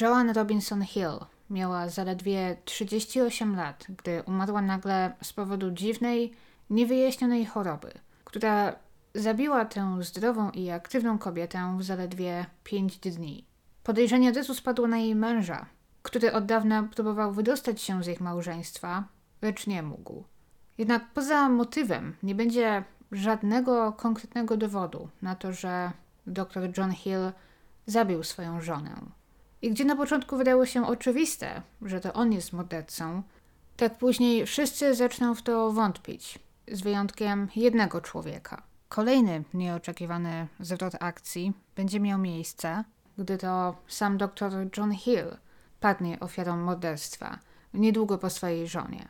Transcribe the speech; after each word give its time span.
Joan 0.00 0.30
Robinson 0.30 0.82
Hill 0.82 1.18
miała 1.50 1.88
zaledwie 1.88 2.56
38 2.64 3.56
lat, 3.56 3.86
gdy 3.88 4.22
umarła 4.22 4.62
nagle 4.62 5.14
z 5.22 5.32
powodu 5.32 5.70
dziwnej, 5.70 6.32
niewyjaśnionej 6.70 7.46
choroby, 7.46 7.92
która 8.24 8.76
zabiła 9.14 9.64
tę 9.64 9.96
zdrową 10.00 10.50
i 10.50 10.70
aktywną 10.70 11.18
kobietę 11.18 11.76
w 11.78 11.82
zaledwie 11.82 12.46
5 12.64 12.98
dni. 12.98 13.46
Podejrzenie 13.82 14.30
od 14.30 14.36
razu 14.36 14.54
spadło 14.54 14.88
na 14.88 14.98
jej 14.98 15.14
męża, 15.14 15.66
który 16.02 16.32
od 16.32 16.46
dawna 16.46 16.82
próbował 16.82 17.32
wydostać 17.32 17.80
się 17.80 18.04
z 18.04 18.08
ich 18.08 18.20
małżeństwa, 18.20 19.04
lecz 19.42 19.66
nie 19.66 19.82
mógł. 19.82 20.24
Jednak 20.78 21.10
poza 21.14 21.48
motywem 21.48 22.16
nie 22.22 22.34
będzie 22.34 22.84
żadnego 23.12 23.92
konkretnego 23.92 24.56
dowodu 24.56 25.08
na 25.22 25.34
to, 25.34 25.52
że 25.52 25.92
dr 26.26 26.78
John 26.78 26.92
Hill 26.92 27.32
zabił 27.86 28.22
swoją 28.22 28.60
żonę. 28.60 29.23
I 29.64 29.70
gdzie 29.70 29.84
na 29.84 29.96
początku 29.96 30.36
wydało 30.36 30.66
się 30.66 30.86
oczywiste, 30.86 31.62
że 31.82 32.00
to 32.00 32.12
on 32.12 32.32
jest 32.32 32.52
mordercą, 32.52 33.22
tak 33.76 33.98
później 33.98 34.46
wszyscy 34.46 34.94
zaczną 34.94 35.34
w 35.34 35.42
to 35.42 35.72
wątpić, 35.72 36.38
z 36.68 36.80
wyjątkiem 36.80 37.48
jednego 37.56 38.00
człowieka. 38.00 38.62
Kolejny 38.88 39.44
nieoczekiwany 39.54 40.46
zwrot 40.60 40.94
akcji 41.00 41.52
będzie 41.76 42.00
miał 42.00 42.18
miejsce, 42.18 42.84
gdy 43.18 43.38
to 43.38 43.76
sam 43.88 44.18
dr 44.18 44.52
John 44.76 44.94
Hill 44.94 45.36
padnie 45.80 46.20
ofiarą 46.20 46.56
morderstwa 46.56 47.38
niedługo 47.74 48.18
po 48.18 48.30
swojej 48.30 48.68
żonie. 48.68 49.08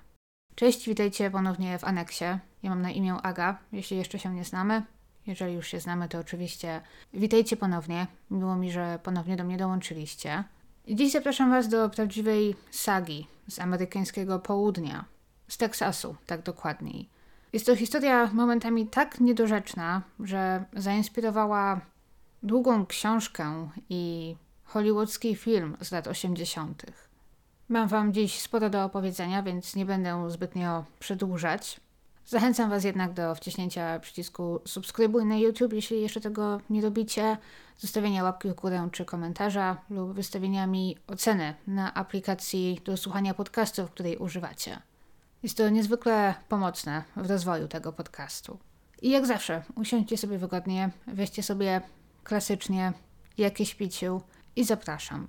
Cześć, 0.54 0.88
witajcie 0.88 1.30
ponownie 1.30 1.78
w 1.78 1.84
aneksie. 1.84 2.24
Ja 2.62 2.70
mam 2.70 2.82
na 2.82 2.90
imię 2.90 3.14
Aga, 3.22 3.58
jeśli 3.72 3.96
jeszcze 3.96 4.18
się 4.18 4.34
nie 4.34 4.44
znamy. 4.44 4.82
Jeżeli 5.26 5.54
już 5.54 5.68
się 5.68 5.80
znamy, 5.80 6.08
to 6.08 6.18
oczywiście 6.18 6.80
witajcie 7.14 7.56
ponownie. 7.56 8.06
Miło 8.30 8.56
mi, 8.56 8.72
że 8.72 8.98
ponownie 9.02 9.36
do 9.36 9.44
mnie 9.44 9.56
dołączyliście. 9.56 10.44
Dziś 10.88 11.12
zapraszam 11.12 11.50
Was 11.50 11.68
do 11.68 11.90
prawdziwej 11.90 12.56
sagi 12.70 13.26
z 13.48 13.58
amerykańskiego 13.58 14.38
południa, 14.38 15.04
z 15.48 15.56
Teksasu, 15.56 16.16
tak 16.26 16.42
dokładniej. 16.42 17.08
Jest 17.52 17.66
to 17.66 17.76
historia 17.76 18.30
momentami 18.32 18.86
tak 18.86 19.20
niedorzeczna, 19.20 20.02
że 20.20 20.64
zainspirowała 20.72 21.80
długą 22.42 22.86
książkę 22.86 23.68
i 23.88 24.36
hollywoodzki 24.64 25.36
film 25.36 25.76
z 25.80 25.92
lat 25.92 26.06
80. 26.06 26.82
Mam 27.68 27.88
Wam 27.88 28.12
dziś 28.12 28.40
sporo 28.40 28.70
do 28.70 28.84
opowiedzenia, 28.84 29.42
więc 29.42 29.76
nie 29.76 29.86
będę 29.86 30.30
zbytnio 30.30 30.84
przedłużać. 30.98 31.80
Zachęcam 32.26 32.70
Was 32.70 32.84
jednak 32.84 33.12
do 33.12 33.34
wciśnięcia 33.34 33.98
przycisku 33.98 34.60
subskrybuj 34.64 35.24
na 35.24 35.36
YouTube, 35.36 35.72
jeśli 35.72 36.02
jeszcze 36.02 36.20
tego 36.20 36.60
nie 36.70 36.82
robicie, 36.82 37.36
zostawienia 37.78 38.24
łapki 38.24 38.48
w 38.48 38.54
górę 38.54 38.88
czy 38.92 39.04
komentarza 39.04 39.76
lub 39.90 40.12
wystawienia 40.12 40.66
mi 40.66 40.96
oceny 41.06 41.54
na 41.66 41.94
aplikacji 41.94 42.80
do 42.84 42.96
słuchania 42.96 43.34
podcastów, 43.34 43.90
której 43.90 44.16
używacie. 44.16 44.82
Jest 45.42 45.56
to 45.56 45.68
niezwykle 45.68 46.34
pomocne 46.48 47.04
w 47.16 47.30
rozwoju 47.30 47.68
tego 47.68 47.92
podcastu. 47.92 48.58
I 49.02 49.10
jak 49.10 49.26
zawsze, 49.26 49.62
usiądźcie 49.76 50.18
sobie 50.18 50.38
wygodnie, 50.38 50.90
weźcie 51.06 51.42
sobie 51.42 51.80
klasycznie 52.22 52.92
jakieś 53.38 53.74
piciu 53.74 54.22
i 54.56 54.64
zapraszam. 54.64 55.28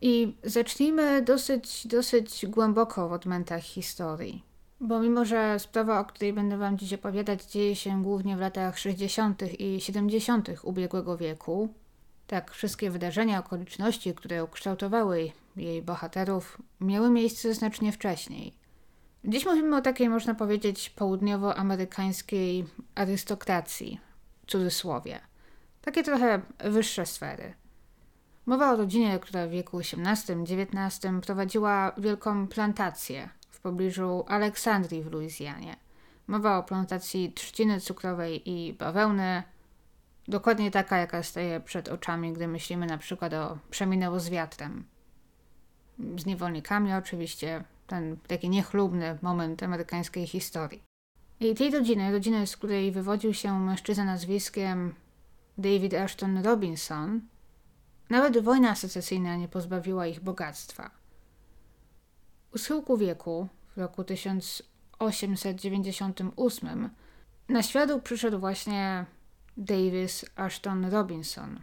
I 0.00 0.36
zacznijmy 0.42 1.22
dosyć, 1.22 1.86
dosyć 1.86 2.46
głęboko 2.46 3.08
w 3.08 3.12
odmętach 3.12 3.62
historii. 3.62 4.53
Bo 4.86 5.00
mimo, 5.00 5.24
że 5.24 5.58
sprawa, 5.58 6.00
o 6.00 6.04
której 6.04 6.32
będę 6.32 6.56
Wam 6.58 6.78
dziś 6.78 6.92
opowiadać, 6.92 7.44
dzieje 7.44 7.76
się 7.76 8.02
głównie 8.02 8.36
w 8.36 8.40
latach 8.40 8.78
60. 8.78 9.60
i 9.60 9.80
70. 9.80 10.48
ubiegłego 10.62 11.16
wieku, 11.16 11.68
tak 12.26 12.50
wszystkie 12.50 12.90
wydarzenia, 12.90 13.38
okoliczności, 13.38 14.14
które 14.14 14.44
ukształtowały 14.44 15.32
jej 15.56 15.82
bohaterów, 15.82 16.58
miały 16.80 17.10
miejsce 17.10 17.54
znacznie 17.54 17.92
wcześniej. 17.92 18.54
Dziś 19.24 19.46
mówimy 19.46 19.76
o 19.76 19.80
takiej, 19.80 20.08
można 20.08 20.34
powiedzieć, 20.34 20.90
południowoamerykańskiej 20.90 22.64
arystokracji, 22.94 24.00
cudzysłowie. 24.46 25.20
Takie 25.82 26.02
trochę 26.02 26.40
wyższe 26.58 27.06
sfery. 27.06 27.54
Mowa 28.46 28.72
o 28.72 28.76
rodzinie, 28.76 29.18
która 29.18 29.46
w 29.46 29.50
wieku 29.50 29.78
XVIII-XIX 29.78 31.00
prowadziła 31.22 31.92
wielką 31.98 32.48
plantację 32.48 33.28
pobliżu 33.64 34.24
Aleksandrii 34.28 35.02
w 35.02 35.12
Luizjanie. 35.12 35.76
Mowa 36.26 36.58
o 36.58 36.62
plantacji 36.62 37.32
trzciny 37.32 37.80
cukrowej 37.80 38.50
i 38.50 38.72
bawełny, 38.72 39.42
dokładnie 40.28 40.70
taka, 40.70 40.98
jaka 40.98 41.22
staje 41.22 41.60
przed 41.60 41.88
oczami, 41.88 42.32
gdy 42.32 42.48
myślimy 42.48 42.86
na 42.86 42.98
przykład 42.98 43.34
o 43.34 43.58
Przeminęło 43.70 44.20
z 44.20 44.28
wiatrem. 44.28 44.84
Z 46.18 46.26
niewolnikami 46.26 46.92
oczywiście, 46.92 47.64
ten 47.86 48.16
taki 48.26 48.48
niechlubny 48.48 49.18
moment 49.22 49.62
amerykańskiej 49.62 50.26
historii. 50.26 50.82
I 51.40 51.54
tej 51.54 51.70
rodziny, 51.70 52.12
rodziny, 52.12 52.46
z 52.46 52.56
której 52.56 52.92
wywodził 52.92 53.34
się 53.34 53.60
mężczyzna 53.60 54.04
nazwiskiem 54.04 54.94
David 55.58 55.94
Ashton 55.94 56.42
Robinson, 56.42 57.20
nawet 58.10 58.38
wojna 58.38 58.74
secesyjna 58.74 59.36
nie 59.36 59.48
pozbawiła 59.48 60.06
ich 60.06 60.20
bogactwa. 60.20 61.03
U 62.54 62.58
schyłku 62.58 62.96
wieku, 62.96 63.48
w 63.76 63.78
roku 63.78 64.04
1898, 64.04 66.90
na 67.48 67.62
świat 67.62 68.02
przyszedł 68.02 68.38
właśnie 68.38 69.06
Davis 69.56 70.24
Ashton 70.36 70.84
Robinson, 70.84 71.60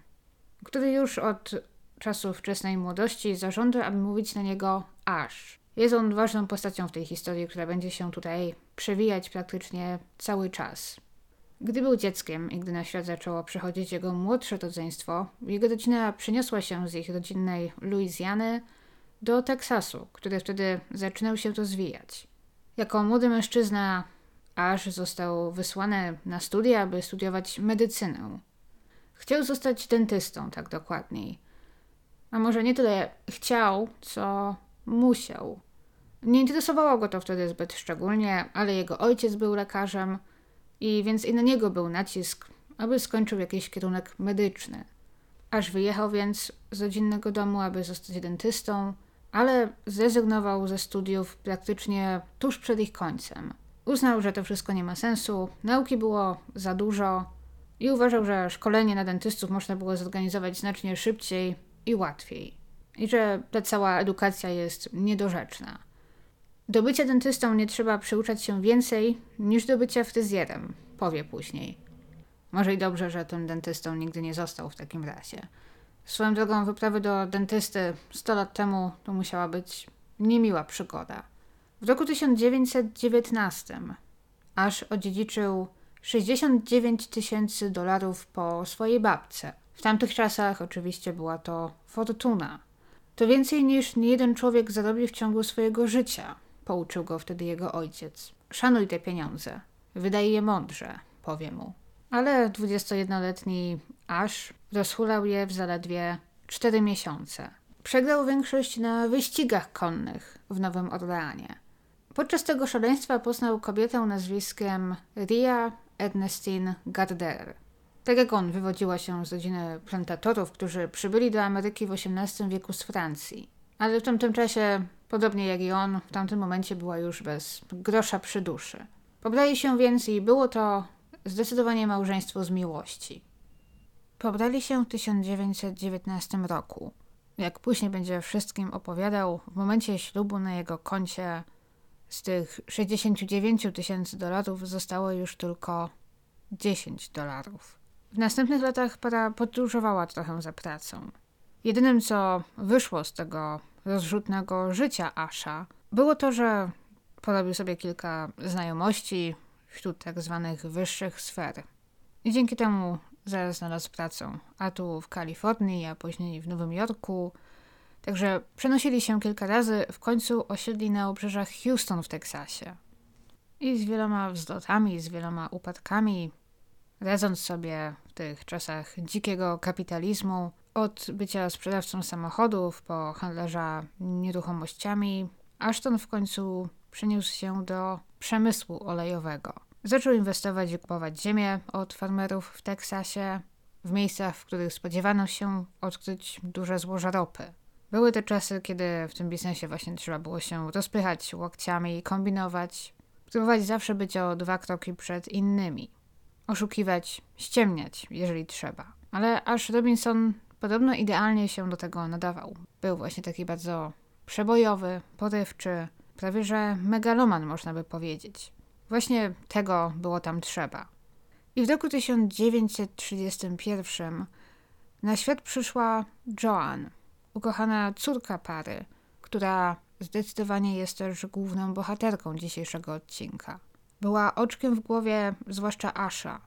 który 0.65 0.91
już 0.91 1.19
od 1.19 1.51
czasów 1.99 2.37
wczesnej 2.37 2.77
młodości 2.77 3.35
zażądał, 3.35 3.81
aby 3.81 3.97
mówić 3.97 4.35
na 4.35 4.41
niego 4.41 4.83
Ash. 5.05 5.59
Jest 5.75 5.93
on 5.93 6.15
ważną 6.15 6.47
postacią 6.47 6.87
w 6.87 6.91
tej 6.91 7.05
historii, 7.05 7.47
która 7.47 7.67
będzie 7.67 7.91
się 7.91 8.11
tutaj 8.11 8.55
przewijać 8.75 9.29
praktycznie 9.29 9.99
cały 10.17 10.49
czas. 10.49 11.01
Gdy 11.61 11.81
był 11.81 11.95
dzieckiem 11.95 12.51
i 12.51 12.59
gdy 12.59 12.71
na 12.71 12.83
świat 12.83 13.05
zaczęło 13.05 13.43
przychodzić 13.43 13.91
jego 13.91 14.13
młodsze 14.13 14.57
rodzeństwo, 14.57 15.25
jego 15.41 15.67
rodzina 15.67 16.13
przeniosła 16.13 16.61
się 16.61 16.87
z 16.87 16.95
ich 16.95 17.09
rodzinnej 17.09 17.73
Luizjany 17.81 18.61
do 19.21 19.41
Teksasu, 19.41 20.07
który 20.13 20.39
wtedy 20.39 20.79
zaczynał 20.91 21.37
się 21.37 21.53
rozwijać. 21.53 22.27
Jako 22.77 23.03
młody 23.03 23.29
mężczyzna 23.29 24.03
aż 24.55 24.85
został 24.85 25.51
wysłany 25.51 26.17
na 26.25 26.39
studia, 26.39 26.81
aby 26.81 27.01
studiować 27.01 27.59
medycynę. 27.59 28.39
Chciał 29.13 29.43
zostać 29.43 29.87
dentystą, 29.87 30.51
tak 30.51 30.69
dokładniej. 30.69 31.39
A 32.31 32.39
może 32.39 32.63
nie 32.63 32.73
tyle 32.73 33.09
chciał, 33.29 33.87
co 34.01 34.55
musiał. 34.85 35.59
Nie 36.23 36.41
interesowało 36.41 36.97
go 36.97 37.07
to 37.07 37.21
wtedy 37.21 37.49
zbyt 37.49 37.73
szczególnie, 37.73 38.45
ale 38.53 38.73
jego 38.73 38.97
ojciec 38.97 39.35
był 39.35 39.55
lekarzem– 39.55 40.17
i 40.81 41.03
więc 41.03 41.25
i 41.25 41.33
na 41.33 41.41
niego 41.41 41.69
był 41.69 41.89
nacisk, 41.89 42.47
aby 42.77 42.99
skończył 42.99 43.39
jakiś 43.39 43.69
kierunek 43.69 44.15
medyczny. 44.19 44.83
Aż 45.51 45.71
wyjechał 45.71 46.11
więc 46.11 46.51
z 46.71 46.81
rodzinnego 46.81 47.31
domu, 47.31 47.61
aby 47.61 47.83
zostać 47.83 48.19
dentystą, 48.19 48.93
ale 49.31 49.69
zrezygnował 49.85 50.67
ze 50.67 50.77
studiów 50.77 51.37
praktycznie 51.37 52.21
tuż 52.39 52.57
przed 52.57 52.79
ich 52.79 52.91
końcem. 52.91 53.53
Uznał, 53.85 54.21
że 54.21 54.33
to 54.33 54.43
wszystko 54.43 54.73
nie 54.73 54.83
ma 54.83 54.95
sensu, 54.95 55.49
nauki 55.63 55.97
było 55.97 56.37
za 56.55 56.75
dużo 56.75 57.25
i 57.79 57.91
uważał, 57.91 58.25
że 58.25 58.49
szkolenie 58.49 58.95
na 58.95 59.05
dentystów 59.05 59.49
można 59.49 59.75
było 59.75 59.97
zorganizować 59.97 60.57
znacznie 60.57 60.95
szybciej 60.95 61.55
i 61.85 61.95
łatwiej. 61.95 62.53
I 62.97 63.07
że 63.07 63.41
ta 63.51 63.61
cała 63.61 63.99
edukacja 63.99 64.49
jest 64.49 64.93
niedorzeczna. 64.93 65.79
Do 66.69 66.83
bycia 66.83 67.05
dentystą 67.05 67.53
nie 67.53 67.67
trzeba 67.67 67.97
przyuczać 67.97 68.43
się 68.43 68.61
więcej 68.61 69.17
niż 69.39 69.65
do 69.65 69.77
bycia 69.77 70.03
fryzjerem, 70.03 70.73
powie 70.97 71.23
później. 71.23 71.77
Może 72.51 72.73
i 72.73 72.77
dobrze, 72.77 73.09
że 73.09 73.25
tym 73.25 73.47
dentystą 73.47 73.95
nigdy 73.95 74.21
nie 74.21 74.33
został 74.33 74.69
w 74.69 74.75
takim 74.75 75.03
razie. 75.03 75.47
Swoją 76.05 76.33
drogą 76.33 76.65
wyprawy 76.65 77.01
do 77.01 77.25
dentysty 77.25 77.93
100 78.11 78.35
lat 78.35 78.53
temu 78.53 78.91
to 79.03 79.13
musiała 79.13 79.47
być 79.47 79.87
niemiła 80.19 80.63
przygoda. 80.63 81.23
W 81.81 81.89
roku 81.89 82.05
1919 82.05 83.81
aż 84.55 84.83
odziedziczył 84.83 85.67
69 86.01 87.07
tysięcy 87.07 87.69
dolarów 87.69 88.27
po 88.27 88.65
swojej 88.65 88.99
babce. 88.99 89.53
W 89.73 89.81
tamtych 89.81 90.13
czasach 90.13 90.61
oczywiście 90.61 91.13
była 91.13 91.37
to 91.37 91.71
fortuna. 91.87 92.59
To 93.15 93.27
więcej 93.27 93.63
niż 93.63 93.95
niejeden 93.95 94.35
człowiek 94.35 94.71
zarobił 94.71 95.07
w 95.07 95.11
ciągu 95.11 95.43
swojego 95.43 95.87
życia 95.87 96.35
pouczył 96.65 97.03
go 97.03 97.19
wtedy 97.19 97.45
jego 97.45 97.71
ojciec. 97.71 98.31
Szanuj 98.51 98.87
te 98.87 98.99
pieniądze, 98.99 99.61
wydaj 99.95 100.31
je 100.31 100.41
mądrze, 100.41 100.99
powie 101.23 101.51
mu. 101.51 101.73
Ale 102.11 102.49
21-letni 102.49 103.79
Ash 104.07 104.53
rozhulał 104.73 105.25
je 105.25 105.47
w 105.47 105.51
zaledwie 105.51 106.17
4 106.47 106.81
miesiące. 106.81 107.49
Przegrał 107.83 108.25
większość 108.25 108.77
na 108.77 109.07
wyścigach 109.07 109.71
konnych 109.71 110.37
w 110.49 110.59
Nowym 110.59 110.93
Orleanie. 110.93 111.55
Podczas 112.15 112.43
tego 112.43 112.67
szaleństwa 112.67 113.19
poznał 113.19 113.59
kobietę 113.59 113.99
nazwiskiem 113.99 114.95
Ria 115.15 115.71
Ernestine 115.97 116.75
Gardner. 116.85 117.53
Tak 118.03 118.17
jak 118.17 118.33
on, 118.33 118.51
wywodziła 118.51 118.97
się 118.97 119.25
z 119.25 119.33
rodziny 119.33 119.79
plantatorów, 119.85 120.51
którzy 120.51 120.87
przybyli 120.87 121.31
do 121.31 121.43
Ameryki 121.43 121.87
w 121.87 121.91
XVIII 121.91 122.49
wieku 122.49 122.73
z 122.73 122.83
Francji. 122.83 123.49
Ale 123.77 123.99
w 123.99 124.03
tamtym 124.03 124.33
czasie, 124.33 124.85
podobnie 125.09 125.47
jak 125.47 125.61
i 125.61 125.71
on, 125.71 125.99
w 126.07 126.11
tamtym 126.11 126.39
momencie 126.39 126.75
była 126.75 126.97
już 126.97 127.23
bez 127.23 127.61
grosza 127.71 128.19
przy 128.19 128.41
duszy. 128.41 128.85
Pobrali 129.21 129.57
się 129.57 129.77
więc 129.77 130.09
i 130.09 130.21
było 130.21 130.47
to 130.47 130.83
zdecydowanie 131.25 131.87
małżeństwo 131.87 132.43
z 132.43 132.49
miłości. 132.49 133.21
Pobrali 134.17 134.61
się 134.61 134.85
w 134.85 134.87
1919 134.87 136.37
roku. 136.37 136.91
Jak 137.37 137.59
później 137.59 137.91
będzie 137.91 138.21
wszystkim 138.21 138.73
opowiadał, 138.73 139.39
w 139.47 139.55
momencie 139.55 139.99
ślubu 139.99 140.39
na 140.39 140.55
jego 140.55 140.77
koncie 140.77 141.43
z 142.09 142.21
tych 142.21 142.59
69 142.67 143.67
tysięcy 143.73 144.17
dolarów 144.17 144.67
zostało 144.67 145.11
już 145.11 145.35
tylko 145.35 145.89
10 146.51 147.09
dolarów. 147.09 147.79
W 148.11 148.17
następnych 148.17 148.61
latach 148.61 148.97
para 148.97 149.31
podróżowała 149.31 150.07
trochę 150.07 150.41
za 150.41 150.53
pracą. 150.53 151.11
Jedynym, 151.63 152.01
co 152.01 152.43
wyszło 152.57 153.03
z 153.03 153.13
tego 153.13 153.59
rozrzutnego 153.85 154.73
życia 154.73 155.15
Asha, 155.15 155.65
było 155.91 156.15
to, 156.15 156.31
że 156.31 156.71
porobił 157.21 157.53
sobie 157.53 157.75
kilka 157.75 158.31
znajomości 158.37 159.35
wśród 159.71 160.03
tak 160.03 160.21
zwanych 160.21 160.65
wyższych 160.65 161.21
sfer. 161.21 161.63
I 162.23 162.31
dzięki 162.31 162.55
temu 162.55 162.97
zaraz 163.25 163.57
znalazł 163.57 163.89
pracę, 163.89 164.37
a 164.57 164.71
tu 164.71 165.01
w 165.01 165.07
Kalifornii, 165.07 165.85
a 165.85 165.95
później 165.95 166.41
w 166.41 166.47
Nowym 166.47 166.73
Jorku. 166.73 167.31
Także 168.01 168.41
przenosili 168.55 169.01
się 169.01 169.19
kilka 169.19 169.47
razy, 169.47 169.85
w 169.91 169.99
końcu 169.99 170.45
osiedli 170.47 170.91
na 170.91 171.09
obrzeżach 171.09 171.49
Houston 171.63 172.03
w 172.03 172.07
Teksasie. 172.07 172.75
I 173.59 173.79
z 173.79 173.85
wieloma 173.85 174.29
wzlotami, 174.29 174.99
z 174.99 175.09
wieloma 175.09 175.47
upadkami, 175.47 176.31
radząc 176.99 177.39
sobie 177.39 177.93
w 178.07 178.13
tych 178.13 178.45
czasach 178.45 178.95
dzikiego 178.97 179.59
kapitalizmu, 179.59 180.51
od 180.73 181.07
bycia 181.13 181.49
sprzedawcą 181.49 182.03
samochodów 182.03 182.81
po 182.81 183.13
handlarza 183.13 183.83
nieruchomościami, 183.99 185.29
Ashton 185.59 185.99
w 185.99 186.07
końcu 186.07 186.69
przeniósł 186.91 187.33
się 187.33 187.65
do 187.65 187.99
przemysłu 188.21 188.83
olejowego. 188.87 189.53
Zaczął 189.83 190.13
inwestować 190.13 190.71
i 190.71 190.79
kupować 190.79 191.21
ziemię 191.21 191.59
od 191.73 191.93
farmerów 191.93 192.47
w 192.47 192.61
Teksasie, 192.61 193.39
w 193.85 193.91
miejscach, 193.91 194.35
w 194.35 194.45
których 194.45 194.73
spodziewano 194.73 195.27
się 195.27 195.65
odkryć 195.81 196.39
duże 196.43 196.79
złoża 196.79 197.11
ropy. 197.11 197.43
Były 197.91 198.11
te 198.11 198.23
czasy, 198.23 198.61
kiedy 198.61 198.83
w 199.09 199.13
tym 199.13 199.29
biznesie 199.29 199.67
właśnie 199.67 199.95
trzeba 199.95 200.19
było 200.19 200.39
się 200.39 200.71
rozpychać 200.71 201.33
łokciami 201.33 202.03
kombinować, 202.03 202.93
próbować 203.31 203.65
zawsze 203.65 203.95
być 203.95 204.17
o 204.17 204.35
dwa 204.35 204.57
kroki 204.57 204.93
przed 204.93 205.27
innymi, 205.27 205.91
oszukiwać, 206.47 207.21
ściemniać, 207.35 208.07
jeżeli 208.11 208.45
trzeba. 208.45 208.93
Ale 209.11 209.43
aż 209.43 209.69
Robinson 209.69 210.33
podobno 210.59 210.93
idealnie 210.93 211.47
się 211.47 211.69
do 211.69 211.77
tego 211.77 212.07
nadawał. 212.07 212.55
Był 212.81 212.97
właśnie 212.97 213.23
taki 213.23 213.45
bardzo 213.45 213.91
przebojowy, 214.25 215.01
porywczy, 215.17 215.87
prawie 216.21 216.43
że 216.43 216.75
megaloman 216.75 217.45
można 217.45 217.73
by 217.73 217.83
powiedzieć. 217.83 218.51
Właśnie 218.89 219.33
tego 219.47 219.93
było 219.95 220.19
tam 220.19 220.41
trzeba. 220.41 220.87
I 221.55 221.65
w 221.65 221.69
roku 221.69 221.89
1931 221.89 224.25
na 225.03 225.15
świat 225.15 225.41
przyszła 225.41 226.05
Joan, 226.43 226.89
ukochana 227.33 227.93
córka 227.95 228.37
pary, 228.37 228.85
która 229.21 229.75
zdecydowanie 229.99 230.75
jest 230.75 230.97
też 230.97 231.25
główną 231.25 231.73
bohaterką 231.73 232.37
dzisiejszego 232.37 232.93
odcinka. 232.93 233.59
Była 234.01 234.35
oczkiem 234.35 234.75
w 234.75 234.79
głowie 234.79 235.33
zwłaszcza 235.47 235.93
Asha, 235.93 236.41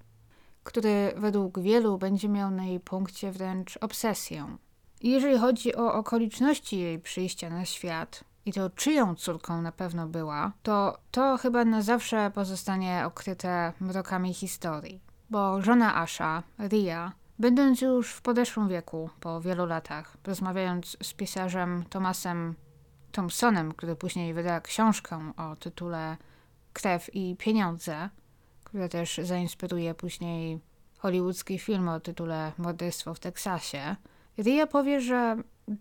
który 0.64 1.12
według 1.16 1.60
wielu 1.60 1.98
będzie 1.98 2.28
miał 2.28 2.50
na 2.50 2.64
jej 2.64 2.80
punkcie 2.80 3.32
wręcz 3.32 3.78
obsesję. 3.80 4.56
I 5.00 5.10
jeżeli 5.10 5.38
chodzi 5.38 5.76
o 5.76 5.94
okoliczności 5.94 6.78
jej 6.78 6.98
przyjścia 6.98 7.50
na 7.50 7.64
świat, 7.64 8.24
i 8.46 8.52
to 8.52 8.70
czyją 8.70 9.14
córką 9.14 9.62
na 9.62 9.72
pewno 9.72 10.06
była, 10.06 10.52
to 10.62 10.98
to 11.10 11.36
chyba 11.36 11.64
na 11.64 11.82
zawsze 11.82 12.30
pozostanie 12.34 13.02
okryte 13.06 13.72
mrokami 13.80 14.34
historii. 14.34 15.00
Bo 15.30 15.62
żona 15.62 15.96
Asha, 15.96 16.42
Ria, 16.68 17.12
będąc 17.38 17.80
już 17.80 18.12
w 18.12 18.22
podeszłym 18.22 18.68
wieku, 18.68 19.10
po 19.20 19.40
wielu 19.40 19.66
latach, 19.66 20.16
rozmawiając 20.24 20.96
z 21.02 21.14
pisarzem 21.14 21.84
Thomasem 21.90 22.54
Thompsonem, 23.12 23.72
który 23.72 23.96
później 23.96 24.34
wyda 24.34 24.60
książkę 24.60 25.32
o 25.36 25.56
tytule 25.56 26.16
Krew 26.72 27.14
i 27.14 27.36
pieniądze, 27.36 28.10
która 28.64 28.88
też 28.88 29.20
zainspiruje 29.22 29.94
później 29.94 30.60
hollywoodzki 30.98 31.58
film 31.58 31.88
o 31.88 32.00
tytule 32.00 32.52
Morderstwo 32.58 33.14
w 33.14 33.20
Teksasie, 33.20 33.96
Ria 34.38 34.66
powie, 34.66 35.00
że 35.00 35.36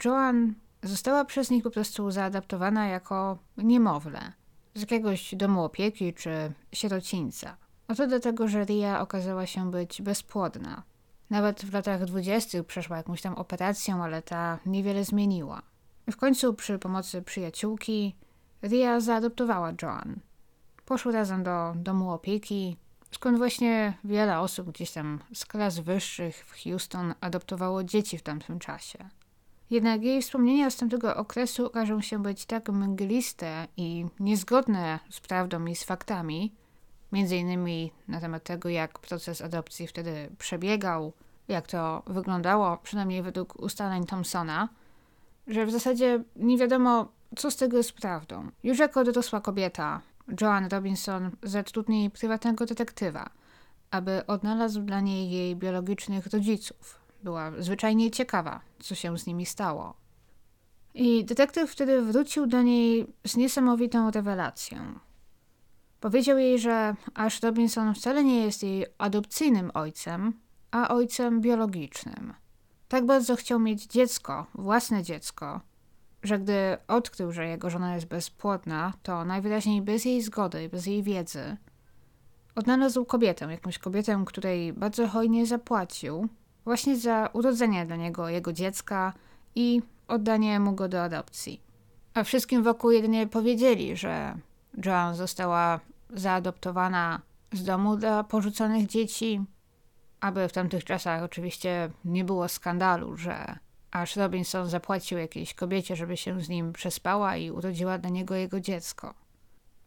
Joan 0.05 0.53
została 0.83 1.25
przez 1.25 1.49
nich 1.49 1.63
po 1.63 1.71
prostu 1.71 2.11
zaadaptowana 2.11 2.87
jako 2.87 3.37
niemowlę 3.57 4.33
z 4.75 4.81
jakiegoś 4.81 5.35
domu 5.35 5.63
opieki 5.63 6.13
czy 6.13 6.51
sierocińca. 6.71 7.57
Oto 7.87 8.07
dlatego, 8.07 8.47
że 8.47 8.65
Ria 8.65 9.01
okazała 9.01 9.45
się 9.45 9.71
być 9.71 10.01
bezpłodna. 10.01 10.83
Nawet 11.29 11.65
w 11.65 11.73
latach 11.73 12.05
dwudziestych 12.05 12.65
przeszła 12.65 12.97
jakąś 12.97 13.21
tam 13.21 13.35
operację, 13.35 13.95
ale 13.95 14.21
ta 14.21 14.59
niewiele 14.65 15.03
zmieniła. 15.05 15.61
W 16.11 16.17
końcu 16.17 16.53
przy 16.53 16.79
pomocy 16.79 17.21
przyjaciółki 17.21 18.15
Ria 18.63 18.99
zaadoptowała 18.99 19.73
Joan. 19.81 20.19
Poszły 20.85 21.11
razem 21.11 21.43
do 21.43 21.73
domu 21.75 22.11
opieki, 22.11 22.77
skąd 23.11 23.37
właśnie 23.37 23.93
wiele 24.03 24.39
osób 24.39 24.71
gdzieś 24.71 24.91
tam 24.91 25.19
z 25.33 25.45
klas 25.45 25.79
wyższych 25.79 26.45
w 26.45 26.63
Houston 26.63 27.13
adoptowało 27.21 27.83
dzieci 27.83 28.17
w 28.17 28.23
tamtym 28.23 28.59
czasie. 28.59 29.09
Jednak 29.73 30.03
jej 30.03 30.21
wspomnienia 30.21 30.69
z 30.69 30.75
tamtego 30.75 31.15
okresu 31.15 31.65
okażą 31.65 32.01
się 32.01 32.21
być 32.23 32.45
tak 32.45 32.69
mgliste 32.69 33.67
i 33.77 34.05
niezgodne 34.19 34.99
z 35.09 35.19
prawdą 35.19 35.65
i 35.65 35.75
z 35.75 35.83
faktami, 35.83 36.53
między 37.11 37.37
innymi 37.37 37.91
na 38.07 38.21
temat 38.21 38.43
tego, 38.43 38.69
jak 38.69 38.99
proces 38.99 39.41
adopcji 39.41 39.87
wtedy 39.87 40.29
przebiegał, 40.37 41.13
jak 41.47 41.67
to 41.67 42.03
wyglądało, 42.07 42.77
przynajmniej 42.77 43.21
według 43.23 43.59
ustaleń 43.59 44.05
Thompsona, 44.05 44.69
że 45.47 45.65
w 45.65 45.71
zasadzie 45.71 46.23
nie 46.35 46.57
wiadomo, 46.57 47.11
co 47.37 47.51
z 47.51 47.55
tego 47.55 47.77
jest 47.77 47.93
prawdą. 47.93 48.49
Już 48.63 48.79
jako 48.79 49.03
dorosła 49.03 49.41
kobieta, 49.41 50.01
Joan 50.41 50.67
Robinson 50.67 51.31
zatrudni 51.43 52.09
prywatnego 52.09 52.65
detektywa, 52.65 53.29
aby 53.91 54.25
odnalazł 54.27 54.81
dla 54.81 55.01
niej 55.01 55.31
jej 55.31 55.55
biologicznych 55.55 56.27
rodziców, 56.27 57.02
była 57.23 57.51
zwyczajnie 57.59 58.11
ciekawa, 58.11 58.61
co 58.79 58.95
się 58.95 59.17
z 59.17 59.25
nimi 59.27 59.45
stało. 59.45 59.93
I 60.93 61.25
detektyw 61.25 61.71
wtedy 61.71 62.01
wrócił 62.01 62.47
do 62.47 62.61
niej 62.61 63.07
z 63.27 63.37
niesamowitą 63.37 64.11
rewelacją. 64.11 64.99
Powiedział 65.99 66.37
jej, 66.37 66.59
że 66.59 66.95
Ash 67.13 67.41
Robinson 67.43 67.93
wcale 67.95 68.23
nie 68.23 68.45
jest 68.45 68.63
jej 68.63 68.85
adopcyjnym 68.97 69.71
ojcem, 69.73 70.33
a 70.71 70.87
ojcem 70.87 71.41
biologicznym. 71.41 72.33
Tak 72.87 73.05
bardzo 73.05 73.35
chciał 73.35 73.59
mieć 73.59 73.85
dziecko, 73.85 74.45
własne 74.55 75.03
dziecko, 75.03 75.61
że 76.23 76.39
gdy 76.39 76.77
odkrył, 76.87 77.31
że 77.31 77.47
jego 77.47 77.69
żona 77.69 77.95
jest 77.95 78.07
bezpłodna, 78.07 78.93
to 79.03 79.25
najwyraźniej 79.25 79.81
bez 79.81 80.05
jej 80.05 80.21
zgody, 80.21 80.69
bez 80.69 80.85
jej 80.85 81.03
wiedzy, 81.03 81.57
odnalazł 82.55 83.05
kobietę, 83.05 83.45
jakąś 83.45 83.79
kobietę, 83.79 84.23
której 84.25 84.73
bardzo 84.73 85.07
hojnie 85.07 85.45
zapłacił, 85.45 86.29
właśnie 86.65 86.97
za 86.97 87.29
urodzenie 87.33 87.85
dla 87.85 87.95
niego 87.95 88.29
jego 88.29 88.53
dziecka 88.53 89.13
i 89.55 89.81
oddanie 90.07 90.59
mu 90.59 90.73
go 90.73 90.87
do 90.87 91.03
adopcji. 91.03 91.61
A 92.13 92.23
wszystkim 92.23 92.63
wokół 92.63 92.91
jedynie 92.91 93.27
powiedzieli, 93.27 93.97
że 93.97 94.37
Joan 94.85 95.15
została 95.15 95.79
zaadoptowana 96.09 97.21
z 97.51 97.63
domu 97.63 97.97
dla 97.97 98.23
porzuconych 98.23 98.87
dzieci, 98.87 99.41
aby 100.21 100.47
w 100.47 100.53
tamtych 100.53 100.83
czasach 100.83 101.23
oczywiście 101.23 101.89
nie 102.05 102.23
było 102.23 102.47
skandalu, 102.47 103.17
że 103.17 103.59
aż 103.91 104.15
Robinson 104.15 104.69
zapłacił 104.69 105.17
jakiejś 105.17 105.53
kobiecie, 105.53 105.95
żeby 105.95 106.17
się 106.17 106.41
z 106.41 106.49
nim 106.49 106.73
przespała 106.73 107.37
i 107.37 107.51
urodziła 107.51 107.97
dla 107.97 108.09
niego 108.09 108.35
jego 108.35 108.59
dziecko. 108.59 109.13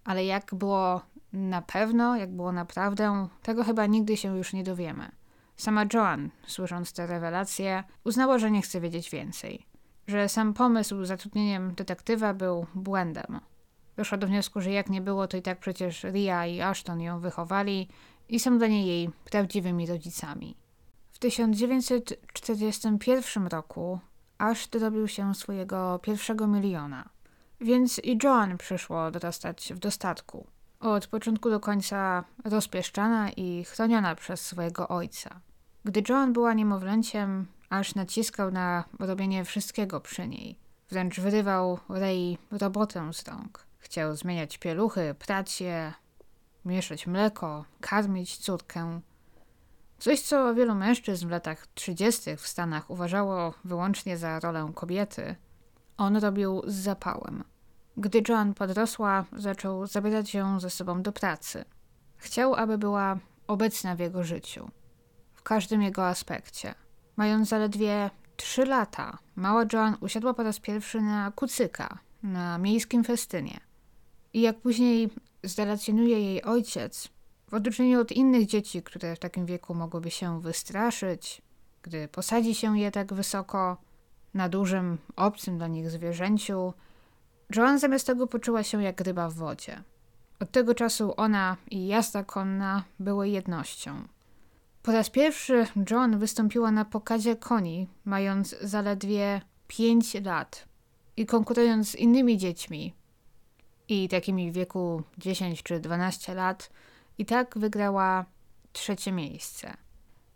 Ale 0.04 0.25
jak 0.25 0.54
było 0.54 1.00
na 1.33 1.62
pewno, 1.62 2.16
jak 2.16 2.30
było 2.30 2.52
naprawdę, 2.52 3.28
tego 3.42 3.64
chyba 3.64 3.87
nigdy 3.87 4.16
się 4.16 4.37
już 4.37 4.52
nie 4.52 4.64
dowiemy. 4.64 5.11
Sama 5.56 5.84
Joan, 5.94 6.30
słysząc 6.46 6.92
te 6.92 7.06
rewelacje, 7.06 7.84
uznała, 8.04 8.38
że 8.38 8.50
nie 8.50 8.62
chce 8.62 8.80
wiedzieć 8.80 9.10
więcej. 9.10 9.66
Że 10.06 10.28
sam 10.28 10.54
pomysł 10.54 11.04
z 11.04 11.08
zatrudnieniem 11.08 11.75
detektywa 11.75 12.34
był 12.34 12.66
błędem. 12.75 13.40
Doszła 13.96 14.18
do 14.18 14.26
wniosku, 14.26 14.60
że 14.60 14.70
jak 14.70 14.90
nie 14.90 15.00
było, 15.00 15.28
to 15.28 15.36
i 15.36 15.42
tak 15.42 15.58
przecież 15.58 16.04
Ria 16.04 16.46
i 16.46 16.60
Ashton 16.60 17.00
ją 17.00 17.20
wychowali 17.20 17.88
i 18.28 18.40
są 18.40 18.58
dla 18.58 18.66
niej 18.66 18.86
jej 18.86 19.10
prawdziwymi 19.30 19.86
rodzicami. 19.86 20.56
W 21.12 21.18
1941 21.18 23.46
roku 23.46 24.00
Ash 24.38 24.68
dorobił 24.68 25.08
się 25.08 25.34
swojego 25.34 26.00
pierwszego 26.02 26.46
miliona, 26.46 27.08
więc 27.60 28.00
i 28.04 28.18
Joan 28.22 28.58
przyszło 28.58 29.10
dorastać 29.10 29.72
w 29.75 29.78
dostatku. 29.78 30.46
Od 30.80 31.06
początku 31.06 31.50
do 31.50 31.61
końca 31.61 32.25
rozpieszczana 32.45 33.30
i 33.30 33.64
chroniona 33.64 34.14
przez 34.14 34.40
swojego 34.40 34.88
ojca. 34.88 35.40
Gdy 35.85 36.02
Joan 36.09 36.33
była 36.33 36.54
niemowlęciem, 36.54 37.47
aż 37.71 37.95
naciskał 37.95 38.50
na 38.50 38.85
robienie 38.99 39.45
wszystkiego 39.45 40.00
przy 40.00 40.28
niej. 40.28 40.59
Wręcz 40.90 41.21
wyrywał 41.21 41.78
Ray 41.88 42.38
robotę 42.50 43.12
z 43.12 43.28
rąk. 43.28 43.66
Chciał 43.78 44.16
zmieniać 44.16 44.59
pieluchy, 44.59 45.14
prać 45.18 45.61
je, 45.61 45.92
mieszać 46.64 47.06
mleko, 47.06 47.64
karmić 47.80 48.37
córkę. 48.37 49.00
Coś, 49.99 50.21
co 50.21 50.54
wielu 50.54 50.75
mężczyzn 50.75 51.28
w 51.28 51.30
latach 51.30 51.66
30. 51.66 52.37
w 52.37 52.47
Stanach 52.47 52.90
uważało 52.90 53.54
wyłącznie 53.64 54.16
za 54.16 54.40
rolę 54.40 54.71
kobiety, 54.75 55.37
on 55.97 56.16
robił 56.16 56.62
z 56.66 56.75
zapałem. 56.75 57.45
Gdy 57.99 58.23
Joan 58.29 58.55
podrosła, 58.55 59.25
zaczął 59.33 59.87
zabierać 59.87 60.35
ją 60.35 60.61
ze 60.61 60.71
sobą 60.71 61.03
do 61.03 61.12
pracy. 61.12 61.65
Chciał, 62.17 62.55
aby 62.55 62.79
była 62.79 63.19
obecna 63.47 63.97
w 63.97 63.99
jego 63.99 64.25
życiu, 64.25 64.71
w 65.35 65.43
każdym 65.43 65.83
jego 65.83 66.07
aspekcie. 66.07 66.75
Mając 67.17 67.49
zaledwie 67.49 68.11
trzy 68.37 68.65
lata, 68.67 69.19
mała 69.37 69.65
Joan 69.73 69.97
usiadła 70.00 70.35
po 70.35 70.43
raz 70.43 70.61
pierwszy 70.61 71.00
na 71.00 71.33
kucyka, 71.37 71.99
na 72.23 72.59
miejskim 72.59 73.05
festynie. 73.05 73.61
I 74.33 74.41
jak 74.41 74.59
później 74.59 75.11
zrelacjonuje 75.43 76.21
jej 76.21 76.43
ojciec, 76.43 77.09
w 77.50 77.55
odróżnieniu 77.55 78.00
od 78.00 78.12
innych 78.12 78.47
dzieci, 78.47 78.83
które 78.83 79.17
w 79.17 79.19
takim 79.19 79.47
wieku 79.47 79.75
mogłyby 79.75 80.11
się 80.11 80.41
wystraszyć, 80.41 81.43
gdy 81.83 82.09
posadzi 82.09 82.55
się 82.55 82.79
je 82.79 82.91
tak 82.91 83.15
wysoko 83.15 83.76
na 84.35 84.49
dużym, 84.49 84.99
obcym 85.17 85.59
dla 85.59 85.67
nich 85.67 85.91
zwierzęciu, 85.91 86.73
Joan 87.55 87.79
zamiast 87.79 88.07
tego 88.07 88.26
poczuła 88.26 88.62
się 88.62 88.83
jak 88.83 89.00
ryba 89.00 89.29
w 89.29 89.35
wodzie. 89.35 89.83
Od 90.41 90.50
tego 90.50 90.75
czasu 90.75 91.15
ona 91.17 91.57
i 91.71 91.87
jazda 91.87 92.25
konna 92.25 92.85
były 92.99 93.29
jednością. 93.29 94.03
Po 94.83 94.93
raz 94.93 95.11
pierwszy 95.11 95.67
Joan 95.91 96.19
wystąpiła 96.19 96.71
na 96.71 96.85
pokazie 96.85 97.37
koni, 97.37 97.88
mając 98.05 98.57
zaledwie 98.61 99.41
5 99.69 100.15
lat 100.25 100.69
i 101.17 101.26
konkurując 101.26 101.91
z 101.91 101.95
innymi 101.95 102.38
dziećmi, 102.38 102.95
i 103.88 104.09
takimi 104.09 104.50
w 104.50 104.55
wieku 104.55 105.03
10 105.19 105.62
czy 105.62 105.81
12 105.81 106.35
lat, 106.35 106.71
i 107.19 107.26
tak 107.26 107.59
wygrała 107.59 108.25
trzecie 108.73 109.12
miejsce. 109.12 109.75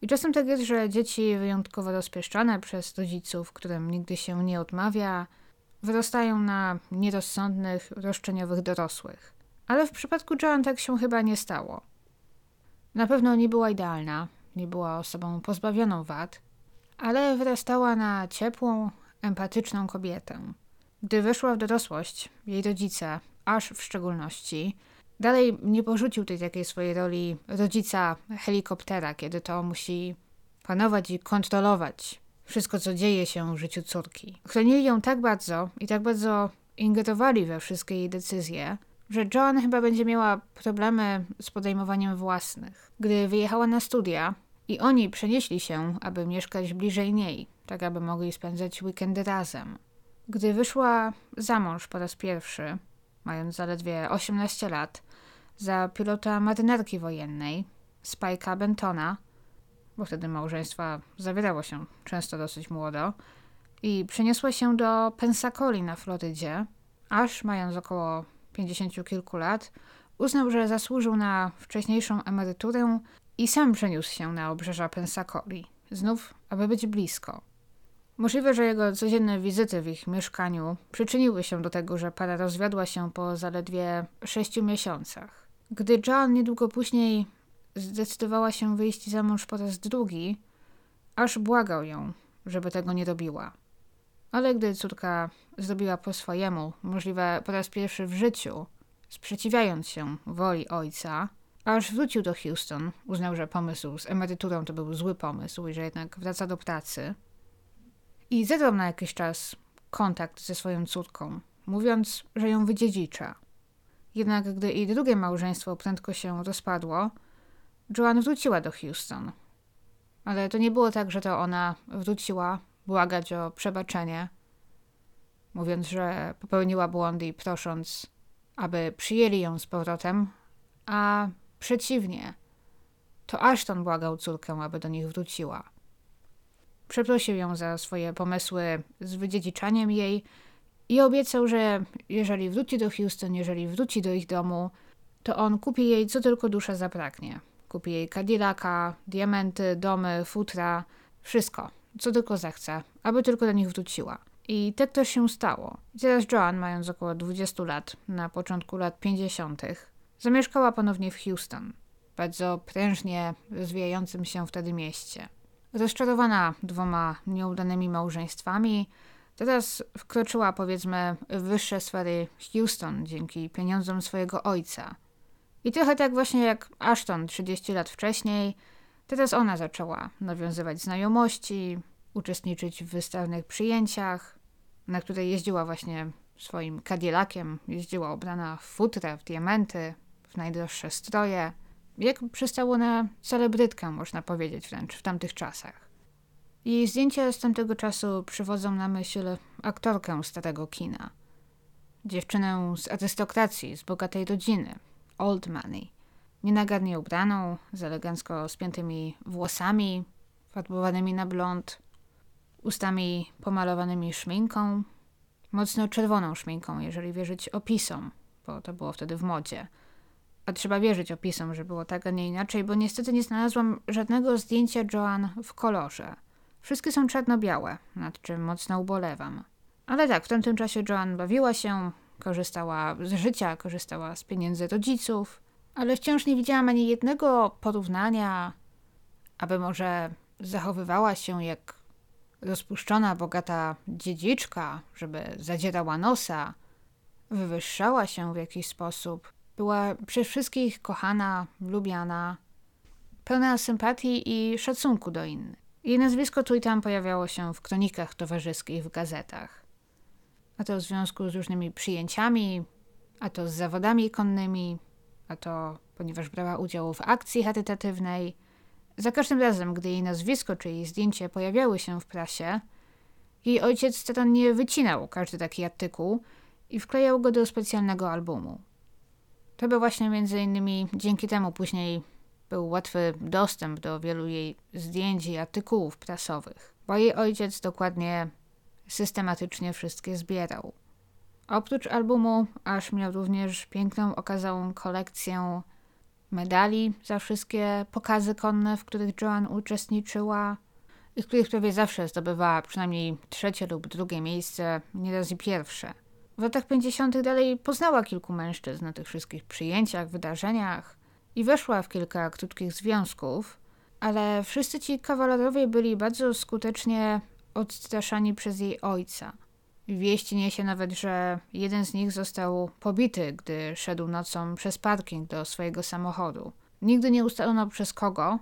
I 0.03 0.07
czasem 0.07 0.33
tak 0.33 0.47
jest, 0.47 0.63
że 0.63 0.89
dzieci 0.89 1.37
wyjątkowo 1.39 1.93
rozpieszczone 1.93 2.61
przez 2.61 2.99
rodziców, 2.99 3.53
którym 3.53 3.91
nigdy 3.91 4.17
się 4.17 4.45
nie 4.45 4.61
odmawia, 4.61 5.27
wyrastają 5.83 6.39
na 6.39 6.79
nierozsądnych, 6.93 7.91
roszczeniowych 7.91 8.63
dorosłych. 8.63 9.33
Ale 9.67 9.87
w 9.87 9.91
przypadku 9.91 10.35
Joan 10.43 10.63
tak 10.63 10.81
się 10.81 10.99
chyba 10.99 11.23
nie 11.23 11.37
stało. 11.37 11.81
Na 12.95 13.07
pewno 13.07 13.35
nie 13.35 13.49
była 13.49 13.71
idealna, 13.71 14.29
nie 14.57 14.67
była 14.67 14.99
osobą 14.99 15.41
pozbawioną 15.41 16.05
wad, 16.05 16.41
ale 16.99 17.37
wyrastała 17.37 17.97
na 17.97 18.29
ciepłą, 18.29 18.91
empatyczną 19.23 19.87
kobietę. 19.87 20.39
Gdy 21.03 21.23
weszła 21.23 21.55
w 21.55 21.59
dorosłość, 21.59 22.29
jej 22.47 22.63
rodzice, 22.63 23.21
aż 23.45 23.71
w 23.71 23.83
szczególności, 23.83 24.77
dalej 25.21 25.59
nie 25.63 25.83
porzucił 25.83 26.25
tej 26.25 26.39
takiej 26.39 26.65
swojej 26.65 26.95
roli 26.95 27.37
rodzica 27.49 28.17
helikoptera, 28.39 29.15
kiedy 29.15 29.41
to 29.41 29.63
musi 29.63 30.15
panować 30.63 31.11
i 31.11 31.19
kontrolować 31.19 32.21
wszystko, 32.51 32.81
co 32.81 32.95
dzieje 32.95 33.27
się 33.27 33.55
w 33.55 33.59
życiu 33.59 33.83
córki. 33.83 34.41
Chronili 34.49 34.85
ją 34.85 35.01
tak 35.01 35.21
bardzo 35.21 35.69
i 35.81 35.87
tak 35.87 36.03
bardzo 36.03 36.51
ingerowali 36.77 37.47
we 37.47 37.61
wszystkie 37.61 37.95
jej 37.95 38.09
decyzje, 38.09 38.77
że 39.11 39.25
Joan 39.35 39.61
chyba 39.61 39.81
będzie 39.81 40.05
miała 40.05 40.41
problemy 40.55 41.25
z 41.41 41.51
podejmowaniem 41.51 42.17
własnych. 42.17 42.93
Gdy 43.01 43.29
wyjechała 43.29 43.67
na 43.67 43.81
studia 43.81 44.35
i 44.69 44.79
oni 44.79 45.11
przenieśli 45.11 45.61
się, 45.61 45.99
aby 46.01 46.27
mieszkać 46.27 46.75
bliżej 46.75 47.15
niej, 47.15 47.47
tak 47.67 47.83
aby 47.83 48.01
mogli 48.01 48.33
spędzać 48.33 48.83
weekendy 48.83 49.23
razem. 49.23 49.79
Gdy 50.29 50.55
wyszła 50.55 51.13
za 51.37 51.61
mąż 51.61 51.89
po 51.89 51.99
raz 51.99 52.17
pierwszy, 52.17 52.79
mając 53.25 53.57
zaledwie 53.57 54.11
18 54.11 54.69
lat, 54.69 55.03
za 55.57 55.89
pilota 55.89 56.41
marynarki 56.41 56.99
wojennej, 56.99 57.65
Spike'a 58.05 58.57
Bentona, 58.57 59.17
bo 59.99 60.05
wtedy 60.05 60.29
małżeństwa 60.29 61.01
zawierało 61.19 61.63
się 61.63 61.85
często 62.05 62.39
dosyć 62.39 62.71
młodo, 62.71 63.13
i 63.83 64.05
przeniosła 64.09 64.53
się 64.53 64.77
do 64.77 65.13
Pensacoli 65.17 65.83
na 65.83 65.97
Florydzie, 65.97 66.67
aż 67.09 67.45
mając 67.45 67.77
około 67.77 68.25
50 68.53 69.05
kilku 69.05 69.37
lat, 69.37 69.73
uznał, 70.19 70.51
że 70.51 70.69
zasłużył 70.69 71.17
na 71.17 71.51
wcześniejszą 71.57 72.25
emeryturę 72.25 72.99
i 73.39 73.49
sam 73.49 73.73
przeniósł 73.73 74.11
się 74.11 74.33
na 74.33 74.51
obrzeża 74.51 74.89
Pensacoli, 74.89 75.67
znów, 75.91 76.35
aby 76.51 76.69
być 76.69 76.87
blisko. 76.87 77.41
Możliwe, 78.17 78.55
że 78.55 78.65
jego 78.65 78.93
codzienne 78.93 79.41
wizyty 79.41 79.83
w 79.83 79.89
ich 79.89 80.07
mieszkaniu 80.07 80.77
przyczyniły 80.93 81.43
się 81.43 81.63
do 81.63 81.71
tego, 81.71 81.99
że 81.99 82.13
para 82.13 82.37
rozwiodła 82.37 82.87
się 82.87 83.11
po 83.13 83.37
zaledwie 83.37 84.05
sześciu 84.25 84.63
miesiącach. 84.63 85.49
Gdy 85.71 86.03
John 86.07 86.33
niedługo 86.33 86.69
później 86.69 87.27
zdecydowała 87.75 88.53
się 88.53 88.77
wyjść 88.77 89.11
za 89.11 89.23
mąż 89.23 89.47
po 89.47 89.57
raz 89.57 89.79
drugi, 89.79 90.37
aż 91.17 91.39
błagał 91.39 91.85
ją, 91.85 92.13
żeby 92.47 92.71
tego 92.71 92.93
nie 92.93 93.05
robiła. 93.05 93.53
Ale 94.33 94.55
gdy 94.55 94.75
córka 94.75 95.31
zrobiła 95.59 95.97
po 95.97 96.13
swojemu, 96.13 96.73
możliwe 96.83 97.43
po 97.45 97.53
raz 97.53 97.69
pierwszy 97.69 98.07
w 98.07 98.15
życiu, 98.15 98.67
sprzeciwiając 99.09 99.89
się 99.89 100.17
woli 100.27 100.69
ojca, 100.69 101.29
aż 101.65 101.93
wrócił 101.93 102.23
do 102.23 102.35
Houston, 102.35 102.91
uznał, 103.07 103.37
że 103.37 103.47
pomysł 103.47 103.99
z 103.99 104.11
emeryturą 104.11 104.65
to 104.65 104.73
był 104.73 104.95
zły 104.95 105.15
pomysł 105.15 105.69
i 105.69 105.75
że 105.75 105.83
jednak 105.83 106.19
wraca 106.19 106.47
do 106.47 106.57
pracy. 106.57 107.15
I 108.31 108.45
zerwał 108.45 108.75
na 108.75 108.87
jakiś 108.87 109.15
czas 109.15 109.57
kontakt 109.91 110.41
ze 110.41 110.55
swoją 110.55 110.87
córką, 110.87 111.41
mówiąc, 111.67 112.25
że 112.37 112.49
ją 112.49 112.67
wydziedzicza. 112.67 113.35
Jednak 114.15 114.55
gdy 114.55 114.73
jej 114.73 114.87
drugie 114.87 115.17
małżeństwo 115.17 115.77
prędko 115.77 116.13
się 116.13 116.45
rozpadło, 116.45 117.11
Joan 117.99 118.21
wróciła 118.21 118.61
do 118.61 118.73
Houston. 118.73 119.33
Ale 120.25 120.49
to 120.49 120.59
nie 120.59 120.71
było 120.71 120.91
tak, 120.91 121.11
że 121.11 121.21
to 121.21 121.39
ona 121.39 121.75
wróciła 121.89 122.59
błagać 122.87 123.33
o 123.33 123.51
przebaczenie, 123.51 124.29
mówiąc, 125.55 125.89
że 125.89 126.35
popełniła 126.41 126.89
błąd 126.89 127.23
i 127.23 127.33
prosząc, 127.33 128.07
aby 128.57 128.95
przyjęli 128.97 129.41
ją 129.41 129.59
z 129.59 129.67
powrotem, 129.67 130.27
a 130.87 131.29
przeciwnie, 131.59 132.35
to 133.27 133.43
Ashton 133.43 133.85
błagał 133.85 134.17
córkę, 134.17 134.63
aby 134.63 134.79
do 134.79 134.89
nich 134.89 135.09
wróciła. 135.09 135.63
Przeprosił 136.89 137.37
ją 137.37 137.57
za 137.57 137.79
swoje 137.79 138.13
pomysły 138.13 138.83
z 139.01 139.15
wydziedziczaniem 139.15 139.91
jej 139.91 140.25
i 140.89 141.01
obiecał, 141.01 141.49
że 141.49 141.85
jeżeli 142.09 142.51
wróci 142.51 142.79
do 142.79 142.91
Houston, 142.91 143.35
jeżeli 143.35 143.69
wróci 143.69 144.03
do 144.03 144.13
ich 144.13 144.27
domu, 144.27 144.71
to 145.23 145.37
on 145.37 145.59
kupi 145.59 145.89
jej 145.89 146.07
co 146.07 146.21
tylko 146.21 146.49
dusza 146.49 146.75
zapragnie. 146.75 147.41
Kupi 147.71 147.93
jej 147.93 148.09
Cadillaca, 148.09 148.95
diamenty, 149.07 149.77
domy, 149.77 150.25
futra, 150.25 150.85
wszystko, 151.23 151.71
co 151.99 152.13
tylko 152.13 152.37
zechce, 152.37 152.83
aby 153.03 153.23
tylko 153.23 153.47
do 153.47 153.53
nich 153.53 153.69
wróciła. 153.69 154.19
I 154.49 154.73
tak 154.77 154.91
też 154.91 155.09
się 155.09 155.29
stało. 155.29 155.77
teraz 156.01 156.25
Joan, 156.33 156.57
mając 156.57 156.89
około 156.89 157.15
20 157.15 157.65
lat, 157.65 157.97
na 158.09 158.29
początku 158.29 158.77
lat 158.77 159.01
50., 159.01 159.63
zamieszkała 160.19 160.73
ponownie 160.73 161.11
w 161.11 161.25
Houston, 161.25 161.73
bardzo 162.17 162.59
prężnie 162.67 163.35
rozwijającym 163.51 164.25
się 164.25 164.47
wtedy 164.47 164.73
mieście. 164.73 165.29
Rozczarowana 165.73 166.55
dwoma 166.63 167.17
nieudanymi 167.27 167.89
małżeństwami, 167.89 168.89
teraz 169.37 169.83
wkroczyła 169.99 170.53
powiedzmy 170.53 171.17
w 171.29 171.43
wyższe 171.43 171.81
sfery 171.81 172.27
Houston 172.53 173.07
dzięki 173.07 173.51
pieniądzom 173.51 174.03
swojego 174.03 174.43
ojca. 174.43 174.95
I 175.65 175.73
trochę 175.73 175.97
tak 175.97 176.13
właśnie 176.13 176.45
jak 176.45 176.69
Ashton 176.79 177.27
30 177.27 177.73
lat 177.73 177.91
wcześniej, 177.91 178.57
teraz 179.07 179.35
ona 179.35 179.57
zaczęła 179.57 180.11
nawiązywać 180.21 180.81
znajomości, 180.81 181.79
uczestniczyć 182.15 182.85
w 182.85 182.87
wystawnych 182.87 183.45
przyjęciach, 183.45 184.39
na 184.87 185.01
które 185.01 185.27
jeździła 185.27 185.65
właśnie 185.65 186.11
swoim 186.39 186.83
Cadillaciem, 186.83 187.59
jeździła 187.69 188.15
ubrana 188.15 188.57
w 188.57 188.63
futrę, 188.63 189.19
w 189.19 189.25
diamenty, 189.25 189.95
w 190.29 190.37
najdroższe 190.37 190.91
stroje. 190.91 191.53
Jak 191.99 192.21
przystało 192.33 192.79
na 192.79 193.07
celebrytkę, 193.23 193.91
można 193.91 194.23
powiedzieć 194.23 194.69
wręcz, 194.69 194.95
w 194.95 195.03
tamtych 195.03 195.35
czasach. 195.35 195.91
Jej 196.65 196.87
zdjęcia 196.87 197.33
z 197.33 197.39
tamtego 197.39 197.77
czasu 197.77 198.25
przywodzą 198.27 198.71
na 198.71 198.89
myśl 198.89 199.37
aktorkę 199.63 200.25
starego 200.25 200.67
kina. 200.67 201.11
Dziewczynę 202.05 202.75
z 202.77 202.89
arystokracji, 202.89 203.77
z 203.77 203.83
bogatej 203.83 204.25
rodziny, 204.25 204.79
old 205.21 205.47
money. 205.47 205.91
Nienagadnie 206.43 206.99
ubraną, 206.99 207.57
z 207.73 207.83
elegancko 207.83 208.49
spiętymi 208.49 209.17
włosami, 209.27 210.05
farbowanymi 210.51 211.15
na 211.15 211.27
blond, 211.27 211.79
ustami 212.63 213.33
pomalowanymi 213.41 214.13
szminką, 214.13 214.83
mocno 215.53 215.89
czerwoną 215.89 216.35
szminką, 216.35 216.79
jeżeli 216.79 217.13
wierzyć 217.13 217.49
opisom, 217.49 218.11
bo 218.47 218.61
to 218.61 218.73
było 218.73 218.93
wtedy 218.93 219.17
w 219.17 219.23
modzie– 219.23 219.67
A 220.47 220.53
trzeba 220.53 220.81
wierzyć 220.81 221.13
opisom, 221.13 221.55
że 221.55 221.65
było 221.65 221.85
tak, 221.85 222.07
a 222.07 222.11
nie 222.11 222.29
inaczej, 222.29 222.65
bo 222.65 222.75
niestety 222.75 223.13
nie 223.13 223.23
znalazłam 223.23 223.81
żadnego 223.89 224.39
zdjęcia 224.39 224.81
Joan 224.93 225.29
w 225.45 225.55
kolorze. 225.55 226.17
Wszystkie 226.61 226.93
są 226.93 227.07
czarno-białe, 227.07 227.79
nad 227.97 228.23
czym 228.23 228.45
mocno 228.45 228.81
ubolewam. 228.81 229.45
Ale 229.87 230.09
tak, 230.09 230.25
w 230.25 230.29
tamtym 230.29 230.57
czasie 230.57 230.83
Joan 230.89 231.17
bawiła 231.17 231.55
się, 231.55 231.91
korzystała 232.21 232.97
z 233.03 233.13
życia, 233.13 233.57
korzystała 233.57 234.17
z 234.17 234.25
pieniędzy 234.25 234.69
rodziców, 234.69 235.41
ale 235.75 235.97
wciąż 235.97 236.27
nie 236.27 236.37
widziałam 236.37 236.69
ani 236.69 236.89
jednego 236.89 237.57
porównania, 237.61 238.53
aby 239.39 239.59
może 239.59 240.11
zachowywała 240.41 241.15
się 241.15 241.45
jak 241.45 241.75
rozpuszczona, 242.43 243.17
bogata 243.17 243.77
dziedziczka, 243.89 244.81
żeby 244.95 245.37
zadzierała 245.39 245.99
nosa, 245.99 246.55
wywyższała 247.31 248.07
się 248.07 248.35
w 248.35 248.37
jakiś 248.37 248.67
sposób, 248.67 249.33
była 249.57 249.95
przez 250.07 250.29
wszystkich 250.29 250.83
kochana, 250.83 251.47
lubiana, 251.61 252.37
pełna 253.25 253.59
sympatii 253.59 254.23
i 254.27 254.59
szacunku 254.59 255.11
do 255.11 255.25
innych. 255.25 255.59
Jej 255.85 255.99
nazwisko 255.99 256.43
tu 256.43 256.55
i 256.55 256.61
tam 256.61 256.81
pojawiało 256.81 257.27
się 257.27 257.55
w 257.55 257.61
kronikach 257.61 258.15
towarzyskich 258.15 258.85
w 258.85 258.91
gazetach. 258.91 259.63
A 260.61 260.65
to 260.65 260.77
w 260.77 260.81
związku 260.81 261.29
z 261.29 261.35
różnymi 261.35 261.71
przyjęciami, 261.71 262.63
a 263.21 263.31
to 263.31 263.49
z 263.49 263.53
zawodami 263.53 264.11
konnymi, 264.11 264.79
a 265.29 265.37
to 265.37 265.79
ponieważ 265.95 266.29
brała 266.29 266.57
udział 266.57 266.95
w 266.95 267.01
akcji 267.01 267.43
charytatywnej. 267.43 268.37
Za 268.97 269.13
każdym 269.13 269.41
razem, 269.41 269.75
gdy 269.75 269.89
jej 269.89 270.03
nazwisko 270.03 270.57
czy 270.57 270.69
jej 270.69 270.87
zdjęcie 270.87 271.29
pojawiały 271.29 271.79
się 271.79 272.01
w 272.01 272.07
prasie, 272.07 272.61
jej 273.45 273.61
ojciec 273.61 273.97
starannie 273.97 274.55
wycinał 274.55 275.09
każdy 275.09 275.39
taki 275.39 275.65
artykuł 275.65 276.23
i 276.71 276.81
wklejał 276.81 277.21
go 277.21 277.31
do 277.31 277.47
specjalnego 277.47 278.11
albumu. 278.11 278.61
To 279.57 279.69
był 279.69 279.79
właśnie 279.79 280.11
między 280.11 280.41
innymi 280.41 280.89
dzięki 280.95 281.29
temu 281.29 281.53
później 281.53 282.03
był 282.51 282.69
łatwy 282.69 283.15
dostęp 283.21 283.81
do 283.81 284.01
wielu 284.01 284.27
jej 284.27 284.57
zdjęć 284.75 285.27
i 285.27 285.39
artykułów 285.39 285.97
prasowych, 285.97 286.75
bo 286.87 286.97
jej 286.97 287.15
ojciec 287.15 287.61
dokładnie 287.61 288.31
systematycznie 288.91 289.73
wszystkie 289.73 290.17
zbierał. 290.17 290.73
Oprócz 291.49 291.87
albumu, 291.87 292.47
aż 292.65 292.93
miał 292.93 293.13
również 293.13 293.67
piękną, 293.67 294.15
okazałą 294.15 294.75
kolekcję 294.75 295.63
medali 296.31 296.93
za 297.05 297.19
wszystkie 297.19 297.87
pokazy 297.93 298.35
konne, 298.35 298.77
w 298.77 298.85
których 298.85 299.21
Joan 299.21 299.47
uczestniczyła 299.47 300.57
i 301.17 301.23
w 301.23 301.27
których 301.27 301.49
prawie 301.49 301.73
zawsze 301.73 302.09
zdobywała 302.09 302.63
przynajmniej 302.63 303.17
trzecie 303.29 303.67
lub 303.67 303.87
drugie 303.87 304.21
miejsce, 304.21 304.81
nieraz 304.95 305.31
i 305.31 305.37
pierwsze. 305.37 305.95
W 306.39 306.43
latach 306.43 306.67
50. 306.67 307.21
dalej 307.21 307.57
poznała 307.57 308.03
kilku 308.03 308.33
mężczyzn 308.33 308.85
na 308.85 308.93
tych 308.93 309.07
wszystkich 309.07 309.45
przyjęciach, 309.45 310.09
wydarzeniach 310.09 310.97
i 311.37 311.45
weszła 311.45 311.83
w 311.83 311.89
kilka 311.89 312.31
krótkich 312.31 312.73
związków, 312.73 313.59
ale 314.01 314.43
wszyscy 314.45 314.81
ci 314.81 314.99
kawalerowie 314.99 315.67
byli 315.67 315.97
bardzo 315.97 316.35
skutecznie 316.35 317.21
odstraszani 317.55 318.35
przez 318.35 318.61
jej 318.61 318.81
ojca. 318.81 319.33
Wieści 319.89 320.37
niesie 320.37 320.65
nawet, 320.65 320.93
że 320.93 321.39
jeden 321.53 321.85
z 321.85 321.95
nich 321.95 322.13
został 322.13 322.71
pobity, 322.81 323.33
gdy 323.33 323.77
szedł 323.77 324.09
nocą 324.09 324.55
przez 324.55 324.79
parking 324.79 325.31
do 325.31 325.45
swojego 325.45 325.83
samochodu. 325.83 326.53
Nigdy 326.83 327.11
nie 327.11 327.25
ustalono 327.25 327.67
przez 327.67 327.93
kogo, 327.93 328.39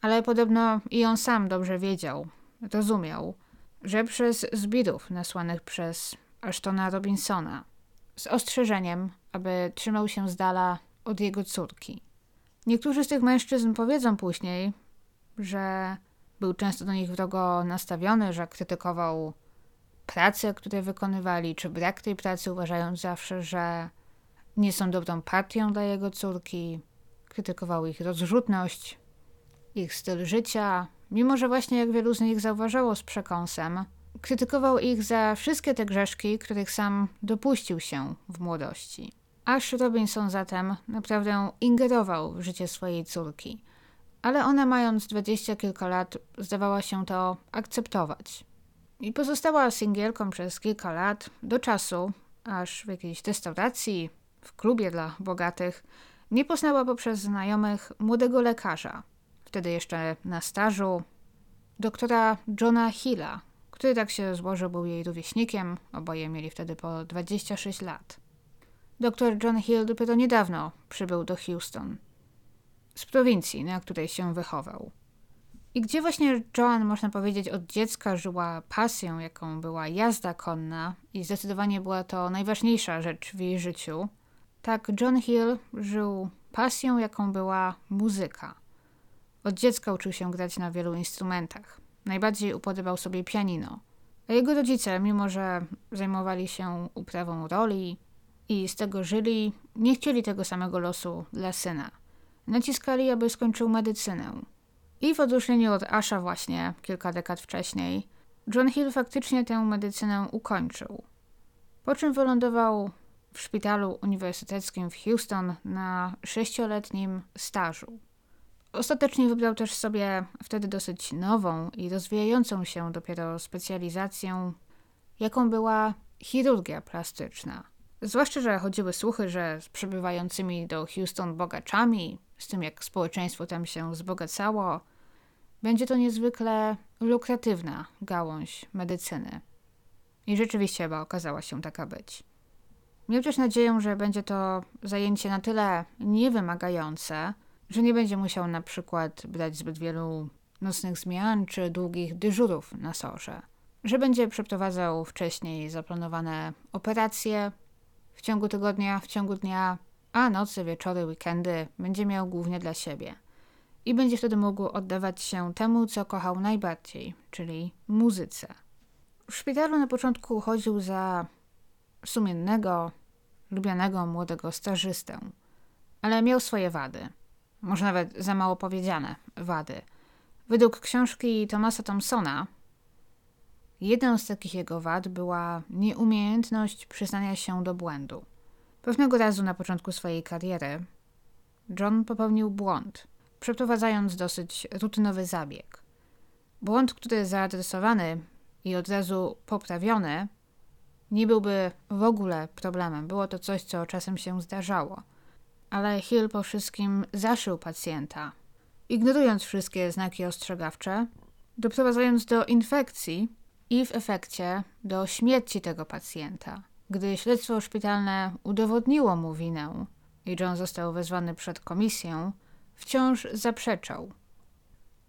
ale 0.00 0.22
podobno 0.22 0.80
i 0.90 1.04
on 1.04 1.16
sam 1.16 1.48
dobrze 1.48 1.78
wiedział, 1.78 2.26
rozumiał, 2.72 3.34
że 3.82 4.04
przez 4.04 4.46
zbirów 4.52 5.10
nasłanych 5.10 5.60
przez 5.60 6.16
Ashtona 6.40 6.90
Robinsona, 6.90 7.64
z 8.16 8.26
ostrzeżeniem, 8.26 9.10
aby 9.32 9.72
trzymał 9.74 10.08
się 10.08 10.28
z 10.28 10.36
dala 10.36 10.78
od 11.04 11.20
jego 11.20 11.44
córki. 11.44 12.00
Niektórzy 12.66 13.04
z 13.04 13.08
tych 13.08 13.22
mężczyzn 13.22 13.72
powiedzą 13.72 14.16
później, 14.16 14.72
że 15.38 15.96
był 16.40 16.54
często 16.54 16.84
do 16.84 16.92
nich 16.92 17.10
wrogo 17.10 17.64
nastawiony, 17.64 18.32
że 18.32 18.46
krytykował 18.46 19.32
pracę, 20.06 20.54
które 20.54 20.82
wykonywali, 20.82 21.54
czy 21.54 21.70
brak 21.70 22.02
tej 22.02 22.16
pracy, 22.16 22.52
uważając 22.52 23.00
zawsze, 23.00 23.42
że 23.42 23.90
nie 24.56 24.72
są 24.72 24.90
dobrą 24.90 25.22
partią 25.22 25.72
dla 25.72 25.82
jego 25.82 26.10
córki. 26.10 26.80
Krytykował 27.28 27.86
ich 27.86 28.00
rozrzutność, 28.00 28.98
ich 29.74 29.94
styl 29.94 30.24
życia, 30.24 30.86
mimo 31.10 31.36
że 31.36 31.48
właśnie 31.48 31.78
jak 31.78 31.92
wielu 31.92 32.14
z 32.14 32.20
nich 32.20 32.40
zauważało 32.40 32.94
z 32.94 33.02
przekąsem, 33.02 33.84
krytykował 34.20 34.78
ich 34.78 35.02
za 35.02 35.34
wszystkie 35.34 35.74
te 35.74 35.86
grzeszki, 35.86 36.38
których 36.38 36.70
sam 36.70 37.08
dopuścił 37.22 37.80
się 37.80 38.14
w 38.28 38.40
młodości. 38.40 39.12
Ash 39.44 39.72
Robinson 39.72 40.30
zatem 40.30 40.76
naprawdę 40.88 41.50
ingerował 41.60 42.32
w 42.32 42.40
życie 42.40 42.68
swojej 42.68 43.04
córki, 43.04 43.62
ale 44.22 44.44
ona 44.44 44.66
mając 44.66 45.06
dwadzieścia 45.06 45.56
kilka 45.56 45.88
lat 45.88 46.18
zdawała 46.38 46.82
się 46.82 47.06
to 47.06 47.36
akceptować. 47.52 48.44
I 49.00 49.12
pozostała 49.12 49.70
singielką 49.70 50.30
przez 50.30 50.60
kilka 50.60 50.92
lat, 50.92 51.30
do 51.42 51.58
czasu, 51.58 52.12
aż 52.44 52.84
w 52.84 52.88
jakiejś 52.88 53.24
restauracji, 53.26 54.10
w 54.40 54.56
klubie 54.56 54.90
dla 54.90 55.16
bogatych, 55.20 55.82
nie 56.30 56.44
poznała 56.44 56.84
poprzez 56.84 57.20
znajomych 57.20 57.92
młodego 57.98 58.40
lekarza, 58.40 59.02
wtedy 59.44 59.70
jeszcze 59.70 60.16
na 60.24 60.40
stażu, 60.40 61.02
doktora 61.78 62.36
Johna 62.60 62.90
Hilla, 62.90 63.40
który 63.70 63.94
tak 63.94 64.10
się 64.10 64.34
złożył 64.34 64.70
był 64.70 64.86
jej 64.86 65.04
rówieśnikiem, 65.04 65.76
oboje 65.92 66.28
mieli 66.28 66.50
wtedy 66.50 66.76
po 66.76 67.04
26 67.04 67.82
lat. 67.82 68.16
Dr 69.00 69.44
John 69.44 69.62
Hill 69.62 69.86
dopiero 69.86 70.14
niedawno 70.14 70.72
przybył 70.88 71.24
do 71.24 71.36
Houston, 71.36 71.96
z 72.94 73.06
prowincji, 73.06 73.64
na 73.64 73.80
której 73.80 74.08
się 74.08 74.34
wychował. 74.34 74.90
I 75.74 75.80
gdzie 75.80 76.00
właśnie 76.00 76.42
Joan, 76.58 76.84
można 76.84 77.10
powiedzieć, 77.10 77.48
od 77.48 77.66
dziecka 77.66 78.16
żyła 78.16 78.62
pasją, 78.68 79.18
jaką 79.18 79.60
była 79.60 79.88
jazda 79.88 80.34
konna, 80.34 80.94
i 81.14 81.24
zdecydowanie 81.24 81.80
była 81.80 82.04
to 82.04 82.30
najważniejsza 82.30 83.02
rzecz 83.02 83.32
w 83.34 83.40
jej 83.40 83.58
życiu, 83.58 84.08
tak 84.62 84.92
John 85.00 85.22
Hill 85.22 85.58
żył 85.74 86.28
pasją, 86.52 86.98
jaką 86.98 87.32
była 87.32 87.74
muzyka. 87.90 88.54
Od 89.44 89.54
dziecka 89.54 89.92
uczył 89.92 90.12
się 90.12 90.30
grać 90.30 90.58
na 90.58 90.70
wielu 90.70 90.94
instrumentach. 90.94 91.80
Najbardziej 92.04 92.54
upodobał 92.54 92.96
sobie 92.96 93.24
pianino. 93.24 93.80
A 94.28 94.32
jego 94.32 94.54
rodzice, 94.54 95.00
mimo 95.00 95.28
że 95.28 95.66
zajmowali 95.92 96.48
się 96.48 96.88
uprawą 96.94 97.48
roli 97.48 97.98
i 98.48 98.68
z 98.68 98.76
tego 98.76 99.04
żyli, 99.04 99.52
nie 99.76 99.94
chcieli 99.94 100.22
tego 100.22 100.44
samego 100.44 100.78
losu 100.78 101.24
dla 101.32 101.52
syna. 101.52 101.99
Naciskali, 102.46 103.10
aby 103.10 103.30
skończył 103.30 103.68
medycynę. 103.68 104.32
I 105.00 105.14
w 105.14 105.20
odróżnieniu 105.20 105.72
od 105.72 105.82
Asha 105.82 106.20
właśnie 106.20 106.74
kilka 106.82 107.12
dekad 107.12 107.40
wcześniej, 107.40 108.08
John 108.54 108.70
Hill 108.70 108.92
faktycznie 108.92 109.44
tę 109.44 109.64
medycynę 109.64 110.28
ukończył. 110.32 111.02
Po 111.84 111.94
czym 111.94 112.12
wylądował 112.12 112.90
w 113.32 113.40
szpitalu 113.40 113.98
uniwersyteckim 114.02 114.90
w 114.90 114.96
Houston 115.04 115.54
na 115.64 116.16
sześcioletnim 116.26 117.22
stażu. 117.38 117.98
Ostatecznie 118.72 119.28
wybrał 119.28 119.54
też 119.54 119.74
sobie 119.74 120.24
wtedy 120.42 120.68
dosyć 120.68 121.12
nową 121.12 121.70
i 121.70 121.88
rozwijającą 121.88 122.64
się 122.64 122.92
dopiero 122.92 123.38
specjalizację, 123.38 124.52
jaką 125.20 125.50
była 125.50 125.94
chirurgia 126.22 126.80
plastyczna. 126.80 127.64
Zwłaszcza, 128.02 128.40
że 128.40 128.58
chodziły 128.58 128.92
słuchy, 128.92 129.28
że 129.28 129.60
z 129.60 129.68
przybywającymi 129.68 130.66
do 130.66 130.86
Houston 130.94 131.36
bogaczami, 131.36 132.18
z 132.40 132.48
tym 132.48 132.62
jak 132.62 132.84
społeczeństwo 132.84 133.46
tam 133.46 133.66
się 133.66 133.90
wzbogacało, 133.90 134.80
będzie 135.62 135.86
to 135.86 135.96
niezwykle 135.96 136.76
lukratywna 137.00 137.86
gałąź 138.02 138.66
medycyny. 138.72 139.40
I 140.26 140.36
rzeczywiście 140.36 140.84
chyba 140.84 141.00
okazała 141.00 141.42
się 141.42 141.62
taka 141.62 141.86
być. 141.86 142.22
Miał 143.08 143.22
też 143.22 143.36
nadzieję, 143.36 143.80
że 143.80 143.96
będzie 143.96 144.22
to 144.22 144.62
zajęcie 144.82 145.30
na 145.30 145.40
tyle 145.40 145.84
niewymagające, 146.00 147.34
że 147.70 147.82
nie 147.82 147.94
będzie 147.94 148.16
musiał 148.16 148.46
na 148.48 148.62
przykład 148.62 149.22
brać 149.26 149.56
zbyt 149.56 149.78
wielu 149.78 150.28
nocnych 150.60 150.98
zmian 150.98 151.46
czy 151.46 151.70
długich 151.70 152.18
dyżurów 152.18 152.72
na 152.72 152.94
sorze, 152.94 153.42
że 153.84 153.98
będzie 153.98 154.28
przeprowadzał 154.28 155.04
wcześniej 155.04 155.70
zaplanowane 155.70 156.52
operacje 156.72 157.52
w 158.14 158.22
ciągu 158.22 158.48
tygodnia, 158.48 159.00
w 159.00 159.06
ciągu 159.06 159.34
dnia, 159.34 159.78
a 160.12 160.30
noce, 160.30 160.64
wieczory, 160.64 161.06
weekendy 161.06 161.66
będzie 161.78 162.06
miał 162.06 162.26
głównie 162.26 162.58
dla 162.58 162.74
siebie. 162.74 163.14
I 163.84 163.94
będzie 163.94 164.16
wtedy 164.16 164.36
mógł 164.36 164.66
oddawać 164.66 165.22
się 165.22 165.54
temu, 165.54 165.86
co 165.86 166.04
kochał 166.04 166.40
najbardziej, 166.40 167.14
czyli 167.30 167.72
muzyce. 167.88 168.54
W 169.30 169.34
szpitalu 169.34 169.78
na 169.78 169.86
początku 169.86 170.40
chodził 170.40 170.80
za 170.80 171.26
sumiennego, 172.06 172.90
lubianego 173.50 174.06
młodego 174.06 174.52
stażystę, 174.52 175.18
ale 176.02 176.22
miał 176.22 176.40
swoje 176.40 176.70
wady– 176.70 177.08
może 177.62 177.84
nawet 177.84 178.14
za 178.18 178.34
mało 178.34 178.56
powiedziane, 178.56 179.16
wady. 179.36 179.82
Według 180.48 180.80
książki 180.80 181.46
Thomasa 181.46 181.82
Thompsona, 181.82 182.46
jedną 183.80 184.18
z 184.18 184.26
takich 184.26 184.54
jego 184.54 184.80
wad 184.80 185.08
była 185.08 185.62
nieumiejętność 185.70 186.86
przyznania 186.86 187.36
się 187.36 187.64
do 187.64 187.74
błędu. 187.74 188.24
Pewnego 188.82 189.18
razu 189.18 189.42
na 189.42 189.54
początku 189.54 189.92
swojej 189.92 190.22
kariery 190.22 190.84
John 191.80 192.04
popełnił 192.04 192.50
błąd, 192.50 193.06
przeprowadzając 193.40 194.16
dosyć 194.16 194.68
rutynowy 194.72 195.26
zabieg. 195.26 195.82
Błąd, 196.62 196.94
który 196.94 197.26
zaadresowany 197.26 198.20
i 198.64 198.76
od 198.76 198.88
razu 198.88 199.36
poprawiony, 199.46 200.28
nie 201.10 201.26
byłby 201.26 201.70
w 201.90 202.02
ogóle 202.02 202.48
problemem. 202.54 203.06
Było 203.06 203.28
to 203.28 203.38
coś, 203.38 203.62
co 203.62 203.86
czasem 203.86 204.18
się 204.18 204.42
zdarzało. 204.42 205.02
Ale 205.70 206.00
Hill 206.00 206.28
po 206.28 206.42
wszystkim 206.42 207.04
zaszył 207.12 207.58
pacjenta, 207.58 208.32
ignorując 208.88 209.42
wszystkie 209.42 209.92
znaki 209.92 210.24
ostrzegawcze, 210.24 211.06
doprowadzając 211.58 212.24
do 212.24 212.44
infekcji 212.44 213.32
i 213.70 213.86
w 213.86 213.94
efekcie 213.94 214.62
do 214.84 215.06
śmierci 215.06 215.60
tego 215.60 215.86
pacjenta. 215.86 216.69
Gdy 216.90 217.16
śledztwo 217.16 217.60
szpitalne 217.60 218.32
udowodniło 218.42 219.16
mu 219.16 219.34
winę 219.34 219.86
i 220.26 220.36
John 220.40 220.56
został 220.56 220.92
wezwany 220.92 221.34
przed 221.34 221.60
komisję, 221.60 222.32
wciąż 222.74 223.26
zaprzeczał. 223.32 224.12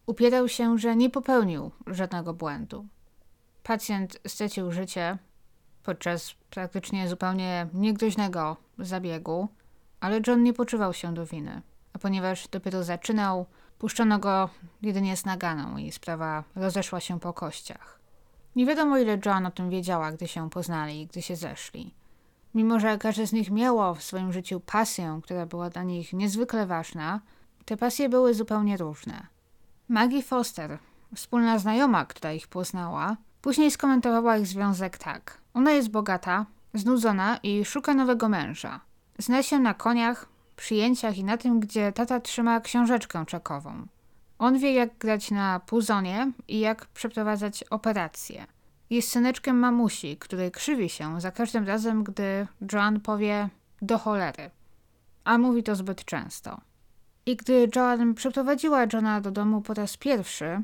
Upierał 0.05 0.47
się, 0.47 0.77
że 0.77 0.95
nie 0.95 1.09
popełnił 1.09 1.71
żadnego 1.87 2.33
błędu. 2.33 2.85
Pacjent 3.63 4.19
stracił 4.27 4.71
życie 4.71 5.17
podczas 5.83 6.35
praktycznie 6.49 7.09
zupełnie 7.09 7.67
niegroźnego 7.73 8.57
zabiegu, 8.79 9.47
ale 9.99 10.21
John 10.27 10.43
nie 10.43 10.53
poczuwał 10.53 10.93
się 10.93 11.13
do 11.13 11.25
winy, 11.25 11.61
a 11.93 11.99
ponieważ 11.99 12.47
dopiero 12.47 12.83
zaczynał, 12.83 13.45
puszczono 13.79 14.19
go 14.19 14.49
jedynie 14.81 15.17
z 15.17 15.25
naganą 15.25 15.77
i 15.77 15.91
sprawa 15.91 16.43
rozeszła 16.55 16.99
się 16.99 17.19
po 17.19 17.33
kościach. 17.33 18.00
Nie 18.55 18.65
wiadomo 18.65 18.97
ile 18.97 19.19
John 19.25 19.45
o 19.45 19.51
tym 19.51 19.69
wiedziała, 19.69 20.11
gdy 20.11 20.27
się 20.27 20.49
poznali 20.49 21.01
i 21.01 21.07
gdy 21.07 21.21
się 21.21 21.35
zeszli. 21.35 21.93
Mimo, 22.55 22.79
że 22.79 22.97
każdy 22.97 23.27
z 23.27 23.33
nich 23.33 23.51
miało 23.51 23.95
w 23.95 24.03
swoim 24.03 24.33
życiu 24.33 24.59
pasję, 24.59 25.19
która 25.23 25.45
była 25.45 25.69
dla 25.69 25.83
nich 25.83 26.13
niezwykle 26.13 26.65
ważna, 26.65 27.21
te 27.65 27.77
pasje 27.77 28.09
były 28.09 28.33
zupełnie 28.33 28.77
różne. 28.77 29.27
Maggie 29.89 30.23
Foster, 30.23 30.77
wspólna 31.15 31.59
znajoma, 31.59 32.05
która 32.05 32.33
ich 32.33 32.47
poznała, 32.47 33.17
później 33.41 33.71
skomentowała 33.71 34.37
ich 34.37 34.47
związek 34.47 34.97
tak. 34.97 35.37
Ona 35.53 35.71
jest 35.71 35.89
bogata, 35.89 36.45
znudzona 36.73 37.37
i 37.43 37.65
szuka 37.65 37.93
nowego 37.93 38.29
męża. 38.29 38.79
Zna 39.17 39.43
się 39.43 39.59
na 39.59 39.73
koniach, 39.73 40.29
przyjęciach 40.55 41.17
i 41.17 41.23
na 41.23 41.37
tym, 41.37 41.59
gdzie 41.59 41.91
tata 41.91 42.19
trzyma 42.19 42.61
książeczkę 42.61 43.25
czekową. 43.25 43.85
On 44.41 44.57
wie, 44.57 44.73
jak 44.73 44.97
grać 44.97 45.31
na 45.31 45.59
puzonie 45.59 46.31
i 46.47 46.59
jak 46.59 46.85
przeprowadzać 46.85 47.63
operacje. 47.63 48.45
Jest 48.89 49.09
syneczkiem 49.09 49.59
mamusi, 49.59 50.17
który 50.17 50.51
krzywi 50.51 50.89
się 50.89 51.21
za 51.21 51.31
każdym 51.31 51.67
razem, 51.67 52.03
gdy 52.03 52.47
Joan 52.73 52.99
powie 52.99 53.49
do 53.81 53.97
cholery. 53.97 54.49
A 55.23 55.37
mówi 55.37 55.63
to 55.63 55.75
zbyt 55.75 56.05
często. 56.05 56.61
I 57.25 57.35
gdy 57.35 57.69
Joan 57.75 58.13
przeprowadziła 58.13 58.85
Johna 58.93 59.21
do 59.21 59.31
domu 59.31 59.61
po 59.61 59.73
raz 59.73 59.97
pierwszy, 59.97 60.63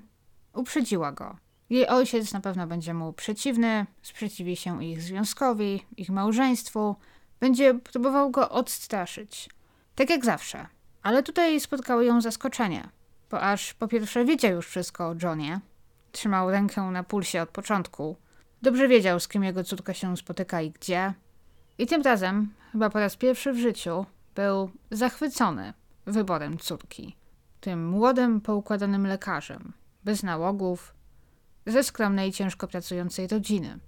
uprzedziła 0.53 1.11
go. 1.11 1.37
Jej 1.69 1.87
ojciec 1.87 2.33
na 2.33 2.39
pewno 2.41 2.67
będzie 2.67 2.93
mu 2.93 3.13
przeciwny, 3.13 3.85
sprzeciwi 4.01 4.55
się 4.55 4.83
ich 4.83 5.01
związkowi, 5.01 5.85
ich 5.97 6.09
małżeństwu, 6.09 6.95
będzie 7.39 7.73
próbował 7.73 8.31
go 8.31 8.49
odstraszyć. 8.49 9.49
Tak 9.95 10.09
jak 10.09 10.25
zawsze. 10.25 10.67
Ale 11.03 11.23
tutaj 11.23 11.59
spotkało 11.59 12.01
ją 12.01 12.21
zaskoczenie, 12.21 12.89
bo 13.31 13.41
aż 13.41 13.73
po 13.73 13.87
pierwsze 13.87 14.25
wiedział 14.25 14.51
już 14.51 14.67
wszystko 14.67 15.07
o 15.07 15.15
Johnie, 15.23 15.59
trzymał 16.11 16.51
rękę 16.51 16.81
na 16.81 17.03
pulsie 17.03 17.41
od 17.41 17.49
początku, 17.49 18.15
dobrze 18.61 18.87
wiedział 18.87 19.19
z 19.19 19.27
kim 19.27 19.43
jego 19.43 19.63
córka 19.63 19.93
się 19.93 20.17
spotyka 20.17 20.61
i 20.61 20.71
gdzie. 20.71 21.13
I 21.77 21.87
tym 21.87 22.01
razem, 22.01 22.53
chyba 22.71 22.89
po 22.89 22.99
raz 22.99 23.15
pierwszy 23.15 23.53
w 23.53 23.57
życiu, 23.57 24.05
był 24.35 24.71
zachwycony 24.91 25.73
wyborem 26.05 26.57
córki. 26.57 27.15
Tym 27.59 27.87
młodym, 27.87 28.41
poukładanym 28.41 29.07
lekarzem, 29.07 29.73
bez 30.03 30.23
nałogów, 30.23 30.95
ze 31.65 31.83
skromnej, 31.83 32.31
ciężko 32.31 32.67
pracującej 32.67 33.27
rodziny. 33.27 33.79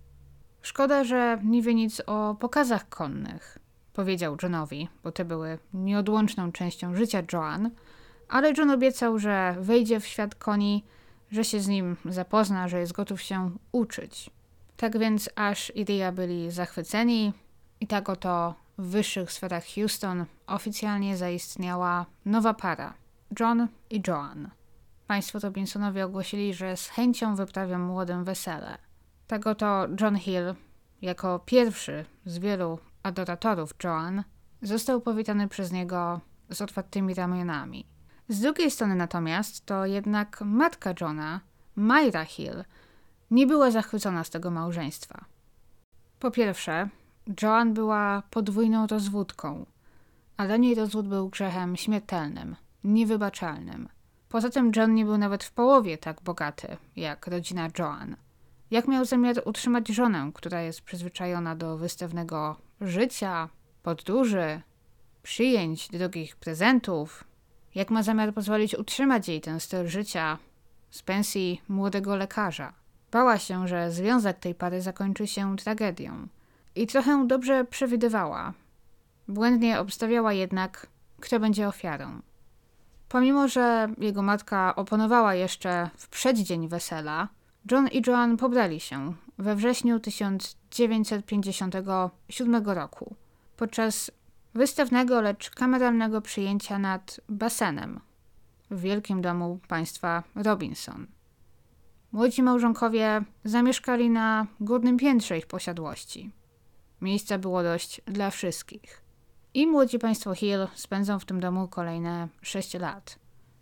Szkoda, 0.62 1.04
że 1.04 1.40
nie 1.44 1.62
wie 1.62 1.76
nic 1.76 2.02
o 2.06 2.36
pokazach 2.40 2.90
konnych, 2.90 3.58
powiedział 3.94 4.38
Johnowi, 4.44 4.90
bo 5.04 5.12
te 5.12 5.26
były 5.26 5.60
nieodłączną 5.74 6.52
częścią 6.52 6.96
życia 6.96 7.24
Joan, 7.34 7.72
ale 8.30 8.54
John 8.58 8.72
obiecał, 8.72 9.20
że 9.20 9.56
wejdzie 9.60 10.00
w 10.00 10.08
świat 10.08 10.36
koni, 10.36 10.86
że 11.32 11.44
się 11.44 11.60
z 11.60 11.68
nim 11.68 11.98
zapozna, 12.06 12.68
że 12.68 12.80
jest 12.80 12.94
gotów 12.94 13.22
się 13.22 13.52
uczyć. 13.72 14.30
Tak 14.78 14.98
więc 14.98 15.30
Ash 15.36 15.72
i 15.76 15.86
Ria 15.86 16.12
byli 16.12 16.52
zachwyceni 16.52 17.34
i 17.80 17.88
tak 17.88 18.10
oto 18.10 18.56
w 18.78 18.86
wyższych 18.88 19.32
sferach 19.32 19.64
Houston 19.76 20.26
oficjalnie 20.48 21.18
zaistniała 21.18 22.06
nowa 22.26 22.54
para 22.54 22.94
John 23.40 23.68
i 23.90 24.02
Joan. 24.08 24.50
Państwo 25.08 25.40
Robinsonowie 25.40 26.06
ogłosili, 26.06 26.54
że 26.54 26.78
z 26.78 26.88
chęcią 26.88 27.36
wyprawią 27.36 27.80
młodym 27.80 28.24
wesele. 28.24 28.78
Tak 29.28 29.48
oto 29.48 29.88
John 30.02 30.16
Hill, 30.16 30.56
jako 31.02 31.40
pierwszy 31.40 32.06
z 32.26 32.40
wielu 32.40 32.80
adoratorów 33.04 33.74
Joan, 33.84 34.24
został 34.62 35.02
powitany 35.02 35.48
przez 35.48 35.72
niego 35.72 36.22
z 36.50 36.62
otwartymi 36.62 37.14
ramionami. 37.14 37.86
Z 38.30 38.40
drugiej 38.40 38.72
strony 38.72 38.96
natomiast 38.96 39.66
to 39.66 39.86
jednak 39.86 40.42
matka 40.42 40.94
Johna, 41.02 41.42
Myra 41.76 42.26
Hill, 42.26 42.64
nie 43.32 43.48
była 43.48 43.72
zachwycona 43.72 44.24
z 44.24 44.30
tego 44.30 44.52
małżeństwa. 44.52 45.26
Po 46.20 46.32
pierwsze, 46.32 46.90
Joan 47.42 47.74
była 47.74 48.24
podwójną 48.30 48.88
rozwódką, 48.88 49.66
a 50.38 50.46
dla 50.46 50.58
niej 50.58 50.76
rozwód 50.76 51.08
był 51.08 51.30
grzechem 51.30 51.76
śmiertelnym, 51.76 52.56
niewybaczalnym. 52.84 53.90
Poza 54.30 54.50
tym 54.50 54.72
John 54.76 54.94
nie 54.94 55.06
był 55.06 55.18
nawet 55.18 55.44
w 55.44 55.52
połowie 55.52 55.98
tak 55.98 56.22
bogaty 56.22 56.78
jak 56.96 57.28
rodzina 57.28 57.68
Joan. 57.80 58.16
Jak 58.72 58.88
miał 58.88 59.06
zamiar 59.06 59.42
utrzymać 59.46 59.88
żonę, 59.88 60.32
która 60.34 60.62
jest 60.62 60.82
przyzwyczajona 60.82 61.56
do 61.56 61.78
wystawnego 61.78 62.56
życia, 62.82 63.50
podróży, 63.84 64.62
przyjęć, 65.24 65.88
drogich 65.88 66.36
prezentów? 66.36 67.29
Jak 67.76 67.90
ma 67.90 68.04
zamiar 68.04 68.34
pozwolić 68.34 68.76
utrzymać 68.76 69.28
jej 69.28 69.42
ten 69.42 69.60
styl 69.60 69.88
życia 69.88 70.38
z 70.90 71.02
pensji 71.02 71.62
młodego 71.68 72.16
lekarza? 72.16 72.74
Bała 73.12 73.38
się, 73.38 73.68
że 73.68 73.92
związek 73.92 74.40
tej 74.40 74.56
pary 74.56 74.82
zakończy 74.82 75.28
się 75.28 75.58
tragedią. 75.58 76.28
I 76.76 76.88
trochę 76.88 77.28
dobrze 77.28 77.66
przewidywała. 77.66 78.54
Błędnie 79.28 79.80
obstawiała 79.80 80.34
jednak, 80.34 80.88
kto 81.20 81.40
będzie 81.40 81.68
ofiarą. 81.68 82.22
Pomimo, 83.10 83.48
że 83.48 83.90
jego 83.98 84.22
matka 84.22 84.76
oponowała 84.76 85.36
jeszcze 85.36 85.90
w 85.98 86.08
przeddzień 86.08 86.68
wesela, 86.68 87.28
John 87.72 87.88
i 87.88 88.02
Joan 88.08 88.38
pobrali 88.38 88.80
się 88.80 89.14
we 89.38 89.56
wrześniu 89.56 90.00
1957 90.00 92.66
roku 92.66 93.16
podczas 93.60 94.12
wystawnego, 94.60 95.22
lecz 95.22 95.50
kameralnego 95.50 96.22
przyjęcia 96.22 96.80
nad 96.80 97.22
basenem 97.30 98.00
w 98.72 98.82
wielkim 98.82 99.22
domu 99.22 99.60
państwa 99.68 100.24
Robinson. 100.36 101.08
Młodzi 102.12 102.44
małżonkowie 102.44 103.22
zamieszkali 103.44 104.10
na 104.10 104.48
górnym 104.60 104.98
piętrze 104.98 105.38
ich 105.38 105.48
posiadłości. 105.48 106.32
Miejsca 107.02 107.38
było 107.38 107.64
dość 107.64 108.02
dla 108.06 108.30
wszystkich. 108.30 109.02
I 109.54 109.68
młodzi 109.68 110.00
państwo 110.00 110.36
Hill 110.36 110.68
spędzą 110.76 111.20
w 111.20 111.26
tym 111.26 111.40
domu 111.40 111.68
kolejne 111.68 112.28
6 112.42 112.74
lat. 112.74 113.20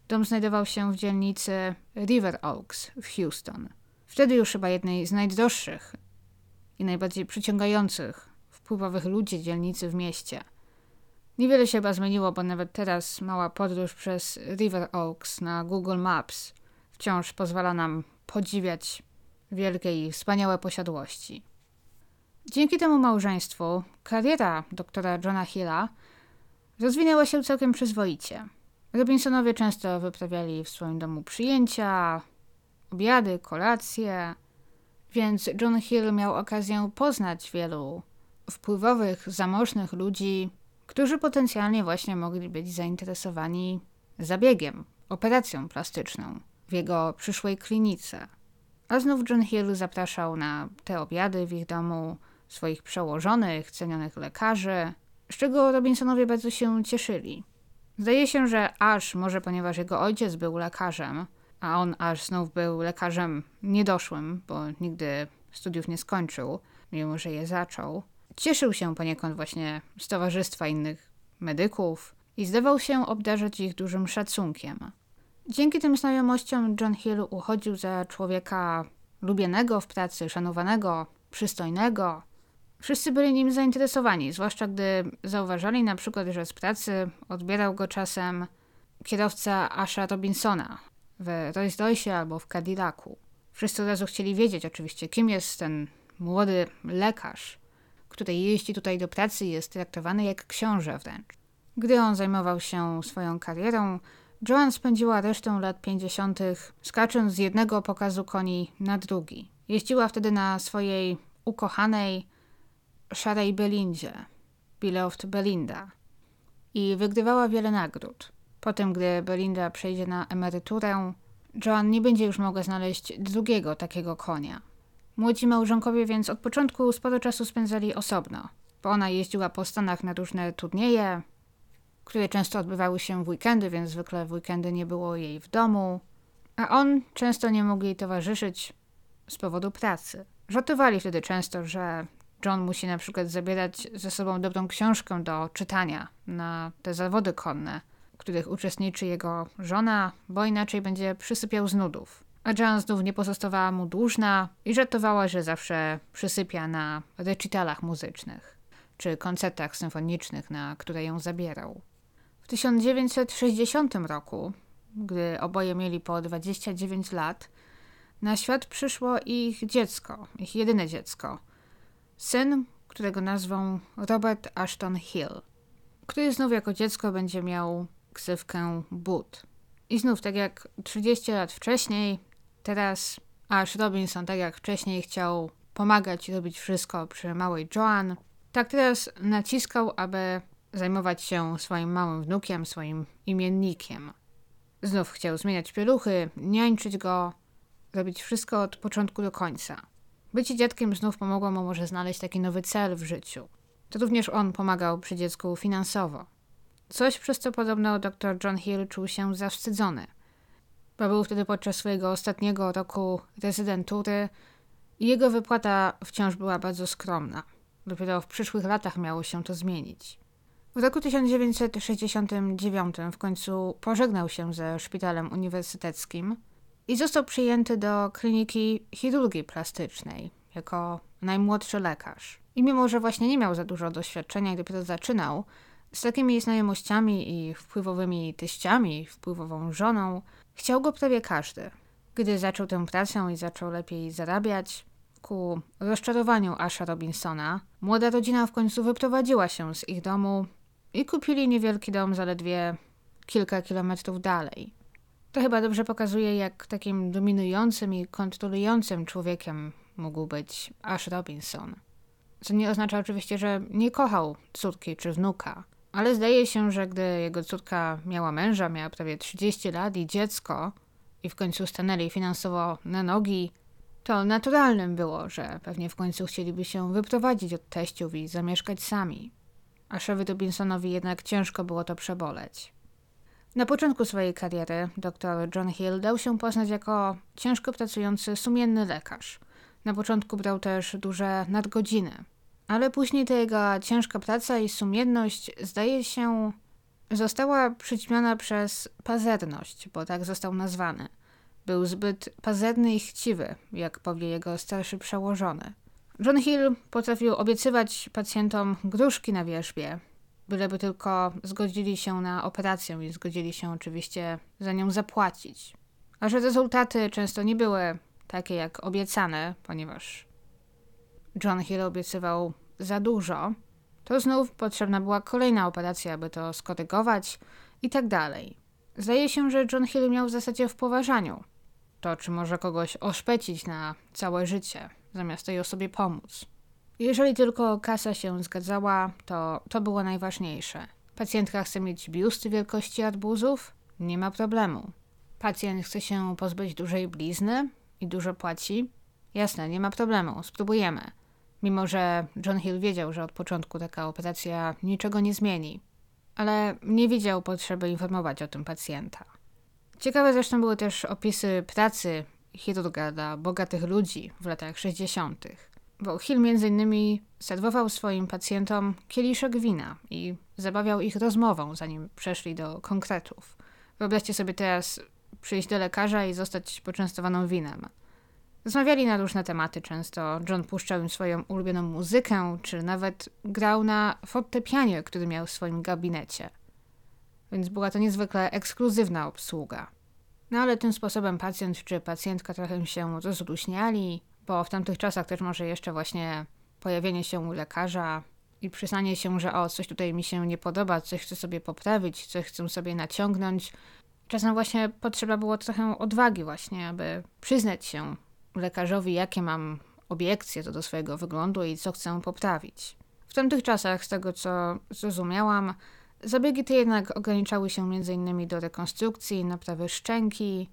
Dom 0.07 0.25
znajdował 0.25 0.65
się 0.65 0.91
w 0.91 0.95
dzielnicy 0.95 1.75
River 1.95 2.39
Oaks 2.41 2.91
w 3.01 3.15
Houston. 3.15 3.69
Wtedy 4.05 4.35
już 4.35 4.51
chyba 4.51 4.69
jednej 4.69 5.07
z 5.07 5.11
najdroższych 5.11 5.95
i 6.79 6.85
najbardziej 6.85 7.25
przyciągających 7.25 8.29
wpływowych 8.49 9.05
ludzi 9.05 9.41
dzielnicy 9.41 9.89
w 9.89 9.95
mieście. 9.95 10.43
Niewiele 11.37 11.67
się 11.67 11.77
chyba 11.77 11.93
zmieniło, 11.93 12.31
bo 12.31 12.43
nawet 12.43 12.71
teraz 12.71 13.21
mała 13.21 13.49
podróż 13.49 13.93
przez 13.93 14.39
River 14.57 14.89
Oaks 14.91 15.41
na 15.41 15.63
Google 15.63 15.97
Maps 15.97 16.53
wciąż 16.91 17.33
pozwala 17.33 17.73
nam 17.73 18.03
podziwiać 18.25 19.03
wielkie 19.51 20.05
i 20.05 20.11
wspaniałe 20.11 20.57
posiadłości. 20.57 21.43
Dzięki 22.51 22.77
temu 22.77 22.99
małżeństwu 22.99 23.83
kariera 24.03 24.63
doktora 24.71 25.19
Johna 25.25 25.45
Hilla 25.45 25.89
rozwinęła 26.79 27.25
się 27.25 27.43
całkiem 27.43 27.71
przyzwoicie. 27.71 28.45
Robinsonowie 28.93 29.53
często 29.53 29.99
wyprawiali 29.99 30.63
w 30.63 30.69
swoim 30.69 30.99
domu 30.99 31.23
przyjęcia, 31.23 32.21
obiady, 32.91 33.39
kolacje, 33.39 34.35
więc 35.13 35.49
John 35.61 35.81
Hill 35.81 36.13
miał 36.13 36.35
okazję 36.35 36.89
poznać 36.95 37.51
wielu 37.51 38.01
wpływowych, 38.51 39.29
zamożnych 39.29 39.93
ludzi, 39.93 40.49
którzy 40.87 41.17
potencjalnie 41.17 41.83
właśnie 41.83 42.15
mogli 42.15 42.49
być 42.49 42.73
zainteresowani 42.73 43.79
zabiegiem, 44.19 44.85
operacją 45.09 45.69
plastyczną 45.69 46.39
w 46.67 46.73
jego 46.73 47.13
przyszłej 47.17 47.57
klinice. 47.57 48.27
A 48.87 48.99
znów 48.99 49.29
John 49.29 49.43
Hill 49.43 49.75
zapraszał 49.75 50.35
na 50.35 50.69
te 50.83 51.01
obiady 51.01 51.45
w 51.45 51.53
ich 51.53 51.65
domu 51.65 52.17
swoich 52.47 52.83
przełożonych, 52.83 53.71
cenionych 53.71 54.17
lekarzy, 54.17 54.93
z 55.31 55.35
czego 55.35 55.71
Robinsonowie 55.71 56.25
bardzo 56.25 56.49
się 56.49 56.83
cieszyli. 56.83 57.43
Zdaje 57.97 58.27
się, 58.27 58.47
że 58.47 58.73
Ash, 58.79 59.15
może 59.15 59.41
ponieważ 59.41 59.77
jego 59.77 60.01
ojciec 60.01 60.35
był 60.35 60.57
lekarzem, 60.57 61.25
a 61.59 61.81
on 61.81 61.95
aż 61.99 62.23
znów 62.23 62.53
był 62.53 62.81
lekarzem 62.81 63.43
niedoszłym, 63.63 64.41
bo 64.47 64.59
nigdy 64.81 65.27
studiów 65.51 65.87
nie 65.87 65.97
skończył, 65.97 66.59
mimo 66.91 67.17
że 67.17 67.31
je 67.31 67.47
zaczął, 67.47 68.03
cieszył 68.37 68.73
się 68.73 68.95
poniekąd 68.95 69.35
właśnie 69.35 69.81
z 69.99 70.07
towarzystwa 70.07 70.67
innych 70.67 71.11
medyków 71.39 72.15
i 72.37 72.45
zdawał 72.45 72.79
się 72.79 73.05
obdarzać 73.05 73.59
ich 73.59 73.75
dużym 73.75 74.07
szacunkiem. 74.07 74.91
Dzięki 75.49 75.79
tym 75.79 75.97
znajomościom 75.97 76.75
John 76.81 76.95
Hill 76.95 77.25
uchodził 77.29 77.75
za 77.75 78.05
człowieka 78.05 78.85
lubianego 79.21 79.81
w 79.81 79.87
pracy, 79.87 80.29
szanowanego, 80.29 81.05
przystojnego. 81.31 82.23
Wszyscy 82.81 83.11
byli 83.11 83.33
nim 83.33 83.51
zainteresowani, 83.51 84.31
zwłaszcza 84.31 84.67
gdy 84.67 84.83
zauważali 85.23 85.83
na 85.83 85.95
przykład, 85.95 86.27
że 86.27 86.45
z 86.45 86.53
pracy 86.53 87.09
odbierał 87.29 87.73
go 87.73 87.87
czasem 87.87 88.47
kierowca 89.05 89.77
Asha 89.77 90.07
Robinsona 90.07 90.77
w 91.19 91.51
Rolls 91.55 91.79
Royce 91.79 92.17
albo 92.17 92.39
w 92.39 92.47
Cadillacu. 92.47 93.17
Wszyscy 93.51 93.81
od 93.81 93.87
razu 93.87 94.05
chcieli 94.05 94.35
wiedzieć 94.35 94.65
oczywiście, 94.65 95.07
kim 95.07 95.29
jest 95.29 95.59
ten 95.59 95.87
młody 96.19 96.65
lekarz, 96.83 97.59
który 98.17 98.33
jeździ 98.33 98.73
tutaj 98.73 98.97
do 98.97 99.07
pracy 99.07 99.45
jest 99.45 99.71
traktowany 99.71 100.23
jak 100.23 100.47
książę 100.47 100.97
wręcz. 100.97 101.27
Gdy 101.77 102.01
on 102.01 102.15
zajmował 102.15 102.59
się 102.59 103.03
swoją 103.03 103.39
karierą, 103.39 103.99
Joan 104.49 104.71
spędziła 104.71 105.21
resztę 105.21 105.59
lat 105.59 105.81
50. 105.81 106.39
skacząc 106.81 107.33
z 107.33 107.37
jednego 107.37 107.81
pokazu 107.81 108.23
koni 108.23 108.71
na 108.79 108.97
drugi. 108.97 109.51
Jeździła 109.67 110.07
wtedy 110.07 110.31
na 110.31 110.59
swojej 110.59 111.17
ukochanej 111.45 112.27
szarej 113.13 113.53
Belindzie, 113.53 114.13
Beloved 114.81 115.25
Belinda, 115.25 115.91
i 116.73 116.95
wygrywała 116.97 117.49
wiele 117.49 117.71
nagród. 117.71 118.31
Potem, 118.61 118.93
gdy 118.93 119.21
Belinda 119.23 119.69
przejdzie 119.69 120.07
na 120.07 120.27
emeryturę, 120.27 121.13
Joan 121.65 121.89
nie 121.89 122.01
będzie 122.01 122.25
już 122.25 122.39
mogła 122.39 122.63
znaleźć 122.63 123.19
drugiego 123.19 123.75
takiego 123.75 124.15
konia. 124.15 124.61
Młodzi 125.17 125.47
małżonkowie 125.47 126.05
więc 126.05 126.29
od 126.29 126.39
początku 126.39 126.91
sporo 126.91 127.19
czasu 127.19 127.45
spędzali 127.45 127.95
osobno, 127.95 128.49
bo 128.83 128.89
ona 128.89 129.09
jeździła 129.09 129.49
po 129.49 129.65
Stanach 129.65 130.03
na 130.03 130.13
różne 130.13 130.53
turnieje, 130.53 131.21
które 132.03 132.29
często 132.29 132.59
odbywały 132.59 132.99
się 132.99 133.23
w 133.23 133.29
weekendy, 133.29 133.69
więc 133.69 133.89
zwykle 133.89 134.25
w 134.25 134.31
weekendy 134.31 134.71
nie 134.71 134.85
było 134.85 135.15
jej 135.15 135.39
w 135.39 135.47
domu, 135.47 135.99
a 136.55 136.69
on 136.69 137.01
często 137.13 137.49
nie 137.49 137.63
mógł 137.63 137.83
jej 137.83 137.95
towarzyszyć 137.95 138.73
z 139.27 139.37
powodu 139.37 139.71
pracy. 139.71 140.25
Żartowali 140.49 140.99
wtedy 140.99 141.21
często, 141.21 141.65
że 141.65 142.05
John 142.45 142.61
musi 142.61 142.87
na 142.87 142.97
przykład 142.97 143.29
zabierać 143.29 143.87
ze 143.93 144.11
sobą 144.11 144.41
dobrą 144.41 144.67
książkę 144.67 145.23
do 145.23 145.49
czytania 145.53 146.07
na 146.27 146.71
te 146.81 146.93
zawody 146.93 147.33
konne, 147.33 147.81
w 148.13 148.17
których 148.17 148.51
uczestniczy 148.51 149.05
jego 149.05 149.47
żona, 149.59 150.11
bo 150.29 150.45
inaczej 150.45 150.81
będzie 150.81 151.15
przysypiał 151.15 151.67
z 151.67 151.75
nudów. 151.75 152.26
A 152.47 152.53
John 152.59 152.81
znów 152.81 153.03
nie 153.03 153.13
pozostawała 153.13 153.71
mu 153.71 153.85
dłużna 153.85 154.49
i 154.65 154.73
żartowała, 154.73 155.27
że 155.27 155.43
zawsze 155.43 155.99
przysypia 156.13 156.67
na 156.67 157.01
recitalach 157.17 157.83
muzycznych 157.83 158.57
czy 158.97 159.17
koncertach 159.17 159.77
symfonicznych, 159.77 160.51
na 160.51 160.75
które 160.75 161.03
ją 161.03 161.19
zabierał. 161.19 161.81
W 162.41 162.47
1960 162.47 163.95
roku, 163.95 164.51
gdy 164.95 165.37
oboje 165.41 165.75
mieli 165.75 165.99
po 165.99 166.21
29 166.21 167.11
lat, 167.11 167.49
na 168.21 168.37
świat 168.37 168.65
przyszło 168.65 169.15
ich 169.25 169.65
dziecko, 169.65 170.27
ich 170.39 170.55
jedyne 170.55 170.87
dziecko. 170.87 171.39
Syn, 172.17 172.65
którego 172.87 173.21
nazwą 173.21 173.79
Robert 173.97 174.47
Ashton 174.55 174.95
Hill, 174.95 175.41
który 176.05 176.33
znów 176.33 176.51
jako 176.51 176.73
dziecko 176.73 177.11
będzie 177.11 177.43
miał 177.43 177.85
ksywkę 178.13 178.83
Bud. 178.91 179.43
I 179.89 179.99
znów, 179.99 180.21
tak 180.21 180.35
jak 180.35 180.67
30 180.83 181.31
lat 181.31 181.51
wcześniej, 181.51 182.26
teraz 182.67 183.19
Ash 183.49 183.75
Robinson, 183.75 184.25
tak 184.25 184.37
jak 184.37 184.57
wcześniej 184.57 185.01
chciał 185.01 185.51
pomagać 185.73 186.29
i 186.29 186.33
robić 186.33 186.59
wszystko 186.59 187.07
przy 187.07 187.35
małej 187.35 187.67
Joan, 187.75 188.15
tak 188.51 188.69
teraz 188.69 189.09
naciskał, 189.19 189.93
aby 189.97 190.41
zajmować 190.73 191.21
się 191.21 191.59
swoim 191.59 191.91
małym 191.91 192.23
wnukiem, 192.23 192.65
swoim 192.65 193.05
imiennikiem. 193.25 194.13
Znów 194.83 195.09
chciał 195.09 195.37
zmieniać 195.37 195.71
pieluchy, 195.71 196.29
niańczyć 196.37 196.97
go, 196.97 197.33
robić 197.93 198.23
wszystko 198.23 198.61
od 198.61 198.75
początku 198.75 199.21
do 199.21 199.31
końca. 199.31 199.81
Bycie 200.33 200.55
dziadkiem 200.55 200.95
znów 200.95 201.17
pomogło 201.17 201.51
mu 201.51 201.63
może 201.63 201.87
znaleźć 201.87 202.19
taki 202.19 202.39
nowy 202.39 202.61
cel 202.61 202.95
w 202.95 203.03
życiu. 203.03 203.47
To 203.89 203.99
również 203.99 204.29
on 204.29 204.53
pomagał 204.53 204.99
przy 204.99 205.15
dziecku 205.15 205.55
finansowo. 205.55 206.25
Coś, 206.89 207.19
przez 207.19 207.39
co 207.39 207.51
podobno 207.51 207.99
dr 207.99 208.37
John 208.43 208.57
Hill 208.57 208.87
czuł 208.87 209.07
się 209.07 209.35
zawstydzony. 209.35 210.07
Był 210.97 211.23
wtedy 211.23 211.45
podczas 211.45 211.75
swojego 211.75 212.11
ostatniego 212.11 212.71
roku 212.71 213.21
rezydentury 213.43 214.29
i 214.99 215.07
jego 215.07 215.29
wypłata 215.29 215.93
wciąż 216.05 216.35
była 216.35 216.59
bardzo 216.59 216.87
skromna. 216.87 217.43
Dopiero 217.87 218.21
w 218.21 218.27
przyszłych 218.27 218.65
latach 218.65 218.97
miało 218.97 219.23
się 219.23 219.43
to 219.43 219.53
zmienić. 219.53 220.19
W 220.75 220.83
roku 220.83 221.01
1969 221.01 222.95
w 223.11 223.17
końcu 223.17 223.77
pożegnał 223.81 224.29
się 224.29 224.53
ze 224.53 224.79
szpitalem 224.79 225.33
uniwersyteckim 225.33 226.35
i 226.87 226.97
został 226.97 227.23
przyjęty 227.23 227.77
do 227.77 228.11
kliniki 228.13 228.85
chirurgii 228.95 229.43
plastycznej 229.43 230.31
jako 230.55 230.99
najmłodszy 231.21 231.79
lekarz. 231.79 232.39
I 232.55 232.63
mimo, 232.63 232.87
że 232.87 232.99
właśnie 232.99 233.27
nie 233.27 233.37
miał 233.37 233.55
za 233.55 233.65
dużo 233.65 233.91
doświadczenia 233.91 234.53
i 234.53 234.55
dopiero 234.55 234.83
zaczynał, 234.83 235.43
z 235.91 236.01
takimi 236.01 236.41
znajomościami 236.41 237.49
i 237.49 237.53
wpływowymi 237.53 238.33
teściami, 238.33 239.05
wpływową 239.05 239.71
żoną, 239.71 240.21
chciał 240.57 240.81
go 240.81 240.91
prawie 240.91 241.21
każdy. 241.21 241.71
Gdy 242.15 242.39
zaczął 242.39 242.67
tę 242.67 242.85
pracę 242.85 243.27
i 243.33 243.35
zaczął 243.35 243.71
lepiej 243.71 244.11
zarabiać, 244.11 244.85
ku 245.21 245.61
rozczarowaniu 245.79 246.55
Asha 246.57 246.85
Robinsona, 246.85 247.59
młoda 247.81 248.09
rodzina 248.09 248.47
w 248.47 248.51
końcu 248.51 248.83
wyprowadziła 248.83 249.47
się 249.47 249.75
z 249.75 249.89
ich 249.89 250.01
domu 250.01 250.45
i 250.93 251.05
kupili 251.05 251.47
niewielki 251.47 251.91
dom 251.91 252.15
zaledwie 252.15 252.75
kilka 253.25 253.61
kilometrów 253.61 254.21
dalej. 254.21 254.73
To 255.31 255.41
chyba 255.41 255.61
dobrze 255.61 255.83
pokazuje, 255.83 256.35
jak 256.35 256.67
takim 256.67 257.11
dominującym 257.11 257.93
i 257.93 258.07
kontrolującym 258.07 259.05
człowiekiem 259.05 259.71
mógł 259.97 260.27
być 260.27 260.73
Ash 260.81 261.07
Robinson. 261.07 261.75
Co 262.41 262.53
nie 262.53 262.69
oznacza 262.69 262.99
oczywiście, 262.99 263.37
że 263.37 263.61
nie 263.69 263.91
kochał 263.91 264.35
córki 264.53 264.95
czy 264.95 265.13
wnuka, 265.13 265.63
ale 265.91 266.15
zdaje 266.15 266.47
się, 266.47 266.71
że 266.71 266.87
gdy 266.87 267.01
jego 267.01 267.43
córka 267.43 267.99
miała 268.05 268.31
męża, 268.31 268.69
miała 268.69 268.89
prawie 268.89 269.17
30 269.17 269.71
lat 269.71 269.97
i 269.97 270.07
dziecko, 270.07 270.71
i 271.23 271.29
w 271.29 271.35
końcu 271.35 271.67
stanęli 271.67 272.09
finansowo 272.09 272.77
na 272.85 273.03
nogi, 273.03 273.51
to 274.03 274.25
naturalnym 274.25 274.95
było, 274.95 275.29
że 275.29 275.59
pewnie 275.63 275.89
w 275.89 275.95
końcu 275.95 276.25
chcieliby 276.25 276.65
się 276.65 276.93
wyprowadzić 276.93 277.53
od 277.53 277.69
teściów 277.69 278.15
i 278.15 278.27
zamieszkać 278.27 278.83
sami. 278.83 279.31
Ashowi 279.89 280.25
Robinsonowi 280.25 280.91
jednak 280.91 281.23
ciężko 281.23 281.63
było 281.63 281.83
to 281.83 281.95
przeboleć. 281.95 282.73
Na 283.55 283.65
początku 283.65 284.05
swojej 284.05 284.33
kariery 284.33 284.89
dr 284.97 285.49
John 285.55 285.69
Hill 285.69 286.01
dał 286.01 286.17
się 286.17 286.37
poznać 286.37 286.69
jako 286.69 287.17
ciężko 287.35 287.73
pracujący, 287.73 288.35
sumienny 288.35 288.85
lekarz. 288.85 289.39
Na 289.85 289.93
początku 289.93 290.37
brał 290.37 290.59
też 290.59 290.95
duże 290.99 291.45
nadgodziny, 291.49 292.23
ale 292.67 292.89
później 292.89 293.25
ta 293.25 293.33
jego 293.33 293.79
ciężka 293.81 294.19
praca 294.19 294.59
i 294.59 294.69
sumienność, 294.69 295.51
zdaje 295.61 296.03
się, 296.03 296.51
została 297.11 297.69
przyćmiona 297.69 298.35
przez 298.35 298.89
pazerność, 299.03 299.89
bo 299.89 300.05
tak 300.05 300.25
został 300.25 300.53
nazwany. 300.53 301.07
Był 301.65 301.85
zbyt 301.85 302.29
pazerny 302.41 302.95
i 302.95 302.99
chciwy, 302.99 303.55
jak 303.73 303.99
powie 303.99 304.27
jego 304.27 304.57
starszy 304.57 304.97
przełożony. 304.97 305.73
John 306.19 306.41
Hill 306.41 306.75
potrafił 306.91 307.35
obiecywać 307.35 308.09
pacjentom 308.13 308.75
gruszki 308.83 309.33
na 309.33 309.45
wierzbie, 309.45 309.99
byleby 310.49 310.77
tylko 310.79 311.33
zgodzili 311.43 311.97
się 311.97 312.21
na 312.21 312.43
operację 312.43 313.07
i 313.07 313.11
zgodzili 313.11 313.53
się 313.53 313.71
oczywiście 313.71 314.39
za 314.59 314.73
nią 314.73 314.91
zapłacić. 314.91 315.73
A 316.19 316.29
że 316.29 316.39
rezultaty 316.39 317.09
często 317.09 317.43
nie 317.43 317.55
były 317.55 317.97
takie 318.27 318.55
jak 318.55 318.85
obiecane, 318.85 319.55
ponieważ 319.63 320.26
John 321.43 321.59
Hill 321.59 321.81
obiecywał 321.81 322.53
za 322.79 322.99
dużo, 322.99 323.53
to 324.03 324.19
znów 324.19 324.51
potrzebna 324.51 325.01
była 325.01 325.21
kolejna 325.21 325.67
operacja, 325.67 326.13
aby 326.13 326.29
to 326.29 326.53
skorygować 326.53 327.39
i 327.81 327.89
tak 327.89 328.07
dalej. 328.07 328.57
Zdaje 328.97 329.29
się, 329.29 329.51
że 329.51 329.65
John 329.73 329.87
Hill 329.87 330.09
miał 330.09 330.27
w 330.27 330.31
zasadzie 330.31 330.67
w 330.67 330.75
poważaniu 330.75 331.43
to, 332.01 332.15
czy 332.15 332.31
może 332.31 332.57
kogoś 332.57 332.97
oszpecić 332.97 333.65
na 333.65 333.95
całe 334.13 334.47
życie, 334.47 334.89
zamiast 335.13 335.45
tej 335.45 335.59
osobie 335.59 335.89
pomóc. 335.89 336.45
Jeżeli 336.99 337.33
tylko 337.33 337.79
kasa 337.79 338.13
się 338.13 338.43
zgadzała, 338.43 339.11
to 339.25 339.61
to 339.69 339.81
było 339.81 340.03
najważniejsze. 340.03 340.87
Pacjentka 341.15 341.63
chce 341.63 341.79
mieć 341.79 342.09
biusty 342.09 342.49
wielkości 342.49 343.03
arbuzów? 343.03 343.73
Nie 343.99 344.17
ma 344.17 344.31
problemu. 344.31 344.91
Pacjent 345.39 345.85
chce 345.85 346.01
się 346.01 346.35
pozbyć 346.35 346.73
dużej 346.73 347.07
blizny 347.07 347.69
i 348.01 348.07
dużo 348.07 348.33
płaci? 348.33 348.89
Jasne, 349.33 349.69
nie 349.69 349.79
ma 349.79 349.89
problemu, 349.89 350.43
spróbujemy. 350.43 351.11
Mimo, 351.63 351.87
że 351.87 352.25
John 352.45 352.59
Hill 352.59 352.79
wiedział, 352.79 353.13
że 353.13 353.23
od 353.23 353.31
początku 353.31 353.79
taka 353.79 354.07
operacja 354.07 354.75
niczego 354.83 355.19
nie 355.19 355.33
zmieni. 355.33 355.79
ale 356.37 356.75
nie 356.83 357.07
widział 357.09 357.41
potrzeby 357.41 357.89
informować 357.89 358.41
o 358.41 358.47
tym 358.47 358.65
pacjenta. 358.65 359.25
Ciekawe 359.99 360.33
zresztą 360.33 360.61
były 360.61 360.77
też 360.77 361.05
opisy 361.05 361.63
pracy 361.75 362.23
chirurga 362.55 363.11
dla 363.11 363.37
bogatych 363.37 363.83
ludzi 363.83 364.31
w 364.41 364.45
latach 364.45 364.79
60., 364.79 365.45
bo 365.99 366.17
Hill 366.19 366.39
między 366.39 366.67
innymi 366.67 367.21
serwował 367.39 367.89
swoim 367.89 368.27
pacjentom 368.27 368.93
kieliszek 369.07 369.59
wina 369.59 369.95
i 370.09 370.35
zabawiał 370.57 371.01
ich 371.01 371.15
rozmową, 371.15 371.75
zanim 371.75 372.09
przeszli 372.15 372.55
do 372.55 372.81
konkretów. 372.81 373.57
Wyobraźcie 373.99 374.33
sobie 374.33 374.53
teraz 374.53 374.99
przyjść 375.41 375.67
do 375.67 375.77
lekarza 375.77 376.25
i 376.25 376.33
zostać 376.33 376.81
poczęstowaną 376.81 377.47
winem. 377.47 377.81
Rozmawiali 378.65 379.05
na 379.05 379.17
różne 379.17 379.43
tematy, 379.43 379.81
często 379.81 380.39
John 380.49 380.63
puszczał 380.63 381.01
im 381.01 381.09
swoją 381.09 381.43
ulubioną 381.47 381.81
muzykę, 381.81 382.57
czy 382.61 382.83
nawet 382.83 383.29
grał 383.45 383.83
na 383.83 384.17
fortepianie, 384.25 385.03
który 385.03 385.27
miał 385.27 385.45
w 385.45 385.51
swoim 385.51 385.81
gabinecie. 385.81 386.49
Więc 387.51 387.69
była 387.69 387.91
to 387.91 387.99
niezwykle 387.99 388.51
ekskluzywna 388.51 389.27
obsługa. 389.27 389.87
No 390.51 390.59
ale 390.59 390.77
tym 390.77 390.93
sposobem 390.93 391.37
pacjent 391.37 391.83
czy 391.83 391.99
pacjentka 391.99 392.53
trochę 392.53 392.85
się 392.85 393.21
rozluźniali, 393.21 394.21
bo 394.47 394.63
w 394.63 394.69
tamtych 394.69 394.97
czasach 394.97 395.25
też 395.25 395.41
może 395.41 395.65
jeszcze 395.65 395.93
właśnie 395.93 396.45
pojawienie 396.79 397.23
się 397.23 397.39
u 397.39 397.51
lekarza 397.51 398.23
i 398.61 398.69
przyznanie 398.69 399.15
się, 399.15 399.39
że 399.39 399.53
o, 399.53 399.69
coś 399.69 399.87
tutaj 399.87 400.13
mi 400.13 400.23
się 400.23 400.47
nie 400.47 400.57
podoba, 400.57 401.01
coś 401.01 401.21
chcę 401.21 401.35
sobie 401.35 401.61
poprawić, 401.61 402.25
coś 402.25 402.45
chcę 402.45 402.69
sobie 402.69 402.95
naciągnąć. 402.95 403.73
Czasem 404.27 404.53
właśnie 404.53 404.89
potrzeba 404.89 405.37
było 405.37 405.57
trochę 405.57 405.97
odwagi 405.97 406.43
właśnie, 406.43 406.87
aby 406.87 407.23
przyznać 407.41 407.85
się 407.85 408.15
lekarzowi, 408.59 409.13
jakie 409.13 409.41
mam 409.41 409.79
obiekcje 410.09 410.63
co 410.63 410.71
do 410.71 410.81
swojego 410.81 411.17
wyglądu 411.17 411.63
i 411.63 411.77
co 411.77 411.91
chcę 411.91 412.21
poprawić. 412.21 412.97
W 413.27 413.33
tamtych 413.33 413.63
czasach, 413.63 414.05
z 414.05 414.09
tego 414.09 414.33
co 414.33 414.79
zrozumiałam, 414.89 415.73
zabiegi 416.23 416.63
te 416.63 416.73
jednak 416.73 417.17
ograniczały 417.17 417.69
się 417.69 417.83
m.in. 417.83 418.47
do 418.47 418.59
rekonstrukcji, 418.59 419.45
naprawy 419.45 419.89
szczęki, 419.89 420.69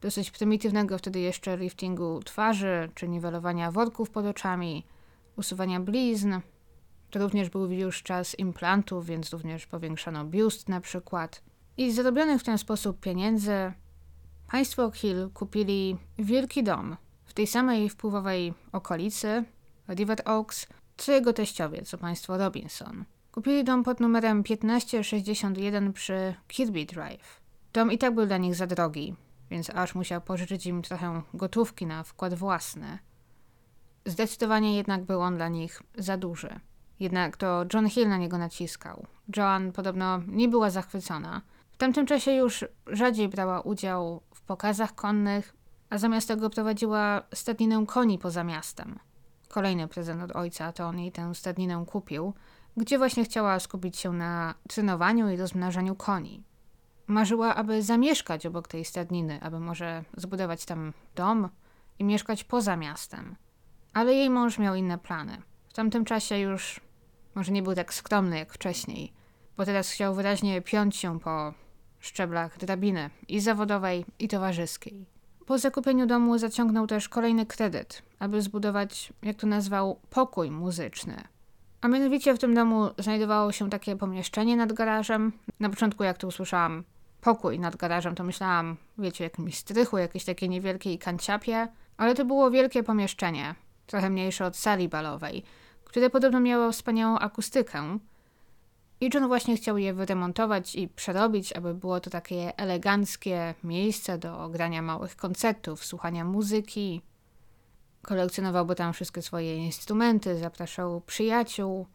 dosyć 0.00 0.30
prymitywnego 0.30 0.98
wtedy 0.98 1.20
jeszcze 1.20 1.56
liftingu 1.56 2.20
twarzy, 2.24 2.90
czy 2.94 3.08
niwelowania 3.08 3.70
worków 3.70 4.10
pod 4.10 4.26
oczami, 4.26 4.84
usuwania 5.36 5.80
blizn. 5.80 6.34
To 7.10 7.18
również 7.18 7.50
był 7.50 7.70
już 7.70 8.02
czas 8.02 8.38
implantów, 8.38 9.06
więc 9.06 9.30
również 9.30 9.66
powiększano 9.66 10.24
biust 10.24 10.68
na 10.68 10.80
przykład. 10.80 11.42
I 11.76 11.92
zarobionych 11.92 12.40
w 12.40 12.44
ten 12.44 12.58
sposób 12.58 13.00
pieniędzy 13.00 13.72
Państwo 14.50 14.90
Hill 14.90 15.30
kupili 15.34 15.96
wielki 16.18 16.62
dom 16.62 16.96
w 17.24 17.34
tej 17.34 17.46
samej 17.46 17.90
wpływowej 17.90 18.54
okolicy, 18.72 19.44
River 19.88 20.22
Oaks, 20.24 20.66
co 20.96 21.12
jego 21.12 21.32
teściowie, 21.32 21.82
co 21.82 21.98
państwo 21.98 22.38
Robinson. 22.38 23.04
Kupili 23.32 23.64
dom 23.64 23.84
pod 23.84 24.00
numerem 24.00 24.44
1561 24.44 25.92
przy 25.92 26.34
Kirby 26.48 26.84
Drive. 26.84 27.40
Dom 27.72 27.92
i 27.92 27.98
tak 27.98 28.14
był 28.14 28.26
dla 28.26 28.36
nich 28.36 28.54
za 28.54 28.66
drogi, 28.66 29.14
więc 29.50 29.70
aż 29.70 29.94
musiał 29.94 30.20
pożyczyć 30.20 30.66
im 30.66 30.82
trochę 30.82 31.22
gotówki 31.34 31.86
na 31.86 32.02
wkład 32.02 32.34
własny. 32.34 32.98
Zdecydowanie 34.04 34.76
jednak 34.76 35.04
był 35.04 35.20
on 35.20 35.36
dla 35.36 35.48
nich 35.48 35.82
za 35.98 36.16
duży. 36.16 36.60
Jednak 37.00 37.36
to 37.36 37.64
John 37.74 37.88
Hill 37.88 38.08
na 38.08 38.16
niego 38.16 38.38
naciskał. 38.38 39.06
Joan 39.36 39.72
podobno 39.72 40.20
nie 40.26 40.48
była 40.48 40.70
zachwycona. 40.70 41.42
W 41.72 41.76
tamtym 41.76 42.06
czasie 42.06 42.32
już 42.32 42.64
rzadziej 42.86 43.28
brała 43.28 43.60
udział 43.60 44.20
pokazach 44.46 44.94
konnych, 44.94 45.54
a 45.90 45.98
zamiast 45.98 46.28
tego 46.28 46.50
prowadziła 46.50 47.22
stadninę 47.34 47.84
koni 47.86 48.18
poza 48.18 48.44
miastem. 48.44 48.98
Kolejny 49.48 49.88
prezent 49.88 50.22
od 50.22 50.36
ojca 50.36 50.72
to 50.72 50.84
on 50.84 50.98
jej 50.98 51.12
tę 51.12 51.34
stadninę 51.34 51.84
kupił, 51.86 52.34
gdzie 52.76 52.98
właśnie 52.98 53.24
chciała 53.24 53.60
skupić 53.60 53.96
się 53.96 54.12
na 54.12 54.54
trenowaniu 54.68 55.30
i 55.30 55.36
rozmnażaniu 55.36 55.94
koni. 55.94 56.44
Marzyła, 57.06 57.54
aby 57.54 57.82
zamieszkać 57.82 58.46
obok 58.46 58.68
tej 58.68 58.84
stadniny, 58.84 59.40
aby 59.42 59.60
może 59.60 60.04
zbudować 60.16 60.64
tam 60.64 60.92
dom 61.14 61.48
i 61.98 62.04
mieszkać 62.04 62.44
poza 62.44 62.76
miastem. 62.76 63.36
Ale 63.92 64.14
jej 64.14 64.30
mąż 64.30 64.58
miał 64.58 64.74
inne 64.74 64.98
plany. 64.98 65.42
W 65.68 65.72
tamtym 65.72 66.04
czasie 66.04 66.38
już 66.38 66.80
może 67.34 67.52
nie 67.52 67.62
był 67.62 67.74
tak 67.74 67.94
skromny 67.94 68.38
jak 68.38 68.52
wcześniej, 68.52 69.12
bo 69.56 69.64
teraz 69.64 69.90
chciał 69.90 70.14
wyraźnie 70.14 70.62
piąć 70.62 70.96
się 70.96 71.20
po 71.20 71.54
szczeblach 72.06 72.58
drabiny 72.58 73.10
i 73.28 73.40
zawodowej, 73.40 74.04
i 74.18 74.28
towarzyskiej. 74.28 75.06
Po 75.46 75.58
zakupieniu 75.58 76.06
domu 76.06 76.38
zaciągnął 76.38 76.86
też 76.86 77.08
kolejny 77.08 77.46
kredyt, 77.46 78.02
aby 78.18 78.42
zbudować, 78.42 79.12
jak 79.22 79.36
to 79.36 79.46
nazwał, 79.46 80.00
pokój 80.10 80.50
muzyczny. 80.50 81.16
A 81.80 81.88
mianowicie 81.88 82.34
w 82.34 82.38
tym 82.38 82.54
domu 82.54 82.90
znajdowało 82.98 83.52
się 83.52 83.70
takie 83.70 83.96
pomieszczenie 83.96 84.56
nad 84.56 84.72
garażem. 84.72 85.32
Na 85.60 85.70
początku, 85.70 86.04
jak 86.04 86.18
to 86.18 86.26
usłyszałam, 86.26 86.84
pokój 87.20 87.58
nad 87.58 87.76
garażem, 87.76 88.14
to 88.14 88.24
myślałam, 88.24 88.76
wiecie, 88.98 89.24
jakimś 89.24 89.58
strychu, 89.58 89.98
jakieś 89.98 90.24
takie 90.24 90.48
niewielkiej 90.48 90.98
kanciapie, 90.98 91.68
ale 91.96 92.14
to 92.14 92.24
było 92.24 92.50
wielkie 92.50 92.82
pomieszczenie, 92.82 93.54
trochę 93.86 94.10
mniejsze 94.10 94.46
od 94.46 94.56
sali 94.56 94.88
balowej, 94.88 95.42
które 95.84 96.10
podobno 96.10 96.40
miało 96.40 96.72
wspaniałą 96.72 97.18
akustykę, 97.18 97.98
i 99.00 99.10
John 99.14 99.28
właśnie 99.28 99.56
chciał 99.56 99.78
je 99.78 99.94
wyremontować 99.94 100.74
i 100.74 100.88
przerobić, 100.88 101.52
aby 101.52 101.74
było 101.74 102.00
to 102.00 102.10
takie 102.10 102.58
eleganckie 102.58 103.54
miejsce 103.64 104.18
do 104.18 104.48
grania 104.48 104.82
małych 104.82 105.16
koncertów, 105.16 105.84
słuchania 105.84 106.24
muzyki. 106.24 107.02
Kolekcjonowałby 108.02 108.74
tam 108.74 108.92
wszystkie 108.92 109.22
swoje 109.22 109.56
instrumenty, 109.56 110.38
zapraszał 110.38 111.00
przyjaciół. 111.00 111.86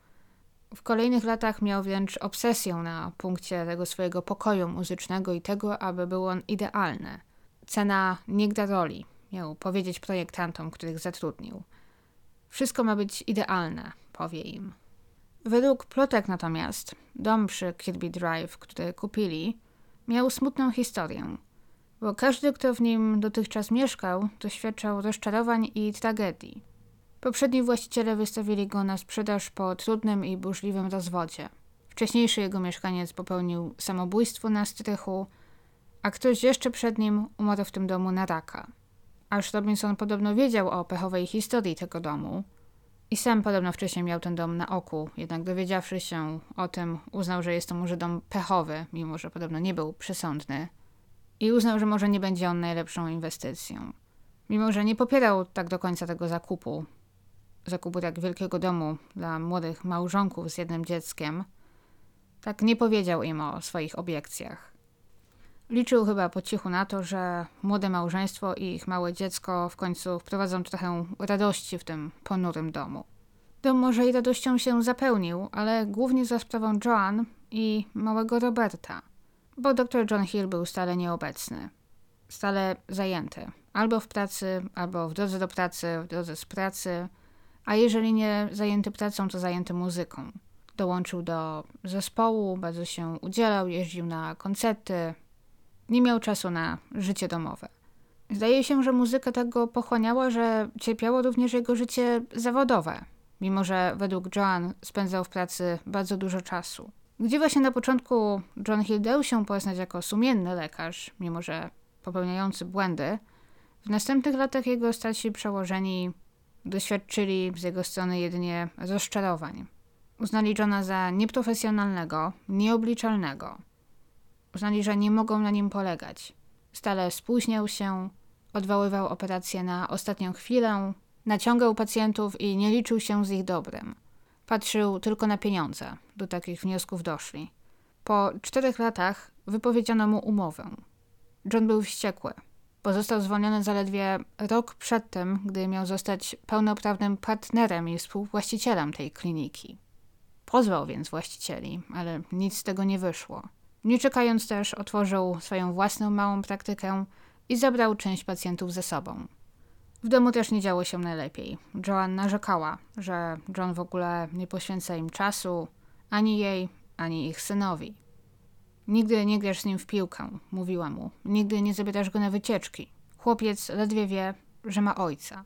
W 0.76 0.82
kolejnych 0.84 1.24
latach 1.24 1.62
miał 1.62 1.84
wręcz 1.84 2.18
obsesję 2.18 2.76
na 2.76 3.12
punkcie 3.18 3.66
tego 3.66 3.86
swojego 3.86 4.22
pokoju 4.22 4.68
muzycznego 4.68 5.34
i 5.34 5.42
tego, 5.42 5.80
aby 5.80 6.08
był 6.08 6.26
on 6.26 6.42
idealny. 6.48 7.20
Cena 7.66 8.18
nie 8.28 8.50
gra 8.50 8.66
roli, 8.66 9.06
miał 9.32 9.56
powiedzieć 9.56 10.00
projektantom, 10.00 10.72
których 10.72 11.00
zatrudnił. 11.00 11.64
Wszystko 12.50 12.84
ma 12.84 12.96
być 12.96 13.24
idealne, 13.28 13.92
powie 14.14 14.42
im. 14.42 14.81
Według 15.46 15.86
plotek 15.86 16.28
natomiast 16.28 16.96
dom 17.16 17.48
przy 17.48 17.74
Kirby 17.74 18.10
Drive, 18.10 18.58
który 18.58 18.94
kupili, 18.94 19.58
miał 20.08 20.30
smutną 20.30 20.72
historię, 20.72 21.38
bo 22.02 22.16
każdy, 22.16 22.54
kto 22.54 22.74
w 22.74 22.82
nim 22.82 23.20
dotychczas 23.20 23.72
mieszkał, 23.72 24.30
doświadczał 24.40 25.02
rozczarowań 25.02 25.72
i 25.76 25.94
tragedii. 25.94 26.64
Poprzedni 27.22 27.64
właściciele 27.64 28.16
wystawili 28.16 28.68
go 28.68 28.84
na 28.84 28.98
sprzedaż 28.98 29.50
po 29.50 29.76
trudnym 29.76 30.26
i 30.26 30.38
burzliwym 30.38 30.88
rozwodzie. 30.88 31.50
Wcześniejszy 31.90 32.42
jego 32.42 32.60
mieszkaniec 32.60 33.14
popełnił 33.14 33.76
samobójstwo 33.78 34.50
na 34.50 34.66
strychu, 34.66 35.28
a 36.02 36.12
ktoś 36.12 36.44
jeszcze 36.44 36.72
przed 36.72 36.98
nim 36.98 37.28
umarł 37.38 37.66
w 37.66 37.72
tym 37.72 37.88
domu 37.88 38.12
na 38.12 38.26
raka. 38.26 38.68
Aż 39.30 39.54
Robinson 39.54 39.96
podobno 39.96 40.36
wiedział 40.36 40.70
o 40.70 40.86
pechowej 40.86 41.28
historii 41.28 41.76
tego 41.76 42.00
domu, 42.00 42.44
i 43.12 43.18
sam 43.18 43.42
podobno 43.42 43.72
wcześniej 43.72 44.06
miał 44.06 44.20
ten 44.20 44.36
dom 44.36 44.58
na 44.58 44.70
oku, 44.70 45.10
jednak 45.18 45.44
dowiedziawszy 45.44 46.00
się 46.00 46.40
o 46.56 46.68
tym, 46.68 47.00
uznał, 47.12 47.44
że 47.44 47.54
jest 47.54 47.70
to 47.70 47.76
może 47.76 47.98
dom 47.98 48.22
pechowy, 48.30 48.86
mimo 48.94 49.18
że 49.18 49.30
podobno 49.30 49.60
nie 49.60 49.74
był 49.74 49.94
przesądny. 49.94 50.68
I 51.40 51.52
uznał, 51.52 51.80
że 51.80 51.86
może 51.86 52.10
nie 52.10 52.20
będzie 52.20 52.50
on 52.50 52.60
najlepszą 52.60 53.08
inwestycją. 53.08 53.94
Mimo, 54.50 54.72
że 54.72 54.86
nie 54.86 54.96
popierał 54.96 55.46
tak 55.46 55.70
do 55.70 55.80
końca 55.80 56.08
tego 56.08 56.28
zakupu, 56.28 56.86
zakupu 57.66 58.02
tak 58.02 58.20
wielkiego 58.20 58.60
domu 58.60 58.98
dla 59.16 59.40
młodych 59.40 59.84
małżonków 59.86 60.50
z 60.50 60.58
jednym 60.58 60.86
dzieckiem, 60.86 61.44
tak 62.42 62.62
nie 62.62 62.76
powiedział 62.76 63.24
im 63.24 63.42
o 63.42 63.62
swoich 63.62 64.00
obiekcjach. 64.00 64.71
Liczył 65.72 66.06
chyba 66.06 66.30
po 66.30 66.42
cichu 66.42 66.70
na 66.70 66.86
to, 66.86 67.04
że 67.04 67.46
młode 67.64 67.90
małżeństwo 67.90 68.54
i 68.54 68.64
ich 68.64 68.88
małe 68.88 69.14
dziecko 69.14 69.70
w 69.70 69.76
końcu 69.76 70.20
wprowadzą 70.20 70.64
trochę 70.64 71.06
radości 71.20 71.78
w 71.78 71.84
tym 71.84 72.12
ponurym 72.24 72.72
domu. 72.72 73.04
Dom 73.62 73.78
może 73.78 74.06
i 74.06 74.12
radością 74.12 74.58
się 74.58 74.84
zapełnił, 74.84 75.50
ale 75.52 75.86
głównie 75.86 76.26
za 76.26 76.40
sprawą 76.40 76.74
Joan 76.86 77.26
i 77.52 77.88
małego 77.94 78.40
Roberta, 78.40 79.02
bo 79.58 79.74
dr 79.74 80.12
John 80.12 80.26
Hill 80.26 80.48
był 80.48 80.66
stale 80.66 80.98
nieobecny, 80.98 81.70
stale 82.30 82.76
zajęty, 82.90 83.52
albo 83.74 84.00
w 84.00 84.08
pracy, 84.08 84.62
albo 84.76 85.10
w 85.10 85.14
drodze 85.14 85.40
do 85.40 85.48
pracy, 85.48 85.88
w 86.04 86.08
drodze 86.08 86.36
z 86.36 86.46
pracy, 86.46 87.08
a 87.66 87.76
jeżeli 87.76 88.14
nie 88.14 88.50
zajęty 88.52 88.92
pracą, 88.92 89.28
to 89.28 89.40
zajęty 89.40 89.74
muzyką. 89.74 90.32
Dołączył 90.78 91.22
do 91.22 91.64
zespołu, 91.84 92.58
bardzo 92.58 92.86
się 92.86 93.18
udzielał, 93.22 93.68
jeździł 93.68 94.06
na 94.06 94.36
koncerty, 94.36 95.14
nie 95.92 96.02
miał 96.02 96.20
czasu 96.20 96.52
na 96.52 96.78
życie 96.96 97.28
domowe. 97.28 97.68
Zdaje 98.30 98.64
się, 98.64 98.84
że 98.84 98.92
muzyka 98.92 99.32
tak 99.32 99.50
go 99.50 99.68
pochłaniała, 99.68 100.30
że 100.30 100.70
cierpiało 100.80 101.22
również 101.22 101.54
jego 101.54 101.76
życie 101.76 102.22
zawodowe, 102.36 103.06
mimo 103.42 103.64
że 103.64 103.94
według 103.98 104.36
Joan 104.36 104.74
spędzał 104.86 105.24
w 105.24 105.30
pracy 105.30 105.80
bardzo 105.86 106.18
dużo 106.18 106.42
czasu. 106.42 106.92
Gdzie 107.20 107.40
właśnie 107.40 107.62
na 107.62 107.72
początku 107.72 108.42
John 108.68 108.84
Hill 108.84 109.02
dał 109.02 109.24
się 109.24 109.46
poznać 109.46 109.78
jako 109.78 110.02
sumienny 110.02 110.56
lekarz, 110.56 111.12
mimo 111.20 111.42
że 111.42 111.70
popełniający 112.04 112.66
błędy, 112.66 113.20
w 113.86 113.90
następnych 113.90 114.36
latach 114.36 114.68
jego 114.68 114.94
starsi 114.94 115.32
przełożeni 115.32 116.12
doświadczyli 116.66 117.52
z 117.56 117.64
jego 117.64 117.84
strony 117.84 118.20
jedynie 118.20 118.70
rozczarowań. 118.78 119.66
uznali 120.20 120.56
Johna 120.60 120.84
za 120.84 121.10
nieprofesjonalnego, 121.10 122.34
nieobliczalnego. 122.50 123.58
Uznali, 124.56 124.84
że 124.84 124.98
nie 124.98 125.12
mogą 125.12 125.40
na 125.40 125.52
nim 125.52 125.70
polegać. 125.70 126.34
Stale 126.74 127.12
spóźniał 127.12 127.68
się, 127.68 128.10
odwoływał 128.54 129.08
operacje 129.08 129.64
na 129.64 129.88
ostatnią 129.88 130.34
chwilę, 130.34 130.94
naciągał 131.26 131.76
pacjentów 131.76 132.42
i 132.42 132.58
nie 132.58 132.70
liczył 132.70 133.00
się 133.00 133.26
z 133.26 133.32
ich 133.32 133.44
dobrem. 133.44 133.96
Patrzył 134.48 135.00
tylko 135.00 135.28
na 135.28 135.38
pieniądze. 135.38 135.98
Do 136.18 136.28
takich 136.28 136.62
wniosków 136.62 137.04
doszli. 137.04 137.52
Po 138.04 138.32
czterech 138.42 138.80
latach 138.80 139.32
wypowiedziano 139.48 140.08
mu 140.08 140.20
umowę. 140.20 140.70
John 141.54 141.68
był 141.68 141.82
wściekły. 141.82 142.34
Pozostał 142.82 143.22
zwolniony 143.22 143.64
zaledwie 143.64 144.20
rok 144.38 144.76
przed 144.76 145.10
tym, 145.10 145.40
gdy 145.46 145.68
miał 145.68 145.86
zostać 145.86 146.36
pełnoprawnym 146.46 147.18
partnerem 147.18 147.90
i 147.90 147.98
współwłaścicielem 147.98 148.94
tej 148.94 149.12
kliniki. 149.12 149.78
Pozwał 150.46 150.86
więc 150.86 151.10
właścicieli, 151.10 151.82
ale 151.94 152.22
nic 152.32 152.58
z 152.58 152.64
tego 152.64 152.84
nie 152.84 153.00
wyszło. 153.00 153.44
Nie 153.84 154.00
czekając 154.00 154.48
też, 154.48 154.74
otworzył 154.74 155.38
swoją 155.40 155.74
własną 155.74 156.10
małą 156.10 156.42
praktykę 156.42 157.06
i 157.50 157.58
zabrał 157.58 157.96
część 157.96 158.24
pacjentów 158.24 158.74
ze 158.74 158.84
sobą. 158.84 159.28
W 160.04 160.08
domu 160.08 160.32
też 160.32 160.52
nie 160.52 160.62
działo 160.62 160.84
się 160.84 160.98
najlepiej. 160.98 161.58
Joan 161.88 162.16
narzekała, 162.16 162.78
że 162.98 163.38
John 163.58 163.74
w 163.74 163.80
ogóle 163.80 164.28
nie 164.34 164.48
poświęca 164.48 164.96
im 164.96 165.10
czasu, 165.10 165.68
ani 166.10 166.38
jej, 166.38 166.70
ani 166.98 167.30
ich 167.30 167.42
synowi. 167.42 167.94
Nigdy 168.88 169.26
nie 169.26 169.40
grasz 169.40 169.60
z 169.62 169.66
nim 169.66 169.80
w 169.80 169.86
piłkę, 169.86 170.30
mówiła 170.52 170.90
mu. 170.90 171.12
Nigdy 171.26 171.62
nie 171.62 171.74
zabierasz 171.74 172.10
go 172.10 172.20
na 172.20 172.30
wycieczki. 172.30 172.90
Chłopiec 173.18 173.70
ledwie 173.70 174.08
wie, 174.08 174.34
że 174.66 174.82
ma 174.82 174.96
ojca. 174.96 175.44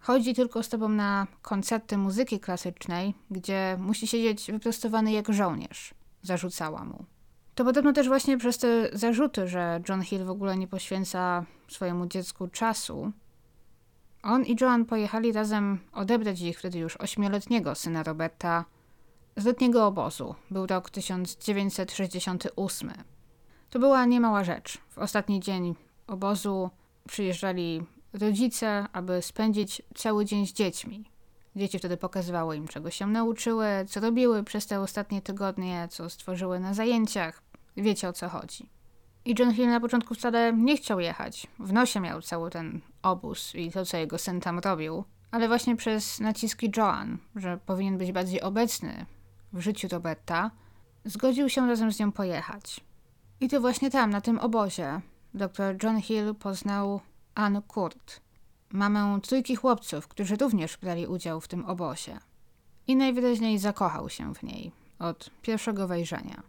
Chodzi 0.00 0.34
tylko 0.34 0.62
z 0.62 0.68
tobą 0.68 0.88
na 0.88 1.26
koncerty 1.42 1.98
muzyki 1.98 2.40
klasycznej, 2.40 3.14
gdzie 3.30 3.76
musi 3.80 4.06
siedzieć 4.06 4.52
wyprostowany 4.52 5.12
jak 5.12 5.32
żołnierz, 5.32 5.94
zarzucała 6.22 6.84
mu. 6.84 7.04
To 7.58 7.64
podobno 7.64 7.92
też 7.92 8.08
właśnie 8.08 8.38
przez 8.38 8.58
te 8.58 8.88
zarzuty, 8.92 9.48
że 9.48 9.80
John 9.88 10.02
Hill 10.02 10.24
w 10.24 10.30
ogóle 10.30 10.56
nie 10.56 10.68
poświęca 10.68 11.44
swojemu 11.68 12.06
dziecku 12.06 12.48
czasu. 12.48 13.12
On 14.22 14.44
i 14.44 14.56
Joan 14.60 14.84
pojechali 14.84 15.32
razem 15.32 15.78
odebrać 15.92 16.40
ich 16.40 16.58
wtedy 16.58 16.78
już 16.78 16.96
ośmioletniego 16.96 17.74
syna 17.74 18.02
Roberta 18.02 18.64
z 19.36 19.44
letniego 19.44 19.86
obozu. 19.86 20.34
Był 20.50 20.66
rok 20.66 20.90
1968. 20.90 22.92
To 23.70 23.78
była 23.78 24.04
niemała 24.04 24.44
rzecz. 24.44 24.78
W 24.90 24.98
ostatni 24.98 25.40
dzień 25.40 25.74
obozu 26.06 26.70
przyjeżdżali 27.08 27.82
rodzice, 28.12 28.86
aby 28.92 29.22
spędzić 29.22 29.82
cały 29.94 30.24
dzień 30.24 30.46
z 30.46 30.52
dziećmi. 30.52 31.04
Dzieci 31.56 31.78
wtedy 31.78 31.96
pokazywały 31.96 32.56
im, 32.56 32.68
czego 32.68 32.90
się 32.90 33.06
nauczyły, 33.06 33.66
co 33.88 34.00
robiły 34.00 34.44
przez 34.44 34.66
te 34.66 34.80
ostatnie 34.80 35.22
tygodnie, 35.22 35.88
co 35.90 36.10
stworzyły 36.10 36.60
na 36.60 36.74
zajęciach. 36.74 37.47
Wiecie 37.82 38.08
o 38.08 38.12
co 38.12 38.28
chodzi. 38.28 38.68
I 39.24 39.34
John 39.38 39.54
Hill 39.54 39.68
na 39.68 39.80
początku 39.80 40.14
wcale 40.14 40.52
nie 40.52 40.76
chciał 40.76 41.00
jechać. 41.00 41.46
W 41.58 41.72
nosie 41.72 42.00
miał 42.00 42.22
cały 42.22 42.50
ten 42.50 42.80
obóz 43.02 43.54
i 43.54 43.70
to, 43.70 43.84
co 43.84 43.96
jego 43.96 44.18
syn 44.18 44.40
tam 44.40 44.58
robił. 44.58 45.04
Ale 45.30 45.48
właśnie 45.48 45.76
przez 45.76 46.20
naciski 46.20 46.72
Joan, 46.76 47.18
że 47.36 47.58
powinien 47.66 47.98
być 47.98 48.12
bardziej 48.12 48.40
obecny 48.40 49.06
w 49.52 49.60
życiu 49.60 49.88
Roberta, 49.88 50.50
zgodził 51.04 51.48
się 51.48 51.66
razem 51.66 51.92
z 51.92 51.98
nią 51.98 52.12
pojechać. 52.12 52.80
I 53.40 53.48
to 53.48 53.60
właśnie 53.60 53.90
tam, 53.90 54.10
na 54.10 54.20
tym 54.20 54.38
obozie, 54.38 55.00
dr 55.34 55.76
John 55.82 56.00
Hill 56.00 56.34
poznał 56.34 57.00
Ann 57.34 57.62
Kurt, 57.62 58.20
mamę 58.72 59.20
trójki 59.22 59.56
chłopców, 59.56 60.08
którzy 60.08 60.36
również 60.36 60.76
brali 60.76 61.06
udział 61.06 61.40
w 61.40 61.48
tym 61.48 61.64
obozie. 61.66 62.18
I 62.86 62.96
najwyraźniej 62.96 63.58
zakochał 63.58 64.08
się 64.08 64.34
w 64.34 64.42
niej 64.42 64.72
od 64.98 65.30
pierwszego 65.42 65.88
wejrzenia. 65.88 66.42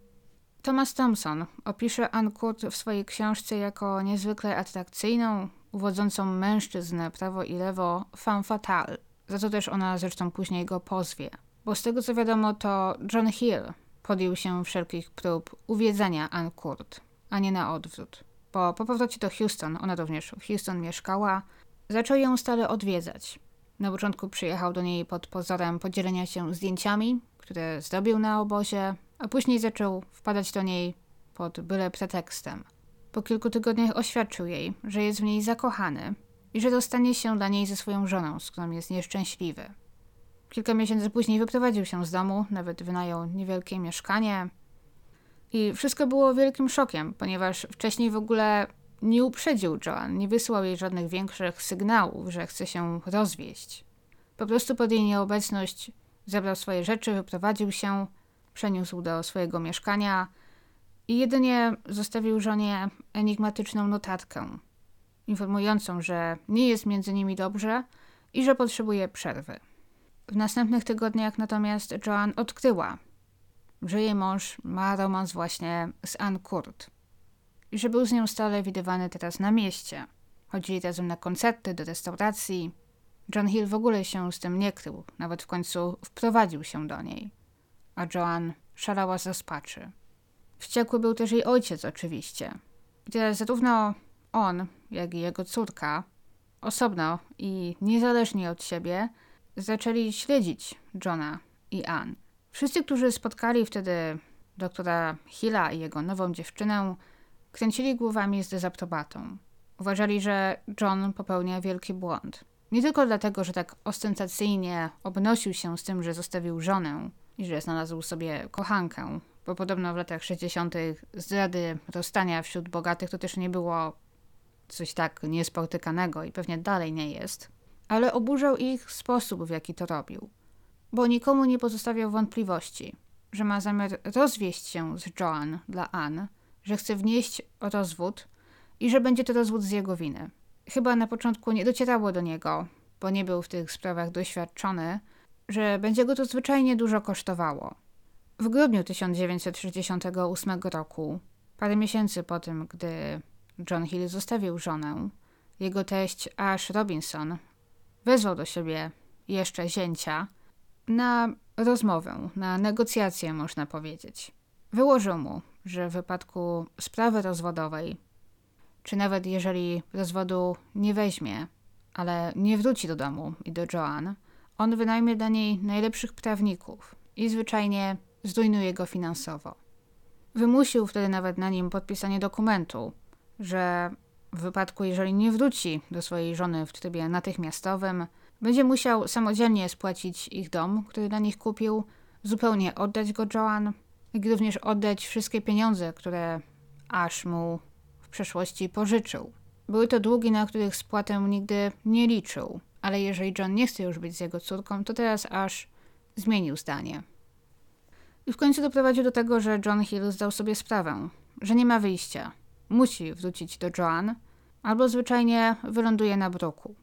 Thomas 0.62 0.94
Thompson 0.94 1.46
opisze 1.66 2.12
Ann 2.12 2.32
Kurt 2.32 2.66
w 2.66 2.76
swojej 2.76 3.06
książce 3.06 3.58
jako 3.58 4.02
niezwykle 4.02 4.58
atrakcyjną, 4.58 5.48
uwodzącą 5.72 6.26
mężczyzn 6.26 7.02
prawo 7.18 7.44
i 7.44 7.54
lewo 7.54 8.06
femme 8.18 8.44
fatale, 8.44 8.98
za 9.28 9.40
co 9.40 9.50
też 9.50 9.70
ona 9.70 9.98
zresztą 9.98 10.32
później 10.32 10.66
go 10.66 10.80
pozwie. 10.80 11.30
Bo 11.66 11.76
z 11.76 11.82
tego 11.82 12.02
co 12.02 12.16
wiadomo, 12.16 12.54
to 12.54 12.96
John 13.14 13.32
Hill 13.32 13.62
podjął 14.04 14.36
się 14.36 14.64
wszelkich 14.64 15.12
prób 15.12 15.56
uwiedzenia 15.68 16.30
Ann 16.30 16.52
Kurt, 16.52 17.02
a 17.30 17.40
nie 17.40 17.52
na 17.52 17.74
odwrót. 17.74 18.24
Bo 18.54 18.74
po 18.74 18.86
powrocie 18.86 19.20
do 19.20 19.30
Houston, 19.30 19.78
ona 19.82 19.96
również 19.96 20.32
w 20.40 20.48
Houston 20.48 20.82
mieszkała, 20.82 21.42
zaczął 21.90 22.18
ją 22.18 22.38
stale 22.38 22.70
odwiedzać. 22.70 23.40
Na 23.80 23.92
początku 23.92 24.30
przyjechał 24.30 24.74
do 24.74 24.82
niej 24.82 25.06
pod 25.06 25.28
pozorem 25.28 25.80
podzielenia 25.80 26.26
się 26.26 26.54
zdjęciami, 26.54 27.20
które 27.38 27.82
zrobił 27.82 28.20
na 28.20 28.42
obozie, 28.42 28.96
a 29.20 29.28
później 29.28 29.60
zaczął 29.60 30.04
wpadać 30.12 30.52
do 30.52 30.62
niej 30.62 30.94
pod 31.34 31.60
byle 31.60 31.92
pretekstem. 31.92 32.64
Po 33.12 33.22
kilku 33.22 33.50
tygodniach 33.50 33.98
oświadczył 33.98 34.46
jej, 34.46 34.74
że 34.84 35.04
jest 35.04 35.20
w 35.20 35.24
niej 35.24 35.42
zakochany 35.42 36.14
i 36.54 36.62
że 36.62 36.72
dostanie 36.72 37.14
się 37.14 37.38
dla 37.38 37.48
niej 37.48 37.66
ze 37.66 37.76
swoją 37.76 38.08
żoną, 38.08 38.40
z 38.40 38.52
którą 38.52 38.72
jest 38.72 38.92
nieszczęśliwy. 38.92 39.74
Kilka 40.50 40.74
miesięcy 40.74 41.10
później 41.10 41.40
wyprowadził 41.40 41.86
się 41.86 42.06
z 42.06 42.12
domu, 42.12 42.46
nawet 42.50 42.84
wynajął 42.84 43.26
niewielkie 43.26 43.80
mieszkanie. 43.80 44.50
I 45.54 45.74
wszystko 45.74 46.08
było 46.08 46.34
wielkim 46.34 46.70
szokiem, 46.70 47.14
ponieważ 47.14 47.68
wcześniej 47.72 48.12
w 48.12 48.16
ogóle 48.16 48.68
nie 49.02 49.24
uprzedził 49.24 49.80
Joan, 49.86 50.18
nie 50.18 50.28
wysłał 50.28 50.64
jej 50.64 50.78
żadnych 50.78 51.08
większych 51.08 51.62
sygnałów, 51.62 52.30
że 52.30 52.48
chce 52.48 52.68
się 52.68 53.02
rozwieść. 53.06 53.86
Po 54.38 54.46
prostu 54.46 54.76
pod 54.76 54.92
jej 54.92 55.04
nieobecność 55.04 55.92
zebrał 56.26 56.56
swoje 56.56 56.84
rzeczy, 56.84 57.14
wyprowadził 57.14 57.72
się, 57.72 58.08
przeniósł 58.60 59.02
do 59.02 59.24
swojego 59.24 59.60
mieszkania 59.60 60.28
i 61.08 61.18
jedynie 61.18 61.74
zostawił 61.86 62.40
żonie 62.40 62.90
enigmatyczną 63.14 63.88
notatkę, 63.88 64.58
informującą, 65.28 66.02
że 66.02 66.38
nie 66.48 66.68
jest 66.68 66.86
między 66.86 67.14
nimi 67.14 67.36
dobrze 67.36 67.84
i 68.34 68.44
że 68.44 68.56
potrzebuje 68.56 69.08
przerwy. 69.08 69.60
W 70.28 70.36
następnych 70.36 70.84
tygodniach 70.84 71.38
natomiast 71.38 71.96
Joan 72.06 72.34
odkryła, 72.36 72.98
że 73.82 74.02
jej 74.02 74.16
mąż 74.16 74.58
ma 74.64 74.96
romans 74.96 75.34
właśnie 75.34 75.90
z 76.06 76.16
Ann 76.20 76.40
Kurt 76.40 76.90
i 77.72 77.80
że 77.80 77.90
był 77.90 78.06
z 78.06 78.12
nią 78.12 78.28
stale 78.28 78.64
widywany 78.64 79.10
teraz 79.10 79.40
na 79.40 79.52
mieście. 79.52 80.08
Chodzili 80.48 80.80
razem 80.80 81.08
na 81.08 81.18
koncerty, 81.18 81.74
do 81.74 81.84
restauracji. 81.84 82.72
John 83.36 83.48
Hill 83.48 83.68
w 83.68 83.74
ogóle 83.74 84.06
się 84.06 84.32
z 84.32 84.40
tym 84.40 84.60
nie 84.60 84.72
krył, 84.72 85.04
nawet 85.20 85.44
w 85.44 85.48
końcu 85.48 85.98
wprowadził 86.06 86.64
się 86.64 86.88
do 86.88 87.02
niej. 87.02 87.39
A 88.00 88.06
Joan 88.16 88.54
szalała 88.76 89.18
z 89.18 89.28
rozpaczy. 89.28 89.92
Wściekły 90.60 91.00
był 91.00 91.14
też 91.14 91.32
jej 91.32 91.46
ojciec 91.46 91.86
oczywiście. 91.86 92.52
Gdzie 93.06 93.34
zarówno 93.34 93.94
on, 94.32 94.66
jak 94.92 95.14
i 95.14 95.20
jego 95.20 95.46
córka, 95.46 96.04
osobno 96.62 97.20
i 97.38 97.76
niezależnie 97.82 98.50
od 98.50 98.64
siebie, 98.64 99.10
zaczęli 99.58 100.14
śledzić 100.14 100.76
Johna 101.06 101.40
i 101.72 101.86
Ann. 101.86 102.16
Wszyscy, 102.52 102.84
którzy 102.84 103.12
spotkali 103.12 103.66
wtedy 103.66 104.18
doktora 104.58 105.16
Hilla 105.26 105.72
i 105.72 105.80
jego 105.80 106.02
nową 106.02 106.34
dziewczynę, 106.34 106.96
kręcili 107.52 107.96
głowami 107.96 108.44
z 108.44 108.50
dezaprobatą. 108.50 109.38
Uważali, 109.80 110.22
że 110.22 110.62
John 110.82 111.14
popełnia 111.14 111.62
wielki 111.62 111.94
błąd. 111.94 112.46
Nie 112.72 112.82
tylko 112.82 113.06
dlatego, 113.06 113.44
że 113.44 113.54
tak 113.54 113.76
ostentacyjnie 113.84 114.90
obnosił 115.04 115.54
się 115.54 115.78
z 115.78 115.84
tym, 115.84 116.04
że 116.04 116.14
zostawił 116.14 116.62
żonę 116.62 117.10
i 117.40 117.46
że 117.46 117.62
znalazł 117.62 118.02
sobie 118.02 118.48
kochankę, 118.52 119.20
bo 119.46 119.56
podobno 119.56 119.94
w 119.94 119.98
latach 119.98 120.24
60. 120.24 120.76
zdrady, 121.14 121.78
rozstania 121.94 122.42
wśród 122.42 122.70
bogatych 122.70 123.10
to 123.10 123.18
też 123.18 123.38
nie 123.38 123.50
było 123.50 123.94
coś 124.68 124.94
tak 124.94 125.20
niespotykanego 125.24 126.24
i 126.24 126.32
pewnie 126.32 126.58
dalej 126.58 126.94
nie 126.94 127.12
jest, 127.12 127.50
ale 127.88 128.14
oburzał 128.14 128.58
ich 128.58 128.92
sposób, 128.92 129.44
w 129.44 129.50
jaki 129.50 129.74
to 129.74 129.86
robił, 129.86 130.30
bo 130.94 131.08
nikomu 131.08 131.46
nie 131.46 131.60
pozostawiał 131.60 132.12
wątpliwości, 132.12 132.96
że 133.32 133.44
ma 133.44 133.62
zamiar 133.62 134.00
rozwieść 134.16 134.68
się 134.68 135.00
z 135.00 135.20
Joan 135.20 135.60
dla 135.70 135.92
Anne, 135.92 136.28
że 136.64 136.78
chce 136.78 136.96
wnieść 136.96 137.42
rozwód 137.62 138.28
i 138.80 138.90
że 138.90 139.02
będzie 139.02 139.24
to 139.24 139.34
rozwód 139.34 139.64
z 139.64 139.72
jego 139.72 139.96
winy. 139.96 140.30
Chyba 140.70 140.96
na 140.96 141.08
początku 141.08 141.52
nie 141.52 141.66
docierało 141.66 142.12
do 142.12 142.22
niego, 142.22 142.68
bo 143.02 143.10
nie 143.10 143.26
był 143.26 143.42
w 143.42 143.48
tych 143.48 143.72
sprawach 143.72 144.12
doświadczony, 144.12 145.00
że 145.50 145.80
będzie 145.80 146.06
go 146.06 146.16
to 146.16 146.26
zwyczajnie 146.26 146.76
dużo 146.76 147.02
kosztowało. 147.02 147.76
W 148.40 148.50
grudniu 148.50 148.84
1968 148.84 150.60
roku, 150.64 151.20
parę 151.58 151.76
miesięcy 151.76 152.24
po 152.24 152.40
tym, 152.40 152.68
gdy 152.68 153.22
John 153.72 153.86
Hill 153.86 154.08
zostawił 154.08 154.58
żonę, 154.58 155.10
jego 155.60 155.84
teść 155.84 156.30
Ash 156.38 156.70
Robinson 156.70 157.38
wezwał 158.06 158.36
do 158.36 158.46
siebie 158.46 158.92
jeszcze 159.28 159.70
zięcia 159.70 160.28
na 160.88 161.30
rozmowę, 161.58 162.30
na 162.36 162.58
negocjacje, 162.58 163.34
można 163.34 163.66
powiedzieć. 163.66 164.32
Wyłożył 164.74 165.18
mu, 165.18 165.42
że 165.66 165.90
w 165.90 165.94
wypadku 165.94 166.66
sprawy 166.82 167.22
rozwodowej, 167.22 167.98
czy 168.84 168.96
nawet 168.96 169.26
jeżeli 169.26 169.84
rozwodu 169.94 170.56
nie 170.76 170.94
weźmie, 170.94 171.48
ale 171.94 172.34
nie 172.36 172.58
wróci 172.58 172.88
do 172.88 172.96
domu 172.96 173.34
i 173.46 173.52
do 173.52 173.66
Joan, 173.74 174.16
on 174.60 174.76
wynajmie 174.76 175.16
dla 175.16 175.30
niej 175.30 175.58
najlepszych 175.58 176.14
prawników, 176.14 176.96
i 177.16 177.30
zwyczajnie 177.30 177.98
zrujnuje 178.24 178.74
go 178.74 178.86
finansowo. 178.86 179.56
Wymusił 180.36 180.88
wtedy 180.88 181.10
nawet 181.10 181.38
na 181.38 181.50
nim 181.50 181.70
podpisanie 181.70 182.20
dokumentu, 182.20 182.94
że 183.40 183.92
w 184.34 184.42
wypadku, 184.42 184.84
jeżeli 184.84 185.14
nie 185.14 185.32
wróci 185.32 185.82
do 185.92 186.02
swojej 186.02 186.36
żony 186.36 186.66
w 186.66 186.74
trybie 186.74 187.10
natychmiastowym, 187.10 188.08
będzie 188.42 188.64
musiał 188.64 189.08
samodzielnie 189.08 189.70
spłacić 189.70 190.28
ich 190.28 190.50
dom, 190.50 190.84
który 190.90 191.10
dla 191.10 191.20
nich 191.20 191.38
kupił, 191.38 191.84
zupełnie 192.24 192.76
oddać 192.76 193.14
go 193.14 193.26
Joan, 193.34 193.74
jak 194.14 194.26
również 194.26 194.58
oddać 194.58 195.08
wszystkie 195.08 195.42
pieniądze, 195.42 195.94
które 195.94 196.40
Ash 196.90 197.26
mu 197.26 197.60
w 198.00 198.10
przeszłości 198.10 198.70
pożyczył. 198.70 199.32
Były 199.70 199.88
to 199.88 200.00
długi, 200.00 200.32
na 200.32 200.46
których 200.46 200.76
spłatę 200.76 201.20
nigdy 201.20 201.72
nie 201.86 202.08
liczył, 202.08 202.60
ale 202.82 203.02
jeżeli 203.02 203.34
John 203.40 203.56
nie 203.56 203.68
chce 203.68 203.84
już 203.84 204.00
być 204.00 204.18
z 204.18 204.20
jego 204.20 204.40
córką, 204.40 204.84
to 204.84 204.94
teraz 204.94 205.28
Ash 205.32 205.68
zmienił 206.16 206.58
zdanie. 206.58 207.04
I 208.26 208.34
w 208.34 208.38
końcu 208.38 208.62
doprowadził 208.62 209.04
do 209.04 209.12
tego, 209.12 209.40
że 209.40 209.60
John 209.66 209.84
Hill 209.84 210.12
zdał 210.12 210.32
sobie 210.32 210.56
sprawę, 210.56 211.10
że 211.42 211.56
nie 211.56 211.66
ma 211.66 211.80
wyjścia. 211.80 212.32
Musi 212.70 213.14
wrócić 213.14 213.58
do 213.58 213.70
Joan, 213.78 214.16
albo 214.64 214.90
zwyczajnie 214.90 215.56
wyląduje 215.64 216.18
na 216.18 216.30
bruku. 216.30 216.76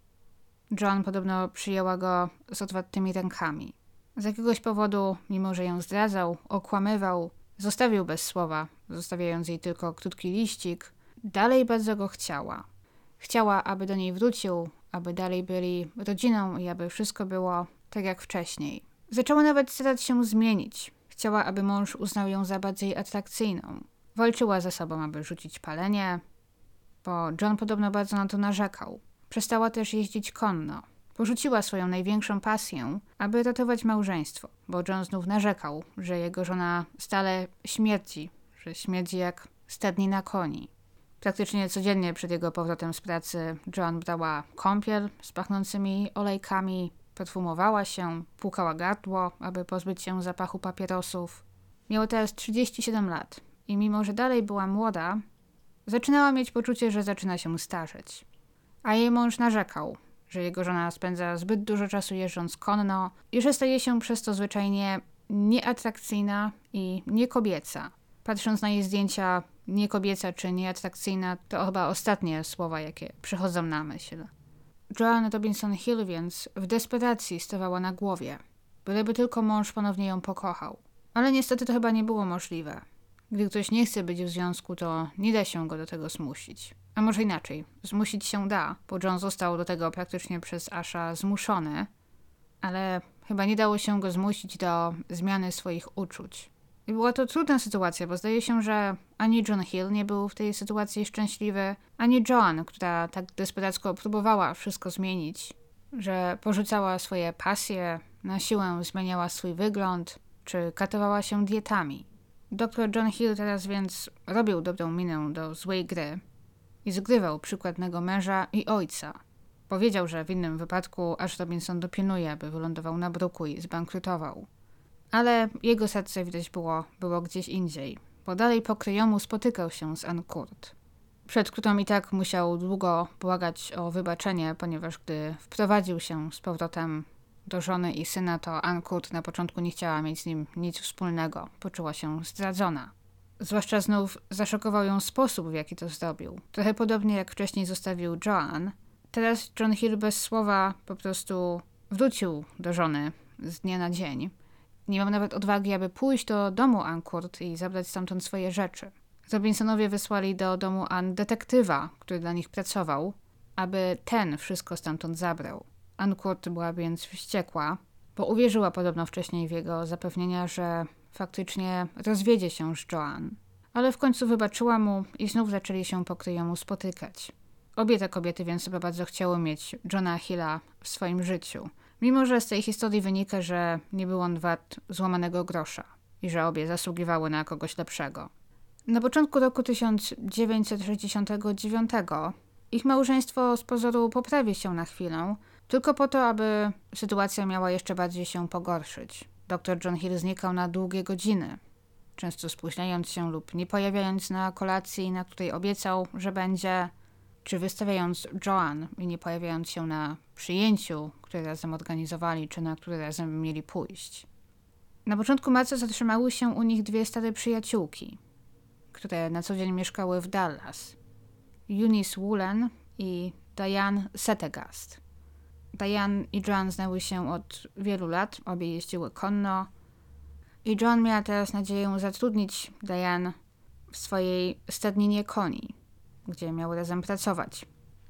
Joan 0.80 1.04
podobno 1.04 1.48
przyjęła 1.48 1.96
go 1.96 2.28
z 2.52 2.62
otwartymi 2.62 3.12
rękami. 3.12 3.72
Z 4.16 4.24
jakiegoś 4.24 4.60
powodu, 4.60 5.16
mimo 5.30 5.54
że 5.54 5.64
ją 5.64 5.80
zdradzał, 5.80 6.36
okłamywał, 6.48 7.30
zostawił 7.58 8.04
bez 8.04 8.22
słowa, 8.22 8.66
zostawiając 8.88 9.48
jej 9.48 9.58
tylko 9.58 9.94
krótki 9.94 10.30
liścik, 10.30 10.92
dalej 11.24 11.64
bardzo 11.64 11.96
go 11.96 12.08
chciała. 12.08 12.64
Chciała, 13.18 13.64
aby 13.64 13.86
do 13.86 13.94
niej 13.94 14.12
wrócił, 14.12 14.68
aby 14.92 15.12
dalej 15.12 15.42
byli 15.42 15.90
rodziną 15.96 16.56
i 16.56 16.68
aby 16.68 16.88
wszystko 16.88 17.26
było 17.26 17.66
tak 17.90 18.04
jak 18.04 18.22
wcześniej. 18.22 18.82
Zaczęła 19.10 19.42
nawet 19.42 19.70
starać 19.70 20.02
się 20.02 20.24
zmienić. 20.24 20.92
Chciała, 21.08 21.44
aby 21.44 21.62
mąż 21.62 21.96
uznał 21.96 22.28
ją 22.28 22.44
za 22.44 22.58
bardziej 22.58 22.96
atrakcyjną. 22.96 23.84
Walczyła 24.16 24.60
ze 24.60 24.70
sobą, 24.70 25.02
aby 25.02 25.24
rzucić 25.24 25.58
palenie, 25.58 26.20
bo 27.04 27.28
John 27.40 27.56
podobno 27.56 27.90
bardzo 27.90 28.16
na 28.16 28.26
to 28.26 28.38
narzekał. 28.38 29.00
Przestała 29.28 29.70
też 29.70 29.94
jeździć 29.94 30.32
konno. 30.32 30.82
Porzuciła 31.14 31.62
swoją 31.62 31.88
największą 31.88 32.40
pasję, 32.40 32.98
aby 33.18 33.42
ratować 33.42 33.84
małżeństwo, 33.84 34.48
bo 34.68 34.82
John 34.88 35.04
znów 35.04 35.26
narzekał, 35.26 35.84
że 35.98 36.18
jego 36.18 36.44
żona 36.44 36.84
stale 36.98 37.46
śmierci, 37.64 38.30
że 38.58 38.74
śmierdzi 38.74 39.16
jak 39.16 39.48
stadnina 39.68 40.22
koni. 40.22 40.68
Praktycznie 41.20 41.68
codziennie 41.68 42.14
przed 42.14 42.30
jego 42.30 42.52
powrotem 42.52 42.94
z 42.94 43.00
pracy 43.00 43.56
Joan 43.76 44.00
brała 44.00 44.42
kąpiel 44.54 45.10
z 45.22 45.32
pachnącymi 45.32 46.10
olejkami, 46.14 46.92
perfumowała 47.14 47.84
się, 47.84 48.22
płukała 48.36 48.74
gardło, 48.74 49.32
aby 49.40 49.64
pozbyć 49.64 50.02
się 50.02 50.22
zapachu 50.22 50.58
papierosów. 50.58 51.44
Miała 51.90 52.06
teraz 52.06 52.34
37 52.34 53.08
lat 53.08 53.40
i 53.68 53.76
mimo, 53.76 54.04
że 54.04 54.12
dalej 54.12 54.42
była 54.42 54.66
młoda, 54.66 55.18
zaczynała 55.86 56.32
mieć 56.32 56.50
poczucie, 56.50 56.90
że 56.90 57.02
zaczyna 57.02 57.38
się 57.38 57.58
starzeć. 57.58 58.24
A 58.82 58.94
jej 58.94 59.10
mąż 59.10 59.38
narzekał, 59.38 59.96
że 60.28 60.42
jego 60.42 60.64
żona 60.64 60.90
spędza 60.90 61.36
zbyt 61.36 61.64
dużo 61.64 61.88
czasu 61.88 62.14
jeżdżąc 62.14 62.56
konno 62.56 63.10
i 63.32 63.42
że 63.42 63.52
staje 63.52 63.80
się 63.80 64.00
przez 64.00 64.22
to 64.22 64.34
zwyczajnie 64.34 65.00
nieatrakcyjna 65.30 66.52
i 66.72 67.02
niekobieca. 67.06 67.90
Patrząc 68.24 68.62
na 68.62 68.68
jej 68.68 68.82
zdjęcia, 68.82 69.42
niekobieca 69.68 70.32
czy 70.32 70.52
nieatrakcyjna 70.52 71.36
to 71.48 71.66
chyba 71.66 71.88
ostatnie 71.88 72.44
słowa, 72.44 72.80
jakie 72.80 73.12
przychodzą 73.22 73.62
na 73.62 73.84
myśl. 73.84 74.24
Joanna 75.00 75.28
Robinson 75.28 75.76
Hill 75.76 76.06
więc 76.06 76.48
w 76.56 76.66
desperacji 76.66 77.40
stawała 77.40 77.80
na 77.80 77.92
głowie, 77.92 78.38
byleby 78.84 79.14
tylko 79.14 79.42
mąż 79.42 79.72
ponownie 79.72 80.06
ją 80.06 80.20
pokochał. 80.20 80.78
Ale 81.14 81.32
niestety 81.32 81.64
to 81.66 81.72
chyba 81.72 81.90
nie 81.90 82.04
było 82.04 82.24
możliwe. 82.24 82.80
Gdy 83.32 83.48
ktoś 83.48 83.70
nie 83.70 83.86
chce 83.86 84.02
być 84.02 84.22
w 84.22 84.28
związku, 84.28 84.76
to 84.76 85.08
nie 85.18 85.32
da 85.32 85.44
się 85.44 85.68
go 85.68 85.76
do 85.76 85.86
tego 85.86 86.08
zmusić. 86.08 86.74
A 86.94 87.02
może 87.02 87.22
inaczej, 87.22 87.64
zmusić 87.82 88.24
się 88.24 88.48
da, 88.48 88.76
bo 88.88 88.98
John 89.02 89.18
został 89.18 89.56
do 89.56 89.64
tego 89.64 89.90
praktycznie 89.90 90.40
przez 90.40 90.72
Asha 90.72 91.14
zmuszony, 91.14 91.86
ale 92.60 93.00
chyba 93.28 93.44
nie 93.44 93.56
dało 93.56 93.78
się 93.78 94.00
go 94.00 94.10
zmusić 94.10 94.56
do 94.56 94.94
zmiany 95.10 95.52
swoich 95.52 95.98
uczuć. 95.98 96.50
I 96.86 96.92
była 96.92 97.12
to 97.12 97.26
trudna 97.26 97.58
sytuacja, 97.58 98.06
bo 98.06 98.16
zdaje 98.16 98.42
się, 98.42 98.62
że 98.62 98.96
ani 99.18 99.44
John 99.48 99.62
Hill 99.62 99.92
nie 99.92 100.04
był 100.04 100.28
w 100.28 100.34
tej 100.34 100.54
sytuacji 100.54 101.06
szczęśliwy, 101.06 101.76
ani 101.98 102.24
Joan, 102.28 102.64
która 102.64 103.08
tak 103.08 103.24
desperacko 103.32 103.94
próbowała 103.94 104.54
wszystko 104.54 104.90
zmienić, 104.90 105.52
że 105.98 106.38
porzucała 106.40 106.98
swoje 106.98 107.32
pasje, 107.32 108.00
na 108.24 108.38
siłę 108.38 108.80
zmieniała 108.82 109.28
swój 109.28 109.54
wygląd, 109.54 110.18
czy 110.44 110.72
katowała 110.74 111.22
się 111.22 111.44
dietami. 111.44 112.06
Dr 112.52 112.96
John 112.96 113.10
Hill 113.10 113.36
teraz 113.36 113.66
więc 113.66 114.10
robił 114.26 114.60
dobrą 114.60 114.90
minę 114.90 115.32
do 115.32 115.54
złej 115.54 115.84
gry 115.84 116.18
i 116.84 116.92
zgrywał 116.92 117.38
przykładnego 117.38 118.00
męża 118.00 118.46
i 118.52 118.66
ojca. 118.66 119.20
Powiedział, 119.68 120.08
że 120.08 120.24
w 120.24 120.30
innym 120.30 120.58
wypadku 120.58 121.16
aż 121.18 121.38
Robinson 121.38 121.80
dopilnuje, 121.80 122.32
aby 122.32 122.50
wylądował 122.50 122.98
na 122.98 123.10
bruku 123.10 123.46
i 123.46 123.60
zbankrutował. 123.60 124.46
Ale 125.16 125.48
jego 125.62 125.88
serce 125.88 126.24
widać 126.24 126.50
było, 126.50 126.84
było 127.00 127.20
gdzieś 127.20 127.48
indziej, 127.48 127.98
bo 128.26 128.34
dalej 128.34 128.62
po 128.62 128.76
kryjomu 128.76 129.18
spotykał 129.18 129.70
się 129.70 129.96
z 129.96 130.04
Ann 130.04 130.22
przed 131.26 131.50
którą 131.50 131.78
i 131.78 131.84
tak 131.84 132.12
musiał 132.12 132.58
długo 132.58 133.08
błagać 133.20 133.72
o 133.72 133.90
wybaczenie, 133.90 134.54
ponieważ 134.58 134.98
gdy 134.98 135.34
wprowadził 135.40 136.00
się 136.00 136.32
z 136.32 136.40
powrotem 136.40 137.04
do 137.46 137.60
żony 137.60 137.92
i 137.92 138.06
syna, 138.06 138.38
to 138.38 138.62
Ann 138.62 138.82
na 139.12 139.22
początku 139.22 139.60
nie 139.60 139.70
chciała 139.70 140.02
mieć 140.02 140.20
z 140.20 140.26
nim 140.26 140.46
nic 140.56 140.78
wspólnego. 140.78 141.48
Poczuła 141.60 141.92
się 141.92 142.24
zdradzona. 142.24 142.90
Zwłaszcza 143.40 143.80
znów 143.80 144.18
zaszokował 144.30 144.84
ją 144.84 145.00
sposób, 145.00 145.48
w 145.48 145.54
jaki 145.54 145.76
to 145.76 145.88
zrobił. 145.88 146.40
Trochę 146.52 146.74
podobnie 146.74 147.16
jak 147.16 147.30
wcześniej 147.30 147.66
zostawił 147.66 148.18
Joan. 148.26 148.70
Teraz 149.10 149.50
John 149.60 149.76
Hill 149.76 149.96
bez 149.96 150.20
słowa 150.20 150.74
po 150.86 150.96
prostu 150.96 151.60
wrócił 151.90 152.44
do 152.58 152.72
żony 152.72 153.12
z 153.38 153.60
dnia 153.60 153.78
na 153.78 153.90
dzień. 153.90 154.30
Nie 154.88 155.00
mam 155.00 155.10
nawet 155.10 155.34
odwagi, 155.34 155.72
aby 155.72 155.88
pójść 155.88 156.24
do 156.24 156.50
domu 156.50 156.82
Ann 156.82 157.02
Kurt 157.02 157.40
i 157.40 157.56
zabrać 157.56 157.88
stamtąd 157.88 158.24
swoje 158.24 158.52
rzeczy. 158.52 158.90
Robinsonowie 159.32 159.88
wysłali 159.88 160.36
do 160.36 160.56
domu 160.56 160.86
Ann 160.88 161.14
detektywa, 161.14 161.90
który 161.98 162.20
dla 162.20 162.32
nich 162.32 162.48
pracował, 162.48 163.12
aby 163.56 163.98
ten 164.04 164.38
wszystko 164.38 164.76
stamtąd 164.76 165.18
zabrał. 165.18 165.64
Ankurt 165.96 166.48
była 166.48 166.72
więc 166.72 167.04
wściekła, 167.04 167.78
bo 168.16 168.26
uwierzyła 168.26 168.70
podobno 168.70 169.06
wcześniej 169.06 169.48
w 169.48 169.50
jego 169.50 169.86
zapewnienia, 169.86 170.46
że 170.46 170.84
faktycznie 171.12 171.86
rozwiedzie 172.06 172.50
się 172.50 172.76
z 172.76 172.92
Joan. 172.92 173.30
Ale 173.72 173.92
w 173.92 173.98
końcu 173.98 174.26
wybaczyła 174.26 174.78
mu 174.78 175.04
i 175.18 175.28
znów 175.28 175.50
zaczęli 175.50 175.84
się 175.84 176.04
pokryjomu 176.04 176.56
spotykać. 176.56 177.32
Obie 177.76 177.98
te 177.98 178.08
kobiety 178.08 178.44
więc 178.44 178.62
sobie 178.62 178.80
bardzo 178.80 179.04
chciały 179.04 179.38
mieć 179.38 179.76
Johna 179.92 180.18
Hilla 180.18 180.60
w 180.80 180.88
swoim 180.88 181.22
życiu, 181.22 181.70
mimo 182.02 182.26
że 182.26 182.40
z 182.40 182.46
tej 182.46 182.62
historii 182.62 183.00
wynika, 183.00 183.42
że 183.42 183.78
nie 183.92 184.06
był 184.06 184.20
on 184.20 184.38
wart 184.38 184.80
złamanego 184.88 185.44
grosza 185.44 185.84
i 186.22 186.30
że 186.30 186.46
obie 186.46 186.66
zasługiwały 186.66 187.30
na 187.30 187.44
kogoś 187.44 187.78
lepszego. 187.78 188.28
Na 188.86 189.00
początku 189.00 189.40
roku 189.40 189.62
1969 189.62 191.90
ich 192.72 192.84
małżeństwo 192.84 193.56
z 193.56 193.64
pozoru 193.64 194.08
poprawi 194.08 194.54
się 194.54 194.74
na 194.74 194.84
chwilę, 194.84 195.36
tylko 195.68 195.94
po 195.94 196.08
to, 196.08 196.26
aby 196.26 196.72
sytuacja 196.94 197.46
miała 197.46 197.70
jeszcze 197.70 197.94
bardziej 197.94 198.24
się 198.24 198.48
pogorszyć. 198.48 199.24
Dr 199.48 199.78
John 199.84 199.96
Hill 199.96 200.18
znikał 200.18 200.52
na 200.52 200.68
długie 200.68 201.04
godziny, 201.04 201.58
często 202.16 202.48
spóźniając 202.48 203.10
się 203.10 203.30
lub 203.30 203.54
nie 203.54 203.66
pojawiając 203.66 204.30
na 204.30 204.52
kolacji, 204.52 205.10
na 205.10 205.24
której 205.24 205.52
obiecał, 205.52 206.06
że 206.14 206.32
będzie, 206.32 206.88
czy 207.46 207.58
wystawiając 207.58 208.28
Joan 208.46 208.88
i 208.98 209.06
nie 209.06 209.18
pojawiając 209.18 209.70
się 209.70 209.86
na 209.86 210.16
przyjęciu, 210.34 211.10
które 211.22 211.42
razem 211.42 211.74
organizowali, 211.74 212.48
czy 212.48 212.60
na 212.60 212.76
które 212.76 212.98
razem 212.98 213.40
mieli 213.40 213.62
pójść. 213.62 214.26
Na 215.06 215.16
początku 215.16 215.50
marca 215.50 215.76
zatrzymały 215.76 216.30
się 216.30 216.48
u 216.48 216.62
nich 216.62 216.82
dwie 216.82 217.06
stare 217.06 217.32
przyjaciółki, 217.32 218.18
które 218.92 219.30
na 219.30 219.42
co 219.42 219.56
dzień 219.56 219.72
mieszkały 219.72 220.20
w 220.20 220.26
Dallas. 220.26 220.96
Eunice 221.70 222.20
Woolen 222.20 222.68
i 222.98 223.32
Diane 223.56 224.08
Settegast. 224.16 225.00
Diane 225.74 226.24
i 226.32 226.42
Joan 226.48 226.70
znały 226.70 227.00
się 227.00 227.32
od 227.32 227.66
wielu 227.76 228.06
lat, 228.06 228.40
obie 228.44 228.74
jeździły 228.74 229.10
konno 229.10 229.66
i 230.64 230.76
Joan 230.80 231.02
miała 231.02 231.22
teraz 231.22 231.52
nadzieję 231.52 231.98
zatrudnić 231.98 232.72
Diane 232.82 233.32
w 233.92 233.96
swojej 233.96 234.60
stadninie 234.70 235.24
koni, 235.24 235.74
gdzie 236.28 236.52
miały 236.52 236.76
razem 236.76 237.02
pracować. 237.02 237.66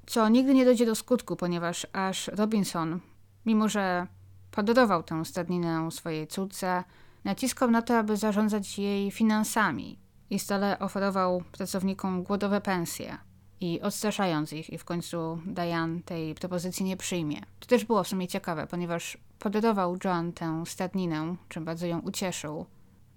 Co 0.06 0.28
nigdy 0.28 0.54
nie 0.54 0.64
dojdzie 0.64 0.86
do 0.86 0.94
skutku, 0.94 1.36
ponieważ 1.36 1.86
aż 1.92 2.28
Robinson, 2.28 3.00
mimo 3.46 3.68
że 3.68 4.06
podarował 4.50 5.02
tę 5.02 5.24
stadninę 5.24 5.90
swojej 5.90 6.26
córce, 6.26 6.84
naciskał 7.24 7.70
na 7.70 7.82
to, 7.82 7.98
aby 7.98 8.16
zarządzać 8.16 8.78
jej 8.78 9.10
finansami 9.10 9.98
i 10.30 10.38
stale 10.38 10.78
oferował 10.78 11.42
pracownikom 11.52 12.22
głodowe 12.22 12.60
pensje. 12.60 13.18
i 13.60 13.80
odstraszając 13.80 14.52
ich 14.52 14.70
i 14.70 14.78
w 14.78 14.84
końcu 14.84 15.38
Diane 15.46 16.00
tej 16.02 16.34
propozycji 16.34 16.84
nie 16.84 16.96
przyjmie. 16.96 17.40
To 17.60 17.66
też 17.66 17.84
było 17.84 18.04
w 18.04 18.08
sumie 18.08 18.28
ciekawe, 18.28 18.66
ponieważ 18.66 19.18
podarował 19.38 19.96
John 20.04 20.32
tę 20.32 20.62
stadninę, 20.66 21.36
czym 21.48 21.64
bardzo 21.64 21.86
ją 21.86 21.98
ucieszył. 22.00 22.66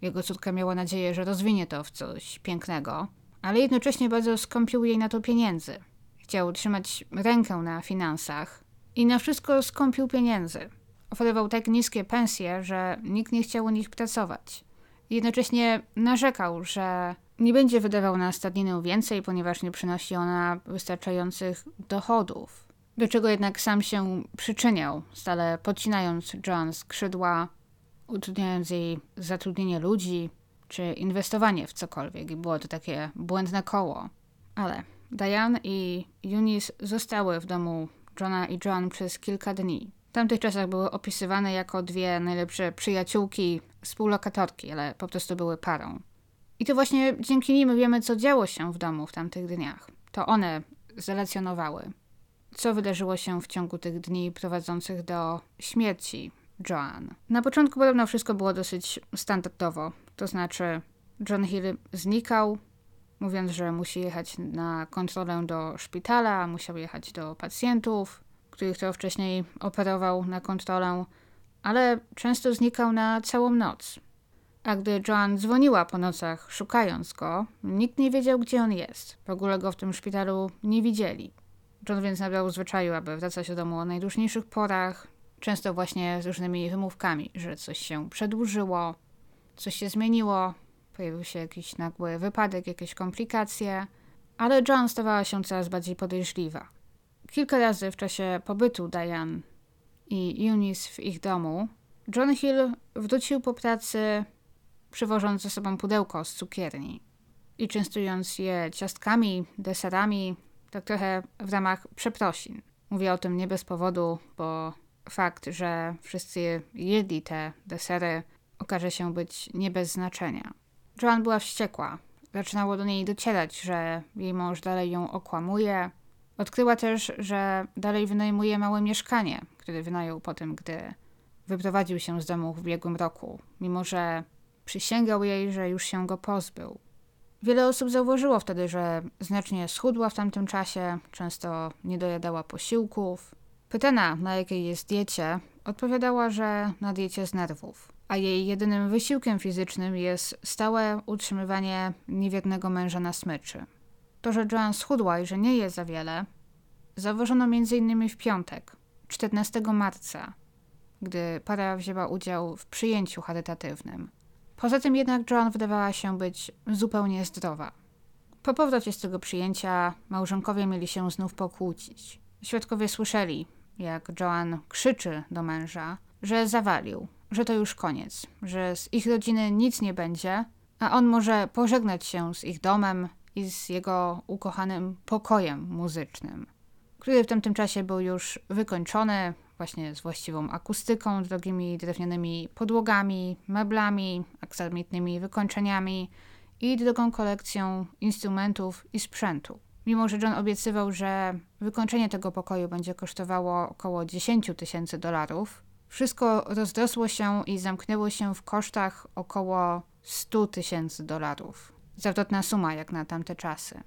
Jego 0.01 0.23
córka 0.23 0.51
miała 0.51 0.75
nadzieję, 0.75 1.13
że 1.13 1.23
rozwinie 1.23 1.67
to 1.67 1.83
w 1.83 1.91
coś 1.91 2.39
pięknego, 2.39 3.07
ale 3.41 3.59
jednocześnie 3.59 4.09
bardzo 4.09 4.37
skąpił 4.37 4.85
jej 4.85 4.97
na 4.97 5.09
to 5.09 5.21
pieniędzy. 5.21 5.79
Chciał 6.17 6.51
trzymać 6.51 7.05
rękę 7.11 7.57
na 7.57 7.81
finansach 7.81 8.63
i 8.95 9.05
na 9.05 9.19
wszystko 9.19 9.63
skąpił 9.63 10.07
pieniędzy. 10.07 10.69
Oferował 11.09 11.49
tak 11.49 11.67
niskie 11.67 12.03
pensje, 12.03 12.63
że 12.63 12.97
nikt 13.03 13.31
nie 13.31 13.43
chciał 13.43 13.65
u 13.65 13.69
nich 13.69 13.89
pracować. 13.89 14.63
Jednocześnie 15.09 15.81
narzekał, 15.95 16.63
że 16.63 17.15
nie 17.39 17.53
będzie 17.53 17.79
wydawał 17.79 18.17
na 18.17 18.31
stadninę 18.31 18.81
więcej, 18.81 19.21
ponieważ 19.21 19.63
nie 19.63 19.71
przynosi 19.71 20.15
ona 20.15 20.59
wystarczających 20.65 21.65
dochodów. 21.89 22.67
Do 22.97 23.07
czego 23.07 23.29
jednak 23.29 23.61
sam 23.61 23.81
się 23.81 24.23
przyczyniał, 24.37 25.01
stale 25.13 25.57
podcinając 25.63 26.33
John 26.47 26.73
skrzydła, 26.73 27.47
utrudniając 28.07 28.69
jej 28.69 28.99
zatrudnienie 29.17 29.79
ludzi 29.79 30.29
czy 30.70 30.93
inwestowanie 30.93 31.67
w 31.67 31.74
cokolwiek. 31.74 32.32
I 32.32 32.36
było 32.36 32.59
to 32.59 32.67
takie 32.67 33.09
błędne 33.15 33.63
koło. 33.63 34.09
Ale 34.55 34.84
Diane 35.11 35.59
i 35.63 36.05
Eunice 36.26 36.74
zostały 36.80 37.39
w 37.39 37.45
domu 37.45 37.88
Johna 38.20 38.45
i 38.45 38.59
John 38.65 38.89
przez 38.89 39.20
kilka 39.20 39.53
dni. 39.53 39.91
W 40.09 40.11
tamtych 40.11 40.39
czasach 40.39 40.67
były 40.67 40.91
opisywane 40.91 41.53
jako 41.53 41.84
dwie 41.84 42.20
najlepsze 42.20 42.72
przyjaciółki, 42.72 43.61
współlokatorki, 43.82 44.72
ale 44.72 44.95
po 44.97 45.07
prostu 45.07 45.36
były 45.36 45.57
parą. 45.57 45.99
I 46.59 46.65
to 46.65 46.74
właśnie 46.74 47.15
dzięki 47.20 47.53
nim 47.53 47.76
wiemy, 47.76 48.01
co 48.01 48.15
działo 48.15 48.45
się 48.45 48.74
w 48.74 48.78
domu 48.78 49.07
w 49.07 49.11
tamtych 49.11 49.47
dniach. 49.47 49.89
To 50.11 50.26
one 50.26 50.61
zrelacjonowały, 50.97 51.91
co 52.55 52.74
wydarzyło 52.74 53.17
się 53.17 53.41
w 53.41 53.47
ciągu 53.47 53.78
tych 53.78 53.99
dni 53.99 54.32
prowadzących 54.32 55.03
do 55.03 55.41
śmierci 55.59 56.32
Joan. 56.70 57.15
Na 57.30 57.41
początku 57.41 57.80
podobno 57.80 58.07
wszystko 58.07 58.34
było 58.34 58.53
dosyć 58.53 58.99
standardowo, 59.15 59.91
to 60.20 60.28
znaczy 60.28 60.82
John 61.30 61.45
Hill 61.45 61.78
znikał, 61.93 62.57
mówiąc, 63.20 63.51
że 63.51 63.72
musi 63.72 64.01
jechać 64.01 64.38
na 64.38 64.86
kontrolę 64.86 65.43
do 65.45 65.78
szpitala, 65.78 66.47
musiał 66.47 66.78
jechać 66.78 67.11
do 67.11 67.36
pacjentów, 67.36 68.24
których 68.51 68.78
to 68.78 68.93
wcześniej 68.93 69.43
operował 69.59 70.26
na 70.26 70.41
kontrolę, 70.41 71.05
ale 71.63 71.99
często 72.15 72.53
znikał 72.53 72.91
na 72.91 73.22
całą 73.22 73.49
noc. 73.49 73.99
A 74.63 74.76
gdy 74.76 75.01
Joan 75.07 75.38
dzwoniła 75.38 75.86
po 75.86 75.97
nocach, 75.97 76.51
szukając 76.51 77.13
go, 77.13 77.45
nikt 77.63 77.97
nie 77.97 78.11
wiedział, 78.11 78.39
gdzie 78.39 78.61
on 78.61 78.72
jest. 78.72 79.17
W 79.26 79.30
ogóle 79.30 79.59
go 79.59 79.72
w 79.72 79.76
tym 79.76 79.93
szpitalu 79.93 80.51
nie 80.63 80.82
widzieli. 80.82 81.32
John 81.89 82.01
więc 82.01 82.20
nabrał 82.20 82.49
zwyczaju, 82.49 82.93
aby 82.93 83.17
wracać 83.17 83.47
do 83.47 83.55
domu 83.55 83.78
o 83.78 83.86
najdłużniejszych 83.86 84.45
porach, 84.45 85.07
często 85.39 85.74
właśnie 85.74 86.22
z 86.22 86.26
różnymi 86.26 86.70
wymówkami, 86.70 87.32
że 87.36 87.55
coś 87.55 87.78
się 87.78 88.09
przedłużyło, 88.09 88.95
coś 89.60 89.76
się 89.76 89.89
zmieniło, 89.89 90.53
pojawił 90.93 91.24
się 91.24 91.39
jakiś 91.39 91.78
nagły 91.78 92.20
wypadek, 92.20 92.68
jakieś 92.68 92.95
komplikacje, 92.95 93.88
ale 94.38 94.62
John 94.68 94.89
stawała 94.89 95.24
się 95.24 95.43
coraz 95.43 95.70
bardziej 95.70 95.95
podejrzliwa. 95.95 96.70
Kilka 97.32 97.57
razy 97.57 97.91
w 97.91 97.95
czasie 97.95 98.41
pobytu 98.45 98.88
Diane 98.88 99.39
i 100.10 100.49
Eunice 100.49 100.89
w 100.89 100.99
ich 100.99 101.20
domu, 101.20 101.68
John 102.16 102.36
Hill 102.36 102.74
wrócił 102.95 103.41
po 103.41 103.53
pracy 103.53 104.26
przywożąc 104.91 105.41
ze 105.41 105.49
sobą 105.49 105.78
pudełko 105.78 106.26
z 106.26 106.34
cukierni 106.34 107.01
i 107.57 107.68
częstując 107.68 108.39
je 108.39 108.70
ciastkami, 108.74 109.45
deserami, 109.57 110.36
tak 110.72 110.84
trochę 110.84 111.24
w 111.39 111.53
ramach 111.53 111.88
przeprosin. 111.95 112.62
Mówię 112.89 113.14
o 113.14 113.18
tym 113.18 113.38
nie 113.38 113.47
bez 113.47 113.64
powodu, 113.66 114.20
bo 114.38 114.74
fakt, 115.10 115.45
że 115.45 115.95
wszyscy 116.01 116.62
jedli 116.74 117.22
te 117.22 117.53
desery, 117.66 118.24
okaże 118.60 118.91
się 118.91 119.14
być 119.14 119.49
nie 119.53 119.72
bez 119.72 119.91
znaczenia. 119.91 120.51
Joan 121.01 121.24
była 121.24 121.39
wściekła. 121.39 121.97
Zaczynało 122.34 122.78
do 122.78 122.86
niej 122.86 123.05
docierać, 123.05 123.62
że 123.62 124.01
jej 124.16 124.34
mąż 124.34 124.62
dalej 124.62 124.91
ją 124.91 125.12
okłamuje. 125.12 125.91
Odkryła 126.38 126.76
też, 126.76 127.12
że 127.18 127.68
dalej 127.78 128.07
wynajmuje 128.07 128.57
małe 128.57 128.82
mieszkanie, 128.82 129.41
które 129.57 129.82
wynajął 129.84 130.20
po 130.20 130.34
tym, 130.34 130.55
gdy 130.55 130.93
wyprowadził 131.47 131.99
się 131.99 132.22
z 132.22 132.26
domu 132.26 132.53
w 132.53 132.60
ubiegłym 132.60 132.95
roku, 132.95 133.39
mimo 133.62 133.84
że 133.84 134.24
Przysięgał 134.70 135.24
jej, 135.24 135.51
że 135.51 135.70
już 135.70 135.84
się 135.84 136.07
go 136.07 136.18
pozbył. 136.18 136.80
Wiele 137.43 137.68
osób 137.68 137.89
zauważyło 137.89 138.39
wtedy, 138.39 138.68
że 138.68 139.01
znacznie 139.20 139.68
schudła 139.68 140.10
w 140.10 140.14
tamtym 140.14 140.47
czasie, 140.47 140.97
często 141.12 141.72
nie 141.84 141.97
dojadała 141.97 142.43
posiłków. 142.43 143.36
Pytana, 143.70 144.16
na 144.16 144.36
jakiej 144.36 144.66
jest 144.66 144.89
diecie, 144.89 145.39
odpowiadała, 145.66 146.30
że 146.30 146.74
na 146.82 146.93
diecie 146.93 147.28
z 147.28 147.34
nerwów, 147.34 147.91
a 148.10 148.18
jej 148.18 148.45
jedynym 148.45 148.89
wysiłkiem 148.89 149.39
fizycznym 149.39 149.95
jest 149.95 150.39
stałe 150.43 151.01
utrzymywanie 151.05 151.93
niewiernego 152.07 152.70
męża 152.70 152.99
na 152.99 153.14
smyczy. 153.14 153.66
To, 154.22 154.34
że 154.34 154.47
Joan 154.51 154.74
schudła 154.74 155.20
i 155.20 155.26
że 155.26 155.38
nie 155.38 155.57
je 155.57 155.70
za 155.70 155.86
wiele, 155.86 156.26
zauważono 156.95 157.45
m.in. 157.45 158.10
w 158.10 158.18
piątek, 158.18 158.76
14 159.07 159.62
marca, 159.62 160.34
gdy 161.01 161.41
para 161.45 161.78
wzięła 161.78 162.07
udział 162.07 162.57
w 162.57 162.66
przyjęciu 162.66 163.22
charytatywnym. 163.22 164.12
Poza 164.57 164.80
tym 164.80 164.95
jednak 164.95 165.32
Joan 165.32 165.51
wydawała 165.51 165.93
się 165.93 166.18
być 166.18 166.51
zupełnie 166.68 167.26
zdrowa. 167.26 167.72
Po 168.43 168.53
powrocie 168.53 168.91
z 168.91 168.99
tego 168.99 169.20
przyjęcia 169.20 169.93
małżonkowie 170.10 170.66
mieli 170.66 170.88
się 170.88 171.12
znów 171.12 171.34
pokłócić. 171.34 172.20
Świadkowie 172.41 172.88
słyszeli, 172.88 173.47
jak 173.78 174.12
Joan 174.20 174.60
krzyczy 174.70 175.24
do 175.32 175.43
męża, 175.43 175.97
że 176.22 176.47
zawalił, 176.47 177.07
że 177.32 177.45
to 177.45 177.53
już 177.53 177.75
koniec, 177.75 178.27
że 178.41 178.75
z 178.75 178.93
ich 178.93 179.05
rodziny 179.05 179.51
nic 179.51 179.82
nie 179.82 179.93
będzie, 179.93 180.45
a 180.80 180.91
on 180.91 181.05
może 181.05 181.47
pożegnać 181.53 182.05
się 182.05 182.34
z 182.34 182.43
ich 182.43 182.59
domem 182.59 183.09
i 183.36 183.51
z 183.51 183.69
jego 183.69 184.21
ukochanym 184.27 184.95
pokojem 185.05 185.67
muzycznym, 185.69 186.47
który 186.99 187.23
w 187.23 187.27
tamtym 187.27 187.53
czasie 187.53 187.84
był 187.84 187.99
już 187.99 188.39
wykończony, 188.49 189.34
właśnie 189.57 189.95
z 189.95 190.01
właściwą 190.01 190.49
akustyką, 190.49 191.23
drogimi 191.23 191.77
drewnianymi 191.77 192.49
podłogami, 192.55 193.38
meblami, 193.47 194.23
aksamitnymi 194.41 195.19
wykończeniami 195.19 196.09
i 196.61 196.77
drogą 196.77 197.11
kolekcją 197.11 197.86
instrumentów 198.01 198.88
i 198.93 198.99
sprzętu. 198.99 199.59
Mimo, 199.86 200.07
że 200.07 200.17
John 200.17 200.34
obiecywał, 200.34 200.91
że 200.91 201.39
wykończenie 201.61 202.09
tego 202.09 202.32
pokoju 202.32 202.67
będzie 202.67 202.95
kosztowało 202.95 203.69
około 203.69 204.05
10 204.05 204.51
tysięcy 204.57 204.97
dolarów, 204.97 205.63
wszystko 205.89 206.41
rozrosło 206.47 207.07
się 207.07 207.43
i 207.45 207.59
zamknęło 207.59 208.09
się 208.09 208.35
w 208.35 208.41
kosztach 208.41 209.07
około 209.15 209.81
100 210.01 210.47
tysięcy 210.47 211.03
dolarów. 211.03 211.73
Zawrotna 211.95 212.43
suma 212.43 212.73
jak 212.73 212.91
na 212.91 213.05
tamte 213.05 213.35
czasy. 213.35 213.83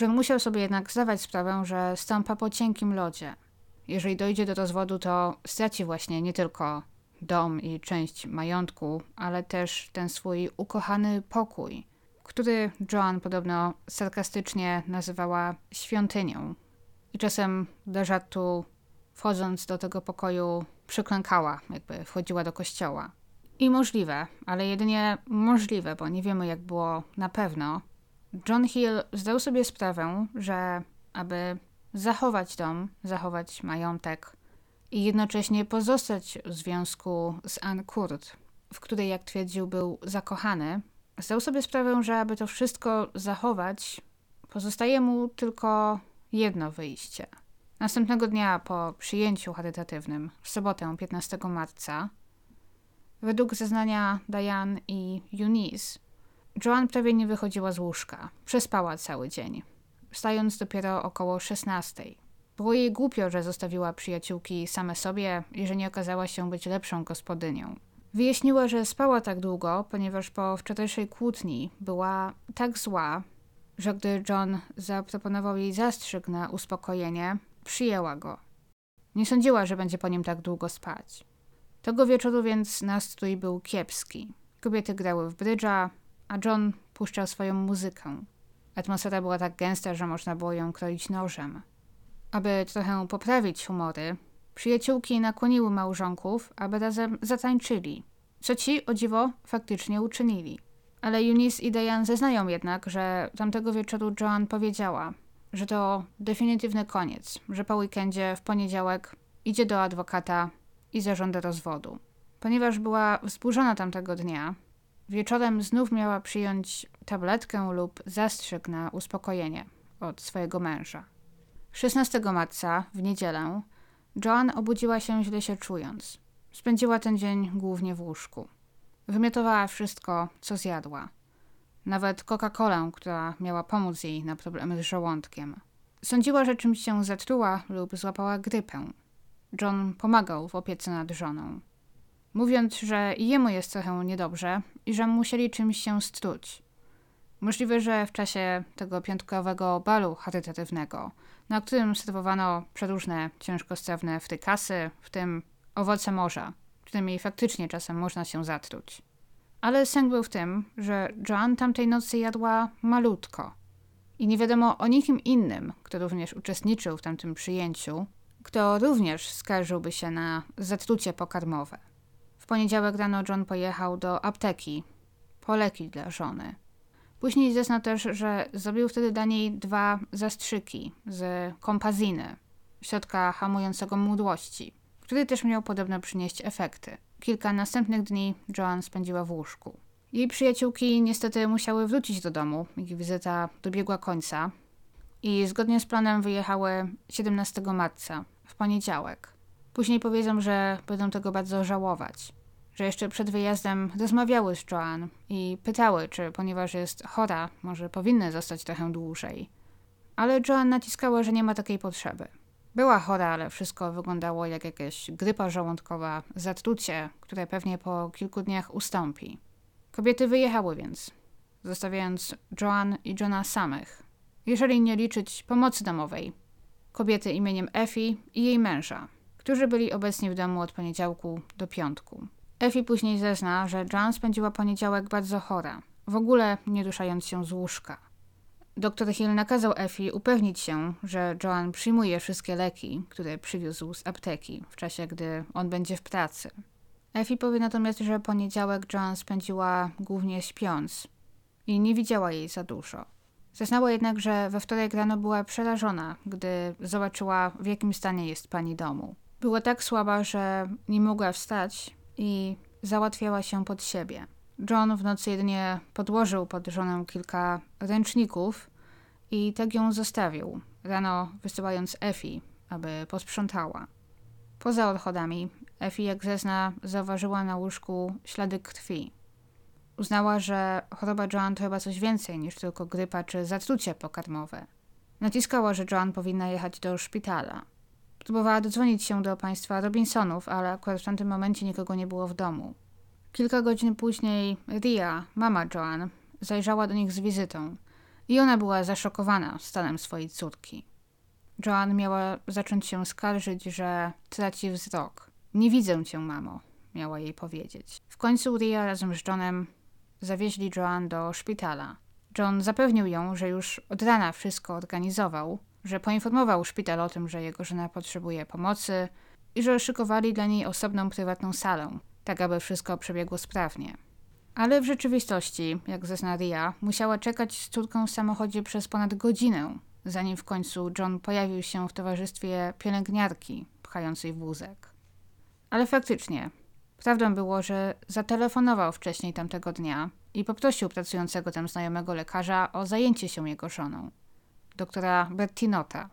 John 0.00 0.14
musiał 0.14 0.38
sobie 0.40 0.60
jednak 0.60 0.92
zdawać 0.92 1.20
sprawę, 1.20 1.62
że 1.64 1.96
stąpa 1.96 2.36
po 2.36 2.50
cienkim 2.50 2.94
lodzie 2.94 3.34
jeżeli 3.88 4.16
dojdzie 4.16 4.46
do 4.46 4.54
rozwodu, 4.54 4.98
to 4.98 5.36
straci 5.46 5.84
właśnie 5.84 6.22
nie 6.22 6.32
tylko 6.32 6.82
dom 7.22 7.60
i 7.60 7.80
część 7.80 8.26
majątku, 8.26 9.02
ale 9.16 9.42
też 9.42 9.90
ten 9.92 10.08
swój 10.08 10.50
ukochany 10.56 11.22
pokój, 11.22 11.86
który 12.22 12.70
Joan 12.92 13.20
podobno 13.20 13.74
sarkastycznie 13.90 14.82
nazywała 14.86 15.54
świątynią. 15.70 16.54
I 17.12 17.18
czasem 17.18 17.66
do 17.86 18.04
żartu, 18.04 18.64
wchodząc 19.14 19.66
do 19.66 19.78
tego 19.78 20.00
pokoju, 20.00 20.64
przyklękała, 20.86 21.60
jakby 21.70 22.04
wchodziła 22.04 22.44
do 22.44 22.52
kościoła. 22.52 23.10
I 23.58 23.70
możliwe, 23.70 24.26
ale 24.46 24.66
jedynie 24.66 25.18
możliwe, 25.26 25.96
bo 25.96 26.08
nie 26.08 26.22
wiemy 26.22 26.46
jak 26.46 26.60
było 26.60 27.02
na 27.16 27.28
pewno, 27.28 27.80
John 28.48 28.68
Hill 28.68 29.02
zdał 29.12 29.40
sobie 29.40 29.64
sprawę, 29.64 30.26
że 30.34 30.82
aby 31.12 31.58
zachować 31.94 32.56
dom, 32.56 32.88
zachować 33.04 33.62
majątek 33.62 34.36
i 34.90 35.04
jednocześnie 35.04 35.64
pozostać 35.64 36.38
w 36.44 36.52
związku 36.52 37.34
z 37.46 37.58
Anne 37.62 37.84
Kurt, 37.84 38.36
w 38.74 38.80
której, 38.80 39.08
jak 39.08 39.24
twierdził, 39.24 39.66
był 39.66 39.98
zakochany, 40.02 40.80
zdał 41.18 41.40
sobie 41.40 41.62
sprawę, 41.62 42.02
że 42.02 42.18
aby 42.18 42.36
to 42.36 42.46
wszystko 42.46 43.10
zachować, 43.14 44.00
pozostaje 44.48 45.00
mu 45.00 45.28
tylko 45.28 46.00
jedno 46.32 46.70
wyjście. 46.70 47.26
Następnego 47.82 48.26
dnia 48.26 48.58
po 48.58 48.94
przyjęciu 48.98 49.52
charytatywnym, 49.52 50.30
w 50.42 50.48
sobotę 50.48 50.96
15 50.98 51.38
marca, 51.44 52.08
według 53.22 53.54
zeznania 53.54 54.18
Diane 54.28 54.80
i 54.88 55.22
Eunice, 55.40 55.98
Joan 56.64 56.88
prawie 56.88 57.14
nie 57.14 57.26
wychodziła 57.26 57.72
z 57.72 57.78
łóżka. 57.78 58.28
Przespała 58.44 58.96
cały 58.96 59.28
dzień 59.28 59.62
wstając 60.10 60.58
dopiero 60.58 61.02
około 61.02 61.38
16. 61.38 62.04
Było 62.56 62.72
jej 62.72 62.92
głupio, 62.92 63.30
że 63.30 63.42
zostawiła 63.42 63.92
przyjaciółki 63.92 64.66
same 64.66 64.96
sobie 64.96 65.42
i 65.52 65.66
że 65.66 65.76
nie 65.76 65.88
okazała 65.88 66.26
się 66.26 66.50
być 66.50 66.66
lepszą 66.66 67.04
gospodynią. 67.04 67.76
Wyjaśniła, 68.14 68.68
że 68.68 68.86
spała 68.86 69.20
tak 69.20 69.40
długo, 69.40 69.84
ponieważ 69.90 70.30
po 70.30 70.56
wczorajszej 70.56 71.08
kłótni 71.08 71.70
była 71.80 72.32
tak 72.54 72.78
zła, 72.78 73.22
że 73.78 73.94
gdy 73.94 74.22
John 74.28 74.58
zaproponował 74.76 75.56
jej 75.56 75.72
zastrzyk 75.72 76.28
na 76.28 76.48
uspokojenie, 76.48 77.36
przyjęła 77.64 78.16
go. 78.16 78.38
Nie 79.14 79.26
sądziła, 79.26 79.66
że 79.66 79.76
będzie 79.76 79.98
po 79.98 80.08
nim 80.08 80.24
tak 80.24 80.40
długo 80.40 80.68
spać. 80.68 81.24
Tego 81.82 82.06
wieczoru 82.06 82.42
więc 82.42 82.82
nastrój 82.82 83.36
był 83.36 83.60
kiepski. 83.60 84.28
Kobiety 84.60 84.94
grały 84.94 85.30
w 85.30 85.34
brydża, 85.34 85.90
a 86.28 86.38
John 86.44 86.72
puszczał 86.94 87.26
swoją 87.26 87.54
muzykę. 87.54 88.16
Atmosfera 88.74 89.20
była 89.20 89.38
tak 89.38 89.56
gęsta, 89.56 89.94
że 89.94 90.06
można 90.06 90.36
było 90.36 90.52
ją 90.52 90.72
kroić 90.72 91.08
nożem. 91.08 91.62
Aby 92.30 92.66
trochę 92.72 93.08
poprawić 93.08 93.66
humory, 93.66 94.16
przyjaciółki 94.54 95.20
nakłoniły 95.20 95.70
małżonków, 95.70 96.52
aby 96.56 96.78
razem 96.78 97.18
zatańczyli, 97.22 98.04
co 98.40 98.54
ci, 98.54 98.86
o 98.86 98.94
dziwo, 98.94 99.30
faktycznie 99.46 100.02
uczynili. 100.02 100.58
Ale 101.00 101.18
Eunice 101.18 101.62
i 101.62 101.70
Diane 101.70 102.04
zeznają 102.04 102.48
jednak, 102.48 102.90
że 102.90 103.30
tamtego 103.36 103.72
wieczoru 103.72 104.14
Joan 104.20 104.46
powiedziała, 104.46 105.12
że 105.52 105.66
to 105.66 106.04
definitywny 106.20 106.84
koniec, 106.84 107.38
że 107.48 107.64
po 107.64 107.76
weekendzie 107.76 108.36
w 108.36 108.40
poniedziałek 108.40 109.16
idzie 109.44 109.66
do 109.66 109.82
adwokata 109.82 110.50
i 110.92 111.00
zażąda 111.00 111.40
rozwodu. 111.40 111.98
Ponieważ 112.40 112.78
była 112.78 113.18
wzburzona 113.22 113.74
tamtego 113.74 114.16
dnia, 114.16 114.54
wieczorem 115.08 115.62
znów 115.62 115.92
miała 115.92 116.20
przyjąć 116.20 116.86
tabletkę 117.04 117.72
lub 117.72 118.02
zastrzyk 118.06 118.68
na 118.68 118.90
uspokojenie 118.90 119.64
od 120.00 120.20
swojego 120.20 120.60
męża. 120.60 121.04
16 121.72 122.20
marca, 122.20 122.84
w 122.94 123.02
niedzielę, 123.02 123.62
Joan 124.24 124.52
obudziła 124.54 125.00
się 125.00 125.24
źle 125.24 125.42
się 125.42 125.56
czując. 125.56 126.18
Spędziła 126.52 126.98
ten 126.98 127.18
dzień 127.18 127.50
głównie 127.54 127.94
w 127.94 128.00
łóżku. 128.00 128.48
Wymiotowała 129.08 129.66
wszystko, 129.66 130.28
co 130.40 130.56
zjadła. 130.56 131.08
Nawet 131.86 132.24
Coca-Colę, 132.24 132.90
która 132.92 133.34
miała 133.40 133.64
pomóc 133.64 134.04
jej 134.04 134.24
na 134.24 134.36
problemy 134.36 134.76
z 134.76 134.86
żołądkiem. 134.86 135.56
Sądziła, 136.04 136.44
że 136.44 136.56
czymś 136.56 136.80
się 136.80 137.04
zatruła 137.04 137.62
lub 137.68 137.96
złapała 137.96 138.38
grypę. 138.38 138.86
John 139.60 139.94
pomagał 139.94 140.48
w 140.48 140.54
opiece 140.54 140.90
nad 140.90 141.10
żoną. 141.10 141.60
Mówiąc, 142.34 142.80
że 142.80 143.14
jemu 143.18 143.48
jest 143.48 143.72
trochę 143.72 144.04
niedobrze 144.04 144.62
i 144.86 144.94
że 144.94 145.06
musieli 145.06 145.50
czymś 145.50 145.76
się 145.76 146.02
struć. 146.02 146.62
Możliwe, 147.40 147.80
że 147.80 148.06
w 148.06 148.12
czasie 148.12 148.64
tego 148.76 149.00
piątkowego 149.00 149.80
balu 149.80 150.14
charytatywnego, 150.14 151.10
na 151.48 151.60
którym 151.60 151.94
serwowano 151.94 152.62
przeróżne 152.74 153.30
ciężkostrawne 153.40 154.20
frykasy, 154.20 154.90
w 155.00 155.10
tym 155.10 155.42
owoce 155.74 156.12
morza, 156.12 156.52
którymi 156.84 157.18
faktycznie 157.18 157.68
czasem 157.68 157.98
można 157.98 158.24
się 158.24 158.44
zatruć. 158.44 159.02
Ale 159.62 159.86
sęk 159.86 160.10
był 160.10 160.22
w 160.22 160.28
tym, 160.28 160.64
że 160.76 161.08
Joan 161.28 161.56
tamtej 161.56 161.88
nocy 161.88 162.18
jadła 162.18 162.68
malutko. 162.82 163.54
I 164.18 164.26
nie 164.26 164.38
wiadomo 164.38 164.78
o 164.78 164.86
nikim 164.86 165.20
innym, 165.20 165.72
kto 165.82 165.98
również 165.98 166.32
uczestniczył 166.32 166.96
w 166.96 167.02
tamtym 167.02 167.34
przyjęciu, 167.34 168.06
kto 168.42 168.78
również 168.78 169.30
skarżyłby 169.30 169.92
się 169.92 170.10
na 170.10 170.42
zatrucie 170.58 171.12
pokarmowe. 171.12 171.78
W 172.38 172.46
poniedziałek 172.46 172.96
rano 172.96 173.22
John 173.28 173.44
pojechał 173.44 173.96
do 173.96 174.24
apteki 174.24 174.84
po 175.40 175.56
leki 175.56 175.88
dla 175.88 176.10
żony. 176.10 176.54
Później 177.20 177.54
zezna 177.54 177.80
też, 177.80 178.02
że 178.02 178.48
zrobił 178.52 178.88
wtedy 178.88 179.12
dla 179.12 179.24
niej 179.24 179.52
dwa 179.52 179.98
zastrzyki 180.12 180.92
z 181.06 181.52
kompaziny, 181.60 182.36
środka 182.80 183.32
hamującego 183.32 183.96
mdłości, 183.96 184.74
który 185.00 185.26
też 185.26 185.44
miał 185.44 185.62
podobno 185.62 186.00
przynieść 186.00 186.42
efekty. 186.44 186.96
Kilka 187.22 187.52
następnych 187.52 188.02
dni 188.02 188.34
Joan 188.58 188.82
spędziła 188.82 189.24
w 189.24 189.30
łóżku. 189.30 189.76
Jej 190.12 190.28
przyjaciółki 190.28 191.02
niestety 191.02 191.48
musiały 191.48 191.86
wrócić 191.86 192.20
do 192.20 192.30
domu, 192.30 192.66
ich 192.76 192.96
wizyta 192.96 193.48
dobiegła 193.62 193.98
końca 193.98 194.50
i 195.22 195.46
zgodnie 195.46 195.80
z 195.80 195.86
planem 195.86 196.22
wyjechały 196.22 196.88
17 197.08 197.60
marca, 197.60 198.24
w 198.44 198.54
poniedziałek. 198.54 199.28
Później 199.72 200.00
powiedzą, 200.00 200.40
że 200.40 200.78
będą 200.86 201.10
tego 201.10 201.32
bardzo 201.32 201.64
żałować. 201.64 202.32
Że 202.74 202.84
jeszcze 202.84 203.08
przed 203.08 203.30
wyjazdem 203.30 203.90
rozmawiały 204.00 204.56
z 204.56 204.64
Joan 204.70 205.08
i 205.28 205.58
pytały, 205.64 206.08
czy 206.08 206.32
ponieważ 206.32 206.74
jest 206.74 207.06
chora, 207.06 207.48
może 207.62 207.88
powinny 207.88 208.32
zostać 208.32 208.64
trochę 208.64 208.92
dłużej. 208.92 209.48
Ale 210.16 210.40
Joan 210.48 210.68
naciskała, 210.68 211.22
że 211.22 211.32
nie 211.32 211.42
ma 211.42 211.54
takiej 211.54 211.78
potrzeby. 211.78 212.28
Była 212.74 212.98
chora, 212.98 213.28
ale 213.28 213.50
wszystko 213.50 213.92
wyglądało 213.92 214.46
jak 214.46 214.64
jakaś 214.64 215.10
grypa 215.10 215.50
żołądkowa, 215.50 216.22
zatrucie, 216.36 217.08
które 217.20 217.46
pewnie 217.46 217.78
po 217.78 218.10
kilku 218.14 218.42
dniach 218.42 218.74
ustąpi. 218.74 219.38
Kobiety 219.92 220.28
wyjechały 220.28 220.76
więc, 220.76 221.10
zostawiając 221.64 222.34
Joan 222.60 222.96
i 223.04 223.14
Johna 223.20 223.44
samych, 223.44 224.02
jeżeli 224.46 224.80
nie 224.80 224.96
liczyć 224.96 225.42
pomocy 225.42 225.84
domowej, 225.84 226.32
kobiety 226.92 227.32
imieniem 227.32 227.68
Effie 227.72 228.16
i 228.34 228.44
jej 228.44 228.58
męża, 228.58 229.08
którzy 229.38 229.68
byli 229.68 229.92
obecni 229.92 230.30
w 230.30 230.34
domu 230.34 230.60
od 230.60 230.72
poniedziałku 230.72 231.40
do 231.56 231.66
piątku. 231.66 232.26
Effie 232.60 232.84
później 232.84 233.18
zezna, 233.18 233.68
że 233.68 233.84
Joan 233.92 234.12
spędziła 234.12 234.50
poniedziałek 234.50 235.08
bardzo 235.08 235.40
chora, 235.40 235.82
w 236.06 236.16
ogóle 236.16 236.58
nie 236.66 236.84
ruszając 236.84 237.26
się 237.26 237.44
z 237.44 237.52
łóżka. 237.52 238.11
Doktor 238.76 239.08
Hill 239.14 239.34
nakazał 239.34 239.72
Effie 239.76 240.12
upewnić 240.12 240.60
się, 240.60 240.94
że 241.02 241.36
Joan 241.44 241.72
przyjmuje 241.72 242.20
wszystkie 242.20 242.56
leki, 242.56 243.02
które 243.08 243.38
przywiózł 243.38 243.94
z 243.94 244.06
apteki 244.06 244.64
w 244.70 244.76
czasie, 244.76 245.06
gdy 245.06 245.44
on 245.54 245.70
będzie 245.70 245.96
w 245.96 246.02
pracy. 246.02 246.50
Effie 247.14 247.36
powie 247.36 247.58
natomiast, 247.58 247.98
że 247.98 248.20
poniedziałek 248.20 248.92
Joan 248.92 249.16
spędziła 249.16 249.90
głównie 250.00 250.42
śpiąc 250.42 251.08
i 251.66 251.80
nie 251.80 251.94
widziała 251.94 252.32
jej 252.32 252.48
za 252.48 252.64
dużo. 252.64 253.04
Zeznała 253.52 253.90
jednak, 253.90 254.20
że 254.20 254.50
we 254.50 254.60
wtorek 254.60 254.94
rano 254.94 255.16
była 255.16 255.44
przerażona, 255.44 256.16
gdy 256.26 256.74
zobaczyła, 256.80 257.50
w 257.60 257.66
jakim 257.66 257.94
stanie 257.94 258.28
jest 258.28 258.48
pani 258.48 258.76
domu. 258.76 259.14
Była 259.40 259.60
tak 259.60 259.84
słaba, 259.84 260.24
że 260.24 260.68
nie 260.88 261.00
mogła 261.00 261.32
wstać 261.32 261.96
i 262.16 262.56
załatwiała 262.82 263.42
się 263.42 263.64
pod 263.64 263.84
siebie. 263.84 264.26
John 264.70 264.96
w 264.96 265.04
nocy 265.04 265.30
jedynie 265.30 265.80
podłożył 265.94 266.46
pod 266.46 266.66
żonę 266.66 267.04
kilka 267.06 267.60
ręczników 267.80 268.70
i 269.30 269.52
tak 269.52 269.74
ją 269.74 269.92
zostawił, 269.92 270.60
rano 270.84 271.28
wysyłając 271.42 271.96
Effie, 272.00 272.40
aby 272.68 273.06
posprzątała. 273.08 273.86
Poza 274.58 274.90
odchodami, 274.90 275.48
Effie, 275.80 276.04
jak 276.04 276.24
zezna, 276.24 276.72
zauważyła 276.82 277.44
na 277.44 277.56
łóżku 277.56 278.14
ślady 278.24 278.58
krwi. 278.58 279.12
Uznała, 279.98 280.38
że 280.38 280.82
choroba 280.96 281.26
Joan 281.32 281.54
to 281.54 281.62
chyba 281.62 281.80
coś 281.80 282.00
więcej 282.00 282.38
niż 282.38 282.54
tylko 282.54 282.86
grypa 282.86 283.24
czy 283.24 283.44
zatrucie 283.44 283.94
pokarmowe. 283.94 284.66
Naciskała, 285.20 285.74
że 285.74 285.84
Joan 285.90 286.12
powinna 286.12 286.48
jechać 286.48 286.80
do 286.80 286.98
szpitala. 286.98 287.62
Próbowała 288.18 288.60
dodzwonić 288.60 289.04
się 289.04 289.22
do 289.22 289.36
państwa 289.36 289.80
Robinsonów, 289.80 290.48
ale 290.48 290.72
akurat 290.72 291.00
w 291.00 291.04
tamtym 291.04 291.28
momencie 291.28 291.66
nikogo 291.66 291.94
nie 291.94 292.06
było 292.06 292.28
w 292.28 292.34
domu. 292.34 292.74
Kilka 293.32 293.62
godzin 293.62 293.94
później 293.94 294.56
Ria, 294.68 295.24
mama 295.34 295.64
Joan, 295.74 296.08
zajrzała 296.40 296.86
do 296.86 296.94
nich 296.94 297.12
z 297.12 297.20
wizytą 297.20 297.76
i 298.28 298.40
ona 298.40 298.58
była 298.58 298.84
zaszokowana 298.84 299.58
stanem 299.60 299.98
swojej 299.98 300.28
córki. 300.28 300.84
Joan 301.66 301.94
miała 301.94 302.38
zacząć 302.46 302.86
się 302.86 303.06
skarżyć, 303.06 303.64
że 303.64 304.12
traci 304.28 304.70
wzrok. 304.70 305.30
Nie 305.54 305.70
widzę 305.70 306.04
cię, 306.04 306.18
mamo, 306.18 306.60
miała 306.94 307.18
jej 307.18 307.34
powiedzieć. 307.34 308.02
W 308.08 308.16
końcu 308.16 308.58
Ria 308.58 308.86
razem 308.86 309.14
z 309.14 309.28
Johnem 309.28 309.66
zawieźli 310.20 310.70
Joan 310.76 311.08
do 311.08 311.32
szpitala. 311.32 311.96
John 312.38 312.62
zapewnił 312.62 313.06
ją, 313.06 313.36
że 313.36 313.48
już 313.48 313.80
od 313.88 314.02
rana 314.02 314.32
wszystko 314.32 314.74
organizował, 314.74 315.58
że 315.84 316.00
poinformował 316.00 316.64
szpital 316.64 317.00
o 317.00 317.08
tym, 317.08 317.28
że 317.28 317.42
jego 317.42 317.64
żona 317.64 317.88
potrzebuje 317.88 318.46
pomocy 318.46 319.08
i 319.54 319.62
że 319.62 319.80
szykowali 319.80 320.32
dla 320.32 320.46
niej 320.46 320.66
osobną 320.66 321.10
prywatną 321.10 321.52
salę, 321.52 321.98
tak 322.24 322.40
aby 322.40 322.60
wszystko 322.60 322.96
przebiegło 322.96 323.38
sprawnie. 323.38 323.94
Ale 324.54 324.80
w 324.80 324.84
rzeczywistości, 324.84 325.80
jak 325.86 326.06
zezna 326.06 326.36
Ria, 326.36 326.74
musiała 326.80 327.18
czekać 327.18 327.58
z 327.58 327.68
córką 327.68 328.06
w 328.06 328.10
samochodzie 328.10 328.62
przez 328.62 328.88
ponad 328.88 329.14
godzinę, 329.14 329.78
zanim 330.04 330.36
w 330.36 330.44
końcu 330.44 330.90
John 330.98 331.20
pojawił 331.20 331.62
się 331.62 331.88
w 331.88 331.92
towarzystwie 331.92 332.74
pielęgniarki 332.78 333.66
pchającej 333.82 334.32
wózek. 334.32 334.88
Ale 335.70 335.86
faktycznie, 335.86 336.50
prawdą 336.98 337.34
było, 337.34 337.62
że 337.62 337.94
zatelefonował 338.08 338.92
wcześniej 338.92 339.32
tamtego 339.32 339.72
dnia 339.72 340.10
i 340.34 340.44
poprosił 340.44 340.88
pracującego 340.88 341.50
tam 341.50 341.68
znajomego 341.68 342.14
lekarza 342.14 342.72
o 342.72 342.86
zajęcie 342.86 343.28
się 343.28 343.48
jego 343.48 343.68
żoną, 343.68 344.10
doktora 344.76 345.28
Bertinota. 345.30 346.08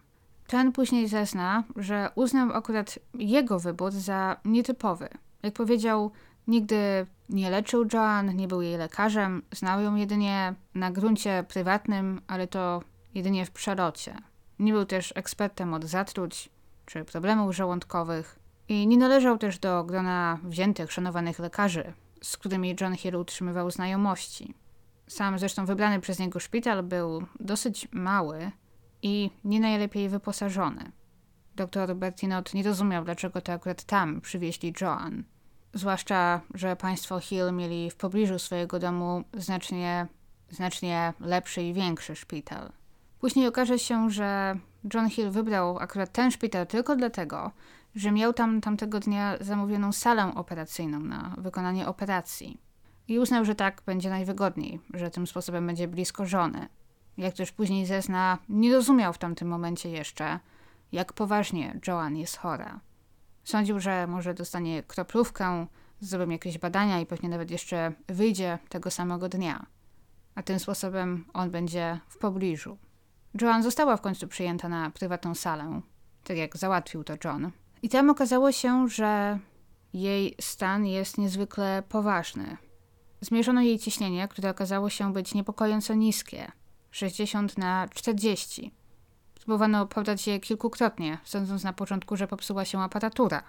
Ten 0.48 0.72
później 0.72 1.08
zezna, 1.08 1.64
że 1.76 2.12
uznał 2.16 2.54
akurat 2.54 3.00
jego 3.14 3.60
wybór 3.60 3.92
za 3.92 4.38
nietypowy. 4.46 5.10
Jak 5.44 5.54
powiedział, 5.54 6.12
nigdy 6.48 7.06
nie 7.30 7.50
leczył 7.50 7.86
Joan, 7.94 8.36
nie 8.36 8.48
był 8.48 8.62
jej 8.62 8.78
lekarzem, 8.78 9.42
znał 9.52 9.82
ją 9.82 9.96
jedynie 9.96 10.54
na 10.76 10.92
gruncie 10.92 11.46
prywatnym, 11.48 12.22
ale 12.28 12.48
to 12.48 12.82
jedynie 13.14 13.46
w 13.46 13.52
przelocie. 13.52 14.16
Nie 14.60 14.74
był 14.74 14.86
też 14.86 15.14
ekspertem 15.16 15.74
od 15.74 15.86
zatruć 15.86 16.50
czy 16.86 17.06
problemów 17.06 17.56
żołądkowych 17.56 18.40
i 18.68 18.88
nie 18.88 18.98
należał 18.98 19.38
też 19.38 19.60
do 19.60 19.84
grona 19.84 20.40
wziętych, 20.44 20.92
szanowanych 20.92 21.40
lekarzy, 21.40 21.94
z 22.22 22.38
którymi 22.38 22.76
John 22.82 22.96
Hill 22.96 23.16
utrzymywał 23.16 23.72
znajomości. 23.72 24.54
Sam 25.08 25.40
zresztą 25.40 25.66
wybrany 25.66 26.00
przez 26.00 26.20
niego 26.20 26.40
szpital 26.40 26.84
był 26.84 27.24
dosyć 27.40 27.88
mały 27.92 28.52
i 29.02 29.32
nie 29.44 29.60
najlepiej 29.60 30.10
wyposażony. 30.10 30.92
Doktor 31.60 31.96
Bertinot 31.96 32.54
nie 32.54 32.64
rozumiał, 32.64 33.04
dlaczego 33.04 33.42
to 33.42 33.54
akurat 33.54 33.84
tam 33.84 34.22
przywieźli 34.22 34.74
Joan. 34.82 35.24
Zwłaszcza, 35.74 36.42
że 36.54 36.76
państwo 36.76 37.20
Hill 37.20 37.54
mieli 37.54 37.92
w 37.92 37.96
pobliżu 37.96 38.40
swojego 38.40 38.80
domu 38.80 39.24
znacznie, 39.34 40.08
znacznie 40.50 41.14
lepszy 41.20 41.62
i 41.62 41.74
większy 41.74 42.16
szpital. 42.16 42.72
Później 43.20 43.48
okaże 43.48 43.80
się, 43.80 44.10
że 44.10 44.58
John 44.94 45.10
Hill 45.10 45.30
wybrał 45.30 45.80
akurat 45.80 46.12
ten 46.12 46.32
szpital 46.32 46.68
tylko 46.68 46.96
dlatego, 46.96 47.52
że 47.96 48.12
miał 48.12 48.34
tam 48.34 48.62
tamtego 48.62 49.00
dnia 49.00 49.38
zamówioną 49.42 49.92
salę 49.92 50.32
operacyjną 50.36 51.00
na 51.00 51.36
wykonanie 51.38 51.88
operacji. 51.88 52.58
I 53.08 53.20
uznał, 53.20 53.46
że 53.46 53.56
tak 53.56 53.82
będzie 53.86 54.10
najwygodniej, 54.10 54.80
że 54.94 55.12
tym 55.12 55.28
sposobem 55.28 55.68
będzie 55.68 55.88
blisko 55.88 56.26
żony. 56.26 56.68
Jak 57.18 57.34
też 57.34 57.52
później 57.52 57.86
zezna, 57.86 58.38
nie 58.50 58.74
rozumiał 58.74 59.14
w 59.14 59.18
tamtym 59.18 59.48
momencie 59.48 59.90
jeszcze, 59.90 60.40
jak 60.92 61.14
poważnie 61.14 61.80
Joan 61.88 62.18
jest 62.18 62.38
chora. 62.38 62.80
Sądził, 63.44 63.80
że 63.80 64.08
może 64.08 64.34
dostanie 64.34 64.84
kroplówkę, 64.84 65.68
zrobią 66.00 66.30
jakieś 66.30 66.58
badania 66.58 67.00
i 67.00 67.06
pewnie 67.06 67.30
nawet 67.30 67.52
jeszcze 67.52 67.92
wyjdzie 68.08 68.60
tego 68.70 68.92
samego 68.92 69.30
dnia. 69.30 69.66
A 70.36 70.44
tym 70.44 70.60
sposobem 70.60 71.26
on 71.34 71.52
będzie 71.52 72.00
w 72.08 72.18
pobliżu. 72.18 72.78
Joan 73.42 73.64
została 73.64 73.98
w 73.98 74.02
końcu 74.02 74.28
przyjęta 74.28 74.70
na 74.70 74.90
prywatną 74.90 75.36
salę, 75.36 75.82
tak 76.24 76.38
jak 76.38 76.58
załatwił 76.58 77.04
to 77.04 77.14
John. 77.24 77.52
I 77.82 77.90
tam 77.90 78.10
okazało 78.10 78.52
się, 78.52 78.88
że 78.88 79.40
jej 79.94 80.36
stan 80.42 80.86
jest 80.86 81.18
niezwykle 81.18 81.84
poważny. 81.90 82.58
Zmierzono 83.22 83.62
jej 83.62 83.80
ciśnienie, 83.80 84.28
które 84.28 84.50
okazało 84.50 84.90
się 84.90 85.14
być 85.14 85.34
niepokojąco 85.34 85.94
niskie 85.94 86.52
60 86.92 87.58
na 87.58 87.88
40. 87.94 88.72
Próbowano 89.50 89.86
podać 89.86 90.28
je 90.28 90.40
kilkukrotnie, 90.40 91.18
sądząc 91.24 91.64
na 91.64 91.74
początku, 91.74 92.18
że 92.18 92.28
popsuła 92.28 92.66
się 92.66 92.82
aparatura, 92.82 93.44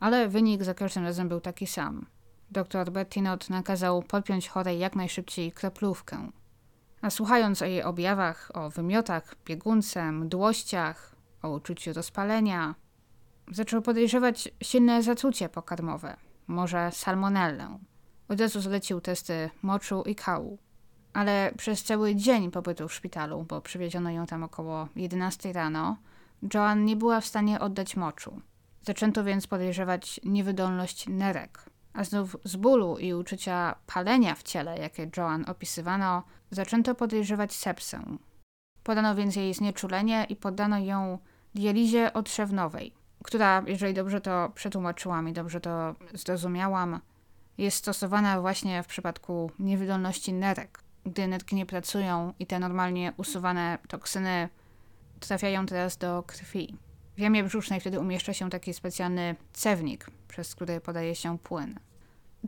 ale 0.00 0.28
wynik 0.28 0.64
za 0.64 0.74
każdym 0.74 1.04
razem 1.04 1.28
był 1.28 1.40
taki 1.40 1.66
sam. 1.66 2.06
Doktor 2.50 2.90
Bettinot 2.90 3.50
nakazał 3.50 4.02
podpiąć 4.02 4.48
chorej 4.48 4.78
jak 4.78 4.96
najszybciej 4.96 5.52
kroplówkę. 5.52 6.30
A 7.02 7.10
słuchając 7.10 7.62
o 7.62 7.64
jej 7.64 7.82
objawach, 7.82 8.50
o 8.54 8.70
wymiotach, 8.70 9.34
biegunce, 9.44 10.12
mdłościach, 10.12 11.16
o 11.42 11.50
uczuciu 11.50 11.92
rozpalenia, 11.92 12.74
zaczął 13.50 13.82
podejrzewać 13.82 14.48
silne 14.62 15.02
zatrucie 15.02 15.48
pokarmowe, 15.48 16.16
może 16.46 16.90
salmonellę. 16.92 17.78
Od 18.28 18.40
razu 18.40 18.60
zlecił 18.60 19.00
testy 19.00 19.50
moczu 19.62 20.02
i 20.06 20.14
kału. 20.14 20.58
Ale 21.12 21.52
przez 21.56 21.84
cały 21.84 22.14
dzień 22.14 22.50
pobytu 22.50 22.88
w 22.88 22.94
szpitalu, 22.94 23.44
bo 23.48 23.60
przywieziono 23.60 24.10
ją 24.10 24.26
tam 24.26 24.42
około 24.42 24.88
11 24.96 25.52
rano, 25.52 25.96
Joan 26.54 26.84
nie 26.84 26.96
była 26.96 27.20
w 27.20 27.26
stanie 27.26 27.60
oddać 27.60 27.96
moczu. 27.96 28.40
Zaczęto 28.82 29.24
więc 29.24 29.46
podejrzewać 29.46 30.20
niewydolność 30.24 31.06
nerek. 31.08 31.64
A 31.92 32.04
znów 32.04 32.36
z 32.44 32.56
bólu 32.56 32.98
i 32.98 33.14
uczucia 33.14 33.74
palenia 33.86 34.34
w 34.34 34.42
ciele, 34.42 34.78
jakie 34.78 35.10
Joan 35.16 35.44
opisywano, 35.48 36.22
zaczęto 36.50 36.94
podejrzewać 36.94 37.52
sepsę. 37.52 38.02
Podano 38.82 39.14
więc 39.14 39.36
jej 39.36 39.54
znieczulenie 39.54 40.26
i 40.28 40.36
poddano 40.36 40.78
ją 40.78 41.18
dializie 41.54 42.12
otrzewnowej, 42.12 42.92
która, 43.24 43.62
jeżeli 43.66 43.94
dobrze 43.94 44.20
to 44.20 44.50
przetłumaczyłam 44.54 45.28
i 45.28 45.32
dobrze 45.32 45.60
to 45.60 45.94
zrozumiałam, 46.14 47.00
jest 47.58 47.76
stosowana 47.76 48.40
właśnie 48.40 48.82
w 48.82 48.86
przypadku 48.86 49.50
niewydolności 49.58 50.32
nerek, 50.32 50.81
gdy 51.06 51.26
netki 51.26 51.56
nie 51.56 51.66
pracują 51.66 52.32
i 52.38 52.46
te 52.46 52.58
normalnie 52.58 53.12
usuwane 53.16 53.78
toksyny 53.88 54.48
trafiają 55.20 55.66
teraz 55.66 55.96
do 55.96 56.22
krwi. 56.26 56.76
W 57.16 57.20
jamie 57.20 57.44
brzusznej 57.44 57.80
wtedy 57.80 58.00
umieszcza 58.00 58.32
się 58.32 58.50
taki 58.50 58.74
specjalny 58.74 59.36
cewnik, 59.52 60.06
przez 60.28 60.54
który 60.54 60.80
podaje 60.80 61.14
się 61.14 61.38
płyn. 61.38 61.78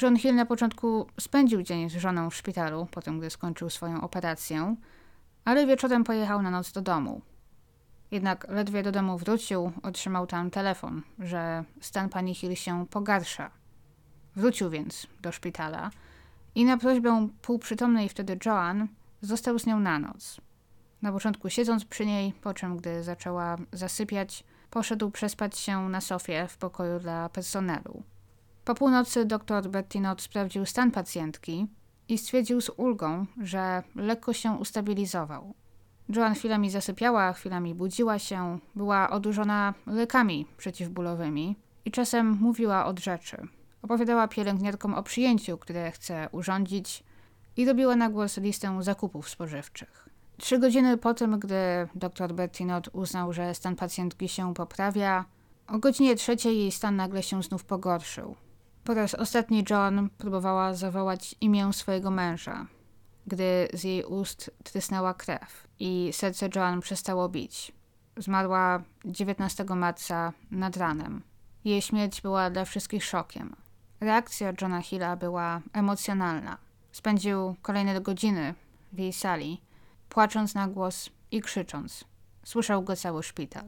John 0.03 0.17
Hill 0.17 0.35
na 0.35 0.47
początku 0.47 1.07
spędził 1.21 1.63
dzień 1.63 1.91
z 1.91 1.93
żoną 1.97 2.31
w 2.31 2.37
szpitalu, 2.37 2.87
potem 2.91 3.19
gdy 3.19 3.31
skończył 3.31 3.71
swoją 3.71 4.01
operację, 4.01 4.77
ale 5.45 5.67
wieczorem 5.67 6.05
pojechał 6.05 6.43
na 6.43 6.51
noc 6.51 6.73
do 6.73 6.83
domu. 6.83 7.21
Jednak 8.11 8.47
ledwie 8.49 8.83
do 8.83 8.93
domu 8.93 9.19
wrócił, 9.19 9.73
otrzymał 9.83 10.27
tam 10.27 10.51
telefon, 10.51 11.03
że 11.19 11.65
stan 11.81 12.09
pani 12.09 12.35
Hill 12.35 12.57
się 12.57 12.87
pogarsza. 12.87 13.51
Wrócił 14.37 14.71
więc 14.71 15.07
do 15.23 15.33
szpitala 15.33 15.91
i 16.55 16.65
na 16.65 16.77
prośbę 16.77 17.29
półprzytomnej 17.43 18.09
wtedy 18.09 18.39
Joan 18.47 18.89
został 19.21 19.59
z 19.59 19.67
nią 19.67 19.81
na 19.81 19.99
noc. 19.99 20.41
Na 21.03 21.13
początku 21.13 21.51
siedząc 21.51 21.85
przy 21.85 22.07
niej, 22.07 22.33
po 22.33 22.55
czym 22.55 22.77
gdy 22.77 23.03
zaczęła 23.03 23.57
zasypiać, 23.73 24.45
poszedł 24.71 25.11
przespać 25.11 25.59
się 25.59 25.89
na 25.89 26.01
sofie 26.01 26.47
w 26.49 26.59
pokoju 26.59 26.99
dla 26.99 27.29
personelu. 27.29 28.03
Po 28.65 28.75
północy 28.75 29.25
dr 29.25 29.71
Bettinot 29.71 30.23
sprawdził 30.23 30.67
stan 30.67 30.91
pacjentki 30.91 31.67
i 32.09 32.19
stwierdził 32.19 32.61
z 32.61 32.71
ulgą, 32.77 33.27
że 33.43 33.83
lekko 33.95 34.33
się 34.33 34.53
ustabilizował. 34.53 35.55
Joan 36.09 36.35
chwilami 36.35 36.71
zasypiała, 36.71 37.33
chwilami 37.33 37.75
budziła 37.75 38.19
się, 38.19 38.59
była 38.75 39.11
odurzona 39.11 39.75
lekami 39.87 40.47
przeciwbólowymi 40.57 41.57
i 41.85 41.91
czasem 41.91 42.31
mówiła 42.41 42.87
od 42.87 43.01
rzeczy. 43.01 43.49
Opowiadała 43.85 44.29
pielęgniarkom 44.29 44.95
o 44.95 45.03
przyjęciu, 45.03 45.59
które 45.59 45.91
chce 45.91 46.29
urządzić 46.33 47.05
i 47.57 47.67
robiła 47.67 47.97
na 47.97 48.11
głos 48.11 48.37
listę 48.37 48.83
zakupów 48.83 49.29
spożywczych. 49.29 50.09
Trzy 50.37 50.59
godziny 50.59 50.99
po 50.99 51.15
tym, 51.15 51.39
gdy 51.39 51.89
dr 51.95 52.35
Bertinot 52.35 52.89
uznał, 52.93 53.33
że 53.33 53.55
stan 53.55 53.77
pacjentki 53.77 54.29
się 54.29 54.55
poprawia, 54.55 55.25
o 55.67 55.79
godzinie 55.79 56.17
trzeciej 56.17 56.59
jej 56.59 56.73
stan 56.73 56.97
nagle 56.97 57.23
się 57.23 57.43
znów 57.43 57.65
pogorszył. 57.65 58.37
Po 58.85 58.95
raz 58.95 59.15
ostatni 59.15 59.65
John 59.71 60.09
próbowała 60.19 60.75
zawołać 60.75 61.35
imię 61.41 61.73
swojego 61.73 62.11
męża, 62.11 62.67
gdy 63.27 63.69
z 63.73 63.85
jej 63.85 64.05
ust 64.05 64.51
trysnęła 64.63 65.15
krew 65.15 65.69
i 65.79 66.11
serce 66.13 66.49
Joan 66.55 66.81
przestało 66.81 67.29
bić. 67.29 67.73
Zmarła 68.17 68.83
19 69.05 69.65
marca 69.65 70.33
nad 70.51 70.77
ranem. 70.77 71.23
Jej 71.65 71.83
śmierć 71.83 72.21
była 72.21 72.51
dla 72.51 72.65
wszystkich 72.65 73.05
szokiem. 73.05 73.64
Reakcja 74.01 74.53
Johna 74.61 74.83
Hilla 74.83 75.17
była 75.17 75.61
emocjonalna. 75.73 76.59
Spędził 76.93 77.57
kolejne 77.63 78.01
godziny 78.01 78.55
w 78.93 78.99
jej 78.99 79.13
sali, 79.13 79.61
płacząc 80.09 80.55
na 80.55 80.69
głos 80.69 81.11
i 81.31 81.41
krzycząc. 81.41 82.05
Słyszał 82.45 82.83
go 82.83 82.97
cały 82.97 83.23
szpital. 83.23 83.65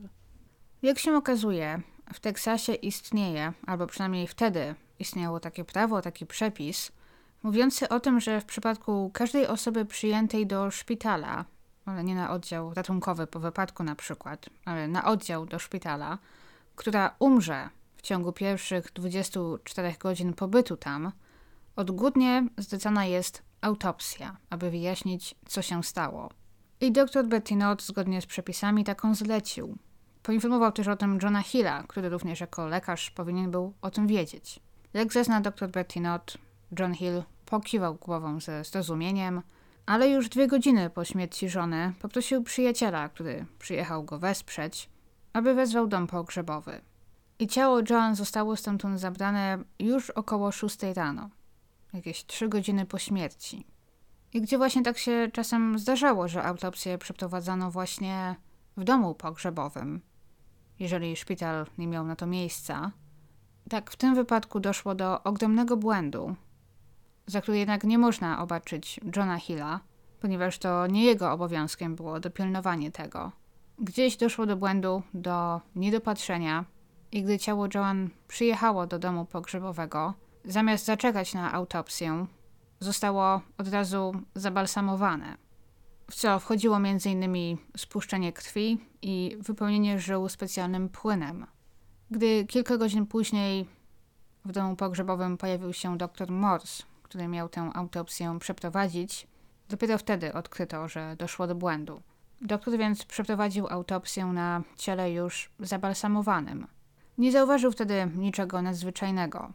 Jak 0.83 0.99
się 0.99 1.17
okazuje, 1.17 1.81
w 2.15 2.21
Teksasie 2.21 2.75
istnieje, 2.75 3.53
albo 3.67 3.87
przynajmniej 3.87 4.27
wtedy 4.27 4.75
istniało 4.99 5.41
takie 5.41 5.65
prawo, 5.65 6.03
taki 6.03 6.27
przepis, 6.27 6.93
mówiący 7.43 7.89
o 7.89 8.01
tym, 8.01 8.21
że 8.21 8.41
w 8.41 8.45
przypadku 8.45 9.11
każdej 9.15 9.47
osoby 9.47 9.85
przyjętej 9.85 10.47
do 10.47 10.71
szpitala, 10.71 11.45
ale 11.87 12.05
nie 12.05 12.15
na 12.15 12.31
oddział 12.31 12.75
ratunkowy 12.75 13.27
po 13.27 13.41
wypadku 13.41 13.85
na 13.85 13.95
przykład, 13.95 14.47
ale 14.65 14.89
na 14.89 15.05
oddział 15.05 15.47
do 15.47 15.59
szpitala, 15.59 16.19
która 16.77 17.15
umrze 17.19 17.69
ciągu 18.07 18.33
pierwszych 18.33 18.93
24 18.93 19.95
godzin 20.01 20.35
pobytu 20.35 20.77
tam, 20.77 21.13
odgórnie 21.77 22.47
zlecana 22.59 23.05
jest 23.05 23.43
autopsja, 23.61 24.37
aby 24.51 24.71
wyjaśnić, 24.71 25.35
co 25.47 25.63
się 25.63 25.83
stało. 25.83 26.31
I 26.81 26.93
dr 26.93 27.27
Bettinot 27.27 27.83
zgodnie 27.83 28.23
z 28.23 28.27
przepisami 28.27 28.85
taką 28.85 29.15
zlecił. 29.15 29.77
Poinformował 30.23 30.73
też 30.73 30.89
o 30.89 30.97
tym 30.97 31.19
Johna 31.23 31.43
Hilla, 31.43 31.83
który 31.83 32.09
również 32.09 32.41
jako 32.41 32.67
lekarz 32.67 33.11
powinien 33.11 33.51
był 33.51 33.73
o 33.83 33.91
tym 33.91 34.07
wiedzieć. 34.07 34.61
Jak 34.95 35.13
zezna 35.13 35.41
dr 35.41 35.71
Bettinot, 35.71 36.39
John 36.79 36.95
Hill 36.95 37.23
pokiwał 37.47 37.95
głową 37.95 38.41
ze 38.41 38.65
zrozumieniem, 38.65 39.43
ale 39.87 40.09
już 40.09 40.29
dwie 40.29 40.47
godziny 40.47 40.91
po 40.91 41.05
śmierci 41.05 41.49
żony 41.49 41.93
poprosił 42.01 42.43
przyjaciela, 42.43 43.09
który 43.09 43.47
przyjechał 43.59 44.05
go 44.05 44.19
wesprzeć, 44.19 44.89
aby 45.33 45.55
wezwał 45.55 45.87
dom 45.87 46.07
pogrzebowy. 46.07 46.81
I 47.39 47.47
ciało 47.47 47.81
Joan 47.91 48.15
zostało 48.15 48.57
stamtąd 48.57 49.01
zabrane 49.01 49.59
już 49.79 50.11
około 50.11 50.53
szóstej 50.53 50.95
rano, 50.95 51.31
jakieś 51.93 52.27
trzy 52.27 52.49
godziny 52.49 52.87
po 52.87 52.99
śmierci. 52.99 53.67
I 54.33 54.41
gdzie 54.41 54.59
właśnie 54.59 54.83
tak 54.83 54.99
się 54.99 55.29
czasem 55.33 55.79
zdarzało, 55.79 56.29
że 56.29 56.43
autopsję 56.43 56.99
przeprowadzano 56.99 57.71
właśnie 57.71 58.37
w 58.77 58.85
domu 58.85 59.15
pogrzebowym, 59.15 60.01
jeżeli 60.79 61.17
szpital 61.17 61.67
nie 61.79 61.87
miał 61.87 62.07
na 62.07 62.17
to 62.17 62.27
miejsca. 62.27 62.93
Tak, 63.71 63.91
w 63.91 63.97
tym 63.97 64.15
wypadku 64.15 64.61
doszło 64.61 64.95
do 64.95 65.23
ogromnego 65.23 65.77
błędu, 65.77 66.37
za 67.27 67.41
który 67.41 67.59
jednak 67.59 67.85
nie 67.85 67.99
można 67.99 68.43
obaczyć 68.43 69.01
Johna 69.17 69.39
Hilla, 69.39 69.81
ponieważ 70.21 70.59
to 70.59 70.87
nie 70.87 71.05
jego 71.05 71.33
obowiązkiem 71.33 71.97
było 71.97 72.21
dopilnowanie 72.21 72.91
tego. 72.93 73.33
Gdzieś 73.79 74.17
doszło 74.17 74.47
do 74.47 74.57
błędu, 74.57 75.03
do 75.15 75.61
niedopatrzenia 75.75 76.65
i 77.17 77.23
gdy 77.23 77.39
ciało 77.39 77.69
Joan 77.75 78.11
przyjechało 78.29 78.87
do 78.87 78.99
domu 78.99 79.25
pogrzebowego, 79.25 80.15
zamiast 80.45 80.85
zaczekać 80.85 81.35
na 81.35 81.53
autopsję, 81.53 82.27
zostało 82.81 83.41
od 83.59 83.69
razu 83.69 84.13
zabalsamowane, 84.35 85.37
w 86.11 86.15
co 86.15 86.39
wchodziło 86.39 86.77
m.in. 86.77 87.57
spuszczenie 87.77 88.33
krwi 88.33 88.79
i 89.03 89.37
wypełnienie 89.41 89.99
żył 89.99 90.29
specjalnym 90.29 90.89
płynem. 90.89 91.47
Gdy 92.11 92.45
kilka 92.45 92.77
godzin 92.77 93.07
później 93.07 93.67
w 94.45 94.53
domu 94.53 94.77
pogrzebowym 94.77 95.37
pojawił 95.37 95.73
się 95.73 95.99
dr 95.99 96.31
Morse, 96.31 96.85
który 97.03 97.29
miał 97.29 97.49
tę 97.49 97.71
autopsję 97.75 98.37
przeprowadzić, 98.41 99.27
dopiero 99.69 99.99
wtedy 99.99 100.33
odkryto, 100.33 100.89
że 100.89 101.17
doszło 101.19 101.47
do 101.47 101.55
błędu. 101.55 102.03
Doktor 102.41 102.79
więc 102.79 103.05
przeprowadził 103.05 103.67
autopsję 103.69 104.27
na 104.27 104.63
ciele 104.77 105.13
już 105.13 105.51
zabalsamowanym. 105.61 106.76
Nie 107.19 107.33
zauważył 107.33 107.73
wtedy 107.73 108.11
niczego 108.17 108.63
nadzwyczajnego 108.63 109.53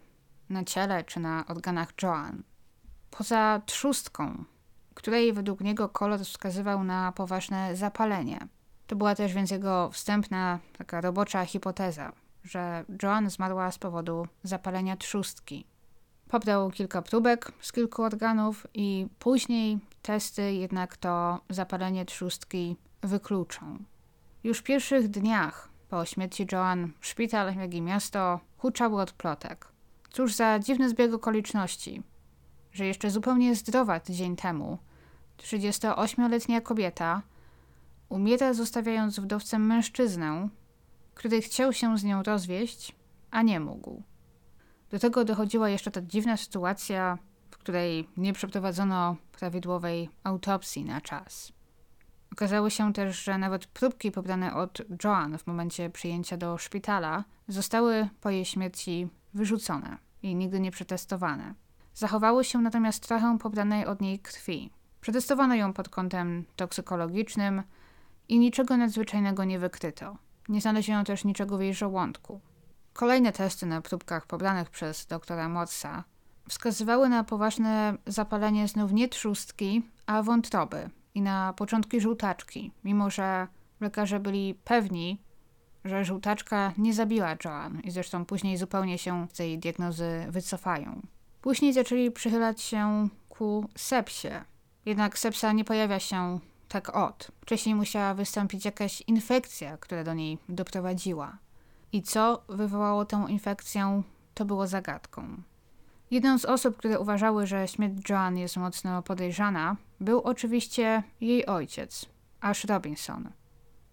na 0.49 0.64
ciele 0.64 1.03
czy 1.03 1.20
na 1.20 1.45
organach 1.47 1.93
Joan. 2.03 2.43
Poza 3.12 3.62
trzustką, 3.66 4.43
której 4.93 5.34
według 5.34 5.62
niego 5.62 5.89
kolor 5.89 6.20
wskazywał 6.20 6.84
na 6.84 7.12
poważne 7.12 7.76
zapalenie. 7.76 8.47
To 8.88 8.95
była 8.95 9.16
też 9.16 9.34
więc 9.34 9.51
jego 9.51 9.89
wstępna, 9.89 10.59
taka 10.78 11.01
robocza 11.01 11.45
hipoteza, 11.45 12.12
że 12.43 12.86
Joan 13.03 13.30
zmarła 13.30 13.72
z 13.72 13.78
powodu 13.78 14.28
zapalenia 14.43 14.97
trzustki. 14.97 15.66
Pobrał 16.28 16.72
kilka 16.72 17.01
próbek 17.01 17.51
z 17.62 17.72
kilku 17.72 18.03
organów 18.03 18.68
i 18.74 19.07
później 19.20 19.80
testy 20.01 20.53
jednak 20.53 20.97
to 20.97 21.41
zapalenie 21.49 22.05
trzustki 22.05 22.76
wykluczą. 23.01 23.78
Już 24.43 24.57
w 24.59 24.64
pierwszych 24.64 25.07
dniach 25.07 25.70
po 25.91 26.05
śmierci 26.05 26.47
Joan 26.51 26.91
szpital, 27.01 27.55
jak 27.55 27.73
i 27.73 27.81
miasto 27.81 28.39
huczały 28.57 29.01
od 29.01 29.11
plotek. 29.11 29.67
Cóż 30.09 30.33
za 30.35 30.59
dziwny 30.59 30.89
zbieg 30.89 31.13
okoliczności, 31.13 32.03
że 32.71 32.85
jeszcze 32.85 33.11
zupełnie 33.11 33.55
zdrowa 33.55 33.99
tydzień 33.99 34.35
temu 34.35 34.77
38-letnia 35.37 36.61
kobieta 36.61 37.21
umiera 38.09 38.53
zostawiając 38.53 39.19
wdowcem 39.19 39.65
mężczyznę, 39.65 40.49
który 41.13 41.41
chciał 41.41 41.73
się 41.73 41.97
z 41.97 42.03
nią 42.03 42.23
rozwieść, 42.23 42.95
a 43.31 43.41
nie 43.41 43.59
mógł. 43.59 44.03
Do 44.89 44.99
tego 44.99 45.25
dochodziła 45.25 45.69
jeszcze 45.69 45.91
ta 45.91 46.01
dziwna 46.01 46.37
sytuacja, 46.37 47.17
w 47.51 47.57
której 47.57 48.09
nie 48.17 48.33
przeprowadzono 48.33 49.15
prawidłowej 49.31 50.09
autopsji 50.23 50.85
na 50.85 51.01
czas. 51.01 51.53
Okazało 52.32 52.69
się 52.69 52.93
też, 52.93 53.23
że 53.23 53.38
nawet 53.38 53.67
próbki 53.67 54.11
pobrane 54.11 54.55
od 54.55 54.82
Joan 55.03 55.38
w 55.38 55.47
momencie 55.47 55.89
przyjęcia 55.89 56.38
do 56.38 56.57
szpitala 56.57 57.23
zostały 57.47 58.09
po 58.21 58.29
jej 58.29 58.45
śmierci 58.45 59.07
wyrzucone 59.34 59.97
i 60.23 60.36
nigdy 60.36 60.59
nie 60.59 60.71
przetestowane. 60.71 61.53
Zachowało 61.93 62.43
się 62.43 62.61
natomiast 62.61 63.07
trochę 63.07 63.38
pobranej 63.38 63.86
od 63.86 64.01
niej 64.01 64.19
krwi. 64.19 64.69
Przetestowano 65.01 65.55
ją 65.55 65.73
pod 65.73 65.89
kątem 65.89 66.45
toksykologicznym 66.55 67.63
i 68.29 68.39
niczego 68.39 68.77
nadzwyczajnego 68.77 69.43
nie 69.43 69.59
wykryto. 69.59 70.17
Nie 70.49 70.61
znaleziono 70.61 71.03
też 71.03 71.25
niczego 71.25 71.57
w 71.57 71.61
jej 71.61 71.73
żołądku. 71.73 72.41
Kolejne 72.93 73.32
testy 73.32 73.65
na 73.65 73.82
próbkach 73.82 74.25
pobranych 74.25 74.69
przez 74.69 75.05
doktora 75.05 75.49
Morsa 75.49 76.03
wskazywały 76.49 77.09
na 77.09 77.23
poważne 77.23 77.97
zapalenie 78.05 78.67
znów 78.67 78.91
nie 78.91 79.09
trzustki, 79.09 79.84
a 80.05 80.23
wątroby 80.23 80.89
i 81.16 81.22
na 81.22 81.53
początki 81.53 82.01
żółtaczki, 82.01 82.72
mimo 82.84 83.09
że 83.09 83.47
lekarze 83.80 84.20
byli 84.20 84.55
pewni, 84.64 85.22
że 85.86 86.05
żółtaczka 86.05 86.74
nie 86.78 86.93
zabiła 86.93 87.36
Joan 87.45 87.80
i 87.80 87.91
zresztą 87.91 88.26
później 88.26 88.57
zupełnie 88.57 88.97
się 88.97 89.28
z 89.30 89.34
tej 89.34 89.59
diagnozy 89.59 90.26
wycofają. 90.30 91.01
Później 91.41 91.74
zaczęli 91.74 92.12
przychylać 92.12 92.62
się 92.62 93.07
ku 93.30 93.70
sepsie. 93.78 94.28
Jednak 94.86 95.20
sepsa 95.20 95.51
nie 95.51 95.66
pojawia 95.66 95.99
się 95.99 96.39
tak 96.68 96.95
od. 96.95 97.32
Wcześniej 97.41 97.76
musiała 97.76 98.14
wystąpić 98.14 98.66
jakaś 98.66 99.01
infekcja, 99.01 99.78
która 99.78 100.03
do 100.03 100.14
niej 100.14 100.38
doprowadziła. 100.49 101.38
I 101.91 102.01
co 102.01 102.43
wywołało 102.49 103.05
tę 103.05 103.26
infekcję, 103.30 104.01
to 104.34 104.45
było 104.45 104.68
zagadką. 104.68 105.41
Jedną 106.12 106.38
z 106.38 106.45
osób, 106.45 106.78
które 106.78 106.99
uważały, 106.99 107.47
że 107.47 107.68
śmierć 107.68 108.09
Joan 108.09 108.38
jest 108.38 108.57
mocno 108.57 109.03
podejrzana, 109.03 109.78
był 109.99 110.22
oczywiście 110.22 111.03
jej 111.22 111.45
ojciec, 111.45 112.05
Ash 112.41 112.66
Robinson. 112.66 113.30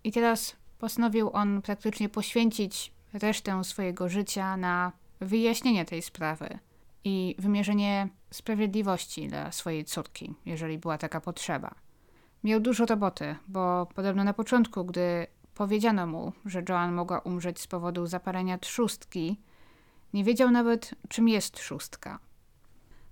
I 0.05 0.13
teraz 0.13 0.57
postanowił 0.79 1.31
on 1.33 1.63
praktycznie 1.63 2.09
poświęcić 2.09 2.93
resztę 3.13 3.65
swojego 3.65 4.09
życia 4.09 4.57
na 4.57 4.93
wyjaśnienie 5.21 5.85
tej 5.85 6.03
sprawy 6.03 6.59
i 7.05 7.35
wymierzenie 7.39 8.09
sprawiedliwości 8.31 9.29
dla 9.29 9.53
swojej 9.53 9.85
córki, 9.85 10.35
jeżeli 10.47 10.79
była 10.79 10.99
taka 10.99 11.21
potrzeba. 11.21 11.75
Miał 12.45 12.61
dużo 12.61 12.87
roboty, 12.87 13.37
bo 13.49 13.87
podobno 13.95 14.25
na 14.25 14.33
początku, 14.33 14.85
gdy 14.85 15.27
powiedziano 15.55 16.07
mu, 16.07 16.33
że 16.45 16.63
Joan 16.69 16.93
mogła 16.93 17.19
umrzeć 17.19 17.61
z 17.61 17.67
powodu 17.67 18.07
zapalenia 18.07 18.59
trzustki, 18.59 19.41
nie 20.13 20.25
wiedział 20.25 20.51
nawet, 20.51 20.95
czym 21.09 21.29
jest 21.29 21.55
trzustka. 21.55 22.19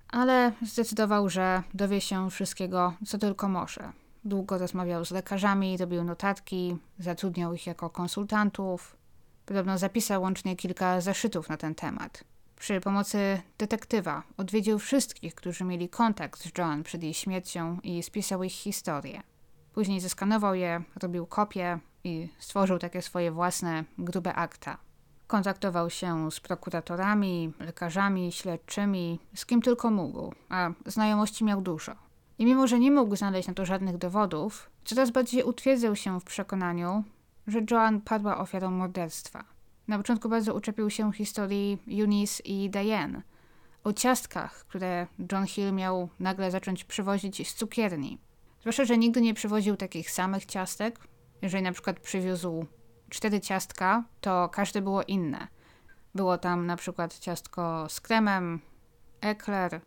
Ale 0.09 0.51
zdecydował, 0.61 1.29
że 1.29 1.63
dowie 1.73 2.01
się 2.01 2.29
wszystkiego, 2.29 2.93
co 3.05 3.17
tylko 3.17 3.47
może. 3.49 3.91
Długo 4.25 4.57
rozmawiał 4.57 5.05
z 5.05 5.11
lekarzami, 5.11 5.77
robił 5.77 6.03
notatki, 6.03 6.77
zatrudniał 6.99 7.53
ich 7.53 7.67
jako 7.67 7.89
konsultantów. 7.89 8.97
Podobno 9.45 9.77
zapisał 9.77 10.21
łącznie 10.21 10.55
kilka 10.55 11.01
zaszytów 11.01 11.49
na 11.49 11.57
ten 11.57 11.75
temat. 11.75 12.23
Przy 12.59 12.81
pomocy 12.81 13.41
detektywa 13.57 14.23
odwiedził 14.37 14.79
wszystkich, 14.79 15.35
którzy 15.35 15.63
mieli 15.63 15.89
kontakt 15.89 16.41
z 16.41 16.57
Joan 16.57 16.83
przed 16.83 17.03
jej 17.03 17.13
śmiercią 17.13 17.79
i 17.83 18.03
spisał 18.03 18.43
ich 18.43 18.53
historię. 18.53 19.21
Później 19.73 19.99
zeskanował 19.99 20.55
je, 20.55 20.83
robił 21.01 21.25
kopie 21.25 21.79
i 22.03 22.29
stworzył 22.39 22.79
takie 22.79 23.01
swoje 23.01 23.31
własne 23.31 23.83
grube 23.97 24.33
akta. 24.33 24.77
Kontaktował 25.27 25.89
się 25.89 26.31
z 26.31 26.39
prokuratorami, 26.39 27.53
lekarzami, 27.59 28.31
śledczymi, 28.31 29.19
z 29.35 29.45
kim 29.45 29.61
tylko 29.61 29.91
mógł, 29.91 30.33
a 30.49 30.69
znajomości 30.85 31.43
miał 31.43 31.61
dużo. 31.61 31.95
I 32.39 32.45
mimo, 32.45 32.67
że 32.67 32.79
nie 32.79 32.91
mógł 32.91 33.15
znaleźć 33.15 33.47
na 33.47 33.53
to 33.53 33.65
żadnych 33.65 33.97
dowodów, 33.97 34.69
coraz 34.85 35.11
bardziej 35.11 35.43
utwierdzał 35.43 35.95
się 35.95 36.19
w 36.19 36.23
przekonaniu, 36.23 37.03
że 37.47 37.59
Joan 37.71 38.01
padła 38.01 38.37
ofiarą 38.37 38.71
morderstwa. 38.71 39.43
Na 39.87 39.97
początku 39.97 40.29
bardzo 40.29 40.53
uczepił 40.53 40.89
się 40.89 41.13
historii 41.13 41.77
Eunice 42.01 42.43
i 42.43 42.69
Diane, 42.69 43.21
o 43.83 43.93
ciastkach, 43.93 44.53
które 44.53 45.07
John 45.31 45.45
Hill 45.47 45.73
miał 45.73 46.09
nagle 46.19 46.51
zacząć 46.51 46.83
przywozić 46.83 47.49
z 47.49 47.53
cukierni. 47.53 48.17
Zwłaszcza, 48.59 48.85
że 48.85 48.97
nigdy 48.97 49.21
nie 49.21 49.33
przywoził 49.33 49.77
takich 49.77 50.11
samych 50.11 50.45
ciastek. 50.45 50.99
Jeżeli 51.41 51.63
na 51.63 51.71
przykład 51.71 51.99
przywiózł 51.99 52.65
cztery 53.09 53.41
ciastka, 53.41 54.03
to 54.21 54.49
każde 54.49 54.81
było 54.81 55.03
inne. 55.03 55.47
Było 56.15 56.37
tam 56.37 56.65
na 56.65 56.75
przykład 56.75 57.19
ciastko 57.19 57.85
z 57.89 58.01
kremem, 58.01 58.59
ekler, 59.21 59.81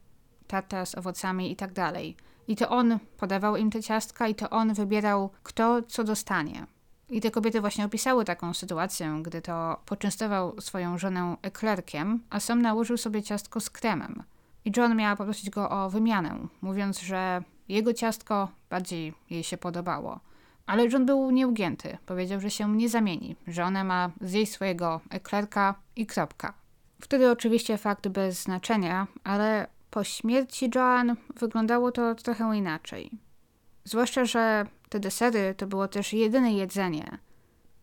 tata 0.46 0.86
z 0.86 0.94
owocami 0.94 1.52
i 1.52 1.56
tak 1.56 1.72
dalej. 1.72 2.16
I 2.48 2.56
to 2.56 2.68
on 2.68 2.98
podawał 3.16 3.56
im 3.56 3.70
te 3.70 3.82
ciastka 3.82 4.28
i 4.28 4.34
to 4.34 4.50
on 4.50 4.74
wybierał, 4.74 5.30
kto 5.42 5.82
co 5.82 6.04
dostanie. 6.04 6.66
I 7.08 7.20
te 7.20 7.30
kobiety 7.30 7.60
właśnie 7.60 7.84
opisały 7.84 8.24
taką 8.24 8.54
sytuację, 8.54 9.20
gdy 9.22 9.42
to 9.42 9.80
poczęstował 9.86 10.60
swoją 10.60 10.98
żonę 10.98 11.36
eklerkiem, 11.42 12.22
a 12.30 12.40
sam 12.40 12.62
nałożył 12.62 12.96
sobie 12.96 13.22
ciastko 13.22 13.60
z 13.60 13.70
kremem. 13.70 14.22
I 14.64 14.72
John 14.76 14.96
miała 14.96 15.16
poprosić 15.16 15.50
go 15.50 15.70
o 15.70 15.90
wymianę, 15.90 16.46
mówiąc, 16.62 17.00
że 17.00 17.42
jego 17.68 17.94
ciastko 17.94 18.48
bardziej 18.70 19.14
jej 19.30 19.44
się 19.44 19.56
podobało. 19.56 20.20
Ale 20.70 20.86
John 20.88 21.06
był 21.06 21.30
nieugięty. 21.30 21.98
Powiedział, 22.06 22.40
że 22.40 22.50
się 22.50 22.76
nie 22.76 22.88
zamieni, 22.88 23.36
że 23.46 23.64
ona 23.64 23.84
ma 23.84 24.10
zjeść 24.20 24.52
swojego 24.52 25.00
eklerka 25.10 25.74
i 25.96 26.06
kropka. 26.06 26.54
Wtedy 27.00 27.30
oczywiście 27.30 27.78
fakt 27.78 28.08
bez 28.08 28.42
znaczenia, 28.42 29.06
ale 29.24 29.66
po 29.90 30.04
śmierci 30.04 30.70
Joan 30.74 31.16
wyglądało 31.36 31.92
to 31.92 32.14
trochę 32.14 32.56
inaczej. 32.56 33.10
Zwłaszcza, 33.84 34.24
że 34.24 34.66
te 34.88 35.00
desery 35.00 35.54
to 35.56 35.66
było 35.66 35.88
też 35.88 36.12
jedyne 36.12 36.52
jedzenie, 36.52 37.18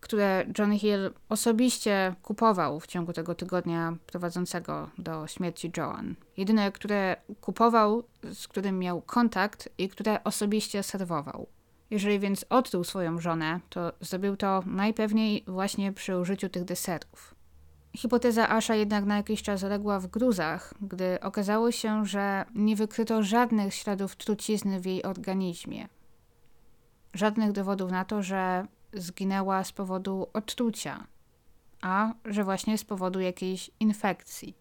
które 0.00 0.46
John 0.58 0.78
Hill 0.78 1.10
osobiście 1.28 2.14
kupował 2.22 2.80
w 2.80 2.86
ciągu 2.86 3.12
tego 3.12 3.34
tygodnia 3.34 3.96
prowadzącego 4.06 4.90
do 4.98 5.26
śmierci 5.26 5.72
Joan. 5.76 6.14
Jedyne, 6.36 6.72
które 6.72 7.16
kupował, 7.40 8.02
z 8.32 8.48
którym 8.48 8.78
miał 8.78 9.00
kontakt 9.02 9.68
i 9.78 9.88
które 9.88 10.24
osobiście 10.24 10.82
serwował. 10.82 11.46
Jeżeli 11.90 12.18
więc 12.18 12.44
odtruł 12.50 12.84
swoją 12.84 13.20
żonę, 13.20 13.60
to 13.68 13.92
zrobił 14.00 14.36
to 14.36 14.62
najpewniej 14.66 15.44
właśnie 15.46 15.92
przy 15.92 16.18
użyciu 16.18 16.48
tych 16.48 16.64
deserów. 16.64 17.34
Hipoteza 17.96 18.48
Asha 18.48 18.74
jednak 18.74 19.04
na 19.04 19.16
jakiś 19.16 19.42
czas 19.42 19.62
legła 19.62 20.00
w 20.00 20.06
gruzach, 20.06 20.74
gdy 20.80 21.20
okazało 21.20 21.72
się, 21.72 22.06
że 22.06 22.44
nie 22.54 22.76
wykryto 22.76 23.22
żadnych 23.22 23.74
śladów 23.74 24.16
trucizny 24.16 24.80
w 24.80 24.86
jej 24.86 25.02
organizmie. 25.02 25.88
Żadnych 27.14 27.52
dowodów 27.52 27.90
na 27.90 28.04
to, 28.04 28.22
że 28.22 28.66
zginęła 28.92 29.64
z 29.64 29.72
powodu 29.72 30.26
odtrucia, 30.32 31.06
a 31.82 32.12
że 32.24 32.44
właśnie 32.44 32.78
z 32.78 32.84
powodu 32.84 33.20
jakiejś 33.20 33.70
infekcji. 33.80 34.54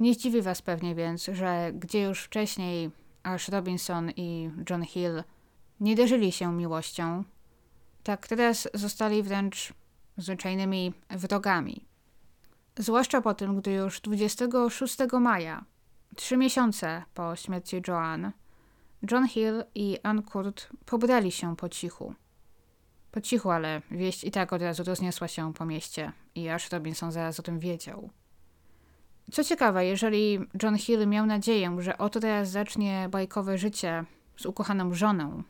Nie 0.00 0.14
zdziwi 0.14 0.42
Was 0.42 0.62
pewnie 0.62 0.94
więc, 0.94 1.24
że 1.24 1.72
gdzie 1.74 2.02
już 2.02 2.22
wcześniej 2.22 2.90
Ash 3.22 3.48
Robinson 3.48 4.10
i 4.10 4.50
John 4.70 4.84
Hill 4.84 5.22
nie 5.80 5.96
darzyli 5.96 6.32
się 6.32 6.52
miłością, 6.52 7.24
tak 8.02 8.28
teraz 8.28 8.68
zostali 8.74 9.22
wręcz 9.22 9.72
zwyczajnymi 10.16 10.92
wrogami. 11.10 11.84
Zwłaszcza 12.78 13.20
po 13.20 13.34
tym, 13.34 13.60
gdy 13.60 13.72
już 13.72 14.00
26 14.00 14.96
maja, 15.20 15.64
trzy 16.16 16.36
miesiące 16.36 17.02
po 17.14 17.36
śmierci 17.36 17.82
Joan, 17.88 18.32
John 19.10 19.28
Hill 19.28 19.64
i 19.74 19.98
Ann 20.02 20.22
Kurt 20.22 20.68
pobrali 20.86 21.32
się 21.32 21.56
po 21.56 21.68
cichu. 21.68 22.14
Po 23.10 23.20
cichu, 23.20 23.50
ale 23.50 23.82
wieść 23.90 24.24
i 24.24 24.30
tak 24.30 24.52
od 24.52 24.62
razu 24.62 24.84
rozniosła 24.84 25.28
się 25.28 25.54
po 25.54 25.66
mieście 25.66 26.12
i 26.34 26.48
aż 26.48 26.72
Robinson 26.72 27.12
zaraz 27.12 27.40
o 27.40 27.42
tym 27.42 27.58
wiedział. 27.58 28.10
Co 29.32 29.44
ciekawe, 29.44 29.86
jeżeli 29.86 30.38
John 30.62 30.78
Hill 30.78 31.06
miał 31.06 31.26
nadzieję, 31.26 31.76
że 31.78 31.98
oto 31.98 32.20
teraz 32.20 32.50
zacznie 32.50 33.08
bajkowe 33.10 33.58
życie 33.58 34.04
z 34.36 34.46
ukochaną 34.46 34.94
żoną, 34.94 35.42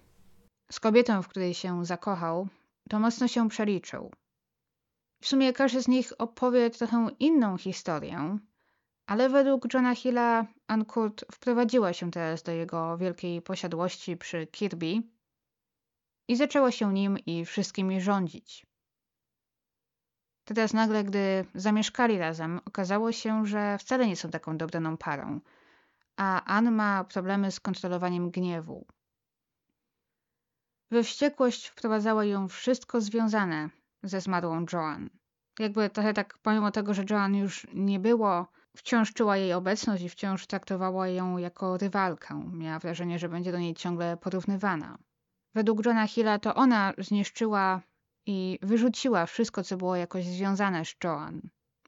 z 0.72 0.80
kobietą, 0.80 1.22
w 1.22 1.28
której 1.28 1.54
się 1.54 1.84
zakochał, 1.84 2.48
to 2.88 3.00
mocno 3.00 3.28
się 3.28 3.48
przeliczył. 3.48 4.10
W 5.22 5.26
sumie 5.26 5.52
każdy 5.52 5.82
z 5.82 5.88
nich 5.88 6.12
opowie 6.18 6.70
trochę 6.70 7.08
inną 7.18 7.58
historię, 7.58 8.38
ale 9.06 9.28
według 9.28 9.74
Johna 9.74 9.94
Hilla 9.94 10.46
Ann 10.66 10.84
Kurt 10.84 11.24
wprowadziła 11.32 11.92
się 11.92 12.10
teraz 12.10 12.42
do 12.42 12.52
jego 12.52 12.98
wielkiej 12.98 13.42
posiadłości 13.42 14.16
przy 14.16 14.46
Kirby 14.46 15.02
i 16.28 16.36
zaczęła 16.36 16.70
się 16.70 16.92
nim 16.92 17.18
i 17.18 17.44
wszystkimi 17.44 18.00
rządzić. 18.00 18.66
Teraz 20.44 20.72
nagle, 20.72 21.04
gdy 21.04 21.44
zamieszkali 21.54 22.18
razem, 22.18 22.60
okazało 22.64 23.12
się, 23.12 23.46
że 23.46 23.78
wcale 23.78 24.06
nie 24.06 24.16
są 24.16 24.30
taką 24.30 24.56
dobraną 24.56 24.96
parą, 24.96 25.40
a 26.16 26.44
Ann 26.44 26.72
ma 26.72 27.04
problemy 27.04 27.52
z 27.52 27.60
kontrolowaniem 27.60 28.30
gniewu. 28.30 28.86
We 30.94 31.02
wściekłość 31.02 31.66
wprowadzała 31.66 32.24
ją 32.24 32.48
wszystko 32.48 33.00
związane 33.00 33.70
ze 34.02 34.20
zmarłą 34.20 34.66
Joan. 34.72 35.10
Jakby 35.58 35.90
trochę 35.90 36.14
tak, 36.14 36.38
pomimo 36.42 36.70
tego, 36.70 36.94
że 36.94 37.04
Joan 37.10 37.34
już 37.34 37.66
nie 37.74 38.00
było, 38.00 38.46
wciąż 38.76 39.12
czuła 39.12 39.36
jej 39.36 39.52
obecność 39.52 40.02
i 40.02 40.08
wciąż 40.08 40.46
traktowała 40.46 41.08
ją 41.08 41.38
jako 41.38 41.76
rywalkę. 41.76 42.50
Miała 42.52 42.78
wrażenie, 42.78 43.18
że 43.18 43.28
będzie 43.28 43.52
do 43.52 43.58
niej 43.58 43.74
ciągle 43.74 44.16
porównywana. 44.16 44.98
Według 45.54 45.86
Johna 45.86 46.06
Hilla 46.06 46.38
to 46.38 46.54
ona 46.54 46.92
zniszczyła 46.98 47.80
i 48.26 48.58
wyrzuciła 48.62 49.26
wszystko, 49.26 49.62
co 49.62 49.76
było 49.76 49.96
jakoś 49.96 50.24
związane 50.24 50.84
z 50.84 50.94
Joan. 51.04 51.40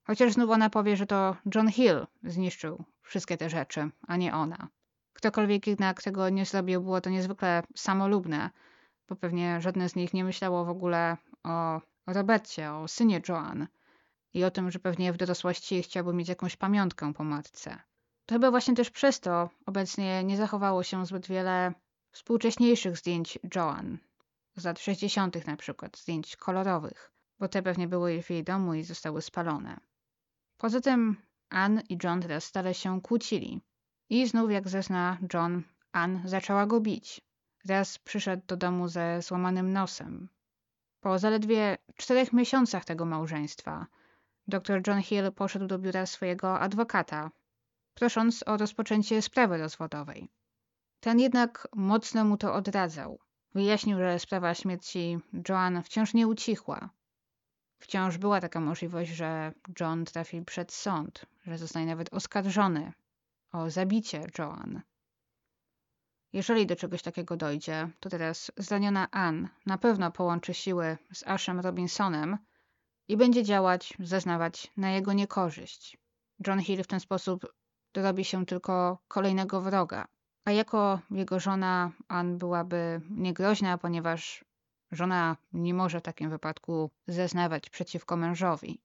Chociaż 0.07 0.33
znów 0.33 0.51
ona 0.51 0.71
powie, 0.71 0.97
że 0.97 1.07
to 1.07 1.37
John 1.55 1.69
Hill 1.69 2.07
zniszczył 2.23 2.85
wszystkie 3.03 3.37
te 3.37 3.51
rzeczy, 3.51 3.91
a 4.07 4.17
nie 4.17 4.35
ona. 4.35 4.69
Ktokolwiek 5.13 5.67
jednak 5.67 6.03
tego 6.03 6.29
nie 6.29 6.45
zrobił, 6.45 6.83
było 6.83 7.01
to 7.01 7.11
niezwykle 7.11 7.63
samolubne, 7.77 8.51
bo 9.09 9.17
pewnie 9.17 9.61
żadne 9.61 9.89
z 9.89 9.97
nich 9.97 10.15
nie 10.15 10.25
myślało 10.25 10.65
w 10.65 10.69
ogóle 10.69 11.17
o 11.43 11.81
Robercie, 12.07 12.73
o 12.73 12.89
synie 12.89 13.23
Joan 13.29 13.67
i 14.35 14.45
o 14.45 14.51
tym, 14.51 14.71
że 14.71 14.79
pewnie 14.79 15.13
w 15.13 15.17
dorosłości 15.17 15.83
chciałby 15.83 16.13
mieć 16.13 16.29
jakąś 16.29 16.57
pamiątkę 16.57 17.15
po 17.15 17.25
matce. 17.25 17.79
To 18.27 18.35
chyba 18.35 18.51
właśnie 18.51 18.75
też 18.75 18.91
przez 18.91 19.21
to 19.21 19.51
obecnie 19.67 20.25
nie 20.25 20.37
zachowało 20.37 20.83
się 20.83 21.07
zbyt 21.07 21.27
wiele 21.27 21.73
współcześniejszych 22.11 22.97
zdjęć 22.97 23.39
Joan, 23.55 23.99
z 24.57 24.65
lat 24.65 24.81
60. 24.81 25.47
na 25.47 25.57
przykład, 25.57 25.99
zdjęć 25.99 26.37
kolorowych, 26.37 27.13
bo 27.39 27.49
te 27.49 27.63
pewnie 27.63 27.89
były 27.89 28.23
w 28.23 28.31
jej 28.31 28.45
domu 28.45 28.75
i 28.75 28.83
zostały 28.83 29.23
spalone. 29.23 29.81
Poza 30.57 30.81
tym 30.81 31.17
Ann 31.49 31.81
i 31.89 31.99
John 32.05 32.21
teraz 32.21 32.45
stale 32.45 32.75
się 32.75 33.01
kłócili. 33.01 33.61
I 34.09 34.27
znów, 34.27 34.51
jak 34.51 34.69
zezna 34.69 35.19
John, 35.35 35.63
Ann 35.93 36.23
zaczęła 36.25 36.67
go 36.67 36.81
bić. 36.81 37.21
Raz 37.69 37.99
przyszedł 37.99 38.43
do 38.47 38.57
domu 38.57 38.89
ze 38.89 39.23
złamanym 39.23 39.73
nosem. 39.73 40.29
Po 41.01 41.19
zaledwie 41.19 41.79
czterech 41.97 42.33
miesiącach 42.33 42.85
tego 42.85 43.05
małżeństwa 43.05 43.87
dr 44.49 44.83
John 44.87 45.03
Hill 45.03 45.33
poszedł 45.33 45.67
do 45.67 45.79
biura 45.79 46.07
swojego 46.07 46.61
adwokata, 46.61 47.31
prosząc 47.95 48.45
o 48.47 48.57
rozpoczęcie 48.57 49.23
sprawy 49.23 49.59
rozwodowej. 49.59 50.29
Ten 51.01 51.21
jednak 51.21 51.69
mocno 51.77 52.25
mu 52.25 52.37
to 52.37 52.55
odradzał. 52.55 53.19
Wyjaśnił, 53.55 53.99
że 53.99 54.19
sprawa 54.19 54.55
śmierci 54.55 55.19
Joan 55.49 55.83
wciąż 55.83 56.15
nie 56.15 56.27
ucichła. 56.27 56.91
Wciąż 57.79 58.19
była 58.19 58.41
taka 58.41 58.61
możliwość, 58.61 59.11
że 59.11 59.53
John 59.81 60.05
trafi 60.05 60.43
przed 60.43 60.73
sąd, 60.73 61.27
że 61.47 61.59
zostanie 61.59 61.87
nawet 61.87 62.15
oskarżony 62.15 62.93
o 63.53 63.71
zabicie 63.71 64.27
Joan. 64.39 64.83
Jeżeli 66.33 66.67
do 66.67 66.77
czegoś 66.77 67.03
takiego 67.03 67.37
dojdzie, 67.37 67.89
to 68.01 68.09
teraz 68.09 68.53
zraniona 68.57 69.11
Ann 69.11 69.49
na 69.67 69.79
pewno 69.79 70.13
połączy 70.13 70.55
siły 70.55 70.99
z 71.13 71.27
Ashem 71.27 71.61
Robinsonem 71.61 72.39
i 73.09 73.17
będzie 73.17 73.43
działać, 73.43 73.95
zeznawać 73.99 74.73
na 74.77 74.91
jego 74.91 75.13
niekorzyść. 75.13 75.99
John 76.47 76.61
Hill 76.61 76.83
w 76.83 76.87
ten 76.87 77.01
sposób 77.01 77.47
dorobi 77.93 78.25
się 78.25 78.47
tylko 78.47 78.99
kolejnego 79.09 79.61
wroga. 79.61 80.09
A 80.45 80.51
jako 80.51 81.01
jego 81.11 81.41
żona 81.41 81.93
Ann 82.09 82.39
byłaby 82.39 83.01
niegroźna, 83.11 83.79
ponieważ 83.79 84.45
żona 84.93 85.37
nie 85.53 85.75
może 85.75 86.01
w 86.01 86.03
takim 86.03 86.31
wypadku 86.31 86.91
zeznawać 87.07 87.71
przeciwko 87.71 88.17
mężowi. 88.17 88.81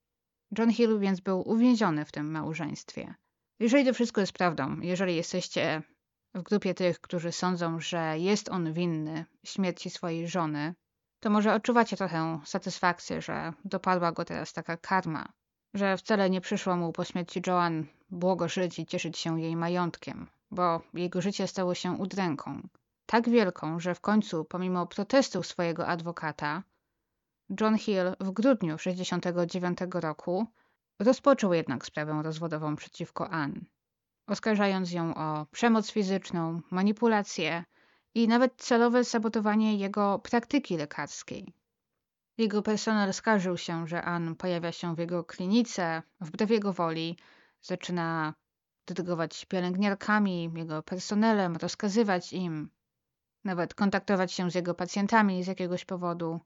John 0.58 0.72
Hill 0.72 0.98
więc 0.98 1.20
był 1.20 1.48
uwięziony 1.48 2.04
w 2.04 2.12
tym 2.12 2.30
małżeństwie. 2.30 3.14
Jeżeli 3.58 3.84
to 3.84 3.94
wszystko 3.94 4.20
jest 4.20 4.32
prawdą, 4.32 4.80
jeżeli 4.80 5.16
jesteście 5.16 5.82
w 6.34 6.42
grupie 6.42 6.74
tych, 6.74 7.00
którzy 7.00 7.32
sądzą, 7.32 7.80
że 7.80 8.18
jest 8.18 8.48
on 8.48 8.72
winny 8.72 9.24
śmierci 9.44 9.90
swojej 9.90 10.28
żony, 10.28 10.74
to 11.20 11.30
może 11.30 11.54
odczuwacie 11.54 11.96
trochę 11.96 12.40
satysfakcję, 12.44 13.22
że 13.22 13.52
dopadła 13.64 14.12
go 14.12 14.24
teraz 14.24 14.52
taka 14.52 14.76
karma, 14.76 15.32
że 15.74 15.96
wcale 15.96 16.30
nie 16.30 16.40
przyszło 16.40 16.76
mu 16.76 16.92
po 16.92 17.04
śmierci 17.04 17.42
Joan 17.46 17.86
błogoszyć 18.10 18.78
i 18.78 18.86
cieszyć 18.86 19.18
się 19.18 19.40
jej 19.40 19.56
majątkiem, 19.56 20.26
bo 20.50 20.80
jego 20.94 21.20
życie 21.20 21.46
stało 21.46 21.74
się 21.74 21.92
udręką. 21.92 22.68
Tak 23.06 23.28
wielką, 23.28 23.80
że 23.80 23.94
w 23.94 24.00
końcu, 24.00 24.44
pomimo 24.44 24.86
protestów 24.86 25.46
swojego 25.46 25.86
adwokata, 25.86 26.62
John 27.60 27.78
Hill 27.78 28.16
w 28.20 28.30
grudniu 28.30 28.76
1969 28.76 29.78
roku 29.94 30.46
rozpoczął 30.98 31.54
jednak 31.54 31.86
sprawę 31.86 32.20
rozwodową 32.22 32.76
przeciwko 32.76 33.30
Ann 33.30 33.64
oskarżając 34.26 34.92
ją 34.92 35.14
o 35.14 35.46
przemoc 35.50 35.90
fizyczną, 35.90 36.60
manipulację 36.70 37.64
i 38.14 38.28
nawet 38.28 38.52
celowe 38.56 39.04
sabotowanie 39.04 39.76
jego 39.76 40.18
praktyki 40.18 40.76
lekarskiej. 40.76 41.54
Jego 42.38 42.62
personel 42.62 43.12
skarżył 43.14 43.56
się, 43.56 43.88
że 43.88 44.02
Ann 44.02 44.36
pojawia 44.36 44.72
się 44.72 44.94
w 44.94 44.98
jego 44.98 45.24
klinice 45.24 46.02
wbrew 46.20 46.50
jego 46.50 46.72
woli, 46.72 47.18
zaczyna 47.60 48.34
dyrygować 48.86 49.44
pielęgniarkami, 49.44 50.50
jego 50.54 50.82
personelem, 50.82 51.56
rozkazywać 51.56 52.32
im, 52.32 52.70
nawet 53.44 53.74
kontaktować 53.74 54.32
się 54.32 54.50
z 54.50 54.54
jego 54.54 54.74
pacjentami 54.74 55.44
z 55.44 55.46
jakiegoś 55.46 55.84
powodu. 55.84 56.40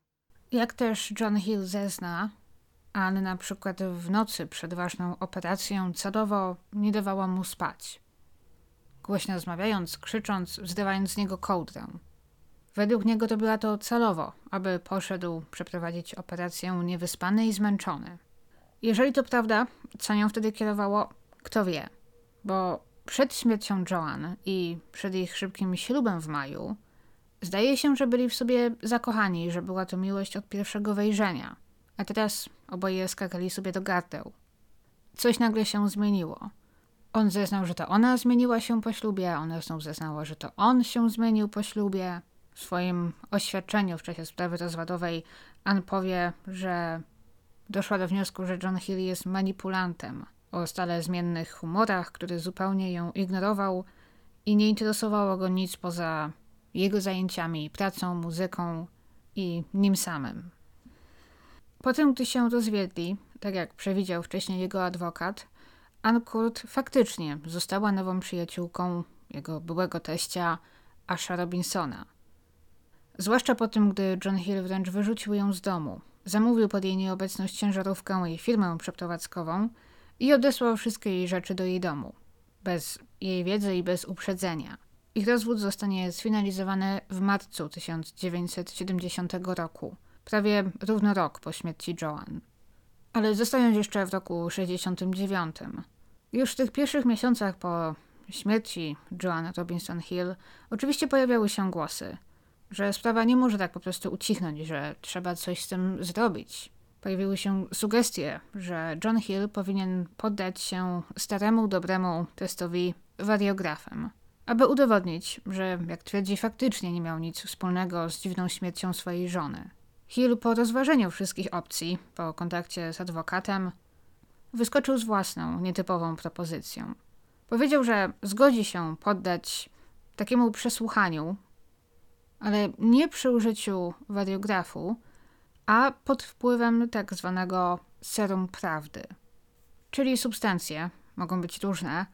Jak 0.53 0.73
też 0.73 1.15
John 1.21 1.37
Hill 1.37 1.65
zezna, 1.65 2.31
Ann 2.97 3.23
na 3.23 3.37
przykład 3.37 3.83
w 3.83 4.11
nocy 4.11 4.47
przed 4.47 4.75
ważną 4.75 5.19
operacją 5.19 5.93
celowo 5.93 6.57
nie 6.73 6.93
dawała 6.93 7.27
mu 7.27 7.45
spać. 7.45 8.01
Głośno 9.03 9.35
rozmawiając, 9.35 9.99
krzycząc, 9.99 10.61
zdawając 10.65 11.11
z 11.11 11.17
niego 11.17 11.39
kołdrę. 11.39 11.87
Według 12.75 13.05
niego 13.05 13.27
to 13.27 13.37
była 13.37 13.59
to 13.59 13.79
celowo, 13.79 14.33
aby 14.51 14.79
poszedł 14.79 15.43
przeprowadzić 15.51 16.15
operację 16.15 16.73
niewyspany 16.85 17.47
i 17.47 17.53
zmęczony. 17.53 18.19
Jeżeli 18.83 19.13
to 19.13 19.23
prawda, 19.23 19.67
co 19.99 20.15
nią 20.15 20.29
wtedy 20.29 20.53
kierowało, 20.53 21.09
kto 21.43 21.65
wie. 21.65 21.89
Bo 22.45 22.85
przed 23.07 23.35
śmiercią 23.35 23.85
Joan 23.91 24.37
i 24.47 24.79
przed 24.93 25.15
ich 25.15 25.37
szybkim 25.37 25.77
ślubem 25.77 26.21
w 26.21 26.29
maju, 26.29 26.77
zdaje 27.43 27.77
się, 27.77 27.97
że 27.97 28.07
byli 28.07 28.29
w 28.29 28.35
sobie 28.35 28.71
zakochani, 28.83 29.51
że 29.51 29.63
była 29.63 29.87
to 29.87 29.97
miłość 29.97 30.37
od 30.37 30.49
pierwszego 30.49 30.95
wejrzenia– 30.95 31.57
a 31.97 32.05
teraz 32.05 32.49
oboje 32.69 33.09
skakali 33.09 33.51
sobie 33.51 33.73
do 33.73 33.83
gardeł. 33.83 34.33
Coś 35.17 35.39
nagle 35.39 35.65
się 35.65 35.89
zmieniło. 35.89 36.51
On 37.13 37.31
zeznał, 37.31 37.67
że 37.67 37.75
to 37.75 37.89
ona 37.89 38.17
zmieniła 38.17 38.61
się 38.61 38.83
po 38.83 38.93
ślubie, 38.93 39.37
ona 39.37 39.61
znów 39.61 39.83
zeznała, 39.83 40.25
że 40.25 40.37
to 40.37 40.53
on 40.57 40.85
się 40.85 41.11
zmienił 41.11 41.49
po 41.49 41.63
ślubie. 41.63 42.21
W 42.55 42.61
swoim 42.61 43.13
oświadczeniu 43.31 43.99
w 43.99 44.03
czasie 44.03 44.27
sprawy 44.27 44.57
rozwodowej 44.57 45.23
Ann 45.65 45.83
powie, 45.83 46.33
że 46.47 47.01
doszła 47.71 47.99
do 47.99 48.09
wniosku, 48.09 48.47
że 48.47 48.59
John 48.63 48.77
Hill 48.77 48.99
jest 48.99 49.27
manipulantem 49.27 50.27
o 50.53 50.67
stale 50.67 51.03
zmiennych 51.03 51.53
humorach, 51.53 52.13
który 52.13 52.39
zupełnie 52.39 52.93
ją 52.93 53.13
ignorował 53.13 53.85
i 54.47 54.57
nie 54.57 54.69
interesowało 54.69 55.37
go 55.37 55.49
nic 55.49 55.77
poza 55.77 56.31
jego 56.75 57.01
zajęciami, 57.01 57.71
pracą, 57.71 58.15
muzyką 58.15 58.87
i 59.37 59.63
nim 59.75 59.97
samym. 59.97 60.51
Potem, 61.83 62.15
gdy 62.15 62.27
się 62.27 62.51
rozwiedli, 62.51 63.17
tak 63.41 63.55
jak 63.55 63.75
przewidział 63.75 64.23
wcześniej 64.23 64.61
jego 64.61 64.85
adwokat, 64.85 65.47
Ann 66.03 66.21
Kurt 66.21 66.61
faktycznie 66.61 67.39
została 67.47 67.93
nową 67.93 68.21
przyjaciółką 68.21 69.03
jego 69.31 69.61
byłego 69.61 70.01
teścia 70.01 70.59
Asha 71.07 71.37
Robinsona. 71.37 72.05
Zwłaszcza 73.19 73.55
po 73.55 73.69
tym, 73.69 73.91
gdy 73.91 74.19
John 74.25 74.39
Hill 74.39 74.63
wręcz 74.63 74.91
wyrzucił 74.91 75.35
ją 75.35 75.53
z 75.53 75.61
domu, 75.61 76.01
zamówił 76.25 76.69
pod 76.69 76.85
jej 76.85 76.97
nieobecność 76.97 77.59
ciężarówkę 77.59 78.31
i 78.33 78.39
firmę 78.39 78.79
przeprowadzkową 78.79 79.69
i 80.21 80.33
odesłał 80.33 80.77
wszystkie 80.77 81.11
jej 81.11 81.29
rzeczy 81.29 81.55
do 81.55 81.65
jej 81.65 81.81
domu, 81.81 82.13
bez 82.65 82.99
jej 83.21 83.45
wiedzy 83.45 83.77
i 83.77 83.83
bez 83.83 84.05
uprzedzenia. 84.05 84.79
Ich 85.15 85.27
rozwód 85.27 85.61
zostanie 85.61 86.13
sfinalizowany 86.13 87.01
w 87.11 87.21
marcu 87.21 87.69
1970 87.69 89.33
roku, 89.47 89.97
prawie 90.31 90.65
równo 90.81 91.15
rok 91.15 91.41
po 91.41 91.53
śmierci 91.53 91.97
Joan. 92.03 92.41
Ale 93.13 93.35
zostając 93.35 93.77
jeszcze 93.77 94.07
w 94.07 94.13
roku 94.13 94.51
69. 94.51 95.57
Już 96.33 96.53
w 96.53 96.57
tych 96.57 96.73
pierwszych 96.73 97.05
miesiącach 97.05 97.57
po 97.57 97.95
śmierci 98.31 98.97
Joan 99.23 99.53
Robinson 99.57 100.01
Hill 100.01 100.35
oczywiście 100.71 101.09
pojawiały 101.09 101.49
się 101.49 101.71
głosy, 101.71 102.17
że 102.71 102.93
sprawa 102.93 103.25
nie 103.25 103.37
może 103.37 103.59
tak 103.59 103.73
po 103.73 103.81
prostu 103.81 104.13
ucichnąć, 104.13 104.59
że 104.59 104.95
trzeba 105.01 105.35
coś 105.35 105.63
z 105.63 105.69
tym 105.69 106.05
zrobić. 106.05 106.71
Pojawiły 107.01 107.37
się 107.37 107.67
sugestie, 107.75 108.41
że 108.55 108.97
John 109.05 109.21
Hill 109.21 109.49
powinien 109.49 110.07
poddać 110.17 110.61
się 110.61 111.03
staremu, 111.19 111.69
dobremu 111.69 112.27
testowi 112.37 112.95
wariografem, 113.19 114.11
aby 114.47 114.67
udowodnić, 114.67 115.41
że, 115.47 115.79
jak 115.89 116.03
twierdzi, 116.03 116.37
faktycznie 116.37 116.93
nie 116.93 117.01
miał 117.01 117.19
nic 117.19 117.41
wspólnego 117.41 118.11
z 118.11 118.21
dziwną 118.21 118.49
śmiercią 118.49 118.93
swojej 118.93 119.29
żony. 119.29 119.71
Hill 120.09 120.39
po 120.39 120.55
rozważeniu 120.55 121.11
wszystkich 121.11 121.55
opcji, 121.55 121.99
po 122.15 122.35
kontakcie 122.35 122.93
z 122.93 123.01
adwokatem, 123.01 123.71
wyskoczył 124.53 124.99
z 124.99 125.05
własną, 125.05 125.61
nietypową 125.61 126.17
propozycją. 126.17 126.95
Powiedział, 127.49 127.85
że 127.85 128.13
zgodzi 128.23 128.65
się 128.65 128.97
poddać 129.01 129.71
takiemu 130.17 130.51
przesłuchaniu, 130.51 131.37
ale 132.41 132.69
nie 132.79 133.09
przy 133.09 133.31
użyciu 133.31 133.95
wariografu, 134.09 134.97
a 135.67 135.93
pod 136.05 136.23
wpływem 136.23 136.89
tak 136.91 137.15
zwanego 137.15 137.79
serum 138.01 138.49
prawdy. 138.49 139.03
Czyli 139.91 140.17
substancje, 140.17 140.91
mogą 141.17 141.41
być 141.41 141.63
różne, 141.63 142.07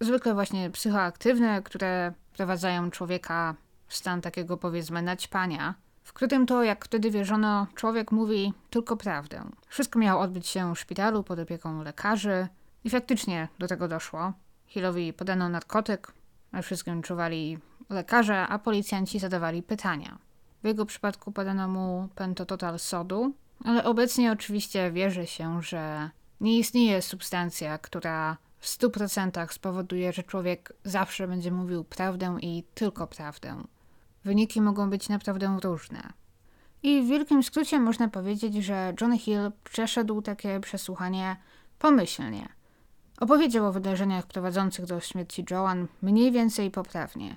zwykle 0.00 0.34
właśnie 0.34 0.70
psychoaktywne, 0.70 1.62
które 1.62 2.12
wprowadzają 2.32 2.90
człowieka 2.90 3.54
w 3.86 3.96
stan 3.96 4.20
takiego 4.20 4.56
powiedzmy 4.56 5.02
naćpania, 5.02 5.74
w 6.02 6.12
którym 6.12 6.46
to, 6.46 6.62
jak 6.62 6.84
wtedy 6.84 7.10
wierzono, 7.10 7.66
człowiek 7.74 8.12
mówi 8.12 8.52
tylko 8.70 8.96
prawdę. 8.96 9.44
Wszystko 9.68 9.98
miało 9.98 10.22
odbyć 10.22 10.46
się 10.46 10.74
w 10.74 10.78
szpitalu 10.78 11.22
pod 11.22 11.38
opieką 11.38 11.82
lekarzy 11.82 12.48
i 12.84 12.90
faktycznie 12.90 13.48
do 13.58 13.66
tego 13.66 13.88
doszło. 13.88 14.32
Hillowi 14.66 15.12
podano 15.12 15.48
narkotyk, 15.48 16.12
na 16.52 16.62
wszystkim 16.62 17.02
czuwali 17.02 17.58
lekarze, 17.90 18.46
a 18.48 18.58
policjanci 18.58 19.18
zadawali 19.18 19.62
pytania. 19.62 20.18
W 20.62 20.66
jego 20.66 20.86
przypadku 20.86 21.32
podano 21.32 21.68
mu 21.68 22.08
pentototal 22.14 22.78
sodu, 22.78 23.32
ale 23.64 23.84
obecnie 23.84 24.32
oczywiście 24.32 24.90
wierzy 24.90 25.26
się, 25.26 25.62
że 25.62 26.10
nie 26.40 26.58
istnieje 26.58 27.02
substancja, 27.02 27.78
która 27.78 28.36
w 28.58 28.66
100% 28.66 29.52
spowoduje, 29.52 30.12
że 30.12 30.22
człowiek 30.22 30.72
zawsze 30.84 31.28
będzie 31.28 31.52
mówił 31.52 31.84
prawdę 31.84 32.38
i 32.40 32.64
tylko 32.74 33.06
prawdę. 33.06 33.62
Wyniki 34.24 34.60
mogą 34.60 34.90
być 34.90 35.08
naprawdę 35.08 35.58
różne. 35.62 36.12
I 36.82 37.02
w 37.02 37.06
wielkim 37.06 37.42
skrócie 37.42 37.80
można 37.80 38.08
powiedzieć, 38.08 38.54
że 38.54 38.94
John 39.00 39.18
Hill 39.18 39.52
przeszedł 39.64 40.22
takie 40.22 40.60
przesłuchanie 40.60 41.36
pomyślnie. 41.78 42.48
Opowiedział 43.20 43.66
o 43.66 43.72
wydarzeniach 43.72 44.26
prowadzących 44.26 44.86
do 44.86 45.00
śmierci 45.00 45.44
Joan 45.50 45.86
mniej 46.02 46.32
więcej 46.32 46.70
poprawnie. 46.70 47.36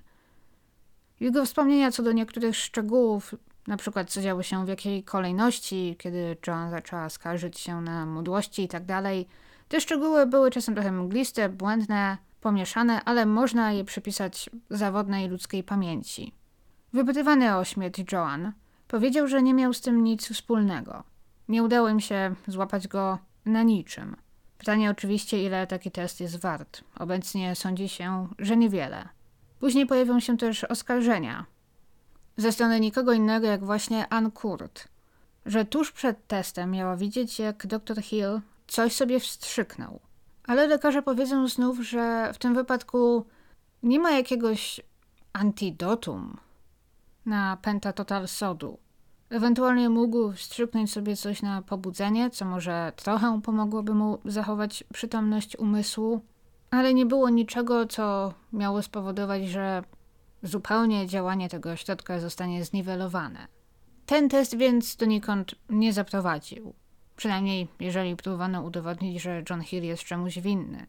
Jego 1.19 1.45
wspomnienia 1.45 1.91
co 1.91 2.03
do 2.03 2.11
niektórych 2.11 2.55
szczegółów, 2.55 3.35
na 3.67 3.77
przykład 3.77 4.09
co 4.09 4.21
działo 4.21 4.43
się 4.43 4.65
w 4.65 4.69
jakiej 4.69 5.03
kolejności, 5.03 5.95
kiedy 5.99 6.37
Joan 6.47 6.69
zaczęła 6.69 7.09
skarżyć 7.09 7.59
się 7.59 7.81
na 7.81 8.05
mdłości 8.05 8.63
i 8.63 8.67
tak 8.67 8.83
te 9.67 9.81
szczegóły 9.81 10.25
były 10.25 10.51
czasem 10.51 10.75
trochę 10.75 10.91
mgliste, 10.91 11.49
błędne, 11.49 12.17
pomieszane, 12.41 13.03
ale 13.03 13.25
można 13.25 13.71
je 13.71 13.83
przypisać 13.83 14.49
zawodnej 14.69 15.27
ludzkiej 15.27 15.63
pamięci. 15.63 16.42
Wypytywany 16.93 17.55
o 17.55 17.63
śmierć 17.63 18.11
Joan, 18.11 18.51
powiedział, 18.87 19.27
że 19.27 19.43
nie 19.43 19.53
miał 19.53 19.73
z 19.73 19.81
tym 19.81 20.03
nic 20.03 20.29
wspólnego. 20.33 21.03
Nie 21.47 21.63
udało 21.63 21.89
im 21.89 21.99
się 21.99 22.35
złapać 22.47 22.87
go 22.87 23.17
na 23.45 23.63
niczym. 23.63 24.15
Pytanie 24.57 24.91
oczywiście, 24.91 25.43
ile 25.43 25.67
taki 25.67 25.91
test 25.91 26.21
jest 26.21 26.39
wart. 26.39 26.83
Obecnie 26.99 27.55
sądzi 27.55 27.89
się, 27.89 28.27
że 28.39 28.57
niewiele. 28.57 29.09
Później 29.59 29.85
pojawią 29.85 30.19
się 30.19 30.37
też 30.37 30.63
oskarżenia 30.63 31.45
ze 32.37 32.51
strony 32.51 32.79
nikogo 32.79 33.13
innego 33.13 33.47
jak 33.47 33.65
właśnie 33.65 34.07
Ann 34.09 34.31
Kurt, 34.31 34.87
że 35.45 35.65
tuż 35.65 35.91
przed 35.91 36.27
testem 36.27 36.71
miała 36.71 36.97
widzieć, 36.97 37.39
jak 37.39 37.67
dr 37.67 38.01
Hill 38.01 38.41
coś 38.67 38.95
sobie 38.95 39.19
wstrzyknął. 39.19 39.99
Ale 40.47 40.67
lekarze 40.67 41.01
powiedzą 41.01 41.47
znów, 41.47 41.79
że 41.79 42.31
w 42.33 42.37
tym 42.37 42.55
wypadku 42.55 43.25
nie 43.83 43.99
ma 43.99 44.11
jakiegoś 44.11 44.81
antidotum 45.33 46.37
na 47.25 47.57
pentatotal 47.61 48.27
sodu. 48.27 48.77
Ewentualnie 49.29 49.89
mógł 49.89 50.31
wstrzyknąć 50.31 50.91
sobie 50.91 51.15
coś 51.15 51.41
na 51.41 51.61
pobudzenie, 51.61 52.29
co 52.29 52.45
może 52.45 52.93
trochę 52.95 53.41
pomogłoby 53.41 53.93
mu 53.93 54.19
zachować 54.25 54.83
przytomność 54.93 55.57
umysłu, 55.57 56.21
ale 56.71 56.93
nie 56.93 57.05
było 57.05 57.29
niczego, 57.29 57.85
co 57.85 58.33
miało 58.53 58.81
spowodować, 58.81 59.47
że 59.47 59.83
zupełnie 60.43 61.07
działanie 61.07 61.49
tego 61.49 61.75
środka 61.75 62.19
zostanie 62.19 62.65
zniwelowane. 62.65 63.47
Ten 64.05 64.29
test 64.29 64.57
więc 64.57 64.95
donikąd 64.95 65.55
nie 65.69 65.93
zaprowadził. 65.93 66.73
Przynajmniej 67.15 67.67
jeżeli 67.79 68.15
próbowano 68.15 68.61
udowodnić, 68.61 69.21
że 69.21 69.43
John 69.49 69.61
Hill 69.61 69.83
jest 69.83 70.03
czemuś 70.03 70.39
winny. 70.39 70.87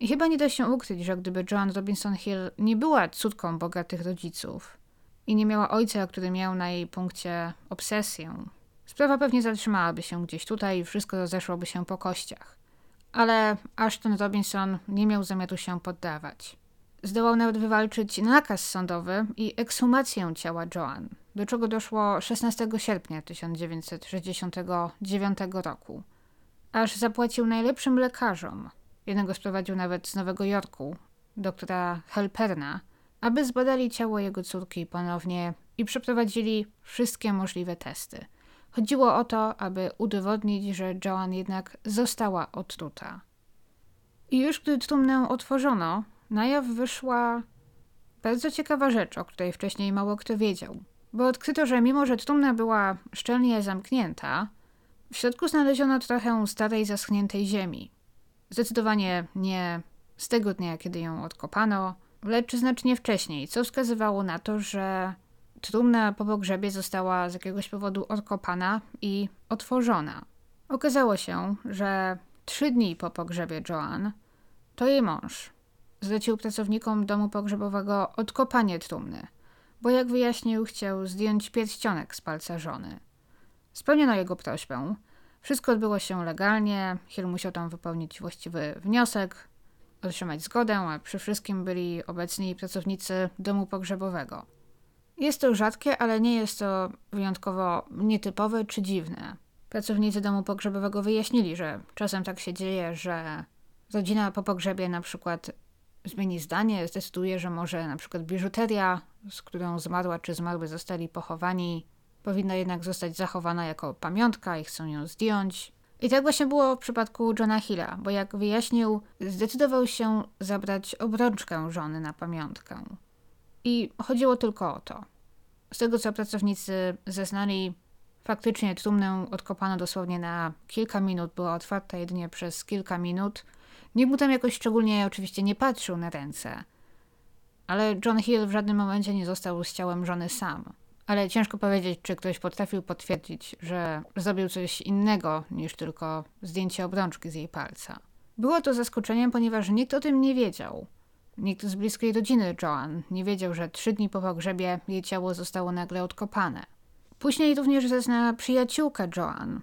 I 0.00 0.08
chyba 0.08 0.26
nie 0.26 0.36
da 0.36 0.48
się 0.48 0.66
ukryć, 0.66 1.04
że 1.04 1.16
gdyby 1.16 1.44
Joan 1.50 1.70
Robinson 1.70 2.14
Hill 2.14 2.50
nie 2.58 2.76
była 2.76 3.08
córką 3.08 3.58
bogatych 3.58 4.02
rodziców 4.02 4.81
i 5.32 5.36
nie 5.36 5.46
miała 5.46 5.70
ojca, 5.70 6.06
który 6.06 6.30
miał 6.30 6.54
na 6.54 6.70
jej 6.70 6.86
punkcie 6.86 7.52
obsesję, 7.70 8.34
sprawa 8.86 9.18
pewnie 9.18 9.42
zatrzymałaby 9.42 10.02
się 10.02 10.26
gdzieś 10.26 10.44
tutaj 10.44 10.78
i 10.78 10.84
wszystko 10.84 11.18
rozeszłoby 11.18 11.66
się 11.66 11.84
po 11.84 11.98
kościach. 11.98 12.56
Ale 13.12 13.56
Ashton 13.76 14.16
Robinson 14.16 14.78
nie 14.88 15.06
miał 15.06 15.24
zamiaru 15.24 15.56
się 15.56 15.80
poddawać. 15.80 16.56
Zdołał 17.02 17.36
nawet 17.36 17.58
wywalczyć 17.58 18.18
nakaz 18.18 18.70
sądowy 18.70 19.26
i 19.36 19.54
ekshumację 19.56 20.32
ciała 20.34 20.64
Joan, 20.74 21.08
do 21.36 21.46
czego 21.46 21.68
doszło 21.68 22.20
16 22.20 22.68
sierpnia 22.76 23.22
1969 23.22 25.38
roku. 25.52 26.02
Aż 26.72 26.96
zapłacił 26.96 27.46
najlepszym 27.46 27.98
lekarzom. 27.98 28.70
Jednego 29.06 29.34
sprowadził 29.34 29.76
nawet 29.76 30.08
z 30.08 30.14
Nowego 30.14 30.44
Jorku, 30.44 30.96
doktora 31.36 32.00
Helperna, 32.08 32.80
aby 33.22 33.44
zbadali 33.44 33.90
ciało 33.90 34.18
jego 34.18 34.42
córki 34.42 34.86
ponownie 34.86 35.54
i 35.78 35.84
przeprowadzili 35.84 36.66
wszystkie 36.82 37.32
możliwe 37.32 37.76
testy. 37.76 38.24
Chodziło 38.70 39.14
o 39.14 39.24
to, 39.24 39.60
aby 39.60 39.90
udowodnić, 39.98 40.76
że 40.76 40.94
Joan 41.04 41.34
jednak 41.34 41.76
została 41.84 42.52
otruta. 42.52 43.20
I 44.30 44.40
już 44.40 44.60
gdy 44.60 44.78
trumnę 44.78 45.28
otworzono, 45.28 46.04
na 46.30 46.46
jaw 46.46 46.66
wyszła 46.66 47.42
bardzo 48.22 48.50
ciekawa 48.50 48.90
rzecz, 48.90 49.18
o 49.18 49.24
której 49.24 49.52
wcześniej 49.52 49.92
mało 49.92 50.16
kto 50.16 50.36
wiedział. 50.36 50.76
Bo 51.12 51.26
odkryto, 51.26 51.66
że 51.66 51.80
mimo, 51.80 52.06
że 52.06 52.16
trumna 52.16 52.54
była 52.54 52.96
szczelnie 53.14 53.62
zamknięta, 53.62 54.48
w 55.12 55.16
środku 55.16 55.48
znaleziono 55.48 55.98
trochę 55.98 56.46
starej, 56.46 56.84
zaschniętej 56.84 57.46
ziemi. 57.46 57.90
Zdecydowanie 58.50 59.24
nie 59.34 59.80
z 60.16 60.28
tego 60.28 60.54
dnia, 60.54 60.78
kiedy 60.78 61.00
ją 61.00 61.24
odkopano, 61.24 61.94
lecz 62.24 62.56
znacznie 62.56 62.96
wcześniej, 62.96 63.48
co 63.48 63.64
wskazywało 63.64 64.22
na 64.22 64.38
to, 64.38 64.60
że 64.60 65.14
trumna 65.60 66.12
po 66.12 66.24
pogrzebie 66.24 66.70
została 66.70 67.28
z 67.28 67.34
jakiegoś 67.34 67.68
powodu 67.68 68.06
odkopana 68.08 68.80
i 69.02 69.28
otworzona. 69.48 70.24
Okazało 70.68 71.16
się, 71.16 71.54
że 71.64 72.18
trzy 72.44 72.70
dni 72.70 72.96
po 72.96 73.10
pogrzebie 73.10 73.62
Joan 73.68 74.12
to 74.76 74.86
jej 74.86 75.02
mąż 75.02 75.50
zlecił 76.00 76.36
pracownikom 76.36 77.06
domu 77.06 77.28
pogrzebowego 77.28 78.12
odkopanie 78.16 78.78
trumny, 78.78 79.26
bo 79.82 79.90
jak 79.90 80.08
wyjaśnił, 80.08 80.64
chciał 80.64 81.06
zdjąć 81.06 81.50
pierścionek 81.50 82.14
z 82.14 82.20
palca 82.20 82.58
żony. 82.58 83.00
Spełniono 83.72 84.14
jego 84.14 84.36
prośbę. 84.36 84.94
Wszystko 85.40 85.72
odbyło 85.72 85.98
się 85.98 86.24
legalnie, 86.24 86.96
Hill 87.06 87.26
musiał 87.26 87.52
tam 87.52 87.68
wypełnić 87.68 88.20
właściwy 88.20 88.80
wniosek, 88.84 89.48
otrzymać 90.04 90.42
zgodę, 90.42 90.78
a 90.78 90.98
przy 90.98 91.18
wszystkim 91.18 91.64
byli 91.64 92.06
obecni 92.06 92.54
pracownicy 92.54 93.30
domu 93.38 93.66
pogrzebowego. 93.66 94.46
Jest 95.18 95.40
to 95.40 95.54
rzadkie, 95.54 95.98
ale 95.98 96.20
nie 96.20 96.34
jest 96.34 96.58
to 96.58 96.90
wyjątkowo 97.12 97.84
nietypowe 97.90 98.64
czy 98.64 98.82
dziwne. 98.82 99.36
Pracownicy 99.68 100.20
domu 100.20 100.42
pogrzebowego 100.42 101.02
wyjaśnili, 101.02 101.56
że 101.56 101.80
czasem 101.94 102.24
tak 102.24 102.40
się 102.40 102.52
dzieje, 102.52 102.96
że 102.96 103.44
rodzina 103.94 104.30
po 104.30 104.42
pogrzebie 104.42 104.88
na 104.88 105.00
przykład 105.00 105.50
zmieni 106.04 106.38
zdanie, 106.38 106.88
zdecyduje, 106.88 107.38
że 107.38 107.50
może 107.50 107.88
na 107.88 107.96
przykład 107.96 108.22
biżuteria, 108.22 109.00
z 109.30 109.42
którą 109.42 109.78
zmarła 109.78 110.18
czy 110.18 110.34
zmarły 110.34 110.68
zostali 110.68 111.08
pochowani, 111.08 111.86
powinna 112.22 112.54
jednak 112.54 112.84
zostać 112.84 113.16
zachowana 113.16 113.66
jako 113.66 113.94
pamiątka 113.94 114.58
i 114.58 114.64
chcą 114.64 114.86
ją 114.86 115.06
zdjąć. 115.06 115.72
I 116.02 116.08
tak 116.08 116.22
właśnie 116.22 116.46
było 116.46 116.76
w 116.76 116.78
przypadku 116.78 117.34
Johna 117.38 117.60
Hilla, 117.60 117.96
bo 118.00 118.10
jak 118.10 118.36
wyjaśnił, 118.36 119.00
zdecydował 119.20 119.86
się 119.86 120.22
zabrać 120.40 120.94
obrączkę 120.94 121.70
żony 121.70 122.00
na 122.00 122.12
pamiątkę. 122.12 122.84
I 123.64 123.90
chodziło 124.02 124.36
tylko 124.36 124.74
o 124.74 124.80
to. 124.80 125.04
Z 125.72 125.78
tego 125.78 125.98
co 125.98 126.12
pracownicy 126.12 126.96
zeznali, 127.06 127.72
faktycznie 128.24 128.74
trumnę 128.74 129.26
odkopano 129.30 129.76
dosłownie 129.76 130.18
na 130.18 130.52
kilka 130.68 131.00
minut, 131.00 131.32
była 131.34 131.54
otwarta 131.54 131.96
jedynie 131.96 132.28
przez 132.28 132.64
kilka 132.64 132.98
minut. 132.98 133.44
Nikt 133.94 134.10
mu 134.10 134.16
tam 134.16 134.30
jakoś 134.30 134.54
szczególnie 134.54 135.06
oczywiście 135.06 135.42
nie 135.42 135.54
patrzył 135.54 135.96
na 135.96 136.10
ręce. 136.10 136.64
Ale 137.66 137.96
John 138.04 138.22
Hill 138.22 138.46
w 138.46 138.52
żadnym 138.52 138.76
momencie 138.76 139.14
nie 139.14 139.26
został 139.26 139.64
z 139.64 139.72
ciałem 139.72 140.06
żony 140.06 140.28
sam. 140.28 140.72
Ale 141.12 141.28
ciężko 141.28 141.58
powiedzieć, 141.58 142.00
czy 142.02 142.16
ktoś 142.16 142.38
potrafił 142.38 142.82
potwierdzić, 142.82 143.56
że 143.60 144.02
zrobił 144.16 144.48
coś 144.48 144.80
innego 144.80 145.44
niż 145.50 145.74
tylko 145.74 146.24
zdjęcie 146.42 146.84
obrączki 146.84 147.30
z 147.30 147.34
jej 147.34 147.48
palca. 147.48 147.98
Było 148.38 148.60
to 148.60 148.74
zaskoczeniem, 148.74 149.30
ponieważ 149.30 149.68
nikt 149.68 149.94
o 149.94 150.00
tym 150.00 150.20
nie 150.20 150.34
wiedział. 150.34 150.86
Nikt 151.38 151.66
z 151.66 151.74
bliskiej 151.74 152.12
rodziny 152.12 152.56
Joan 152.62 153.02
nie 153.10 153.24
wiedział, 153.24 153.54
że 153.54 153.68
trzy 153.68 153.92
dni 153.92 154.08
po 154.08 154.20
pogrzebie 154.20 154.80
jej 154.88 155.02
ciało 155.02 155.34
zostało 155.34 155.72
nagle 155.72 156.04
odkopane. 156.04 156.62
Później 157.18 157.54
również 157.54 157.88
zezna 157.88 158.32
przyjaciółka 158.32 159.08
Joan, 159.16 159.60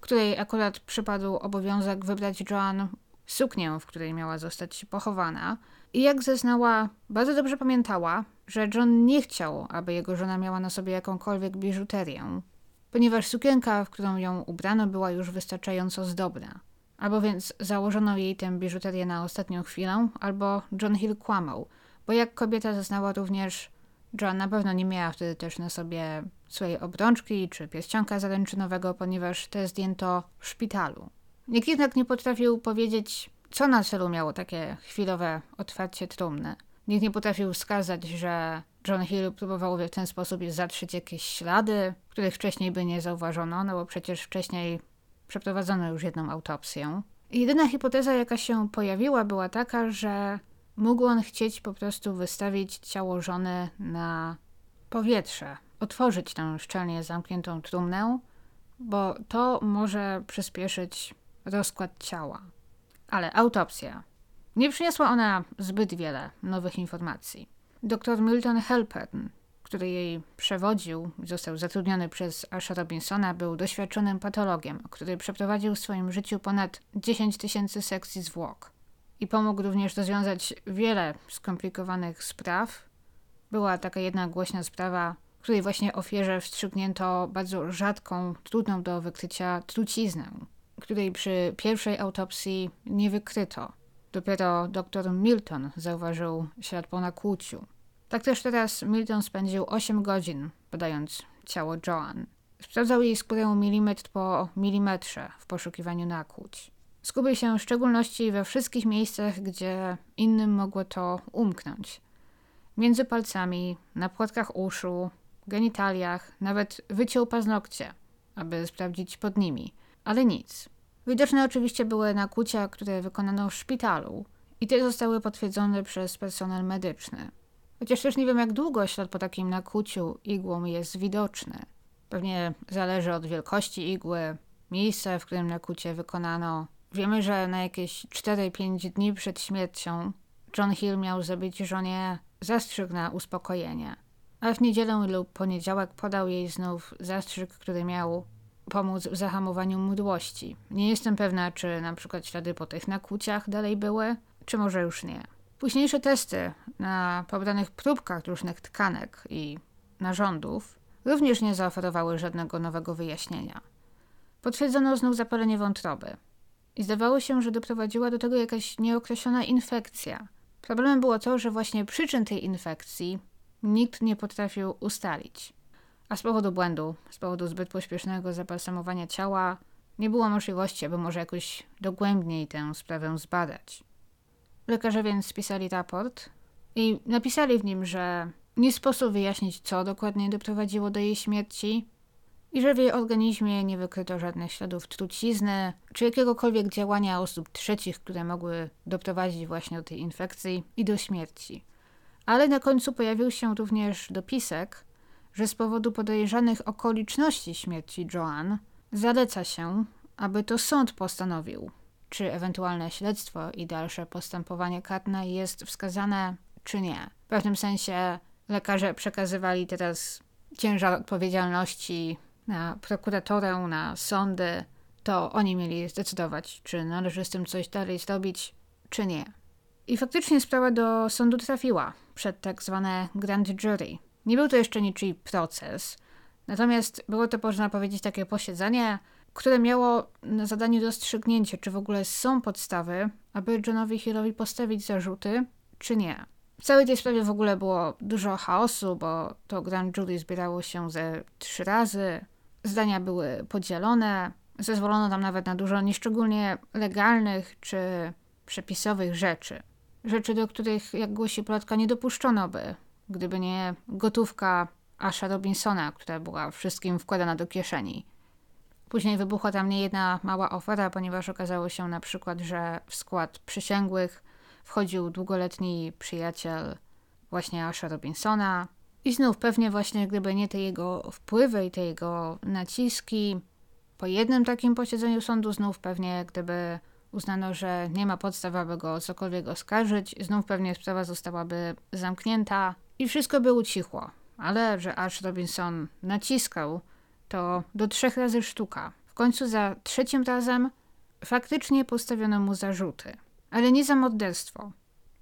której 0.00 0.38
akurat 0.38 0.78
przypadł 0.78 1.36
obowiązek 1.36 2.04
wybrać 2.04 2.44
Joan 2.50 2.88
suknię, 3.26 3.78
w 3.80 3.86
której 3.86 4.14
miała 4.14 4.38
zostać 4.38 4.84
pochowana. 4.84 5.56
I 5.92 6.02
jak 6.02 6.22
zeznała, 6.22 6.88
bardzo 7.10 7.34
dobrze 7.34 7.56
pamiętała, 7.56 8.24
że 8.46 8.68
John 8.74 9.06
nie 9.06 9.22
chciał, 9.22 9.66
aby 9.68 9.92
jego 9.92 10.16
żona 10.16 10.38
miała 10.38 10.60
na 10.60 10.70
sobie 10.70 10.92
jakąkolwiek 10.92 11.56
biżuterię, 11.56 12.40
ponieważ 12.90 13.26
sukienka, 13.26 13.84
w 13.84 13.90
którą 13.90 14.16
ją 14.16 14.42
ubrano, 14.42 14.86
była 14.86 15.10
już 15.10 15.30
wystarczająco 15.30 16.04
zdobna. 16.04 16.60
Albo 16.96 17.20
więc 17.20 17.52
założono 17.60 18.16
jej 18.16 18.36
tę 18.36 18.58
biżuterię 18.58 19.06
na 19.06 19.24
ostatnią 19.24 19.62
chwilę, 19.62 20.08
albo 20.20 20.62
John 20.82 20.94
Hill 20.94 21.16
kłamał, 21.16 21.68
bo 22.06 22.12
jak 22.12 22.34
kobieta 22.34 22.74
zeznała 22.74 23.12
również, 23.12 23.70
John 24.20 24.36
na 24.36 24.48
pewno 24.48 24.72
nie 24.72 24.84
miała 24.84 25.12
wtedy 25.12 25.34
też 25.34 25.58
na 25.58 25.70
sobie 25.70 26.22
swojej 26.48 26.80
obrączki 26.80 27.48
czy 27.48 27.68
pierścionka 27.68 28.20
zaręczynowego, 28.20 28.94
ponieważ 28.94 29.46
te 29.46 29.68
zdjęto 29.68 30.22
w 30.38 30.48
szpitalu. 30.48 31.10
Nikt 31.48 31.68
jednak 31.68 31.96
nie 31.96 32.04
potrafił 32.04 32.58
powiedzieć, 32.58 33.30
co 33.50 33.68
na 33.68 33.84
celu 33.84 34.08
miało 34.08 34.32
takie 34.32 34.76
chwilowe 34.80 35.40
otwarcie 35.58 36.08
trumny. 36.08 36.56
Nikt 36.88 37.02
nie 37.02 37.10
potrafił 37.10 37.52
wskazać, 37.52 38.04
że 38.04 38.62
John 38.88 39.04
Hill 39.04 39.32
próbował 39.32 39.78
w 39.78 39.90
ten 39.90 40.06
sposób 40.06 40.40
zatrzeć 40.48 40.94
jakieś 40.94 41.22
ślady, 41.22 41.94
których 42.08 42.34
wcześniej 42.34 42.70
by 42.70 42.84
nie 42.84 43.00
zauważono, 43.00 43.64
no 43.64 43.72
bo 43.72 43.86
przecież 43.86 44.22
wcześniej 44.22 44.80
przeprowadzono 45.28 45.88
już 45.88 46.02
jedną 46.02 46.30
autopsję. 46.30 47.02
Jedyna 47.30 47.68
hipoteza, 47.68 48.12
jaka 48.12 48.36
się 48.36 48.68
pojawiła, 48.68 49.24
była 49.24 49.48
taka, 49.48 49.90
że 49.90 50.38
mógł 50.76 51.06
on 51.06 51.22
chcieć 51.22 51.60
po 51.60 51.74
prostu 51.74 52.14
wystawić 52.14 52.78
ciało 52.78 53.22
żony 53.22 53.68
na 53.78 54.36
powietrze, 54.90 55.56
otworzyć 55.80 56.34
tę 56.34 56.58
szczelnie 56.58 57.02
zamkniętą 57.02 57.62
trumnę, 57.62 58.18
bo 58.78 59.14
to 59.28 59.58
może 59.62 60.22
przyspieszyć 60.26 61.14
rozkład 61.44 61.90
ciała. 61.98 62.42
Ale 63.08 63.32
autopsja. 63.32 64.02
Nie 64.56 64.70
przyniosła 64.70 65.10
ona 65.10 65.44
zbyt 65.58 65.94
wiele 65.94 66.30
nowych 66.42 66.78
informacji. 66.78 67.48
Dr 67.82 68.20
Milton 68.20 68.60
Halpern, 68.60 69.28
który 69.62 69.88
jej 69.88 70.20
przewodził 70.36 71.10
został 71.24 71.56
zatrudniony 71.56 72.08
przez 72.08 72.46
Asha 72.50 72.74
Robinsona, 72.74 73.34
był 73.34 73.56
doświadczonym 73.56 74.18
patologiem, 74.18 74.82
który 74.90 75.16
przeprowadził 75.16 75.74
w 75.74 75.78
swoim 75.78 76.12
życiu 76.12 76.38
ponad 76.38 76.80
10 76.94 77.36
tysięcy 77.36 77.82
sekcji 77.82 78.22
zwłok 78.22 78.72
i 79.20 79.26
pomógł 79.26 79.62
również 79.62 79.96
rozwiązać 79.96 80.54
wiele 80.66 81.14
skomplikowanych 81.28 82.24
spraw. 82.24 82.82
Była 83.50 83.78
taka 83.78 84.00
jedna 84.00 84.28
głośna 84.28 84.62
sprawa, 84.62 85.16
której 85.40 85.62
właśnie 85.62 85.92
ofierze 85.92 86.40
wstrzygnięto 86.40 87.28
bardzo 87.28 87.72
rzadką, 87.72 88.34
trudną 88.42 88.82
do 88.82 89.00
wykrycia 89.00 89.62
truciznę, 89.66 90.30
której 90.80 91.12
przy 91.12 91.54
pierwszej 91.56 91.98
autopsji 91.98 92.70
nie 92.86 93.10
wykryto. 93.10 93.72
Dopiero 94.12 94.68
dr 94.68 95.12
Milton 95.12 95.70
zauważył 95.76 96.46
ślad 96.60 96.86
po 96.86 97.00
nakłuciu. 97.00 97.66
Tak 98.08 98.22
też 98.22 98.42
teraz 98.42 98.82
Milton 98.82 99.22
spędził 99.22 99.64
8 99.66 100.02
godzin 100.02 100.50
badając 100.70 101.22
ciało 101.46 101.74
Joan. 101.86 102.26
Sprawdzał 102.62 103.02
jej 103.02 103.16
skórę 103.16 103.56
milimetr 103.56 104.10
po 104.10 104.48
milimetrze 104.56 105.32
w 105.38 105.46
poszukiwaniu 105.46 106.06
nakłuć. 106.06 106.70
Skupił 107.02 107.36
się 107.36 107.58
w 107.58 107.62
szczególności 107.62 108.32
we 108.32 108.44
wszystkich 108.44 108.86
miejscach, 108.86 109.40
gdzie 109.40 109.96
innym 110.16 110.54
mogło 110.54 110.84
to 110.84 111.20
umknąć. 111.32 112.00
Między 112.76 113.04
palcami, 113.04 113.76
na 113.94 114.08
płatkach 114.08 114.56
uszu, 114.56 115.10
genitaliach, 115.46 116.32
nawet 116.40 116.80
wyciął 116.90 117.26
paznokcie, 117.26 117.94
aby 118.34 118.66
sprawdzić 118.66 119.16
pod 119.16 119.38
nimi, 119.38 119.72
ale 120.04 120.24
nic. 120.24 120.68
Widoczne 121.06 121.44
oczywiście 121.44 121.84
były 121.84 122.14
nakłucia, 122.14 122.68
które 122.68 123.02
wykonano 123.02 123.50
w 123.50 123.54
szpitalu 123.54 124.24
i 124.60 124.66
te 124.66 124.80
zostały 124.80 125.20
potwierdzone 125.20 125.82
przez 125.82 126.18
personel 126.18 126.64
medyczny. 126.64 127.30
Chociaż 127.78 128.00
też 128.00 128.16
nie 128.16 128.26
wiem, 128.26 128.38
jak 128.38 128.52
długo 128.52 128.86
ślad 128.86 129.10
po 129.10 129.18
takim 129.18 129.50
nakłuciu 129.50 130.18
igłą 130.24 130.64
jest 130.64 130.96
widoczny. 130.96 131.58
Pewnie 132.08 132.54
zależy 132.68 133.12
od 133.12 133.26
wielkości 133.26 133.92
igły, 133.92 134.36
miejsca, 134.70 135.18
w 135.18 135.26
którym 135.26 135.46
nakłucie 135.46 135.94
wykonano. 135.94 136.66
Wiemy, 136.92 137.22
że 137.22 137.48
na 137.48 137.62
jakieś 137.62 138.06
4-5 138.06 138.92
dni 138.92 139.12
przed 139.12 139.40
śmiercią 139.40 140.12
John 140.58 140.74
Hill 140.74 140.98
miał 140.98 141.22
zrobić 141.22 141.58
żonie 141.58 142.18
zastrzyk 142.40 142.90
na 142.90 143.10
uspokojenie. 143.10 143.96
A 144.40 144.54
w 144.54 144.60
niedzielę 144.60 145.06
lub 145.08 145.32
poniedziałek 145.32 145.90
podał 145.90 146.28
jej 146.28 146.48
znów 146.48 146.94
zastrzyk, 147.00 147.50
który 147.50 147.84
miał 147.84 148.24
pomóc 148.70 149.08
w 149.08 149.16
zahamowaniu 149.16 149.78
mdłości. 149.78 150.56
Nie 150.70 150.88
jestem 150.88 151.16
pewna, 151.16 151.52
czy 151.52 151.80
na 151.80 151.94
przykład 151.94 152.26
ślady 152.26 152.54
po 152.54 152.66
tych 152.66 152.88
nakłuciach 152.88 153.50
dalej 153.50 153.76
były, 153.76 154.16
czy 154.44 154.58
może 154.58 154.82
już 154.82 155.04
nie. 155.04 155.22
Późniejsze 155.58 156.00
testy 156.00 156.52
na 156.78 157.24
pobranych 157.28 157.70
próbkach 157.70 158.26
różnych 158.26 158.60
tkanek 158.60 159.24
i 159.30 159.58
narządów 160.00 160.78
również 161.04 161.40
nie 161.40 161.54
zaoferowały 161.54 162.18
żadnego 162.18 162.58
nowego 162.58 162.94
wyjaśnienia. 162.94 163.60
Potwierdzono 164.42 164.96
znów 164.96 165.16
zapalenie 165.16 165.58
wątroby 165.58 166.16
i 166.76 166.82
zdawało 166.82 167.20
się, 167.20 167.42
że 167.42 167.50
doprowadziła 167.50 168.10
do 168.10 168.18
tego 168.18 168.36
jakaś 168.36 168.78
nieokreślona 168.78 169.44
infekcja. 169.44 170.28
Problemem 170.62 171.00
było 171.00 171.18
to, 171.18 171.38
że 171.38 171.50
właśnie 171.50 171.84
przyczyn 171.84 172.24
tej 172.24 172.44
infekcji 172.44 173.18
nikt 173.62 174.02
nie 174.02 174.16
potrafił 174.16 174.74
ustalić. 174.80 175.52
A 176.12 176.16
z 176.16 176.22
powodu 176.22 176.52
błędu, 176.52 176.94
z 177.10 177.18
powodu 177.18 177.46
zbyt 177.46 177.68
pośpiesznego 177.68 178.32
zabalsamowania 178.32 179.06
ciała, 179.06 179.56
nie 179.98 180.10
było 180.10 180.28
możliwości, 180.28 180.86
aby 180.86 180.98
może 180.98 181.20
jakoś 181.20 181.62
dogłębniej 181.80 182.46
tę 182.46 182.74
sprawę 182.74 183.18
zbadać. 183.18 183.84
Lekarze 184.66 185.02
więc 185.02 185.26
spisali 185.26 185.68
raport 185.68 186.30
i 186.74 187.00
napisali 187.06 187.58
w 187.58 187.64
nim, 187.64 187.86
że 187.86 188.30
nie 188.56 188.72
sposób 188.72 189.12
wyjaśnić, 189.12 189.60
co 189.60 189.84
dokładnie 189.84 190.30
doprowadziło 190.30 190.90
do 190.90 191.00
jej 191.00 191.16
śmierci 191.16 191.88
i 192.52 192.62
że 192.62 192.74
w 192.74 192.78
jej 192.78 192.92
organizmie 192.92 193.64
nie 193.64 193.78
wykryto 193.78 194.18
żadnych 194.18 194.52
śladów 194.52 194.86
trucizny 194.86 195.72
czy 195.94 196.04
jakiegokolwiek 196.04 196.68
działania 196.68 197.20
osób 197.20 197.48
trzecich, 197.48 198.00
które 198.00 198.24
mogły 198.24 198.70
doprowadzić 198.86 199.46
właśnie 199.46 199.76
do 199.76 199.82
tej 199.82 200.00
infekcji 200.00 200.64
i 200.76 200.84
do 200.84 200.96
śmierci. 200.96 201.64
Ale 202.26 202.48
na 202.48 202.60
końcu 202.60 202.92
pojawił 202.92 203.30
się 203.30 203.54
również 203.54 204.06
dopisek, 204.10 204.84
że 205.34 205.48
z 205.48 205.54
powodu 205.54 205.92
podejrzanych 205.92 206.68
okoliczności 206.68 207.54
śmierci 207.54 208.08
Joan 208.14 208.58
zaleca 208.92 209.44
się, 209.44 209.84
aby 210.16 210.44
to 210.44 210.58
sąd 210.58 210.92
postanowił, 210.92 211.70
czy 212.08 212.32
ewentualne 212.32 212.90
śledztwo 212.90 213.50
i 213.50 213.66
dalsze 213.66 214.06
postępowanie 214.06 214.82
karne 214.82 215.28
jest 215.28 215.64
wskazane, 215.64 216.36
czy 216.64 216.80
nie. 216.80 217.10
W 217.24 217.28
pewnym 217.28 217.56
sensie 217.56 218.18
lekarze 218.48 218.94
przekazywali 218.94 219.66
teraz 219.66 220.22
ciężar 220.58 220.94
odpowiedzialności 220.94 222.16
na 222.46 222.78
prokuratorę, 222.80 223.58
na 223.58 223.96
sądy. 223.96 224.64
To 225.02 225.32
oni 225.32 225.56
mieli 225.56 225.88
zdecydować, 225.88 226.60
czy 226.64 226.84
należy 226.84 227.24
z 227.24 227.30
tym 227.30 227.46
coś 227.46 227.68
dalej 227.68 227.98
zrobić, 227.98 228.54
czy 228.88 229.06
nie. 229.06 229.24
I 229.86 229.96
faktycznie 229.96 230.40
sprawa 230.40 230.70
do 230.70 231.10
sądu 231.10 231.36
trafiła 231.36 231.92
przed 232.14 232.40
tak 232.40 232.62
zwane 232.62 233.08
grand 233.14 233.48
jury, 233.48 233.98
nie 234.26 234.36
był 234.36 234.48
to 234.48 234.56
jeszcze 234.56 234.82
niczyj 234.82 235.14
proces, 235.14 235.96
natomiast 236.46 237.04
było 237.08 237.28
to, 237.28 237.38
można 237.42 237.68
powiedzieć, 237.70 238.02
takie 238.02 238.26
posiedzenie, 238.26 238.98
które 239.32 239.58
miało 239.58 240.06
na 240.22 240.46
zadaniu 240.46 240.82
rozstrzygnięcie, 240.82 241.58
czy 241.58 241.70
w 241.70 241.76
ogóle 241.76 242.04
są 242.04 242.40
podstawy, 242.40 243.10
aby 243.32 243.62
Johnowi 243.66 243.98
Hillowi 243.98 244.32
postawić 244.32 244.86
zarzuty, 244.86 245.44
czy 245.78 245.96
nie. 245.96 246.26
W 246.60 246.64
całej 246.64 246.86
tej 246.86 246.96
sprawie 246.96 247.24
w 247.24 247.30
ogóle 247.30 247.56
było 247.56 247.96
dużo 248.00 248.36
chaosu, 248.36 248.96
bo 248.96 249.34
to 249.46 249.62
grand 249.62 249.96
jury 249.96 250.18
zbierało 250.18 250.62
się 250.62 250.90
ze 250.90 251.24
trzy 251.38 251.64
razy. 251.64 252.24
Zdania 252.64 253.00
były 253.00 253.46
podzielone. 253.48 254.32
Zezwolono 254.58 255.08
tam 255.08 255.20
nawet 255.20 255.46
na 255.46 255.54
dużo 255.54 255.80
nieszczególnie 255.80 256.58
legalnych 256.74 257.60
czy 257.60 257.78
przepisowych 258.46 259.14
rzeczy. 259.14 259.62
Rzeczy, 260.04 260.34
do 260.34 260.48
których, 260.48 260.94
jak 260.94 261.12
głosi 261.12 261.42
plotka, 261.42 261.76
nie 261.76 261.86
dopuszczono 261.86 262.48
by, 262.48 262.74
gdyby 263.12 263.40
nie 263.40 263.74
gotówka 263.88 264.68
Asha 264.98 265.28
Robinsona, 265.28 265.92
która 265.92 266.20
była 266.20 266.50
wszystkim 266.50 266.98
wkładana 266.98 267.36
do 267.36 267.46
kieszeni. 267.46 268.06
Później 268.88 269.16
wybuchła 269.16 269.52
tam 269.52 269.68
niejedna 269.68 270.20
mała 270.22 270.50
ofera, 270.50 270.90
ponieważ 270.90 271.28
okazało 271.28 271.68
się 271.68 271.88
na 271.88 272.00
przykład, 272.00 272.40
że 272.40 272.80
w 272.86 272.94
skład 272.94 273.38
przysięgłych 273.38 274.22
wchodził 274.64 275.10
długoletni 275.10 275.92
przyjaciel 275.98 276.76
właśnie 277.30 277.66
Asha 277.66 277.88
Robinsona. 277.88 278.68
I 279.04 279.12
znów 279.12 279.36
pewnie 279.36 279.70
właśnie 279.70 280.08
gdyby 280.08 280.34
nie 280.34 280.48
te 280.48 280.58
jego 280.58 281.10
wpływy 281.12 281.64
i 281.64 281.70
te 281.70 281.80
jego 281.80 282.38
naciski, 282.42 283.40
po 284.02 284.06
jednym 284.06 284.44
takim 284.44 284.74
posiedzeniu 284.74 285.20
sądu 285.20 285.52
znów 285.52 285.78
pewnie 285.78 286.24
gdyby 286.28 286.78
uznano, 287.12 287.54
że 287.54 287.88
nie 287.92 288.06
ma 288.06 288.16
podstaw, 288.16 288.54
aby 288.54 288.76
go 288.76 289.00
cokolwiek 289.00 289.48
oskarżyć, 289.48 290.14
znów 290.20 290.46
pewnie 290.46 290.74
sprawa 290.74 291.04
zostałaby 291.04 291.74
zamknięta 291.92 292.74
i 293.02 293.08
wszystko 293.08 293.40
by 293.40 293.52
ucichło. 293.52 294.10
Ale 294.38 294.80
że 294.80 294.98
Ash 294.98 295.20
Robinson 295.20 295.88
naciskał, 296.02 296.80
to 297.28 297.62
do 297.74 297.88
trzech 297.88 298.16
razy 298.16 298.42
sztuka. 298.42 298.92
W 299.06 299.14
końcu 299.14 299.48
za 299.48 299.76
trzecim 299.82 300.22
razem 300.22 300.70
faktycznie 301.24 301.84
postawiono 301.84 302.40
mu 302.40 302.54
zarzuty, 302.54 303.16
ale 303.50 303.72
nie 303.72 303.84
za 303.84 303.96
morderstwo, 303.96 304.72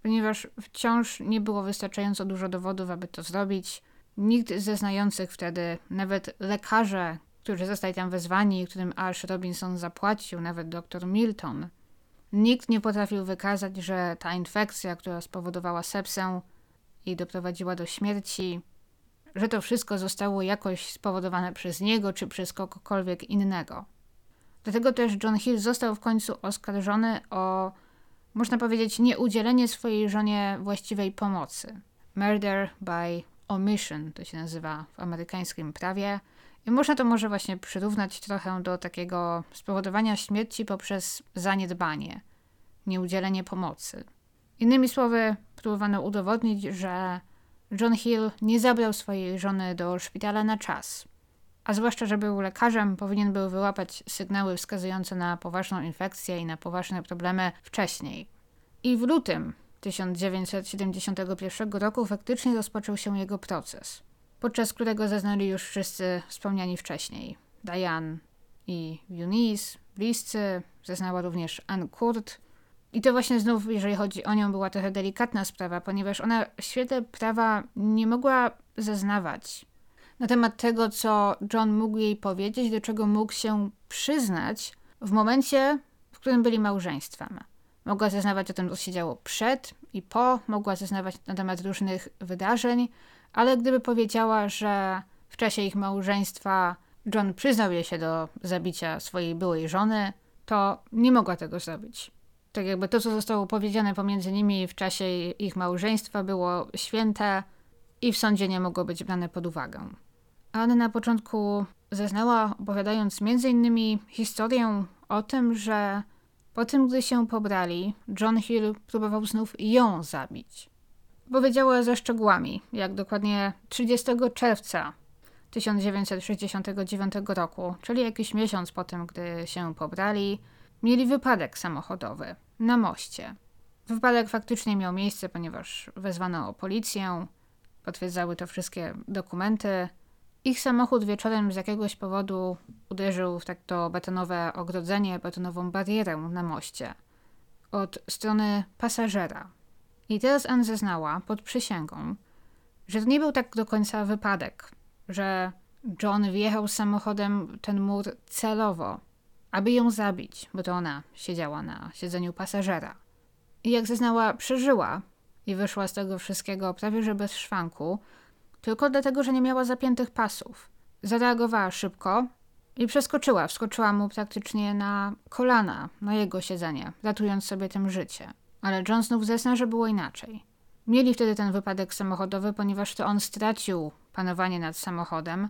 ponieważ 0.03 0.49
wciąż 0.63 1.21
nie 1.21 1.41
było 1.41 1.63
wystarczająco 1.63 2.25
dużo 2.25 2.49
dowodów, 2.49 2.91
aby 2.91 3.09
to 3.09 3.23
zrobić. 3.23 3.83
Nikt 4.17 4.53
ze 4.59 4.77
znających 4.77 5.33
wtedy, 5.33 5.79
nawet 5.91 6.35
lekarze, 6.41 7.19
którzy 7.43 7.67
zostali 7.67 7.95
tam 7.95 8.11
wezwani, 8.11 8.67
którym 8.67 8.93
Ash 8.97 9.25
Robinson 9.25 9.79
zapłacił, 9.79 10.41
nawet 10.41 10.69
dr 10.69 11.07
Milton, 11.07 11.69
nikt 12.33 12.69
nie 12.69 12.81
potrafił 12.81 13.25
wykazać, 13.25 13.77
że 13.77 14.17
ta 14.19 14.35
infekcja, 14.35 14.97
która 14.97 15.21
spowodowała 15.21 15.83
sepsę 15.83 16.41
i 17.07 17.17
doprowadziła 17.17 17.77
do 17.77 17.87
śmierci, 17.87 18.61
że 19.35 19.49
to 19.49 19.61
wszystko 19.61 19.99
zostało 19.99 20.43
jakoś 20.43 20.91
spowodowane 20.91 21.53
przez 21.53 21.81
niego 21.81 22.13
czy 22.13 22.27
przez 22.27 22.53
kogokolwiek 22.53 23.31
innego. 23.31 23.85
Dlatego 24.65 24.93
też 24.93 25.13
John 25.25 25.39
Hill 25.39 25.59
został 25.59 25.95
w 25.95 26.01
końcu 26.01 26.35
oskarżony 26.43 27.21
o, 27.31 27.73
można 28.35 28.59
powiedzieć, 28.59 28.99
nieudzielenie 28.99 29.69
swojej 29.69 30.09
żonie 30.09 30.59
właściwej 30.63 31.13
pomocy. 31.13 31.81
Murder 32.17 32.71
by 32.81 33.23
omission 33.49 34.13
to 34.13 34.25
się 34.25 34.39
nazywa 34.39 34.85
w 34.93 35.01
amerykańskim 35.01 35.73
prawie. 35.73 36.21
I 36.67 36.71
można 36.71 36.95
to 36.95 37.05
może 37.05 37.29
właśnie 37.29 37.57
przyrównać 37.57 38.21
trochę 38.21 38.63
do 38.63 38.79
takiego 38.79 39.45
spowodowania 39.53 40.17
śmierci 40.17 40.65
poprzez 40.65 41.23
zaniedbanie, 41.35 42.21
nieudzielenie 42.87 43.45
pomocy. 43.45 44.05
Innymi 44.59 44.89
słowy, 44.89 45.37
próbowano 45.63 46.01
udowodnić, 46.01 46.63
że 46.63 47.21
John 47.81 47.97
Hill 47.97 48.31
nie 48.43 48.61
zabrał 48.61 48.93
swojej 48.93 49.39
żony 49.39 49.75
do 49.75 49.99
szpitala 49.99 50.45
na 50.45 50.59
czas. 50.59 51.09
A 51.65 51.75
zwłaszcza, 51.75 52.07
że 52.07 52.19
był 52.19 52.41
lekarzem, 52.41 52.97
powinien 52.97 53.33
był 53.33 53.51
wyłapać 53.51 54.05
sygnały 54.09 54.57
wskazujące 54.57 55.15
na 55.15 55.37
poważną 55.37 55.83
infekcję 55.83 56.39
i 56.39 56.47
na 56.47 56.57
poważne 56.57 57.03
problemy 57.03 57.53
wcześniej. 57.63 58.27
I 58.83 58.97
w 58.97 59.03
lutym 59.03 59.53
1971 59.81 61.71
roku 61.73 62.07
faktycznie 62.07 62.55
rozpoczął 62.55 62.97
się 62.97 63.19
jego 63.19 63.39
proces, 63.39 64.03
podczas 64.41 64.73
którego 64.73 65.09
zeznali 65.09 65.49
już 65.49 65.63
wszyscy 65.63 66.23
wspomniani 66.29 66.77
wcześniej. 66.77 67.37
Diane 67.65 68.17
i 68.67 68.99
Eunice, 69.11 69.79
bliscy, 69.97 70.63
zeznała 70.85 71.23
również 71.23 71.63
Anne 71.67 71.89
Kurt, 71.89 72.41
i 72.93 73.01
to 73.01 73.13
właśnie 73.13 73.41
znów, 73.41 73.67
jeżeli 73.71 73.95
chodzi 73.95 74.25
o 74.25 74.35
nią, 74.35 74.53
była 74.53 74.71
trochę 74.71 74.91
delikatna 74.91 75.45
sprawa, 75.45 75.81
ponieważ 75.81 76.21
ona 76.21 76.47
w 76.61 76.65
świetle 76.65 77.03
prawa 77.03 77.63
nie 77.77 78.07
mogła 78.07 78.51
zeznawać 78.77 79.67
na 80.21 80.27
temat 80.27 80.57
tego, 80.57 80.89
co 80.89 81.37
John 81.53 81.73
mógł 81.73 81.99
jej 81.99 82.17
powiedzieć, 82.17 82.71
do 82.71 82.81
czego 82.81 83.07
mógł 83.07 83.33
się 83.33 83.71
przyznać 83.89 84.73
w 85.01 85.11
momencie, 85.11 85.79
w 86.13 86.21
którym 86.21 86.43
byli 86.43 86.59
małżeństwem. 86.59 87.41
Mogła 87.85 88.11
zeznawać 88.11 88.51
o 88.51 88.55
tym, 88.55 88.69
co 88.69 88.77
się 88.77 88.93
działo 88.93 89.17
przed 89.17 89.75
i 89.93 90.03
po, 90.03 90.39
mogła 90.49 90.77
zeznawać 90.77 91.27
na 91.27 91.35
temat 91.35 91.61
różnych 91.61 92.09
wydarzeń, 92.19 92.89
ale 93.33 93.57
gdyby 93.57 93.81
powiedziała, 93.81 94.49
że 94.49 95.03
w 95.29 95.37
czasie 95.37 95.63
ich 95.63 95.75
małżeństwa 95.75 96.77
John 97.15 97.35
przyznał 97.35 97.73
jej 97.73 97.85
się 97.85 97.99
do 97.99 98.29
zabicia 98.43 99.01
swojej 99.01 99.35
byłej 99.35 99.69
żony, 99.69 100.13
to 100.47 100.83
nie 100.93 101.13
mogła 101.13 101.37
tego 101.37 101.61
zrobić 101.61 102.11
tak 102.53 102.67
jakby 102.67 102.89
to, 102.89 103.01
co 103.01 103.11
zostało 103.11 103.47
powiedziane 103.47 103.95
pomiędzy 103.95 104.33
nimi 104.33 104.67
w 104.67 104.75
czasie 104.75 105.05
ich 105.39 105.57
małżeństwa 105.57 106.25
było 106.25 106.67
święte 106.77 107.43
i 108.03 108.13
w 108.13 108.19
sądzie 108.19 108.49
nie 108.49 108.61
mogło 108.61 108.85
być 108.85 109.05
brane 109.05 109.29
pod 109.29 109.47
uwagę. 109.47 109.81
Anna 110.53 110.75
na 110.75 110.89
początku 110.89 111.65
zeznała, 111.91 112.55
opowiadając 112.63 113.21
innymi 113.21 113.99
historię 114.09 114.85
o 115.09 115.23
tym, 115.23 115.55
że 115.55 116.03
po 116.55 116.65
tym, 116.65 116.89
gdy 116.89 117.03
się 117.03 117.27
pobrali, 117.27 117.95
John 118.21 118.43
Hill 118.43 118.75
próbował 118.87 119.27
znów 119.27 119.55
ją 119.59 120.03
zabić. 120.03 120.71
Powiedziała 121.33 121.83
ze 121.83 121.97
szczegółami, 121.97 122.63
jak 122.73 122.95
dokładnie 122.95 123.53
30 123.69 124.13
czerwca 124.35 124.93
1969 125.51 127.15
roku, 127.29 127.75
czyli 127.83 128.03
jakiś 128.03 128.35
miesiąc 128.35 128.73
po 128.73 128.85
tym, 128.85 129.07
gdy 129.07 129.47
się 129.47 129.75
pobrali, 129.75 130.39
mieli 130.83 131.07
wypadek 131.07 131.59
samochodowy 131.59 132.37
na 132.59 132.77
moście. 132.77 133.35
Wypadek 133.87 134.29
faktycznie 134.29 134.77
miał 134.77 134.93
miejsce, 134.93 135.29
ponieważ 135.29 135.91
wezwano 135.97 136.53
policję, 136.53 137.27
potwierdzały 137.85 138.37
to 138.37 138.47
wszystkie 138.47 138.95
dokumenty. 139.09 139.89
Ich 140.45 140.61
samochód 140.61 141.05
wieczorem 141.05 141.53
z 141.53 141.57
jakiegoś 141.57 141.97
powodu 141.97 142.57
uderzył 142.89 143.41
w 143.41 143.45
tak 143.45 143.59
to 143.67 143.91
betonowe 143.91 144.53
ogrodzenie, 144.53 145.19
betonową 145.19 145.71
barierę 145.71 146.17
na 146.17 146.43
moście 146.43 146.95
od 147.73 147.99
strony 148.11 148.65
pasażera. 148.79 149.51
I 150.09 150.21
teraz 150.21 150.47
Ann 150.47 150.65
zeznała 150.65 151.21
pod 151.27 151.43
przysięgą, 151.43 152.15
że 152.89 153.01
to 153.01 153.07
nie 153.07 153.21
był 153.21 153.33
tak 153.33 153.57
do 153.57 153.67
końca 153.67 154.05
wypadek, 154.05 154.71
że 155.09 155.53
John 156.03 156.33
wjechał 156.33 156.69
samochodem 156.69 157.59
ten 157.63 157.81
mur 157.81 158.05
celowo, 158.27 159.01
aby 159.51 159.71
ją 159.71 159.91
zabić, 159.91 160.51
bo 160.55 160.63
to 160.63 160.73
ona 160.73 161.03
siedziała 161.15 161.63
na 161.63 161.91
siedzeniu 161.95 162.33
pasażera. 162.33 162.95
I 163.65 163.71
jak 163.71 163.87
zeznała, 163.87 164.35
przeżyła 164.35 165.03
i 165.47 165.55
wyszła 165.55 165.89
z 165.89 165.93
tego 165.93 166.19
wszystkiego 166.19 166.75
prawie 166.75 167.03
że 167.03 167.15
bez 167.15 167.33
szwanku, 167.33 167.99
tylko 168.61 168.91
dlatego, 168.91 169.23
że 169.23 169.33
nie 169.33 169.41
miała 169.41 169.65
zapiętych 169.65 170.11
pasów. 170.11 170.69
Zareagowała 171.03 171.71
szybko 171.71 172.27
i 172.77 172.87
przeskoczyła, 172.87 173.47
wskoczyła 173.47 173.93
mu 173.93 174.09
praktycznie 174.09 174.75
na 174.75 175.13
kolana, 175.29 175.89
na 176.01 176.15
jego 176.15 176.41
siedzenie, 176.41 176.93
ratując 177.03 177.45
sobie 177.45 177.69
tym 177.69 177.91
życie. 177.91 178.33
Ale 178.63 178.83
John 178.89 179.03
znów 179.03 179.27
zezna, 179.27 179.57
że 179.57 179.67
było 179.67 179.87
inaczej. 179.87 180.45
Mieli 180.87 181.15
wtedy 181.15 181.35
ten 181.35 181.53
wypadek 181.53 181.95
samochodowy, 181.95 182.53
ponieważ 182.53 182.95
to 182.95 183.07
on 183.07 183.21
stracił 183.21 183.93
panowanie 184.13 184.59
nad 184.59 184.77
samochodem, 184.77 185.49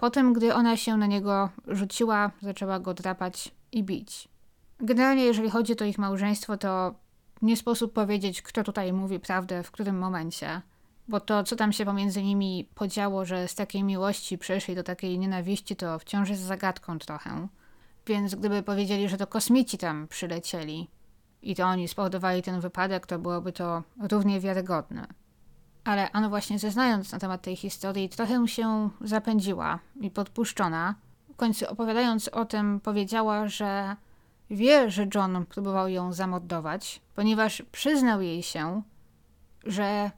Potem, 0.00 0.32
gdy 0.32 0.54
ona 0.54 0.76
się 0.76 0.96
na 0.96 1.06
niego 1.06 1.48
rzuciła, 1.66 2.30
zaczęła 2.42 2.78
go 2.78 2.94
drapać 2.94 3.50
i 3.72 3.84
bić. 3.84 4.28
Generalnie, 4.78 5.24
jeżeli 5.24 5.50
chodzi 5.50 5.80
o 5.80 5.84
ich 5.84 5.98
małżeństwo, 5.98 6.56
to 6.56 6.94
nie 7.42 7.56
sposób 7.56 7.92
powiedzieć, 7.92 8.42
kto 8.42 8.64
tutaj 8.64 8.92
mówi 8.92 9.20
prawdę, 9.20 9.62
w 9.62 9.70
którym 9.70 9.98
momencie. 9.98 10.62
Bo 11.08 11.20
to, 11.20 11.44
co 11.44 11.56
tam 11.56 11.72
się 11.72 11.84
pomiędzy 11.84 12.22
nimi 12.22 12.68
podziało, 12.74 13.24
że 13.24 13.48
z 13.48 13.54
takiej 13.54 13.84
miłości 13.84 14.38
przeszli 14.38 14.74
do 14.74 14.82
takiej 14.82 15.18
nienawiści, 15.18 15.76
to 15.76 15.98
wciąż 15.98 16.28
jest 16.28 16.42
zagadką 16.42 16.98
trochę. 16.98 17.48
Więc 18.06 18.34
gdyby 18.34 18.62
powiedzieli, 18.62 19.08
że 19.08 19.16
to 19.16 19.26
kosmici 19.26 19.78
tam 19.78 20.08
przylecieli 20.08 20.88
i 21.42 21.54
to 21.54 21.64
oni 21.64 21.88
spowodowali 21.88 22.42
ten 22.42 22.60
wypadek, 22.60 23.06
to 23.06 23.18
byłoby 23.18 23.52
to 23.52 23.82
równie 24.10 24.40
wiarygodne. 24.40 25.06
Ale 25.90 26.10
Anna 26.12 26.28
właśnie 26.28 26.58
zeznając 26.58 27.12
na 27.12 27.18
temat 27.18 27.42
tej 27.42 27.56
historii 27.56 28.08
trochę 28.08 28.48
się 28.48 28.90
zapędziła 29.00 29.78
i 30.00 30.10
podpuszczona. 30.10 30.94
W 31.32 31.36
końcu 31.36 31.70
opowiadając 31.70 32.28
o 32.28 32.44
tym 32.44 32.80
powiedziała, 32.80 33.48
że 33.48 33.96
wie, 34.50 34.90
że 34.90 35.06
John 35.14 35.46
próbował 35.46 35.88
ją 35.88 36.12
zamordować, 36.12 37.00
ponieważ 37.14 37.62
przyznał 37.72 38.22
jej 38.22 38.42
się, 38.42 38.82
że 39.64 40.10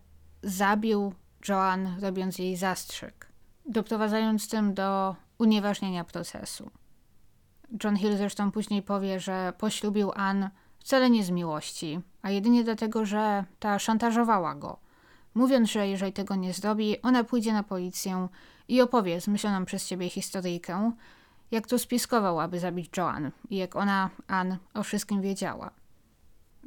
zabił 0.43 1.15
Joan 1.49 2.01
robiąc 2.01 2.39
jej 2.39 2.57
zastrzyk, 2.57 3.27
doprowadzając 3.67 4.49
tym 4.49 4.75
do 4.75 5.17
unieważnienia 5.39 6.05
procesu. 6.05 6.71
John 7.85 7.97
Hill 7.97 8.17
zresztą 8.17 8.51
później 8.51 8.83
powie, 8.83 9.21
że 9.21 9.53
poślubił 9.59 10.13
Ann 10.15 10.51
wcale 10.79 11.11
nie 11.11 11.25
z 11.25 11.31
miłości, 11.31 12.01
a 12.23 12.31
jedynie 12.31 12.65
dlatego, 12.65 13.05
że 13.05 13.45
ta 13.59 13.79
szantażowała 13.79 14.55
go, 14.55 14.79
mówiąc, 15.35 15.71
że 15.71 15.89
jeżeli 15.89 16.13
tego 16.13 16.35
nie 16.35 16.53
zrobi, 16.53 17.03
ona 17.03 17.25
pójdzie 17.25 17.53
na 17.53 17.63
policję 17.63 18.29
i 18.69 18.81
opowie 18.81 19.21
zmyśloną 19.21 19.65
przez 19.65 19.87
siebie 19.87 20.11
historyjkę, 20.11 20.93
jak 21.51 21.67
to 21.67 21.79
spiskował, 21.79 22.41
aby 22.41 22.59
zabić 22.59 22.97
Joan 22.97 23.31
i 23.51 23.57
jak 23.57 23.77
ona, 23.77 24.11
Ann, 24.27 24.57
o 24.75 24.83
wszystkim 24.83 25.23
wiedziała. 25.23 25.71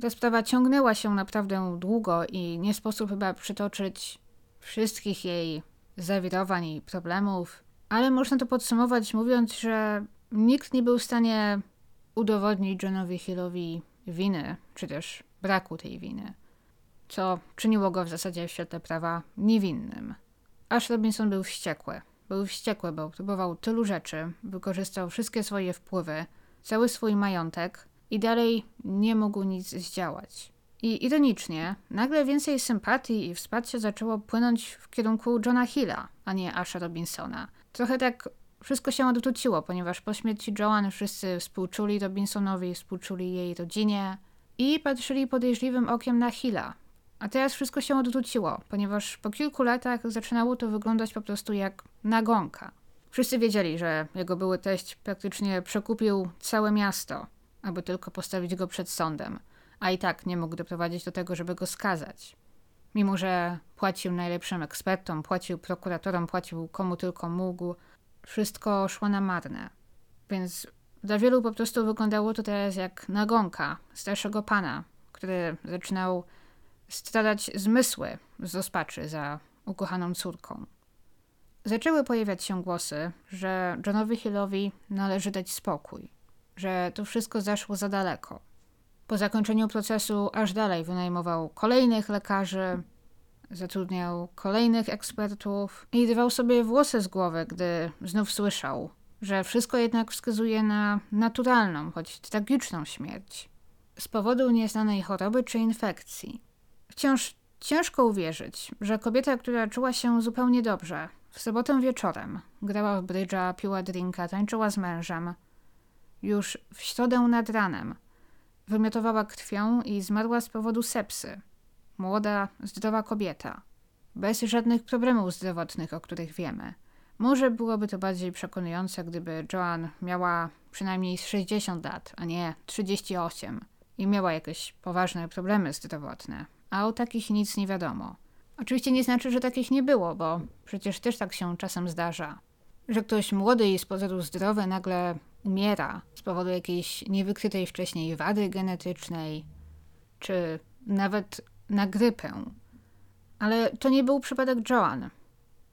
Ta 0.02 0.10
sprawa 0.10 0.44
ciągnęła 0.44 0.96
się 0.96 1.16
naprawdę 1.16 1.78
długo 1.80 2.26
i 2.26 2.60
nie 2.60 2.74
sposób 2.74 3.10
chyba 3.10 3.34
przytoczyć 3.34 4.20
wszystkich 4.60 5.26
jej 5.26 5.64
zawirowań 5.98 6.66
i 6.66 6.82
problemów, 6.82 7.64
ale 7.90 8.12
można 8.12 8.38
to 8.38 8.46
podsumować 8.46 9.14
mówiąc, 9.14 9.60
że 9.60 10.06
nikt 10.32 10.74
nie 10.74 10.84
był 10.84 11.00
w 11.00 11.04
stanie 11.04 11.60
udowodnić 12.16 12.84
Johnowi 12.84 13.18
Hillowi 13.18 13.82
winy, 14.08 14.56
czy 14.74 14.88
też 14.88 15.24
braku 15.42 15.78
tej 15.78 16.00
winy, 16.00 16.34
co 17.10 17.40
czyniło 17.56 17.92
go 17.92 18.06
w 18.06 18.10
zasadzie 18.10 18.48
w 18.48 18.52
świetle 18.52 18.80
prawa 18.80 19.22
niewinnym. 19.38 20.16
Aż 20.70 20.90
Robinson 20.90 21.30
był 21.30 21.44
wściekły. 21.44 22.02
Był 22.30 22.46
wściekły, 22.46 22.92
bo 22.92 23.10
próbował 23.10 23.56
tylu 23.56 23.86
rzeczy, 23.86 24.32
wykorzystał 24.44 25.10
wszystkie 25.10 25.44
swoje 25.44 25.74
wpływy, 25.74 26.26
cały 26.62 26.90
swój 26.90 27.16
majątek 27.16 27.88
i 28.12 28.20
dalej 28.20 28.66
nie 28.84 29.16
mógł 29.16 29.44
nic 29.44 29.70
zdziałać. 29.70 30.52
I 30.82 31.06
ironicznie, 31.06 31.76
nagle 31.92 32.26
więcej 32.26 32.60
sympatii 32.60 33.28
i 33.30 33.36
wsparcia 33.36 33.80
zaczęło 33.80 34.18
płynąć 34.18 34.72
w 34.72 34.90
kierunku 34.90 35.40
Johna 35.46 35.66
Hilla, 35.66 36.08
a 36.26 36.34
nie 36.34 36.56
Asha 36.56 36.80
Robinsona. 36.80 37.48
Trochę 37.72 37.98
tak 37.98 38.30
wszystko 38.64 38.92
się 38.92 39.08
odwróciło, 39.08 39.62
ponieważ 39.62 40.02
po 40.02 40.14
śmierci 40.14 40.54
Joan 40.60 40.92
wszyscy 40.92 41.40
współczuli 41.40 42.00
Robinsonowi, 42.00 42.76
współczuli 42.76 43.34
jej 43.34 43.56
rodzinie 43.56 44.18
i 44.58 44.80
patrzyli 44.80 45.28
podejrzliwym 45.28 45.90
okiem 45.90 46.20
na 46.20 46.32
Hilla. 46.32 46.74
A 47.20 47.30
teraz 47.30 47.54
wszystko 47.54 47.82
się 47.82 47.98
odwróciło, 47.98 48.62
ponieważ 48.70 49.18
po 49.18 49.30
kilku 49.30 49.64
latach 49.64 50.12
zaczynało 50.12 50.56
to 50.56 50.68
wyglądać 50.68 51.14
po 51.14 51.22
prostu 51.22 51.54
jak 51.54 51.84
nagonka. 52.04 52.72
Wszyscy 53.12 53.40
wiedzieli, 53.40 53.78
że 53.78 54.08
jego 54.16 54.36
były 54.36 54.58
teść 54.58 54.96
praktycznie 54.96 55.62
przekupił 55.62 56.30
całe 56.40 56.72
miasto, 56.72 57.28
aby 57.62 57.84
tylko 57.84 58.12
postawić 58.12 58.56
go 58.56 58.68
przed 58.68 58.90
sądem, 58.90 59.40
a 59.80 59.92
i 59.92 59.98
tak 59.98 60.26
nie 60.26 60.38
mógł 60.38 60.56
doprowadzić 60.56 61.04
do 61.06 61.12
tego, 61.12 61.36
żeby 61.36 61.56
go 61.56 61.66
skazać. 61.66 62.36
Mimo, 62.96 63.18
że 63.18 63.60
płacił 63.76 64.12
najlepszym 64.12 64.64
ekspertom, 64.64 65.24
płacił 65.24 65.58
prokuratorom, 65.58 66.28
płacił 66.28 66.68
komu 66.68 66.98
tylko 66.98 67.30
mógł, 67.30 67.76
wszystko 68.26 68.88
szło 68.88 69.10
na 69.10 69.22
marne. 69.22 69.70
Więc 70.30 70.68
dla 71.04 71.20
wielu 71.20 71.42
po 71.42 71.52
prostu 71.52 71.86
wyglądało 71.86 72.34
to 72.34 72.44
teraz 72.44 72.76
jak 72.76 73.10
nagonka 73.10 73.78
starszego 73.94 74.44
pana, 74.44 74.84
który 75.12 75.58
zaczynał 75.66 76.24
stradać 76.88 77.52
zmysły 77.56 78.18
z 78.40 78.56
rozpaczy 78.56 79.10
za 79.10 79.40
ukochaną 79.66 80.14
córką. 80.14 80.66
Zaczęły 81.66 82.04
pojawiać 82.04 82.44
się 82.44 82.64
głosy, 82.64 83.12
że 83.30 83.78
Johnowi 83.86 84.16
Hillowi 84.16 84.72
należy 84.90 85.32
dać 85.32 85.52
spokój, 85.52 86.12
że 86.56 86.92
to 86.96 87.06
wszystko 87.06 87.42
zaszło 87.42 87.76
za 87.76 87.90
daleko. 87.90 88.40
Po 89.08 89.18
zakończeniu 89.18 89.68
procesu 89.68 90.30
aż 90.34 90.54
dalej 90.54 90.84
wynajmował 90.84 91.50
kolejnych 91.50 92.10
lekarzy, 92.10 92.84
zatrudniał 93.52 94.28
kolejnych 94.36 94.90
ekspertów 94.90 95.88
i 95.92 96.08
dwał 96.08 96.30
sobie 96.30 96.64
włosy 96.64 97.02
z 97.02 97.08
głowy, 97.08 97.46
gdy 97.50 97.92
znów 98.02 98.32
słyszał, 98.32 98.90
że 99.22 99.44
wszystko 99.44 99.78
jednak 99.78 100.12
wskazuje 100.12 100.64
na 100.64 101.00
naturalną, 101.12 101.92
choć 101.92 102.20
tragiczną 102.20 102.86
śmierć 102.86 103.50
z 104.00 104.08
powodu 104.08 104.52
nieznanej 104.52 105.02
choroby 105.02 105.44
czy 105.44 105.58
infekcji. 105.58 106.42
Wciąż 106.96 107.36
ciężko 107.60 108.06
uwierzyć, 108.06 108.72
że 108.82 109.00
kobieta, 109.00 109.38
która 109.38 109.68
czuła 109.68 109.94
się 109.94 110.22
zupełnie 110.22 110.62
dobrze, 110.62 111.10
w 111.30 111.42
sobotę 111.42 111.82
wieczorem 111.82 112.40
grała 112.62 113.02
w 113.02 113.06
brydża, 113.06 113.54
piła 113.54 113.84
drinka, 113.84 114.28
tańczyła 114.28 114.70
z 114.70 114.78
mężem, 114.78 115.34
już 116.22 116.58
w 116.74 116.82
środę 116.82 117.20
nad 117.20 117.50
ranem 117.50 117.96
wymiotowała 118.68 119.26
krwią 119.26 119.82
i 119.82 120.02
zmarła 120.02 120.42
z 120.42 120.50
powodu 120.50 120.84
sepsy. 120.84 121.42
Młoda, 121.98 122.48
zdrowa 122.64 123.04
kobieta, 123.04 123.62
bez 124.16 124.42
żadnych 124.42 124.84
problemów 124.84 125.34
zdrowotnych, 125.34 125.94
o 125.94 126.02
których 126.02 126.34
wiemy. 126.34 126.74
Może 127.18 127.52
byłoby 127.52 127.88
to 127.88 127.98
bardziej 127.98 128.32
przekonujące, 128.32 129.04
gdyby 129.04 129.46
Joan 129.54 129.90
miała 130.02 130.50
przynajmniej 130.72 131.18
60 131.18 131.86
lat, 131.86 132.14
a 132.18 132.26
nie 132.26 132.56
38 132.66 133.66
i 133.98 134.08
miała 134.08 134.34
jakieś 134.34 134.74
poważne 134.74 135.30
problemy 135.30 135.74
zdrowotne 135.74 136.55
a 136.70 136.88
o 136.88 136.94
takich 136.94 137.30
nic 137.30 137.58
nie 137.58 137.68
wiadomo. 137.68 138.16
Oczywiście 138.58 138.92
nie 138.92 139.04
znaczy, 139.04 139.32
że 139.32 139.40
takich 139.40 139.72
nie 139.72 139.84
było, 139.84 140.16
bo 140.16 140.42
przecież 140.66 141.00
też 141.00 141.18
tak 141.18 141.34
się 141.34 141.58
czasem 141.58 141.90
zdarza. 141.90 142.40
Że 142.88 143.04
ktoś 143.04 143.32
młody 143.32 143.70
i 143.70 143.80
z 143.80 143.86
pozoru 143.86 144.22
zdrowy 144.22 144.68
nagle 144.68 145.16
umiera 145.44 146.02
z 146.16 146.22
powodu 146.22 146.50
jakiejś 146.50 147.08
niewykrytej 147.08 147.68
wcześniej 147.68 148.16
wady 148.16 148.50
genetycznej, 148.50 149.46
czy 150.20 150.60
nawet 150.88 151.42
na 151.70 151.88
grypę. 151.88 152.34
Ale 153.40 153.70
to 153.70 153.90
nie 153.90 154.04
był 154.04 154.20
przypadek 154.20 154.70
Joan. 154.70 155.10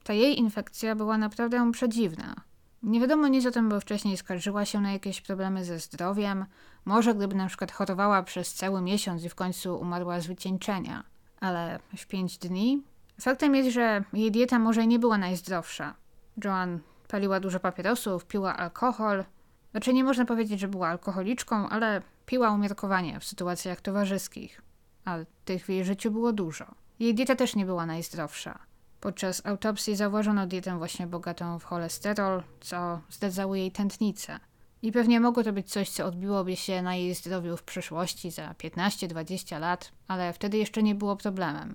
Ta 0.04 0.12
jej 0.12 0.38
infekcja 0.38 0.94
była 0.94 1.18
naprawdę 1.18 1.72
przedziwna. 1.72 2.34
Nie 2.82 3.00
wiadomo 3.00 3.28
nic 3.28 3.46
o 3.46 3.50
tym, 3.50 3.68
bo 3.68 3.80
wcześniej 3.80 4.16
skarżyła 4.16 4.64
się 4.64 4.80
na 4.80 4.92
jakieś 4.92 5.20
problemy 5.20 5.64
ze 5.64 5.78
zdrowiem. 5.78 6.46
Może 6.84 7.14
gdyby 7.14 7.34
na 7.34 7.46
przykład 7.46 7.72
chorowała 7.72 8.22
przez 8.22 8.54
cały 8.54 8.80
miesiąc 8.80 9.24
i 9.24 9.28
w 9.28 9.34
końcu 9.34 9.80
umarła 9.80 10.20
z 10.20 10.26
wycieńczenia. 10.26 11.04
Ale 11.40 11.78
w 11.96 12.06
pięć 12.06 12.38
dni? 12.38 12.82
Faktem 13.20 13.54
jest, 13.54 13.70
że 13.70 14.04
jej 14.12 14.30
dieta 14.30 14.58
może 14.58 14.86
nie 14.86 14.98
była 14.98 15.18
najzdrowsza. 15.18 15.94
Joan 16.44 16.78
paliła 17.08 17.40
dużo 17.40 17.60
papierosów, 17.60 18.24
piła 18.24 18.56
alkohol. 18.56 19.24
Znaczy 19.70 19.94
nie 19.94 20.04
można 20.04 20.24
powiedzieć, 20.24 20.60
że 20.60 20.68
była 20.68 20.88
alkoholiczką, 20.88 21.68
ale 21.68 22.02
piła 22.26 22.50
umiarkowanie 22.50 23.20
w 23.20 23.24
sytuacjach 23.24 23.80
towarzyskich. 23.80 24.62
A 25.04 25.16
tych 25.44 25.64
w 25.64 25.68
jej 25.68 25.84
życiu 25.84 26.10
było 26.10 26.32
dużo. 26.32 26.66
Jej 27.00 27.14
dieta 27.14 27.36
też 27.36 27.56
nie 27.56 27.66
była 27.66 27.86
najzdrowsza. 27.86 28.58
Podczas 29.02 29.46
autopsji 29.46 29.96
zauważono 29.96 30.46
dietę 30.46 30.78
właśnie 30.78 31.06
bogatą 31.06 31.58
w 31.58 31.64
cholesterol, 31.64 32.42
co 32.60 33.00
zdradzało 33.10 33.54
jej 33.54 33.72
tętnicę. 33.72 34.40
I 34.82 34.92
pewnie 34.92 35.20
mogło 35.20 35.42
to 35.42 35.52
być 35.52 35.70
coś, 35.70 35.90
co 35.90 36.06
odbiłoby 36.06 36.56
się 36.56 36.82
na 36.82 36.94
jej 36.94 37.14
zdrowiu 37.14 37.56
w 37.56 37.62
przyszłości 37.62 38.30
za 38.30 38.52
15-20 38.52 39.60
lat, 39.60 39.92
ale 40.08 40.32
wtedy 40.32 40.58
jeszcze 40.58 40.82
nie 40.82 40.94
było 40.94 41.16
problemem. 41.16 41.74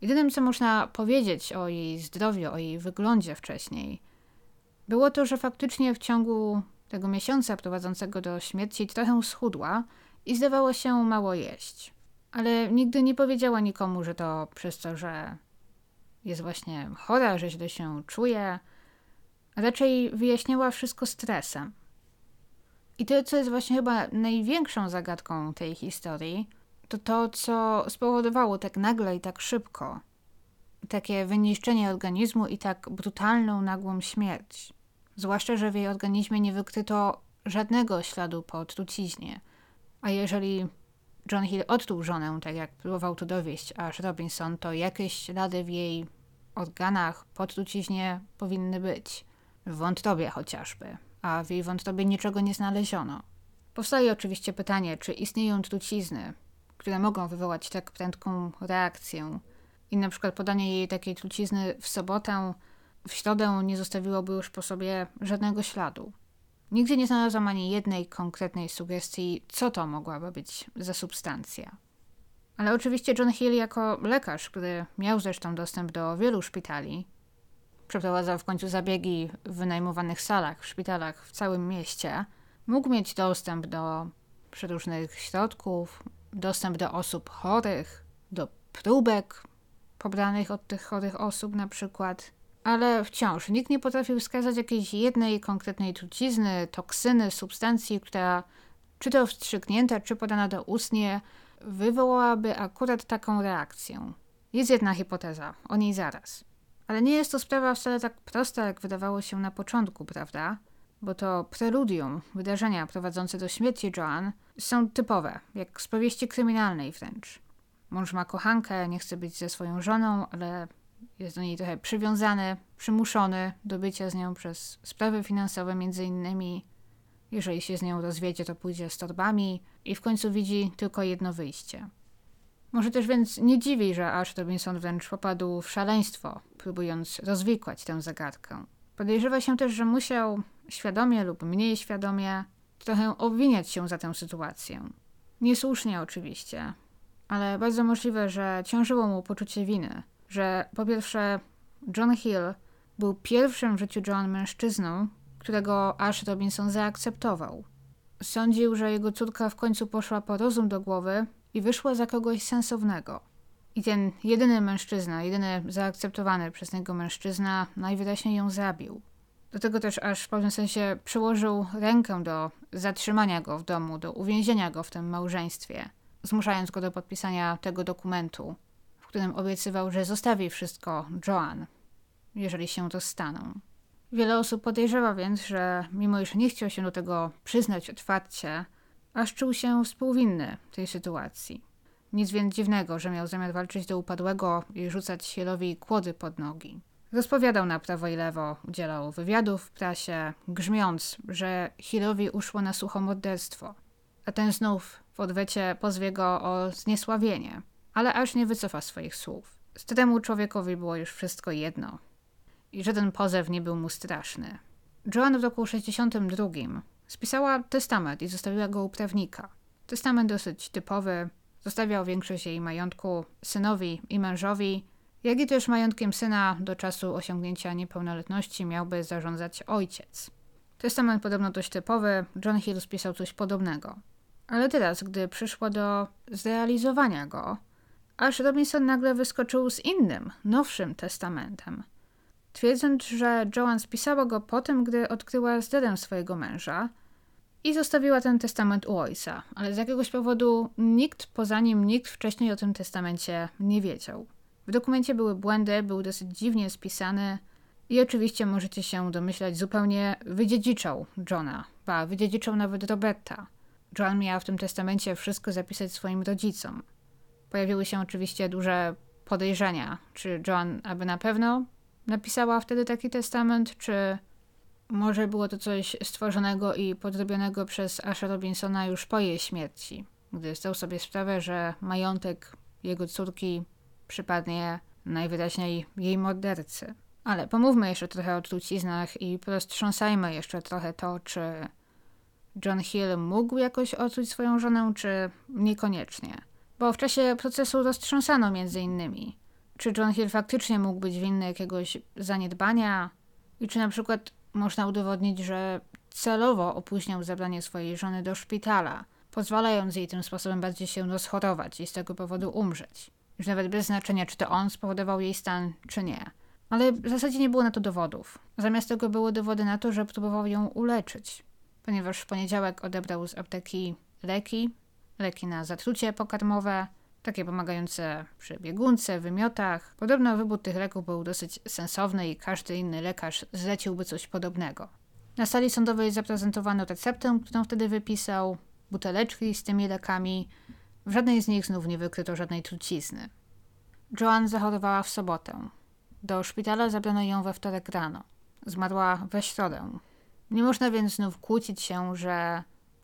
Jedynym, 0.00 0.30
co 0.30 0.40
można 0.40 0.86
powiedzieć 0.86 1.52
o 1.52 1.68
jej 1.68 1.98
zdrowiu, 1.98 2.52
o 2.52 2.58
jej 2.58 2.78
wyglądzie 2.78 3.34
wcześniej, 3.34 4.02
było 4.88 5.10
to, 5.10 5.26
że 5.26 5.36
faktycznie 5.36 5.94
w 5.94 5.98
ciągu 5.98 6.62
tego 6.88 7.08
miesiąca 7.08 7.56
prowadzącego 7.56 8.20
do 8.20 8.40
śmierci 8.40 8.86
trochę 8.86 9.22
schudła 9.22 9.84
i 10.26 10.36
zdawało 10.36 10.72
się 10.72 10.94
mało 11.04 11.34
jeść. 11.34 11.94
Ale 12.32 12.72
nigdy 12.72 13.02
nie 13.02 13.14
powiedziała 13.14 13.60
nikomu, 13.60 14.04
że 14.04 14.14
to 14.14 14.48
przez 14.54 14.78
to, 14.78 14.96
że 14.96 15.36
jest 16.24 16.42
właśnie 16.42 16.90
chora, 16.96 17.38
że 17.38 17.50
źle 17.50 17.68
się 17.68 18.02
czuje. 18.06 18.58
Raczej 19.56 20.10
wyjaśniała 20.10 20.70
wszystko 20.70 21.06
stresem. 21.06 21.72
I 22.98 23.06
to, 23.06 23.22
co 23.22 23.36
jest 23.36 23.50
właśnie 23.50 23.76
chyba 23.76 24.06
największą 24.12 24.88
zagadką 24.88 25.54
tej 25.54 25.74
historii, 25.74 26.48
to 26.88 26.98
to, 26.98 27.28
co 27.28 27.84
spowodowało 27.88 28.58
tak 28.58 28.76
nagle 28.76 29.16
i 29.16 29.20
tak 29.20 29.40
szybko 29.40 30.00
takie 30.88 31.26
wyniszczenie 31.26 31.90
organizmu 31.90 32.46
i 32.46 32.58
tak 32.58 32.88
brutalną, 32.90 33.62
nagłą 33.62 34.00
śmierć. 34.00 34.72
Zwłaszcza, 35.16 35.56
że 35.56 35.70
w 35.70 35.74
jej 35.74 35.88
organizmie 35.88 36.40
nie 36.40 36.52
wykryto 36.52 37.20
żadnego 37.46 38.02
śladu 38.02 38.42
po 38.42 38.64
truciźnie. 38.64 39.40
A 40.00 40.10
jeżeli 40.10 40.66
John 41.32 41.44
Hill 41.44 41.64
odczuł 41.68 42.02
żonę, 42.02 42.38
tak 42.42 42.54
jak 42.54 42.70
próbował 42.70 43.14
to 43.14 43.26
dowieść 43.26 43.72
aż 43.76 43.98
Robinson, 43.98 44.58
to 44.58 44.72
jakieś 44.72 45.12
ślady 45.12 45.64
w 45.64 45.68
jej 45.68 46.06
organach 46.54 47.24
po 47.24 47.46
truciźnie 47.46 48.20
powinny 48.38 48.80
być. 48.80 49.24
W 49.66 49.76
wątrobie 49.76 50.30
chociażby, 50.30 50.96
a 51.22 51.44
w 51.44 51.50
jej 51.50 51.62
wątrobie 51.62 52.04
niczego 52.04 52.40
nie 52.40 52.54
znaleziono. 52.54 53.22
Powstaje 53.74 54.12
oczywiście 54.12 54.52
pytanie, 54.52 54.96
czy 54.96 55.12
istnieją 55.12 55.62
trucizny, 55.62 56.32
które 56.76 56.98
mogą 56.98 57.28
wywołać 57.28 57.68
tak 57.68 57.90
prędką 57.90 58.52
reakcję. 58.60 59.38
I 59.90 59.96
na 59.96 60.08
przykład 60.08 60.34
podanie 60.34 60.76
jej 60.78 60.88
takiej 60.88 61.14
trucizny 61.14 61.74
w 61.80 61.88
sobotę, 61.88 62.54
w 63.08 63.12
środę 63.12 63.60
nie 63.64 63.76
zostawiłoby 63.76 64.32
już 64.32 64.50
po 64.50 64.62
sobie 64.62 65.06
żadnego 65.20 65.62
śladu. 65.62 66.12
Nigdzie 66.72 66.96
nie 66.96 67.06
znalazłam 67.06 67.48
ani 67.48 67.70
jednej 67.70 68.06
konkretnej 68.06 68.68
sugestii, 68.68 69.44
co 69.48 69.70
to 69.70 69.86
mogłaby 69.86 70.32
być 70.32 70.70
za 70.76 70.94
substancja. 70.94 71.76
Ale 72.56 72.74
oczywiście 72.74 73.14
John 73.18 73.32
Hill 73.32 73.54
jako 73.54 73.98
lekarz, 74.02 74.50
który 74.50 74.86
miał 74.98 75.20
zresztą 75.20 75.54
dostęp 75.54 75.92
do 75.92 76.16
wielu 76.16 76.42
szpitali, 76.42 77.06
przeprowadzał 77.88 78.38
w 78.38 78.44
końcu 78.44 78.68
zabiegi 78.68 79.30
w 79.44 79.56
wynajmowanych 79.56 80.20
salach 80.20 80.60
w 80.60 80.66
szpitalach 80.66 81.26
w 81.26 81.32
całym 81.32 81.68
mieście, 81.68 82.24
mógł 82.66 82.88
mieć 82.88 83.14
dostęp 83.14 83.66
do 83.66 84.06
przeróżnych 84.50 85.18
środków, 85.18 86.02
dostęp 86.32 86.76
do 86.76 86.92
osób 86.92 87.30
chorych, 87.30 88.04
do 88.32 88.48
próbek 88.72 89.42
pobranych 89.98 90.50
od 90.50 90.66
tych 90.66 90.82
chorych 90.82 91.20
osób 91.20 91.54
na 91.54 91.68
przykład. 91.68 92.32
Ale 92.64 93.04
wciąż 93.04 93.48
nikt 93.48 93.70
nie 93.70 93.78
potrafił 93.78 94.20
wskazać 94.20 94.56
jakiejś 94.56 94.94
jednej 94.94 95.40
konkretnej 95.40 95.94
trucizny, 95.94 96.68
toksyny, 96.70 97.30
substancji, 97.30 98.00
która 98.00 98.42
czy 98.98 99.10
to 99.10 99.26
wstrzyknięta, 99.26 100.00
czy 100.00 100.16
podana 100.16 100.48
do 100.48 100.62
ustnie, 100.62 101.20
wywołałaby 101.60 102.56
akurat 102.56 103.04
taką 103.04 103.42
reakcję. 103.42 104.12
Jest 104.52 104.70
jedna 104.70 104.94
hipoteza, 104.94 105.54
o 105.68 105.76
niej 105.76 105.94
zaraz. 105.94 106.44
Ale 106.86 107.02
nie 107.02 107.12
jest 107.12 107.32
to 107.32 107.38
sprawa 107.38 107.74
wcale 107.74 108.00
tak 108.00 108.20
prosta, 108.20 108.66
jak 108.66 108.80
wydawało 108.80 109.20
się 109.20 109.38
na 109.38 109.50
początku, 109.50 110.04
prawda? 110.04 110.58
Bo 111.02 111.14
to 111.14 111.44
preludium, 111.44 112.20
wydarzenia 112.34 112.86
prowadzące 112.86 113.38
do 113.38 113.48
śmierci 113.48 113.92
Joan 113.96 114.32
są 114.58 114.90
typowe, 114.90 115.40
jak 115.54 115.80
z 115.80 115.88
powieści 115.88 116.28
kryminalnej 116.28 116.92
wręcz. 116.92 117.38
Mąż 117.90 118.12
ma 118.12 118.24
kochankę, 118.24 118.88
nie 118.88 118.98
chce 118.98 119.16
być 119.16 119.38
ze 119.38 119.48
swoją 119.48 119.82
żoną, 119.82 120.26
ale 120.30 120.68
jest 121.18 121.36
do 121.36 121.42
niej 121.42 121.56
trochę 121.56 121.76
przywiązany, 121.76 122.56
przymuszony 122.76 123.52
do 123.64 123.78
bycia 123.78 124.10
z 124.10 124.14
nią 124.14 124.34
przez 124.34 124.78
sprawy 124.82 125.22
finansowe 125.22 125.74
między 125.74 126.04
innymi. 126.04 126.66
Jeżeli 127.30 127.60
się 127.60 127.78
z 127.78 127.82
nią 127.82 128.00
rozwiedzie, 128.00 128.44
to 128.44 128.54
pójdzie 128.54 128.90
z 128.90 128.98
torbami 128.98 129.62
i 129.84 129.94
w 129.94 130.00
końcu 130.00 130.32
widzi 130.32 130.72
tylko 130.76 131.02
jedno 131.02 131.32
wyjście. 131.32 131.88
Może 132.72 132.90
też 132.90 133.06
więc 133.06 133.38
nie 133.38 133.58
dziwi, 133.58 133.94
że 133.94 134.12
Ash 134.12 134.36
Robinson 134.36 134.78
wręcz 134.78 135.08
popadł 135.08 135.62
w 135.62 135.70
szaleństwo, 135.70 136.40
próbując 136.58 137.18
rozwikłać 137.18 137.84
tę 137.84 138.02
zagadkę. 138.02 138.64
Podejrzewa 138.96 139.40
się 139.40 139.56
też, 139.56 139.72
że 139.72 139.84
musiał, 139.84 140.42
świadomie 140.68 141.24
lub 141.24 141.42
mniej 141.42 141.76
świadomie, 141.76 142.44
trochę 142.78 143.18
obwiniać 143.18 143.68
się 143.68 143.88
za 143.88 143.98
tę 143.98 144.14
sytuację. 144.14 144.82
Niesłusznie 145.40 146.00
oczywiście, 146.00 146.72
ale 147.28 147.58
bardzo 147.58 147.84
możliwe, 147.84 148.28
że 148.28 148.62
ciążyło 148.66 149.06
mu 149.06 149.22
poczucie 149.22 149.64
winy, 149.64 150.02
że 150.32 150.68
po 150.76 150.86
pierwsze 150.86 151.40
John 151.96 152.16
Hill 152.16 152.54
był 152.98 153.14
pierwszym 153.14 153.76
w 153.76 153.78
życiu 153.78 154.00
Joan 154.06 154.30
mężczyzną, 154.30 155.08
którego 155.38 156.00
Ash 156.00 156.22
Robinson 156.22 156.70
zaakceptował. 156.70 157.64
Sądził, 158.22 158.76
że 158.76 158.92
jego 158.92 159.12
córka 159.12 159.50
w 159.50 159.56
końcu 159.56 159.86
poszła 159.86 160.20
po 160.20 160.36
rozum 160.36 160.68
do 160.68 160.80
głowy 160.80 161.26
i 161.54 161.60
wyszła 161.60 161.94
za 161.94 162.06
kogoś 162.06 162.42
sensownego. 162.42 163.20
I 163.74 163.82
ten 163.82 164.12
jedyny 164.24 164.60
mężczyzna, 164.60 165.22
jedyny 165.22 165.62
zaakceptowany 165.68 166.50
przez 166.50 166.72
niego 166.72 166.94
mężczyzna 166.94 167.66
najwyraźniej 167.76 168.36
ją 168.36 168.50
zabił. 168.50 169.00
Do 169.52 169.58
tego 169.58 169.80
też 169.80 169.98
aż 169.98 170.22
w 170.22 170.28
pewnym 170.28 170.50
sensie 170.50 170.96
przyłożył 171.04 171.66
rękę 171.74 172.22
do 172.22 172.50
zatrzymania 172.72 173.40
go 173.40 173.58
w 173.58 173.64
domu, 173.64 173.98
do 173.98 174.12
uwięzienia 174.12 174.70
go 174.70 174.82
w 174.82 174.90
tym 174.90 175.08
małżeństwie, 175.08 175.88
zmuszając 176.22 176.70
go 176.70 176.80
do 176.80 176.90
podpisania 176.90 177.58
tego 177.60 177.84
dokumentu, 177.84 178.54
którym 179.12 179.36
obiecywał, 179.36 179.90
że 179.90 180.04
zostawi 180.04 180.50
wszystko 180.50 181.06
Joan, 181.26 181.66
jeżeli 182.34 182.68
się 182.68 182.88
to 182.88 183.00
staną. 183.00 183.52
Wiele 184.12 184.38
osób 184.38 184.62
podejrzewa 184.62 185.14
więc, 185.14 185.46
że 185.46 185.84
mimo 185.92 186.20
iż 186.20 186.34
nie 186.34 186.48
chciał 186.48 186.70
się 186.70 186.82
do 186.82 186.90
tego 186.90 187.30
przyznać 187.44 187.90
otwarcie, 187.90 188.64
aż 189.14 189.34
czuł 189.34 189.54
się 189.54 189.84
współwinny 189.84 190.56
tej 190.70 190.86
sytuacji. 190.86 191.64
Nic 192.12 192.30
więc 192.30 192.54
dziwnego, 192.54 192.98
że 192.98 193.10
miał 193.10 193.26
zamiar 193.26 193.52
walczyć 193.52 193.86
do 193.86 193.98
upadłego 193.98 194.64
i 194.74 194.90
rzucać 194.90 195.26
Hielowi 195.26 195.76
kłody 195.76 196.14
pod 196.14 196.38
nogi. 196.38 196.80
Rozpowiadał 197.12 197.66
na 197.66 197.80
prawo 197.80 198.08
i 198.08 198.16
lewo, 198.16 198.56
udzielał 198.68 199.12
wywiadów 199.12 199.62
w 199.62 199.70
prasie, 199.70 200.32
grzmiąc, 200.48 201.16
że 201.28 201.70
Hielowi 201.78 202.30
uszło 202.30 202.62
na 202.62 202.72
sucho 202.72 203.00
morderstwo, 203.00 203.74
a 204.26 204.32
ten 204.32 204.52
znów 204.52 205.02
w 205.12 205.20
odwecie 205.20 205.76
pozwie 205.80 206.12
go 206.12 206.42
o 206.42 206.70
zniesławienie, 206.70 207.62
ale 207.94 208.14
aż 208.14 208.34
nie 208.34 208.46
wycofa 208.46 208.80
swoich 208.80 209.16
słów. 209.16 209.56
Staremu 209.78 210.20
człowiekowi 210.20 210.76
było 210.76 210.96
już 210.96 211.10
wszystko 211.10 211.50
jedno 211.50 211.98
i 212.72 212.84
żaden 212.84 213.12
pozew 213.12 213.50
nie 213.50 213.60
był 213.60 213.76
mu 213.76 213.88
straszny. 213.88 214.58
Joan 215.14 215.38
w 215.38 215.44
roku 215.44 215.66
62 215.66 216.48
Spisała 217.06 217.62
testament 217.62 218.22
i 218.22 218.28
zostawiła 218.28 218.68
go 218.68 218.84
u 218.84 218.88
prawnika. 218.88 219.48
Testament 219.86 220.28
dosyć 220.28 220.68
typowy. 220.68 221.28
Zostawiał 221.64 222.04
większość 222.04 222.46
jej 222.46 222.60
majątku 222.60 223.24
synowi 223.44 224.02
i 224.08 224.18
mężowi, 224.18 224.84
jak 225.24 225.40
i 225.40 225.46
też 225.46 225.68
majątkiem 225.68 226.12
syna 226.12 226.56
do 226.60 226.76
czasu 226.76 227.14
osiągnięcia 227.14 227.72
niepełnoletności 227.72 228.64
miałby 228.64 229.04
zarządzać 229.04 229.62
ojciec. 229.62 230.30
Testament 230.78 231.22
podobno 231.22 231.50
dość 231.50 231.68
typowy, 231.68 232.24
John 232.44 232.60
Hill 232.60 232.80
spisał 232.80 233.14
coś 233.14 233.32
podobnego. 233.32 233.98
Ale 234.46 234.68
teraz, 234.68 235.02
gdy 235.02 235.28
przyszło 235.28 235.70
do 235.70 236.08
zrealizowania 236.30 237.26
go, 237.26 237.56
aż 238.22 238.38
Robinson 238.38 238.86
nagle 238.86 239.14
wyskoczył 239.14 239.70
z 239.70 239.84
innym, 239.84 240.30
nowszym 240.44 240.94
testamentem. 240.94 241.82
Twierdząc, 242.52 243.06
że 243.06 243.50
Joan 243.56 243.80
spisała 243.80 244.24
go 244.24 244.40
po 244.40 244.62
tym, 244.62 244.84
gdy 244.84 245.08
odkryła 245.08 245.60
zdradę 245.60 245.96
swojego 245.96 246.36
męża– 246.36 246.88
i 247.64 247.74
zostawiła 247.74 248.20
ten 248.20 248.38
testament 248.38 248.86
u 248.86 248.98
ojca, 248.98 249.42
ale 249.54 249.74
z 249.74 249.76
jakiegoś 249.76 250.10
powodu 250.10 250.70
nikt 250.78 251.26
poza 251.26 251.60
nim, 251.60 251.84
nikt 251.84 252.10
wcześniej 252.10 252.52
o 252.52 252.56
tym 252.56 252.74
testamencie 252.74 253.48
nie 253.60 253.80
wiedział. 253.80 254.26
W 254.66 254.70
dokumencie 254.70 255.14
były 255.14 255.34
błędy, 255.34 255.82
był 255.82 256.02
dosyć 256.02 256.38
dziwnie 256.38 256.70
spisany 256.70 257.38
i 257.88 258.00
oczywiście 258.00 258.46
możecie 258.46 258.82
się 258.82 259.10
domyślać, 259.10 259.56
zupełnie 259.56 260.16
wydziedziczał 260.26 261.06
Johna, 261.30 261.64
ba, 261.86 262.06
wydziedziczał 262.06 262.56
nawet 262.56 262.90
Roberta. 262.90 263.46
Joan 263.98 264.18
miała 264.18 264.40
w 264.40 264.44
tym 264.44 264.58
testamencie 264.58 265.16
wszystko 265.16 265.52
zapisać 265.52 265.92
swoim 265.92 266.22
rodzicom. 266.22 266.82
Pojawiły 267.52 267.84
się 267.84 268.00
oczywiście 268.00 268.48
duże 268.48 268.94
podejrzenia, 269.24 269.98
czy 270.14 270.42
Joan 270.46 270.80
aby 270.84 271.04
na 271.04 271.18
pewno 271.18 271.64
napisała 272.06 272.60
wtedy 272.60 272.84
taki 272.84 273.10
testament, 273.10 273.78
czy 273.78 274.18
może 274.88 275.28
było 275.28 275.48
to 275.48 275.58
coś 275.58 275.96
stworzonego 276.02 276.74
i 276.74 276.94
podrobionego 276.94 277.64
przez 277.64 278.04
Asha 278.04 278.26
Robinsona 278.26 278.86
już 278.86 279.06
po 279.06 279.18
jej 279.18 279.38
śmierci, 279.38 280.06
gdy 280.32 280.54
zdał 280.54 280.74
sobie 280.74 280.98
sprawę, 280.98 281.40
że 281.40 281.74
majątek 281.80 282.56
jego 282.82 283.06
córki 283.06 283.62
przypadnie 284.08 284.80
najwyraźniej 285.06 285.86
jej 285.96 286.18
mordercy. 286.18 286.94
Ale 287.24 287.48
pomówmy 287.48 287.88
jeszcze 287.88 288.08
trochę 288.08 288.36
o 288.36 288.42
truciznach 288.42 289.22
i 289.22 289.38
roztrząsajmy 289.46 290.34
jeszcze 290.34 290.62
trochę 290.62 290.92
to, 290.92 291.20
czy 291.20 291.40
John 292.64 292.80
Hill 292.80 293.18
mógł 293.18 293.58
jakoś 293.58 293.94
otruć 293.94 294.30
swoją 294.30 294.58
żonę, 294.58 294.92
czy 294.96 295.30
niekoniecznie. 295.48 296.51
Bo 296.82 296.92
w 296.92 296.96
czasie 296.96 297.36
procesu 297.38 297.82
roztrząsano 297.82 298.50
między 298.50 298.80
innymi, 298.80 299.36
czy 299.78 299.92
John 299.98 300.12
Hill 300.14 300.28
faktycznie 300.28 300.78
mógł 300.78 301.00
być 301.00 301.18
winny 301.18 301.46
jakiegoś 301.46 301.98
zaniedbania 302.16 303.10
i 303.60 303.68
czy 303.68 303.78
na 303.78 303.88
przykład 303.88 304.30
można 304.52 304.86
udowodnić, 304.86 305.38
że 305.38 305.80
celowo 306.10 306.74
opóźniał 306.74 307.22
zabranie 307.22 307.62
swojej 307.62 307.96
żony 307.96 308.22
do 308.22 308.34
szpitala, 308.34 309.04
pozwalając 309.30 309.96
jej 309.96 310.08
tym 310.08 310.22
sposobem 310.22 310.60
bardziej 310.60 310.86
się 310.86 311.06
rozchorować 311.06 311.80
i 311.80 311.86
z 311.86 311.92
tego 311.92 312.14
powodu 312.14 312.50
umrzeć. 312.50 313.10
Już 313.38 313.46
nawet 313.46 313.68
bez 313.68 313.86
znaczenia, 313.86 314.26
czy 314.26 314.36
to 314.36 314.48
on 314.48 314.70
spowodował 314.70 315.20
jej 315.20 315.34
stan, 315.34 315.72
czy 315.88 316.02
nie. 316.02 316.30
Ale 316.70 316.92
w 316.92 317.08
zasadzie 317.08 317.38
nie 317.38 317.50
było 317.50 317.62
na 317.62 317.70
to 317.70 317.80
dowodów. 317.80 318.38
Zamiast 318.58 318.88
tego 318.88 319.08
były 319.08 319.32
dowody 319.32 319.64
na 319.64 319.78
to, 319.78 319.92
że 319.92 320.04
próbował 320.04 320.46
ją 320.46 320.66
uleczyć, 320.66 321.42
ponieważ 321.82 322.20
w 322.20 322.26
poniedziałek 322.26 322.84
odebrał 322.84 323.28
z 323.28 323.38
apteki 323.38 323.94
leki, 324.22 324.70
leki 325.18 325.46
na 325.46 325.64
zatrucie 325.64 326.12
pokarmowe, 326.12 326.86
takie 327.22 327.44
pomagające 327.44 328.24
przy 328.38 328.58
biegunce, 328.60 329.20
wymiotach. 329.20 329.94
Podobno 329.98 330.36
wybór 330.36 330.62
tych 330.62 330.76
leków 330.76 331.04
był 331.04 331.24
dosyć 331.24 331.60
sensowny 331.68 332.28
i 332.28 332.36
każdy 332.36 332.76
inny 332.76 333.02
lekarz 333.02 333.46
zleciłby 333.52 334.04
coś 334.04 334.26
podobnego. 334.26 334.88
Na 335.36 335.46
sali 335.46 335.70
sądowej 335.70 336.10
zaprezentowano 336.10 336.84
receptę, 336.84 337.38
którą 337.44 337.64
wtedy 337.64 337.88
wypisał, 337.88 338.56
buteleczki 338.90 339.54
z 339.54 339.62
tymi 339.62 339.88
lekami. 339.88 340.48
W 341.06 341.12
żadnej 341.12 341.42
z 341.42 341.48
nich 341.48 341.66
znów 341.66 341.86
nie 341.86 341.98
wykryto 341.98 342.36
żadnej 342.36 342.62
trucizny. 342.62 343.28
Joan 344.20 344.48
zachorowała 344.48 345.02
w 345.02 345.08
sobotę. 345.08 345.68
Do 346.22 346.42
szpitala 346.42 346.90
zabrano 346.90 347.22
ją 347.22 347.42
we 347.42 347.52
wtorek 347.52 347.88
rano. 347.88 348.22
Zmarła 348.66 349.16
we 349.30 349.42
środę. 349.42 349.98
Nie 350.50 350.62
można 350.62 350.90
więc 350.90 351.14
znów 351.14 351.38
kłócić 351.38 351.82
się, 351.82 352.16
że 352.16 352.62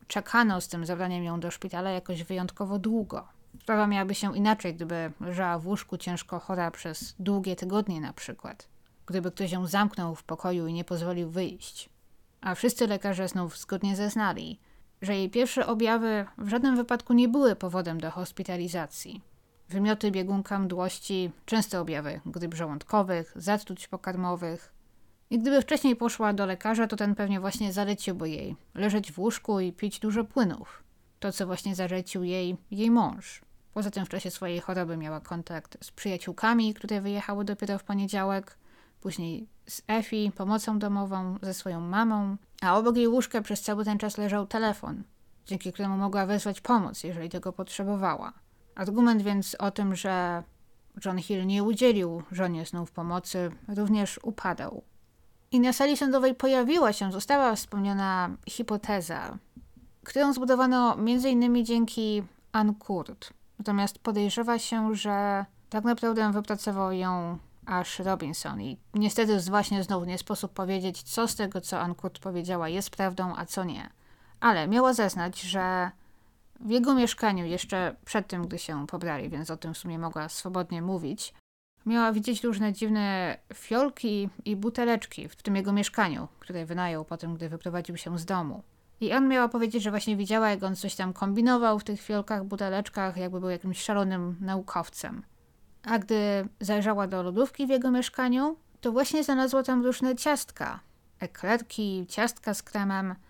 czekano 0.08 0.60
z 0.60 0.68
tym 0.68 0.86
zabraniem 0.86 1.24
ją 1.24 1.40
do 1.40 1.50
szpitala 1.50 1.90
jakoś 1.90 2.22
wyjątkowo 2.22 2.78
długo. 2.78 3.28
Sprawa 3.60 3.86
miałaby 3.86 4.14
się 4.14 4.36
inaczej, 4.36 4.74
gdyby 4.74 5.12
leżała 5.20 5.58
w 5.58 5.66
łóżku 5.66 5.96
ciężko 5.96 6.38
chora 6.38 6.70
przez 6.70 7.14
długie 7.18 7.56
tygodnie 7.56 8.00
na 8.00 8.12
przykład. 8.12 8.68
Gdyby 9.06 9.30
ktoś 9.30 9.52
ją 9.52 9.66
zamknął 9.66 10.14
w 10.14 10.22
pokoju 10.22 10.66
i 10.66 10.72
nie 10.72 10.84
pozwolił 10.84 11.30
wyjść. 11.30 11.88
A 12.40 12.54
wszyscy 12.54 12.86
lekarze 12.86 13.28
znów 13.28 13.58
zgodnie 13.58 13.96
zeznali, 13.96 14.58
że 15.02 15.16
jej 15.16 15.30
pierwsze 15.30 15.66
objawy 15.66 16.26
w 16.38 16.48
żadnym 16.48 16.76
wypadku 16.76 17.12
nie 17.12 17.28
były 17.28 17.56
powodem 17.56 18.00
do 18.00 18.10
hospitalizacji. 18.10 19.22
Wymioty, 19.68 20.10
biegunka, 20.10 20.58
mdłości, 20.58 21.30
częste 21.46 21.80
objawy 21.80 22.20
gryp 22.26 22.54
żołądkowych, 22.54 23.32
zatruć 23.36 23.88
pokarmowych. 23.88 24.72
I 25.30 25.38
gdyby 25.38 25.62
wcześniej 25.62 25.96
poszła 25.96 26.32
do 26.32 26.46
lekarza, 26.46 26.86
to 26.86 26.96
ten 26.96 27.14
pewnie 27.14 27.40
właśnie 27.40 27.72
zaleciłby 27.72 28.30
jej 28.30 28.56
leżeć 28.74 29.12
w 29.12 29.18
łóżku 29.18 29.60
i 29.60 29.72
pić 29.72 29.98
dużo 29.98 30.24
płynów. 30.24 30.82
to, 31.20 31.32
co 31.32 31.46
właśnie 31.46 31.74
zarzucił 31.74 32.24
jej 32.24 32.56
jej 32.70 32.90
mąż. 32.90 33.42
Poza 33.74 33.90
tym 33.90 34.06
w 34.06 34.08
czasie 34.08 34.30
swojej 34.30 34.60
choroby 34.60 34.96
miała 34.96 35.20
kontakt 35.20 35.84
z 35.84 35.90
przyjaciółkami, 35.90 36.74
które 36.74 37.00
wyjechały 37.00 37.44
dopiero 37.44 37.78
w 37.78 37.84
poniedziałek, 37.84 38.58
później 39.00 39.46
z 39.66 39.82
Efi, 39.86 40.32
pomocą 40.36 40.78
domową, 40.78 41.38
ze 41.42 41.54
swoją 41.54 41.80
mamą, 41.80 42.36
a 42.62 42.78
obok 42.78 42.96
jej 42.96 43.08
łóżka 43.08 43.42
przez 43.42 43.62
cały 43.62 43.84
ten 43.84 43.98
czas 43.98 44.18
leżał 44.18 44.46
telefon, 44.46 45.02
dzięki 45.46 45.72
któremu 45.72 45.96
mogła 45.96 46.26
wezwać 46.26 46.60
pomoc, 46.60 47.04
jeżeli 47.04 47.28
tego 47.28 47.52
potrzebowała. 47.52 48.32
Argument 48.74 49.22
więc 49.22 49.54
o 49.54 49.70
tym, 49.70 49.96
że 49.96 50.42
John 51.04 51.18
Hill 51.18 51.46
nie 51.46 51.62
udzielił 51.62 52.22
żonie 52.32 52.66
znów 52.66 52.92
pomocy, 52.92 53.50
również 53.68 54.20
upadał. 54.22 54.82
I 55.52 55.60
na 55.60 55.72
sali 55.72 55.96
sądowej 55.96 56.34
pojawiła 56.34 56.92
się, 56.92 57.12
została 57.12 57.54
wspomniana 57.54 58.30
hipoteza, 58.48 59.38
którą 60.04 60.32
zbudowano 60.32 60.94
m.in. 60.94 61.64
dzięki 61.64 62.22
Ann 62.52 62.74
Kurt. 62.74 63.32
Natomiast 63.58 63.98
podejrzewa 63.98 64.58
się, 64.58 64.94
że 64.94 65.44
tak 65.70 65.84
naprawdę 65.84 66.32
wypracował 66.32 66.92
ją 66.92 67.38
Ash 67.66 67.98
Robinson. 67.98 68.60
I 68.60 68.78
niestety 68.94 69.40
właśnie 69.40 69.82
znowu 69.82 70.04
nie 70.04 70.18
sposób 70.18 70.52
powiedzieć, 70.52 71.02
co 71.02 71.28
z 71.28 71.36
tego, 71.36 71.60
co 71.60 71.80
Ann 71.80 71.94
Kurt 71.94 72.18
powiedziała, 72.18 72.68
jest 72.68 72.90
prawdą, 72.90 73.36
a 73.36 73.46
co 73.46 73.64
nie. 73.64 73.90
Ale 74.40 74.68
miała 74.68 74.92
zeznać, 74.92 75.40
że 75.40 75.90
w 76.60 76.70
jego 76.70 76.94
mieszkaniu, 76.94 77.44
jeszcze 77.44 77.96
przed 78.04 78.26
tym, 78.26 78.46
gdy 78.46 78.58
się 78.58 78.86
pobrali, 78.86 79.28
więc 79.28 79.50
o 79.50 79.56
tym 79.56 79.74
w 79.74 79.78
sumie 79.78 79.98
mogła 79.98 80.28
swobodnie 80.28 80.82
mówić, 80.82 81.34
miała 81.88 82.12
widzieć 82.12 82.44
różne 82.44 82.72
dziwne 82.72 83.36
fiolki 83.54 84.28
i 84.44 84.56
buteleczki 84.56 85.28
w 85.28 85.36
tym 85.36 85.56
jego 85.56 85.72
mieszkaniu, 85.72 86.28
które 86.38 86.66
wynajął 86.66 87.04
po 87.04 87.16
tym, 87.16 87.34
gdy 87.34 87.48
wyprowadził 87.48 87.96
się 87.96 88.18
z 88.18 88.24
domu. 88.24 88.62
I 89.00 89.12
on 89.12 89.28
miała 89.28 89.48
powiedzieć, 89.48 89.82
że 89.82 89.90
właśnie 89.90 90.16
widziała, 90.16 90.50
jak 90.50 90.62
on 90.62 90.76
coś 90.76 90.94
tam 90.94 91.12
kombinował 91.12 91.78
w 91.78 91.84
tych 91.84 92.00
fiolkach, 92.00 92.44
buteleczkach, 92.44 93.16
jakby 93.16 93.40
był 93.40 93.50
jakimś 93.50 93.82
szalonym 93.82 94.36
naukowcem. 94.40 95.22
A 95.82 95.98
gdy 95.98 96.48
zajrzała 96.60 97.06
do 97.06 97.22
lodówki 97.22 97.66
w 97.66 97.70
jego 97.70 97.90
mieszkaniu, 97.90 98.56
to 98.80 98.92
właśnie 98.92 99.24
znalazła 99.24 99.62
tam 99.62 99.84
różne 99.84 100.16
ciastka. 100.16 100.80
Eklerki, 101.20 102.06
ciastka 102.08 102.54
z 102.54 102.62
kremem– 102.62 103.14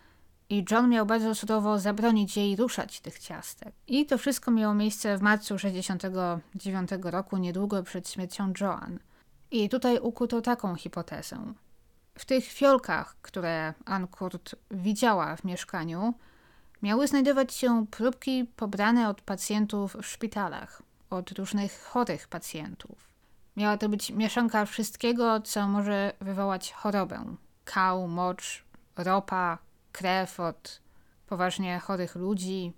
i 0.51 0.65
John 0.71 0.89
miał 0.89 1.07
bardzo 1.07 1.35
surowo 1.35 1.79
zabronić 1.79 2.37
jej 2.37 2.57
ruszać 2.57 3.01
tych 3.01 3.19
ciastek. 3.19 3.75
I 3.87 4.07
to 4.07 4.19
wszystko 4.19 4.51
miało 4.51 4.75
miejsce 4.75 5.19
w 5.19 5.23
marcu 5.23 5.59
69 5.59 6.91
roku, 7.03 7.37
niedługo 7.37 7.83
przed 7.83 8.11
śmiercią 8.11 8.53
Joan. 8.61 8.99
I 9.51 9.69
tutaj 9.69 9.99
ukuto 9.99 10.41
taką 10.41 10.75
hipotezę. 10.75 11.55
W 12.19 12.25
tych 12.25 12.45
fiolkach, 12.45 13.17
które 13.23 13.75
Ann 13.85 14.07
Kurt 14.07 14.55
widziała 14.71 15.37
w 15.37 15.45
mieszkaniu, 15.45 16.15
miały 16.83 17.09
znajdować 17.09 17.55
się 17.55 17.87
próbki 17.91 18.45
pobrane 18.57 19.09
od 19.09 19.21
pacjentów 19.21 19.97
w 20.03 20.07
szpitalach, 20.07 20.83
od 21.11 21.31
różnych 21.31 21.83
chorych 21.83 22.29
pacjentów. 22.29 23.09
Miała 23.57 23.77
to 23.77 23.89
być 23.89 24.11
mieszanka 24.11 24.67
wszystkiego, 24.67 25.41
co 25.41 25.69
może 25.69 26.13
wywołać 26.21 26.73
chorobę. 26.73 27.25
Kał, 27.65 28.09
mocz, 28.09 28.65
ropa, 28.97 29.59
krew 29.99 30.41
od 30.41 30.81
poważnie 31.27 31.79
chorych 31.79 32.15
ludzi. 32.17 32.73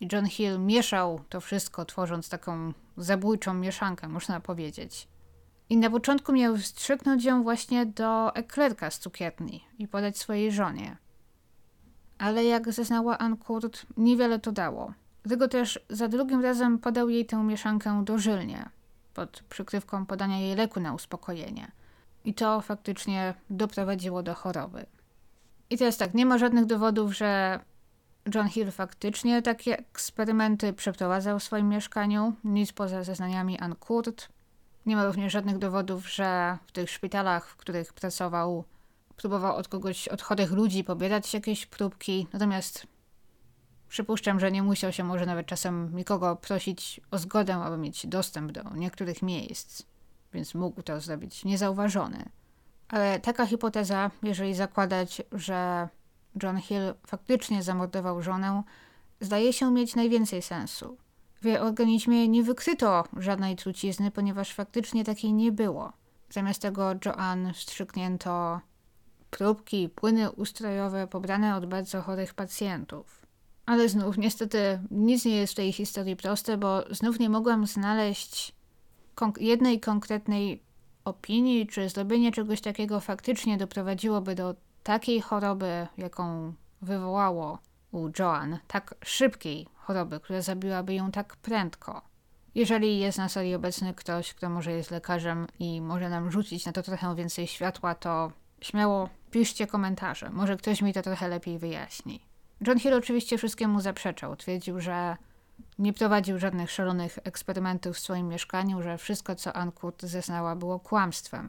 I 0.00 0.08
John 0.12 0.26
Hill 0.26 0.58
mieszał 0.58 1.20
to 1.28 1.40
wszystko, 1.40 1.84
tworząc 1.84 2.28
taką 2.28 2.72
zabójczą 2.96 3.54
mieszankę, 3.54 4.08
można 4.08 4.40
powiedzieć. 4.40 5.08
I 5.68 5.76
na 5.76 5.90
początku 5.90 6.32
miał 6.32 6.56
wstrzyknąć 6.56 7.24
ją 7.24 7.42
właśnie 7.42 7.86
do 7.86 8.34
eklerka 8.34 8.90
z 8.90 8.98
cukierni 8.98 9.64
i 9.78 9.88
podać 9.88 10.18
swojej 10.18 10.52
żonie. 10.52 10.96
Ale 12.18 12.44
jak 12.44 12.72
zeznała 12.72 13.18
Ann 13.18 13.36
Kurt, 13.36 13.86
niewiele 13.96 14.38
to 14.38 14.52
dało. 14.52 14.92
Dlatego 15.22 15.48
też 15.48 15.80
za 15.90 16.08
drugim 16.08 16.42
razem 16.42 16.78
podał 16.78 17.08
jej 17.08 17.26
tę 17.26 17.36
mieszankę 17.36 18.04
dożylnie, 18.04 18.68
pod 19.14 19.42
przykrywką 19.48 20.06
podania 20.06 20.38
jej 20.38 20.56
leku 20.56 20.80
na 20.80 20.94
uspokojenie. 20.94 21.72
I 22.24 22.34
to 22.34 22.60
faktycznie 22.60 23.34
doprowadziło 23.50 24.22
do 24.22 24.34
choroby. 24.34 24.86
I 25.70 25.78
teraz 25.78 25.96
tak, 25.96 26.14
nie 26.14 26.26
ma 26.26 26.38
żadnych 26.38 26.64
dowodów, 26.66 27.16
że 27.16 27.60
John 28.34 28.48
Hill 28.48 28.70
faktycznie 28.70 29.42
takie 29.42 29.78
eksperymenty 29.78 30.72
przeprowadzał 30.72 31.38
w 31.38 31.42
swoim 31.42 31.68
mieszkaniu, 31.68 32.32
nic 32.44 32.72
poza 32.72 33.04
zeznaniami 33.04 33.58
Ann 33.58 33.74
Kurt. 33.74 34.28
Nie 34.86 34.96
ma 34.96 35.06
również 35.06 35.32
żadnych 35.32 35.58
dowodów, 35.58 36.10
że 36.10 36.58
w 36.66 36.72
tych 36.72 36.90
szpitalach, 36.90 37.48
w 37.48 37.56
których 37.56 37.92
pracował, 37.92 38.64
próbował 39.16 39.56
od 39.56 39.68
kogoś, 39.68 40.08
od 40.08 40.22
chorych 40.22 40.52
ludzi 40.52 40.84
pobierać 40.84 41.34
jakieś 41.34 41.66
próbki. 41.66 42.26
Natomiast 42.32 42.86
przypuszczam, 43.88 44.40
że 44.40 44.52
nie 44.52 44.62
musiał 44.62 44.92
się 44.92 45.04
może 45.04 45.26
nawet 45.26 45.46
czasem 45.46 45.96
nikogo 45.96 46.36
prosić 46.36 47.00
o 47.10 47.18
zgodę, 47.18 47.54
aby 47.54 47.78
mieć 47.78 48.06
dostęp 48.06 48.52
do 48.52 48.62
niektórych 48.74 49.22
miejsc, 49.22 49.82
więc 50.32 50.54
mógł 50.54 50.82
to 50.82 51.00
zrobić 51.00 51.44
niezauważony. 51.44 52.28
Ale 52.88 53.20
taka 53.20 53.46
hipoteza, 53.46 54.10
jeżeli 54.22 54.54
zakładać, 54.54 55.22
że 55.32 55.88
John 56.42 56.58
Hill 56.58 56.94
faktycznie 57.06 57.62
zamordował 57.62 58.22
żonę, 58.22 58.62
zdaje 59.20 59.52
się 59.52 59.72
mieć 59.72 59.96
najwięcej 59.96 60.42
sensu. 60.42 60.96
W 61.40 61.44
jej 61.44 61.58
organizmie 61.58 62.28
nie 62.28 62.42
wykryto 62.42 63.04
żadnej 63.16 63.56
trucizny, 63.56 64.10
ponieważ 64.10 64.54
faktycznie 64.54 65.04
takiej 65.04 65.32
nie 65.32 65.52
było. 65.52 65.92
Zamiast 66.30 66.62
tego 66.62 66.94
Joanne 67.04 67.52
wstrzyknięto 67.52 68.60
próbki, 69.30 69.88
płyny 69.88 70.30
ustrojowe 70.30 71.06
pobrane 71.06 71.56
od 71.56 71.66
bardzo 71.66 72.02
chorych 72.02 72.34
pacjentów. 72.34 73.26
Ale 73.66 73.88
znów, 73.88 74.18
niestety, 74.18 74.80
nic 74.90 75.24
nie 75.24 75.36
jest 75.36 75.52
w 75.52 75.56
tej 75.56 75.72
historii 75.72 76.16
proste, 76.16 76.56
bo 76.56 76.84
znów 76.90 77.18
nie 77.18 77.28
mogłam 77.28 77.66
znaleźć 77.66 78.54
jednej 79.40 79.80
konkretnej 79.80 80.62
opinii, 81.06 81.66
czy 81.66 81.88
zrobienie 81.88 82.32
czegoś 82.32 82.60
takiego 82.60 83.00
faktycznie 83.00 83.56
doprowadziłoby 83.56 84.34
do 84.34 84.54
takiej 84.82 85.20
choroby, 85.20 85.86
jaką 85.98 86.52
wywołało 86.82 87.58
u 87.92 88.08
Joan, 88.18 88.58
tak 88.66 88.94
szybkiej 89.04 89.66
choroby, 89.74 90.20
która 90.20 90.42
zabiłaby 90.42 90.94
ją 90.94 91.10
tak 91.10 91.36
prędko. 91.36 92.02
Jeżeli 92.54 92.98
jest 92.98 93.18
na 93.18 93.28
sali 93.28 93.54
obecny 93.54 93.94
ktoś, 93.94 94.34
kto 94.34 94.50
może 94.50 94.72
jest 94.72 94.90
lekarzem 94.90 95.46
i 95.58 95.80
może 95.80 96.08
nam 96.08 96.30
rzucić 96.30 96.66
na 96.66 96.72
to 96.72 96.82
trochę 96.82 97.14
więcej 97.14 97.46
światła, 97.46 97.94
to 97.94 98.32
śmiało 98.60 99.08
piszcie 99.30 99.66
komentarze. 99.66 100.30
Może 100.30 100.56
ktoś 100.56 100.82
mi 100.82 100.92
to 100.92 101.02
trochę 101.02 101.28
lepiej 101.28 101.58
wyjaśni. 101.58 102.20
John 102.66 102.78
Hill 102.78 102.94
oczywiście 102.94 103.38
wszystkiemu 103.38 103.80
zaprzeczał. 103.80 104.36
Twierdził, 104.36 104.80
że 104.80 105.16
nie 105.78 105.92
prowadził 105.92 106.38
żadnych 106.38 106.70
szalonych 106.70 107.18
eksperymentów 107.24 107.96
w 107.96 108.00
swoim 108.00 108.28
mieszkaniu, 108.28 108.82
że 108.82 108.98
wszystko, 108.98 109.34
co 109.34 109.52
Ankut 109.52 110.02
zeznała, 110.02 110.56
było 110.56 110.80
kłamstwem. 110.80 111.48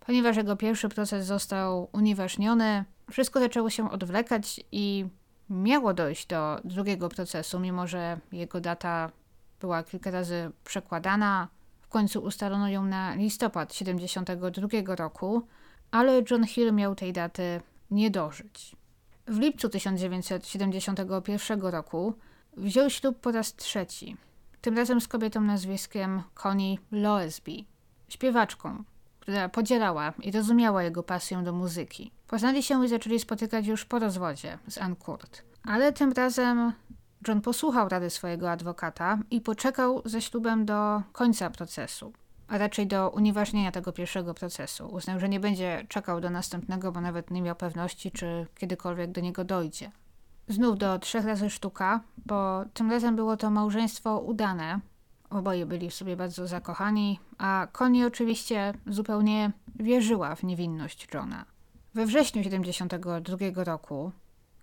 Ponieważ 0.00 0.36
jego 0.36 0.56
pierwszy 0.56 0.88
proces 0.88 1.26
został 1.26 1.88
unieważniony, 1.92 2.84
wszystko 3.10 3.40
zaczęło 3.40 3.70
się 3.70 3.90
odwlekać 3.90 4.60
i 4.72 5.06
miało 5.50 5.94
dojść 5.94 6.26
do 6.26 6.60
drugiego 6.64 7.08
procesu, 7.08 7.60
mimo 7.60 7.86
że 7.86 8.18
jego 8.32 8.60
data 8.60 9.10
była 9.60 9.82
kilka 9.82 10.10
razy 10.10 10.50
przekładana. 10.64 11.48
W 11.80 11.88
końcu 11.88 12.20
ustalono 12.20 12.68
ją 12.68 12.84
na 12.84 13.14
listopad 13.14 13.68
1972 13.68 14.96
roku, 14.96 15.46
ale 15.90 16.22
John 16.30 16.46
Hill 16.46 16.72
miał 16.72 16.94
tej 16.94 17.12
daty 17.12 17.60
nie 17.90 18.10
dożyć. 18.10 18.76
W 19.26 19.38
lipcu 19.38 19.68
1971 19.68 21.60
roku 21.60 22.14
Wziął 22.56 22.90
ślub 22.90 23.20
po 23.20 23.32
raz 23.32 23.54
trzeci. 23.54 24.16
Tym 24.60 24.76
razem 24.76 25.00
z 25.00 25.08
kobietą 25.08 25.40
nazwiskiem 25.40 26.22
Connie 26.34 26.76
Loesby, 26.92 27.64
śpiewaczką, 28.08 28.84
która 29.20 29.48
podzielała 29.48 30.12
i 30.22 30.32
rozumiała 30.32 30.82
jego 30.82 31.02
pasję 31.02 31.42
do 31.42 31.52
muzyki. 31.52 32.10
Poznali 32.28 32.62
się 32.62 32.84
i 32.84 32.88
zaczęli 32.88 33.18
spotykać 33.18 33.66
już 33.66 33.84
po 33.84 33.98
rozwodzie 33.98 34.58
z 34.68 34.78
Ann 34.78 34.96
Kurt. 34.96 35.42
Ale 35.64 35.92
tym 35.92 36.12
razem 36.12 36.72
John 37.28 37.40
posłuchał 37.40 37.88
rady 37.88 38.10
swojego 38.10 38.50
adwokata 38.50 39.18
i 39.30 39.40
poczekał 39.40 40.02
ze 40.04 40.22
ślubem 40.22 40.64
do 40.64 41.02
końca 41.12 41.50
procesu, 41.50 42.12
a 42.48 42.58
raczej 42.58 42.86
do 42.86 43.10
unieważnienia 43.10 43.72
tego 43.72 43.92
pierwszego 43.92 44.34
procesu. 44.34 44.86
Uznał, 44.86 45.20
że 45.20 45.28
nie 45.28 45.40
będzie 45.40 45.86
czekał 45.88 46.20
do 46.20 46.30
następnego, 46.30 46.92
bo 46.92 47.00
nawet 47.00 47.30
nie 47.30 47.42
miał 47.42 47.56
pewności, 47.56 48.10
czy 48.10 48.46
kiedykolwiek 48.58 49.12
do 49.12 49.20
niego 49.20 49.44
dojdzie 49.44 49.90
znów 50.48 50.78
do 50.78 50.98
trzech 50.98 51.24
razy 51.24 51.50
sztuka, 51.50 52.00
bo 52.26 52.64
tym 52.74 52.90
razem 52.90 53.16
było 53.16 53.36
to 53.36 53.50
małżeństwo 53.50 54.18
udane. 54.18 54.80
Oboje 55.30 55.66
byli 55.66 55.90
w 55.90 55.94
sobie 55.94 56.16
bardzo 56.16 56.46
zakochani, 56.46 57.20
a 57.38 57.66
Connie 57.72 58.06
oczywiście 58.06 58.74
zupełnie 58.86 59.52
wierzyła 59.74 60.34
w 60.34 60.42
niewinność 60.42 61.08
Johna. 61.14 61.44
We 61.94 62.06
wrześniu 62.06 62.42
72 62.42 63.64
roku, 63.64 64.12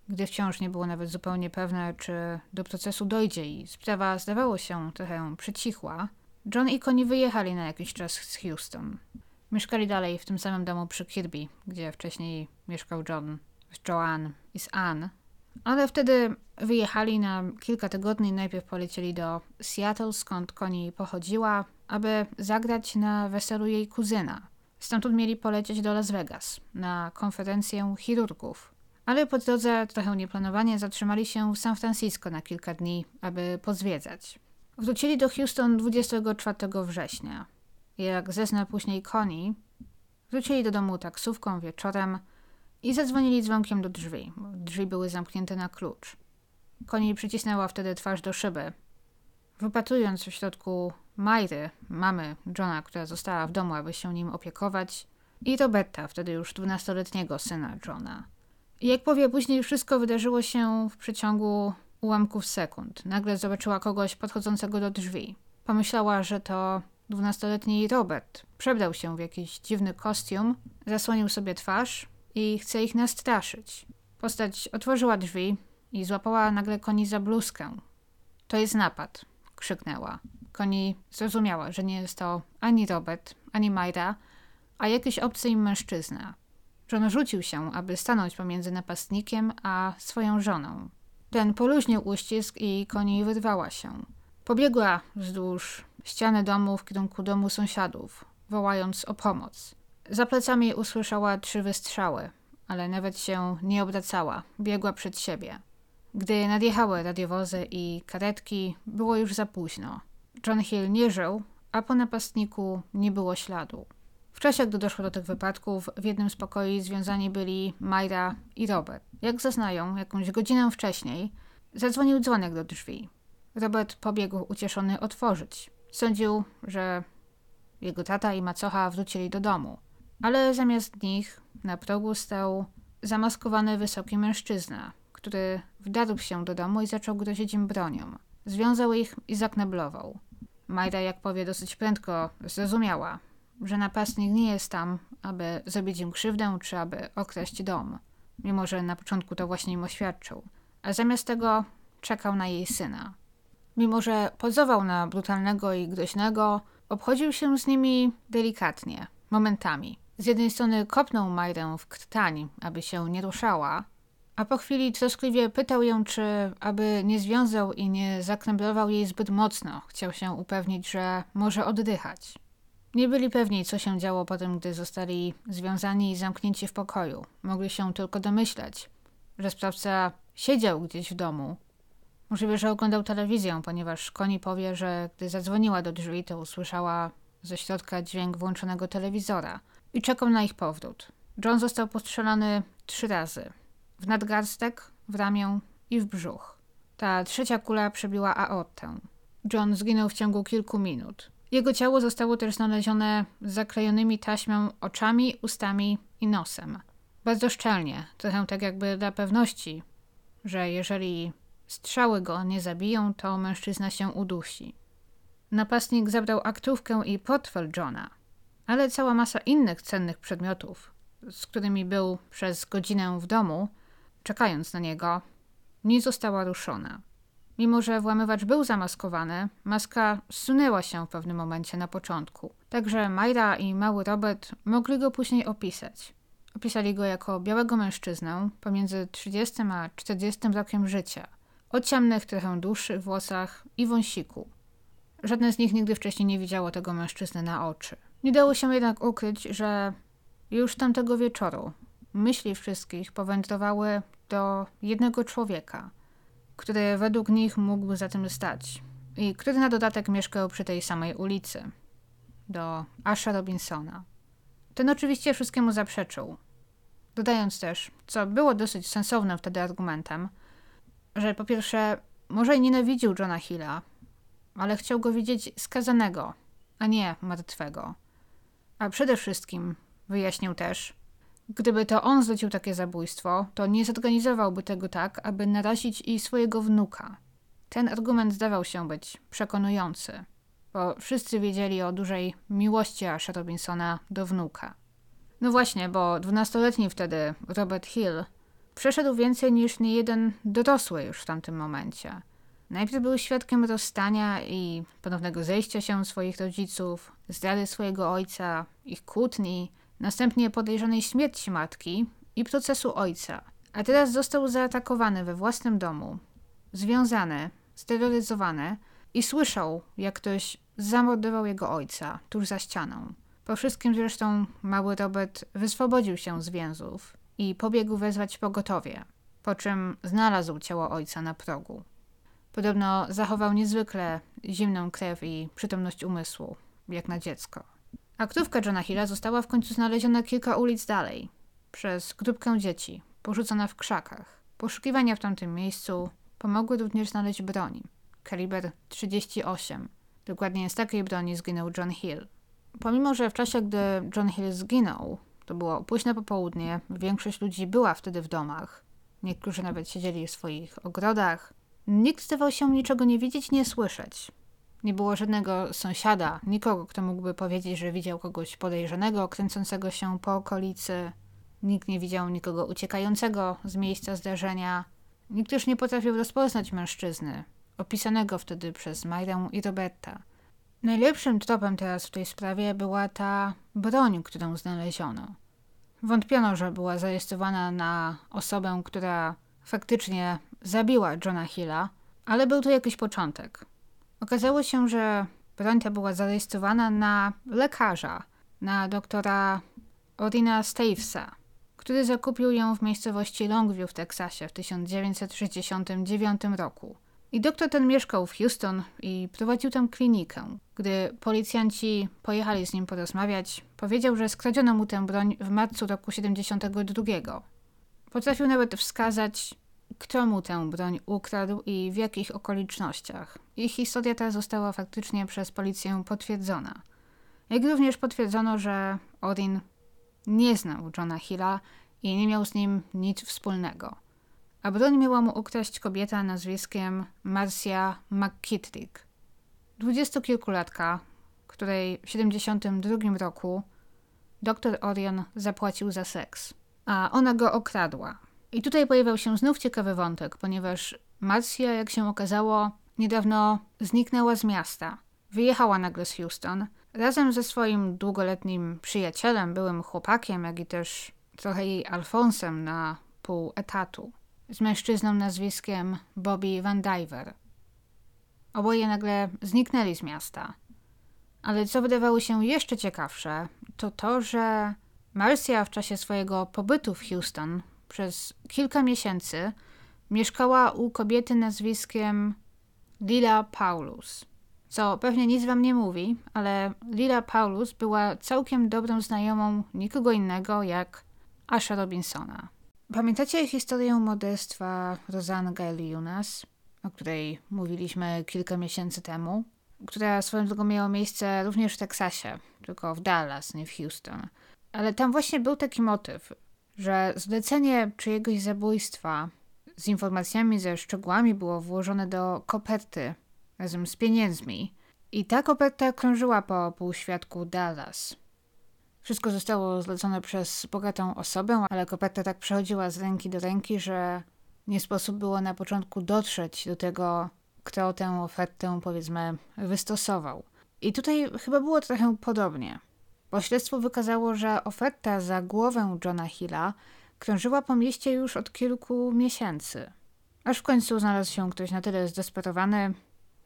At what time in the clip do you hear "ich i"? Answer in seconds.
138.94-139.36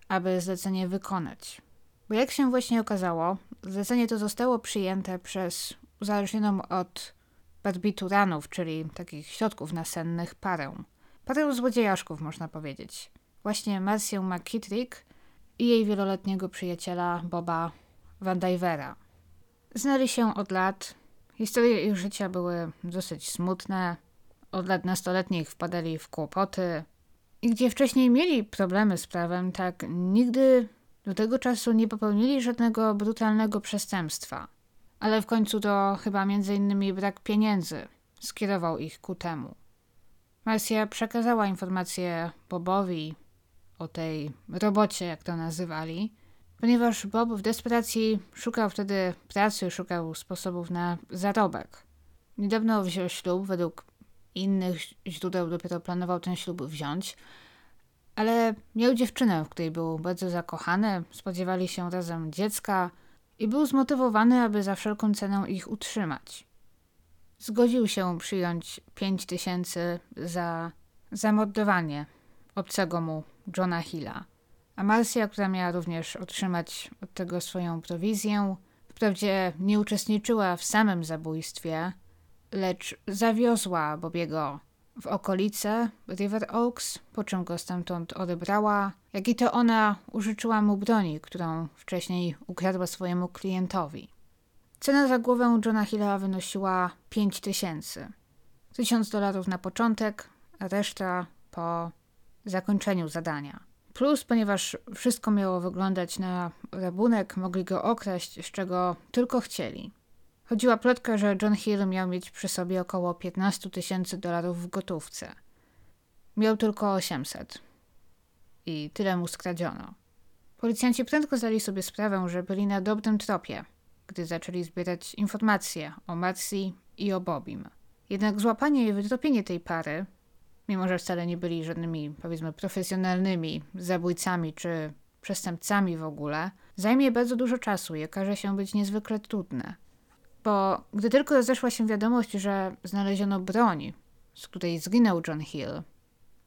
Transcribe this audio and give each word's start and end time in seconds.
aby 0.08 0.42
zlecenie 0.42 0.88
wykonać. 0.88 1.62
Bo 2.10 2.16
jak 2.16 2.32
się 2.32 2.50
właśnie 2.50 2.82
okazało, 2.82 3.38
zlecenie 3.64 4.08
to 4.08 4.18
zostało 4.18 4.60
przyjęte 4.60 5.20
przez 5.20 5.74
uzależnioną 6.02 6.62
od 6.62 7.14
barbituranów, 7.64 8.50
czyli 8.50 8.86
takich 8.94 9.28
środków 9.28 9.74
nasennych, 9.74 10.36
parę. 10.36 10.76
Parę 11.26 11.54
złodziejaszków, 11.54 12.22
można 12.22 12.48
powiedzieć. 12.48 13.12
Właśnie 13.44 13.82
Marcię 13.82 14.22
McKittrick 14.22 15.06
i 15.60 15.68
jej 15.68 15.86
wieloletniego 15.86 16.50
przyjaciela 16.50 17.22
Boba 17.24 17.72
Van 18.22 18.40
Divera. 18.40 19.07
Znali 19.78 20.08
się 20.08 20.34
od 20.34 20.52
lat. 20.52 20.96
Historie 21.34 21.86
ich 21.86 21.98
życia 21.98 22.30
były 22.30 22.72
dosyć 22.84 23.32
smutne. 23.32 23.96
Od 24.52 24.68
lat 24.68 24.86
nastoletnich 24.86 25.50
wpadali 25.50 25.98
w 25.98 26.10
kłopoty. 26.10 26.84
I 27.42 27.50
gdzie 27.50 27.70
wcześniej 27.70 28.10
mieli 28.10 28.44
problemy 28.44 28.98
z 28.98 29.08
prawem, 29.08 29.52
tak 29.52 29.86
nigdy 29.90 30.68
do 31.06 31.14
tego 31.14 31.40
czasu 31.40 31.72
nie 31.72 31.88
popełnili 31.88 32.42
żadnego 32.42 32.96
brutalnego 32.96 33.62
przestępstwa, 33.62 34.48
ale 35.00 35.22
w 35.22 35.26
końcu 35.26 35.60
to 35.60 35.98
chyba 36.02 36.26
między 36.26 36.56
innymi 36.56 36.94
brak 36.94 37.20
pieniędzy 37.20 37.88
skierował 38.20 38.78
ich 38.78 39.02
ku 39.02 39.16
temu. 39.16 39.56
Marcia 40.46 40.88
przekazała 40.88 41.48
informację 41.48 42.32
Bobowi 42.50 43.16
o 43.80 43.88
tej 43.88 44.32
robocie, 44.50 45.06
jak 45.06 45.24
to 45.24 45.36
nazywali, 45.36 46.14
ponieważ 46.62 47.08
Bob 47.08 47.30
w 47.30 47.42
desperacji 47.42 48.20
szukał 48.34 48.70
wtedy 48.70 49.14
pracy, 49.28 49.72
szukał 49.72 50.16
sposobów 50.16 50.70
na 50.70 50.98
zarobek. 51.10 51.84
Niedawno 52.38 52.84
wziął 52.84 53.10
ślub, 53.10 53.48
według 53.48 53.86
innych 54.36 54.78
źródeł 55.08 55.50
dopiero 55.50 55.80
planował 55.80 56.20
ten 56.20 56.36
ślub 56.36 56.64
wziąć, 56.64 57.18
ale 58.16 58.54
miał 58.76 58.94
dziewczynę, 58.94 59.46
w 59.46 59.50
której 59.50 59.72
był 59.72 60.00
bardzo 60.00 60.30
zakochany, 60.30 61.04
spodziewali 61.12 61.68
się 61.68 61.90
razem 61.90 62.32
dziecka 62.32 62.92
i 63.40 63.48
był 63.48 63.66
zmotywowany, 63.66 64.42
aby 64.42 64.64
za 64.64 64.76
wszelką 64.76 65.14
cenę 65.14 65.50
ich 65.50 65.72
utrzymać. 65.72 66.48
zgodził 67.40 67.88
się 67.88 68.18
przyjąć 68.18 68.82
5 68.96 69.26
tysięcy 69.26 70.00
za 70.18 70.72
zamordowanie 71.12 72.06
obcego 72.56 73.02
mu 73.02 73.24
Johna 73.58 73.82
Hilla. 73.82 74.26
A 74.78 74.84
Marcia, 74.84 75.28
która 75.28 75.48
miała 75.48 75.72
również 75.72 76.16
otrzymać 76.16 76.92
od 77.04 77.14
tego 77.14 77.42
swoją 77.42 77.82
prowizję, 77.82 78.56
wprawdzie 78.90 79.54
nie 79.60 79.80
uczestniczyła 79.80 80.56
w 80.56 80.64
samym 80.64 81.04
zabójstwie, 81.04 81.94
lecz 82.52 82.98
zawiozła 83.08 83.98
Bobiego 83.98 84.60
w 85.02 85.08
okolice 85.08 85.90
River 86.10 86.48
Oaks, 86.50 87.00
po 87.14 87.24
czym 87.24 87.44
go 87.44 87.58
stamtąd 87.58 88.14
odebrała, 88.14 88.92
jak 89.14 89.28
i 89.28 89.36
to 89.36 89.52
ona 89.52 89.96
użyczyła 90.12 90.62
mu 90.62 90.78
broni, 90.78 91.20
którą 91.20 91.68
wcześniej 91.76 92.36
ukradła 92.48 92.88
swojemu 92.88 93.28
klientowi. 93.28 94.10
Cena 94.80 95.08
za 95.08 95.20
głowę 95.20 95.60
Johna 95.66 95.86
Hilla 95.86 96.20
wynosiła 96.20 96.92
5 97.10 97.40
tysięcy. 97.40 98.08
Tysiąc 98.74 99.10
dolarów 99.10 99.48
na 99.48 99.58
początek, 99.58 100.30
a 100.60 100.68
reszta 100.68 101.26
po 101.52 101.92
zakończeniu 102.46 103.10
zadania. 103.10 103.60
Plus, 103.98 104.24
ponieważ 104.24 104.78
wszystko 104.96 105.32
miało 105.32 105.62
wyglądać 105.62 106.20
na 106.20 106.52
rabunek, 106.72 107.38
mogli 107.38 107.64
go 107.64 107.84
okraść, 107.84 108.46
z 108.46 108.52
czego 108.52 108.96
tylko 109.12 109.40
chcieli. 109.40 109.92
Chodziła 110.46 110.78
plotka, 110.78 111.18
że 111.18 111.38
John 111.42 111.56
Hill 111.56 111.88
miał 111.88 112.08
mieć 112.08 112.32
przy 112.32 112.48
sobie 112.48 112.82
około 112.82 113.14
15 113.14 113.70
tysięcy 113.70 114.18
dolarów 114.18 114.62
w 114.62 114.68
gotówce. 114.68 115.36
Miał 116.38 116.58
tylko 116.58 116.94
800. 116.94 117.62
I 118.66 118.90
tyle 118.94 119.18
mu 119.18 119.28
skradziono. 119.28 119.94
Policjanci 120.58 121.06
prędko 121.06 121.38
zdali 121.38 121.60
sobie 121.60 121.82
sprawę, 121.82 122.30
że 122.30 122.44
byli 122.44 122.68
na 122.68 122.82
dobrym 122.82 123.18
tropie, 123.18 123.66
gdy 124.08 124.26
zaczęli 124.26 124.64
zbierać 124.64 125.14
informacje 125.14 125.94
o 126.08 126.16
Marcy 126.16 126.72
i 126.98 127.14
o 127.14 127.22
Bobim. 127.22 127.70
Jednak 128.10 128.40
złapanie 128.40 128.88
i 128.88 128.94
wytropienie 128.94 129.44
tej 129.44 129.60
pary, 129.60 130.06
mimo 130.70 130.88
że 130.88 130.98
wcale 130.98 131.28
nie 131.28 131.38
byli 131.38 131.64
żadnymi, 131.64 132.14
powiedzmy, 132.22 132.54
profesjonalnymi 132.54 133.64
zabójcami 133.76 134.54
czy 134.54 134.94
przestępcami 135.22 135.98
w 135.98 136.04
ogóle, 136.04 136.52
zajmie 136.76 137.12
bardzo 137.12 137.36
dużo 137.36 137.58
czasu 137.58 137.96
i 137.96 138.04
okaże 138.04 138.36
się 138.36 138.56
być 138.56 138.74
niezwykle 138.74 139.20
trudne. 139.20 139.76
Bo 140.44 140.84
gdy 140.94 141.10
tylko 141.10 141.36
rozeszła 141.36 141.70
się 141.70 141.88
wiadomość, 141.88 142.32
że 142.32 142.76
znaleziono 142.84 143.40
broń, 143.40 143.94
z 144.34 144.48
której 144.48 144.80
zginął 144.80 145.22
John 145.28 145.42
Hill, 145.42 145.82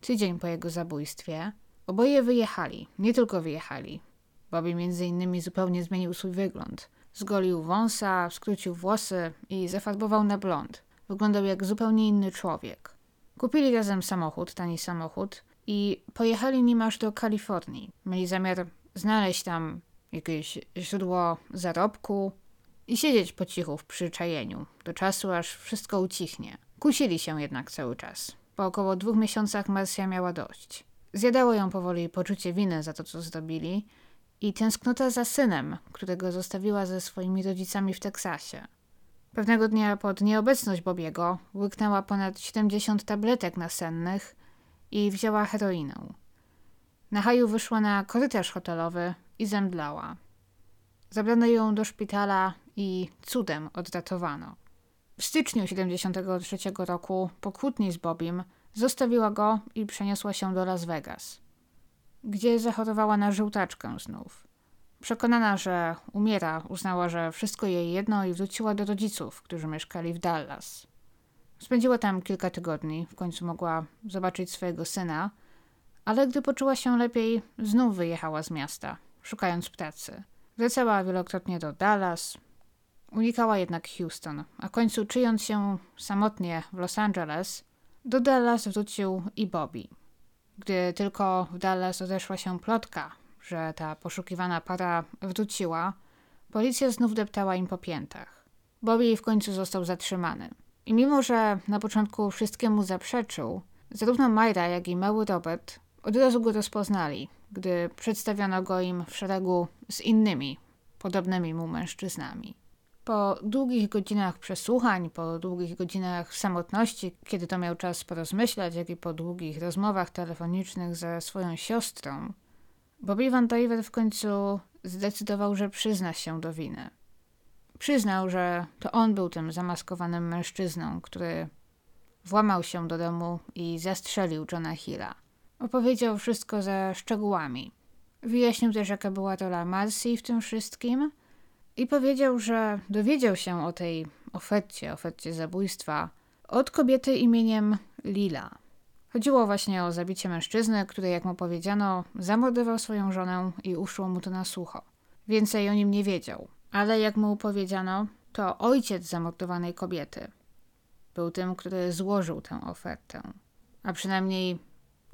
tydzień 0.01 0.38
po 0.38 0.47
jego 0.47 0.70
zabójstwie, 0.70 1.52
oboje 1.86 2.22
wyjechali. 2.22 2.88
Nie 2.98 3.14
tylko 3.14 3.42
wyjechali. 3.42 4.01
Bobby 4.51 4.74
między 4.74 5.06
innymi 5.06 5.40
zupełnie 5.40 5.82
zmienił 5.82 6.14
swój 6.14 6.30
wygląd. 6.30 6.90
Zgolił 7.14 7.62
wąsa, 7.62 8.30
skrócił 8.30 8.74
włosy 8.74 9.32
i 9.48 9.68
zafarbował 9.68 10.24
na 10.24 10.38
blond. 10.38 10.82
Wyglądał 11.09 11.44
jak 11.44 11.64
zupełnie 11.64 12.09
inny 12.09 12.32
człowiek. 12.32 12.99
Kupili 13.40 13.74
razem 13.74 14.02
samochód, 14.02 14.54
tani 14.54 14.78
samochód 14.78 15.42
i 15.66 16.02
pojechali 16.14 16.62
nim 16.62 16.82
aż 16.82 16.98
do 16.98 17.12
Kalifornii. 17.12 17.90
Mieli 18.06 18.26
zamiar 18.26 18.66
znaleźć 18.94 19.42
tam 19.42 19.80
jakieś 20.12 20.58
źródło 20.76 21.36
zarobku, 21.54 22.32
i 22.86 22.96
siedzieć 22.96 23.32
po 23.32 23.44
cichu 23.44 23.76
w 23.76 23.84
przyczajeniu, 23.84 24.66
do 24.84 24.92
czasu 24.94 25.32
aż 25.32 25.54
wszystko 25.56 26.00
ucichnie. 26.00 26.58
Kusili 26.78 27.18
się 27.18 27.40
jednak 27.40 27.70
cały 27.70 27.96
czas. 27.96 28.32
Po 28.56 28.66
około 28.66 28.96
dwóch 28.96 29.16
miesiącach 29.16 29.68
Marcia 29.68 30.06
miała 30.06 30.32
dość. 30.32 30.84
Zjadało 31.12 31.54
ją 31.54 31.70
powoli 31.70 32.08
poczucie 32.08 32.52
winy 32.52 32.82
za 32.82 32.92
to, 32.92 33.04
co 33.04 33.22
zrobili 33.22 33.86
i 34.40 34.52
tęsknota 34.52 35.10
za 35.10 35.24
synem, 35.24 35.76
którego 35.92 36.32
zostawiła 36.32 36.86
ze 36.86 37.00
swoimi 37.00 37.42
rodzicami 37.42 37.94
w 37.94 38.00
Teksasie. 38.00 38.66
Pewnego 39.35 39.69
dnia 39.69 39.97
pod 39.97 40.20
nieobecność 40.20 40.82
Bobiego 40.82 41.39
łyknęła 41.55 42.02
ponad 42.02 42.40
70 42.40 43.05
tabletek 43.05 43.57
nasennych 43.57 44.36
i 44.90 45.11
wzięła 45.11 45.44
heroinę. 45.44 45.94
Na 47.11 47.23
haju 47.23 47.48
wyszła 47.48 47.81
na 47.81 48.05
korytarz 48.05 48.52
hotelowy 48.52 49.15
i 49.39 49.47
zemdlała. 49.47 50.16
Zabrano 51.11 51.47
ją 51.47 51.74
do 51.74 51.85
szpitala 51.85 52.55
i 52.77 53.09
cudem 53.23 53.70
odratowano. 53.73 54.57
W 55.19 55.24
styczniu 55.24 55.66
73 55.66 56.57
roku, 56.78 57.31
po 57.40 57.52
kłótni 57.52 57.93
z 57.93 57.97
Bobim, 57.97 58.44
zostawiła 58.74 59.31
go 59.31 59.59
i 59.74 59.86
przeniosła 59.86 60.32
się 60.32 60.55
do 60.55 60.65
Las 60.65 60.85
Vegas, 60.85 61.40
gdzie 62.24 62.59
zachorowała 62.59 63.16
na 63.16 63.32
żółtaczkę 63.32 63.97
znów. 63.98 64.49
Przekonana, 65.02 65.56
że 65.56 65.97
umiera, 66.12 66.62
uznała, 66.68 67.09
że 67.09 67.32
wszystko 67.32 67.66
jej 67.66 67.93
jedno 67.93 68.24
i 68.24 68.32
wróciła 68.32 68.74
do 68.74 68.85
rodziców, 68.85 69.43
którzy 69.43 69.66
mieszkali 69.66 70.14
w 70.14 70.18
Dallas. 70.18 70.86
Spędziła 71.59 71.98
tam 71.98 72.22
kilka 72.22 72.51
tygodni, 72.51 73.06
w 73.10 73.14
końcu 73.14 73.47
mogła 73.47 73.85
zobaczyć 74.09 74.51
swojego 74.51 74.85
syna, 74.85 75.31
ale 76.05 76.28
gdy 76.28 76.43
poczuła 76.43 76.77
się 76.77 76.98
lepiej, 76.98 77.43
znów 77.59 77.97
wyjechała 77.97 78.43
z 78.43 78.51
miasta, 78.51 78.97
szukając 79.22 79.70
pracy. 79.70 80.22
Wracała 80.59 81.05
wielokrotnie 81.05 81.59
do 81.59 81.72
Dallas, 81.72 82.39
unikała 83.12 83.59
jednak 83.59 83.89
Houston, 83.98 84.44
a 84.59 84.68
w 84.68 84.70
końcu 84.70 85.06
czując 85.06 85.43
się 85.43 85.78
samotnie 85.98 86.62
w 86.72 86.78
Los 86.78 86.98
Angeles, 86.98 87.64
do 88.05 88.20
Dallas 88.20 88.68
wrócił 88.68 89.22
i 89.36 89.47
Bobby. 89.47 89.89
Gdy 90.59 90.93
tylko 90.93 91.47
w 91.52 91.59
Dallas 91.59 92.02
odeszła 92.02 92.36
się 92.36 92.59
plotka, 92.59 93.12
że 93.42 93.74
ta 93.76 93.96
poszukiwana 93.96 94.60
para 94.60 95.04
wróciła, 95.22 95.92
policja 96.52 96.90
znów 96.90 97.14
deptała 97.14 97.56
im 97.56 97.66
po 97.66 97.78
piętach. 97.78 98.44
Bobby 98.82 99.16
w 99.16 99.22
końcu 99.22 99.52
został 99.52 99.84
zatrzymany. 99.84 100.50
I 100.86 100.94
mimo, 100.94 101.22
że 101.22 101.58
na 101.68 101.78
początku 101.78 102.30
wszystkiemu 102.30 102.82
zaprzeczył, 102.82 103.62
zarówno 103.90 104.28
Myra, 104.28 104.66
jak 104.66 104.88
i 104.88 104.96
mały 104.96 105.24
Robert 105.24 105.80
od 106.02 106.16
razu 106.16 106.40
go 106.40 106.52
rozpoznali, 106.52 107.28
gdy 107.52 107.90
przedstawiono 107.96 108.62
go 108.62 108.80
im 108.80 109.04
w 109.04 109.16
szeregu 109.16 109.68
z 109.90 110.00
innymi, 110.00 110.58
podobnymi 110.98 111.54
mu 111.54 111.66
mężczyznami. 111.66 112.54
Po 113.04 113.38
długich 113.42 113.88
godzinach 113.88 114.38
przesłuchań, 114.38 115.10
po 115.10 115.38
długich 115.38 115.76
godzinach 115.76 116.34
samotności, 116.34 117.16
kiedy 117.24 117.46
to 117.46 117.58
miał 117.58 117.76
czas 117.76 118.04
porozmyślać, 118.04 118.74
jak 118.74 118.90
i 118.90 118.96
po 118.96 119.12
długich 119.12 119.62
rozmowach 119.62 120.10
telefonicznych 120.10 120.96
ze 120.96 121.20
swoją 121.20 121.56
siostrą, 121.56 122.32
Bobby 123.02 123.31
Van 123.31 123.47
Diver 123.47 123.85
w 123.85 123.90
końcu 123.90 124.60
zdecydował, 124.85 125.56
że 125.56 125.70
przyzna 125.70 126.12
się 126.12 126.40
do 126.40 126.52
winy. 126.52 126.90
Przyznał, 127.78 128.31
że 128.31 128.66
to 128.81 128.93
on 128.93 129.14
był 129.14 129.28
tym 129.28 129.52
zamaskowanym 129.52 130.28
mężczyzną, 130.28 131.01
który 131.01 131.48
włamał 132.24 132.62
się 132.62 132.89
do 132.89 132.98
domu 132.98 133.39
i 133.55 133.78
zastrzelił 133.78 134.47
Johna 134.52 134.77
Hilla. 134.77 135.14
Opowiedział 135.59 136.18
wszystko 136.18 136.62
ze 136.62 136.94
szczegółami. 136.94 137.72
Wyjaśnił 138.22 138.72
też, 138.72 138.89
jaka 138.89 139.10
była 139.10 139.36
rola 139.36 139.64
Marcy 139.64 140.16
w 140.16 140.22
tym 140.22 140.40
wszystkim 140.40 141.10
i 141.77 141.86
powiedział, 141.86 142.39
że 142.39 142.81
dowiedział 142.90 143.36
się 143.36 143.64
o 143.64 143.72
tej 143.72 144.06
ofercie, 144.32 144.93
ofercie 144.93 145.32
zabójstwa 145.32 146.10
od 146.48 146.70
kobiety 146.70 147.16
imieniem 147.16 147.77
Lila. 148.05 148.51
Chodziło 149.12 149.47
właśnie 149.47 149.85
o 149.85 149.93
zabicie 149.93 150.28
mężczyzny, 150.28 150.87
który, 150.87 151.09
jak 151.09 151.24
mu 151.24 151.35
powiedziano, 151.35 152.05
zamordował 152.15 152.78
swoją 152.78 153.12
żonę 153.12 153.53
i 153.65 153.77
uszło 153.77 154.09
mu 154.09 154.20
to 154.20 154.31
na 154.31 154.45
sucho. 154.45 154.82
Więcej 155.28 155.69
o 155.69 155.74
nim 155.74 155.91
nie 155.91 156.05
wiedział, 156.05 156.49
ale 156.73 157.01
jak 157.01 157.16
mu 157.16 157.37
powiedziano, 157.37 158.07
to 158.32 158.59
ojciec 158.59 159.05
zamordowanej 159.05 159.74
kobiety 159.74 160.31
był 161.15 161.31
tym, 161.31 161.57
który 161.57 161.93
złożył 161.93 162.41
tę 162.41 162.61
ofertę. 162.66 163.23
A 163.82 163.93
przynajmniej 163.93 164.59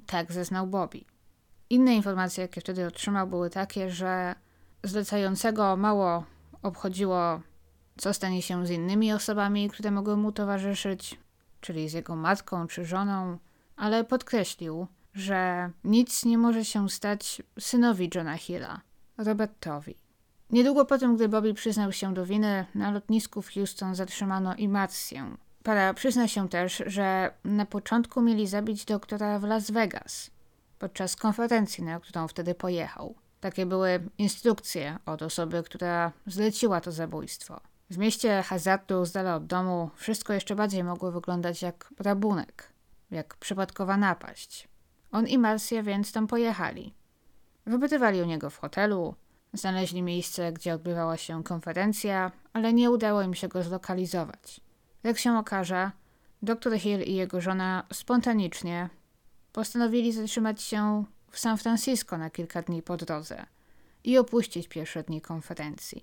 tak 0.06 0.32
zeznał 0.32 0.66
Bobby. 0.66 1.04
Inne 1.70 1.94
informacje, 1.94 2.42
jakie 2.42 2.60
wtedy 2.60 2.86
otrzymał, 2.86 3.26
były 3.26 3.50
takie, 3.50 3.90
że 3.90 4.34
zlecającego 4.82 5.76
mało 5.76 6.24
obchodziło, 6.62 7.40
co 7.96 8.14
stanie 8.14 8.42
się 8.42 8.66
z 8.66 8.70
innymi 8.70 9.12
osobami, 9.12 9.70
które 9.70 9.90
mogły 9.90 10.16
mu 10.16 10.32
towarzyszyć, 10.32 11.18
czyli 11.60 11.88
z 11.88 11.92
jego 11.92 12.16
matką 12.16 12.66
czy 12.66 12.84
żoną, 12.84 13.38
ale 13.76 14.04
podkreślił, 14.04 14.86
że 15.14 15.70
nic 15.84 16.24
nie 16.24 16.38
może 16.38 16.64
się 16.64 16.88
stać 16.88 17.42
synowi 17.60 18.10
Johna 18.14 18.36
Hilla, 18.36 18.80
Robertowi. 19.18 19.94
Niedługo 20.50 20.84
po 20.84 20.98
tym, 20.98 21.16
gdy 21.16 21.28
Bobby 21.28 21.54
przyznał 21.54 21.92
się 21.92 22.14
do 22.14 22.26
winy, 22.26 22.66
na 22.74 22.90
lotnisku 22.90 23.42
w 23.42 23.50
Houston 23.50 23.94
zatrzymano 23.94 24.54
i 24.54 24.68
Marcję. 24.68 25.36
Para 25.62 25.94
przyzna 25.94 26.28
się 26.28 26.48
też, 26.48 26.82
że 26.86 27.30
na 27.44 27.66
początku 27.66 28.22
mieli 28.22 28.46
zabić 28.46 28.84
doktora 28.84 29.38
w 29.38 29.44
Las 29.44 29.70
Vegas 29.70 30.30
podczas 30.78 31.16
konferencji, 31.16 31.84
na 31.84 32.00
którą 32.00 32.28
wtedy 32.28 32.54
pojechał. 32.54 33.14
Takie 33.40 33.66
były 33.66 34.08
instrukcje 34.18 34.98
od 35.06 35.22
osoby, 35.22 35.62
która 35.62 36.12
zleciła 36.26 36.80
to 36.80 36.92
zabójstwo. 36.92 37.60
W 37.90 37.98
mieście 37.98 38.42
hazardu 38.42 39.04
z 39.04 39.12
dala 39.12 39.36
od 39.36 39.46
domu 39.46 39.90
wszystko 39.96 40.32
jeszcze 40.32 40.56
bardziej 40.56 40.84
mogło 40.84 41.12
wyglądać 41.12 41.62
jak 41.62 41.94
rabunek, 41.98 42.72
jak 43.10 43.36
przypadkowa 43.36 43.96
napaść. 43.96 44.68
On 45.12 45.26
i 45.26 45.38
Marcia 45.38 45.82
więc 45.82 46.12
tam 46.12 46.26
pojechali. 46.26 46.94
Wypytywali 47.66 48.22
u 48.22 48.24
niego 48.24 48.50
w 48.50 48.58
hotelu, 48.58 49.14
znaleźli 49.52 50.02
miejsce, 50.02 50.52
gdzie 50.52 50.74
odbywała 50.74 51.16
się 51.16 51.44
konferencja, 51.44 52.32
ale 52.52 52.72
nie 52.72 52.90
udało 52.90 53.22
im 53.22 53.34
się 53.34 53.48
go 53.48 53.62
zlokalizować. 53.62 54.60
Jak 55.04 55.18
się 55.18 55.38
okaże, 55.38 55.90
dr 56.42 56.78
Hill 56.78 57.00
i 57.02 57.14
jego 57.14 57.40
żona 57.40 57.86
spontanicznie 57.92 58.88
postanowili 59.52 60.12
zatrzymać 60.12 60.62
się 60.62 61.04
w 61.30 61.38
San 61.38 61.58
Francisco 61.58 62.18
na 62.18 62.30
kilka 62.30 62.62
dni 62.62 62.82
po 62.82 62.96
drodze 62.96 63.46
i 64.04 64.18
opuścić 64.18 64.68
pierwsze 64.68 65.02
dni 65.02 65.20
konferencji. 65.20 66.02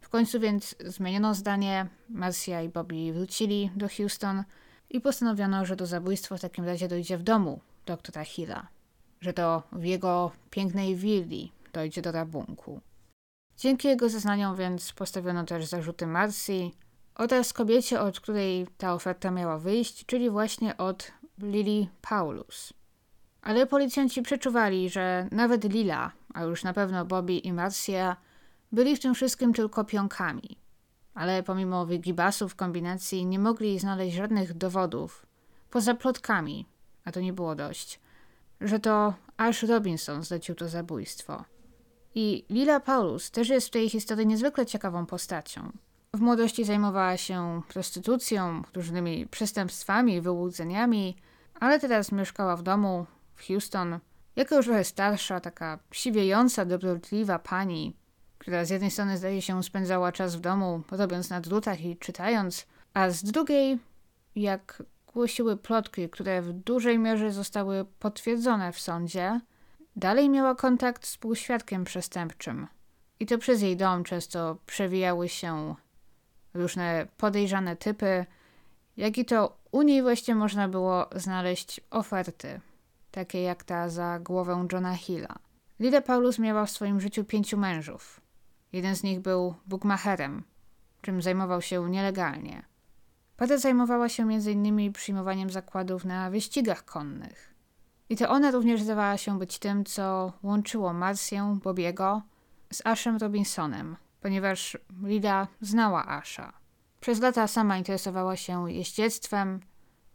W 0.00 0.08
końcu 0.08 0.40
więc 0.40 0.76
zmieniono 0.84 1.34
zdanie, 1.34 1.86
Marcia 2.08 2.62
i 2.62 2.68
Bobby 2.68 3.12
wrócili 3.12 3.70
do 3.76 3.88
Houston 3.88 4.44
i 4.90 5.00
postanowiono, 5.00 5.64
że 5.64 5.76
do 5.76 5.86
zabójstwa 5.86 6.36
w 6.36 6.40
takim 6.40 6.64
razie 6.64 6.88
dojdzie 6.88 7.18
w 7.18 7.22
domu 7.22 7.60
doktora 7.86 8.24
Hilla, 8.24 8.66
że 9.20 9.32
to 9.32 9.62
w 9.72 9.84
jego 9.84 10.30
pięknej 10.50 10.96
willi 10.96 11.52
dojdzie 11.72 12.02
do 12.02 12.12
rabunku. 12.12 12.80
Dzięki 13.56 13.88
jego 13.88 14.08
zeznaniom 14.08 14.56
więc 14.56 14.92
postawiono 14.92 15.44
też 15.44 15.64
zarzuty 15.66 16.06
Marcji 16.06 16.74
oraz 17.14 17.52
kobiecie, 17.52 18.00
od 18.00 18.20
której 18.20 18.66
ta 18.78 18.94
oferta 18.94 19.30
miała 19.30 19.58
wyjść, 19.58 20.06
czyli 20.06 20.30
właśnie 20.30 20.76
od 20.76 21.12
Lily 21.38 21.86
Paulus. 22.00 22.72
Ale 23.42 23.66
policjanci 23.66 24.22
przeczuwali, 24.22 24.90
że 24.90 25.28
nawet 25.30 25.64
Lila, 25.64 26.12
a 26.34 26.42
już 26.42 26.64
na 26.64 26.72
pewno 26.72 27.04
Bobby 27.04 27.38
i 27.38 27.52
Marcia, 27.52 28.16
byli 28.72 28.96
w 28.96 29.00
tym 29.00 29.14
wszystkim 29.14 29.52
tylko 29.52 29.84
pionkami. 29.84 30.56
Ale 31.14 31.42
pomimo 31.42 31.86
wygibasów 31.86 32.54
kombinacji 32.54 33.26
nie 33.26 33.38
mogli 33.38 33.78
znaleźć 33.78 34.16
żadnych 34.16 34.54
dowodów, 34.54 35.26
poza 35.70 35.94
plotkami, 35.94 36.66
a 37.04 37.12
to 37.12 37.20
nie 37.20 37.32
było 37.32 37.54
dość, 37.54 38.00
że 38.60 38.80
to 38.80 39.14
Ash 39.36 39.62
Robinson 39.62 40.22
zlecił 40.22 40.54
to 40.54 40.68
zabójstwo. 40.68 41.44
I 42.14 42.44
Lila 42.50 42.80
Paulus 42.80 43.30
też 43.30 43.48
jest 43.48 43.66
w 43.66 43.70
tej 43.70 43.90
historii 43.90 44.26
niezwykle 44.26 44.66
ciekawą 44.66 45.06
postacią. 45.06 45.72
W 46.14 46.20
młodości 46.20 46.64
zajmowała 46.64 47.16
się 47.16 47.62
prostytucją, 47.68 48.62
różnymi 48.74 49.26
przestępstwami, 49.26 50.20
wyłudzeniami, 50.20 51.16
ale 51.60 51.80
teraz 51.80 52.12
mieszkała 52.12 52.56
w 52.56 52.62
domu 52.62 53.06
w 53.34 53.46
Houston. 53.46 53.98
Jako 54.36 54.56
już 54.56 54.66
trochę 54.66 54.84
starsza, 54.84 55.40
taka 55.40 55.78
siwiejąca, 55.92 56.64
dobrotliwa 56.64 57.38
pani, 57.38 57.96
która 58.38 58.64
z 58.64 58.70
jednej 58.70 58.90
strony 58.90 59.18
zdaje 59.18 59.42
się 59.42 59.62
spędzała 59.62 60.12
czas 60.12 60.36
w 60.36 60.40
domu, 60.40 60.82
robiąc 60.90 61.30
na 61.30 61.40
drutach 61.40 61.80
i 61.80 61.96
czytając, 61.96 62.66
a 62.94 63.10
z 63.10 63.22
drugiej, 63.22 63.78
jak 64.36 64.82
głosiły 65.06 65.56
plotki, 65.56 66.08
które 66.08 66.42
w 66.42 66.52
dużej 66.52 66.98
mierze 66.98 67.32
zostały 67.32 67.84
potwierdzone 67.98 68.72
w 68.72 68.80
sądzie, 68.80 69.40
dalej 69.96 70.28
miała 70.28 70.54
kontakt 70.54 71.06
z 71.06 71.16
półświadkiem 71.16 71.84
przestępczym. 71.84 72.66
I 73.20 73.26
to 73.26 73.38
przez 73.38 73.62
jej 73.62 73.76
dom 73.76 74.04
często 74.04 74.56
przewijały 74.66 75.28
się 75.28 75.74
różne 76.54 77.06
podejrzane 77.16 77.76
typy, 77.76 78.26
jak 78.96 79.18
i 79.18 79.24
to 79.24 79.56
u 79.70 79.82
niej 79.82 80.02
właśnie 80.02 80.34
można 80.34 80.68
było 80.68 81.08
znaleźć 81.16 81.80
oferty, 81.90 82.60
takie 83.10 83.42
jak 83.42 83.64
ta 83.64 83.88
za 83.88 84.18
głowę 84.18 84.66
Johna 84.72 84.94
Hilla. 84.94 85.34
Lida 85.80 86.00
Paulus 86.00 86.38
miała 86.38 86.66
w 86.66 86.70
swoim 86.70 87.00
życiu 87.00 87.24
pięciu 87.24 87.56
mężów. 87.56 88.20
Jeden 88.72 88.96
z 88.96 89.02
nich 89.02 89.20
był 89.20 89.54
bugmacherem, 89.66 90.42
czym 91.00 91.22
zajmował 91.22 91.62
się 91.62 91.90
nielegalnie. 91.90 92.62
Pada 93.36 93.58
zajmowała 93.58 94.08
się 94.08 94.22
m.in. 94.22 94.92
przyjmowaniem 94.92 95.50
zakładów 95.50 96.04
na 96.04 96.30
wyścigach 96.30 96.84
konnych. 96.84 97.54
I 98.08 98.16
to 98.16 98.28
ona 98.28 98.50
również 98.50 98.82
zdawała 98.82 99.16
się 99.16 99.38
być 99.38 99.58
tym, 99.58 99.84
co 99.84 100.32
łączyło 100.42 100.92
Marcję, 100.92 101.58
Bobiego 101.62 102.22
z 102.72 102.86
Ashem 102.86 103.16
Robinsonem, 103.16 103.96
ponieważ 104.20 104.78
Lida 105.02 105.46
znała 105.60 106.06
Asha. 106.06 106.52
Przez 107.00 107.20
lata 107.20 107.46
sama 107.46 107.78
interesowała 107.78 108.36
się 108.36 108.72
jeździectwem 108.72 109.60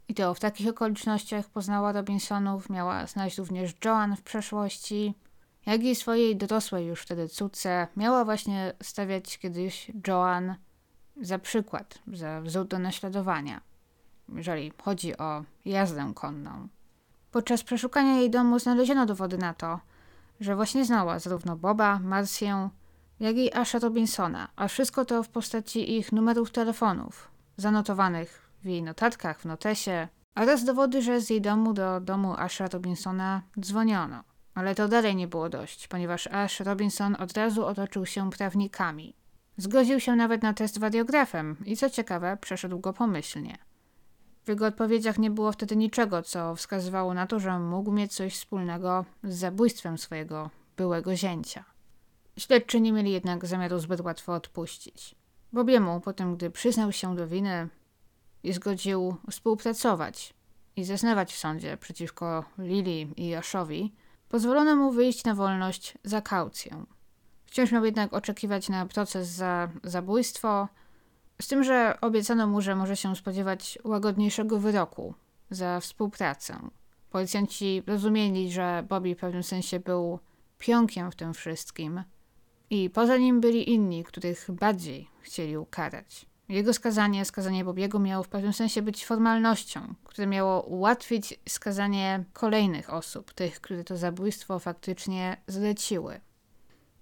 i 0.08 0.14
to 0.14 0.34
w 0.34 0.40
takich 0.40 0.68
okolicznościach 0.68 1.48
poznała 1.48 1.92
Robinsonów, 1.92 2.70
miała 2.70 3.06
znać 3.06 3.38
również 3.38 3.74
Joan 3.84 4.16
w 4.16 4.22
przeszłości, 4.22 5.14
jak 5.66 5.82
i 5.82 5.94
swojej 5.94 6.36
dorosłej 6.36 6.86
już 6.86 7.02
wtedy 7.02 7.28
córce 7.28 7.88
miała 7.96 8.24
właśnie 8.24 8.72
stawiać 8.82 9.38
kiedyś 9.38 9.90
Joan 10.06 10.54
za 11.20 11.38
przykład, 11.38 11.98
za 12.12 12.40
wzór 12.40 12.66
do 12.66 12.78
naśladowania, 12.78 13.60
jeżeli 14.28 14.72
chodzi 14.82 15.16
o 15.16 15.44
jazdę 15.64 16.12
konną. 16.14 16.68
Podczas 17.30 17.62
przeszukania 17.62 18.16
jej 18.16 18.30
domu 18.30 18.58
znaleziono 18.58 19.06
dowody 19.06 19.38
na 19.38 19.54
to, 19.54 19.80
że 20.40 20.56
właśnie 20.56 20.84
znała 20.84 21.18
zarówno 21.18 21.56
Boba, 21.56 21.98
Marcję, 21.98 22.70
jak 23.20 23.36
i 23.36 23.54
Asha 23.54 23.78
Robinsona, 23.78 24.48
a 24.56 24.68
wszystko 24.68 25.04
to 25.04 25.22
w 25.22 25.28
postaci 25.28 25.96
ich 25.96 26.12
numerów 26.12 26.50
telefonów, 26.50 27.30
zanotowanych 27.56 28.50
w 28.62 28.66
jej 28.66 28.82
notatkach, 28.82 29.40
w 29.40 29.44
notesie, 29.44 30.08
oraz 30.34 30.64
dowody, 30.64 31.02
że 31.02 31.20
z 31.20 31.30
jej 31.30 31.40
domu 31.40 31.72
do 31.72 32.00
domu 32.00 32.34
Asha 32.38 32.68
Robinsona 32.68 33.42
dzwoniono. 33.60 34.33
Ale 34.54 34.74
to 34.74 34.88
dalej 34.88 35.16
nie 35.16 35.28
było 35.28 35.48
dość, 35.48 35.88
ponieważ 35.88 36.26
Ash 36.26 36.60
Robinson 36.60 37.16
od 37.18 37.32
razu 37.32 37.66
otoczył 37.66 38.06
się 38.06 38.30
prawnikami. 38.30 39.14
Zgodził 39.56 40.00
się 40.00 40.16
nawet 40.16 40.42
na 40.42 40.54
test 40.54 40.78
wariografem 40.78 41.56
i 41.64 41.76
co 41.76 41.90
ciekawe, 41.90 42.38
przeszedł 42.40 42.78
go 42.78 42.92
pomyślnie. 42.92 43.58
W 44.44 44.48
jego 44.48 44.66
odpowiedziach 44.66 45.18
nie 45.18 45.30
było 45.30 45.52
wtedy 45.52 45.76
niczego, 45.76 46.22
co 46.22 46.54
wskazywało 46.54 47.14
na 47.14 47.26
to, 47.26 47.40
że 47.40 47.58
mógł 47.58 47.92
mieć 47.92 48.14
coś 48.14 48.34
wspólnego 48.34 49.04
z 49.22 49.34
zabójstwem 49.34 49.98
swojego 49.98 50.50
byłego 50.76 51.16
zięcia. 51.16 51.64
Śledczy 52.38 52.80
nie 52.80 52.92
mieli 52.92 53.12
jednak 53.12 53.46
zamiaru 53.46 53.78
zbyt 53.78 54.00
łatwo 54.00 54.34
odpuścić. 54.34 55.14
Bobiemu, 55.52 56.00
po 56.00 56.12
tym 56.12 56.36
gdy 56.36 56.50
przyznał 56.50 56.92
się 56.92 57.16
do 57.16 57.28
winy 57.28 57.68
i 58.42 58.52
zgodził 58.52 59.16
współpracować 59.30 60.34
i 60.76 60.84
zeznawać 60.84 61.32
w 61.32 61.38
sądzie 61.38 61.76
przeciwko 61.76 62.44
Lili 62.58 63.08
i 63.16 63.28
Joszowi, 63.28 63.92
pozwolono 64.28 64.76
mu 64.76 64.90
wyjść 64.90 65.24
na 65.24 65.34
wolność 65.34 65.94
za 66.04 66.20
kaucję. 66.20 66.84
Wciąż 67.46 67.72
miał 67.72 67.84
jednak 67.84 68.12
oczekiwać 68.12 68.68
na 68.68 68.86
proces 68.86 69.28
za 69.28 69.68
zabójstwo, 69.84 70.68
z 71.42 71.46
tym, 71.48 71.64
że 71.64 71.98
obiecano 72.00 72.46
mu, 72.46 72.60
że 72.60 72.76
może 72.76 72.96
się 72.96 73.16
spodziewać 73.16 73.78
łagodniejszego 73.84 74.58
wyroku 74.58 75.14
za 75.50 75.80
współpracę. 75.80 76.58
Policjanci 77.10 77.82
rozumieli, 77.86 78.52
że 78.52 78.84
Bobby 78.88 79.14
w 79.14 79.18
pewnym 79.18 79.42
sensie 79.42 79.80
był 79.80 80.18
pionkiem 80.58 81.10
w 81.10 81.16
tym 81.16 81.34
wszystkim 81.34 82.02
i 82.70 82.90
poza 82.90 83.16
nim 83.16 83.40
byli 83.40 83.70
inni, 83.70 84.04
których 84.04 84.46
bardziej 84.50 85.08
chcieli 85.20 85.56
ukarać. 85.56 86.26
Jego 86.48 86.72
skazanie, 86.72 87.24
skazanie 87.24 87.64
Bobiego 87.64 87.98
miało 87.98 88.22
w 88.24 88.28
pewnym 88.28 88.52
sensie 88.52 88.82
być 88.82 89.06
formalnością, 89.06 89.94
które 90.04 90.26
miało 90.26 90.62
ułatwić 90.62 91.40
skazanie 91.48 92.24
kolejnych 92.32 92.92
osób, 92.92 93.32
tych, 93.32 93.60
które 93.60 93.84
to 93.84 93.96
zabójstwo 93.96 94.58
faktycznie 94.58 95.36
zleciły. 95.46 96.20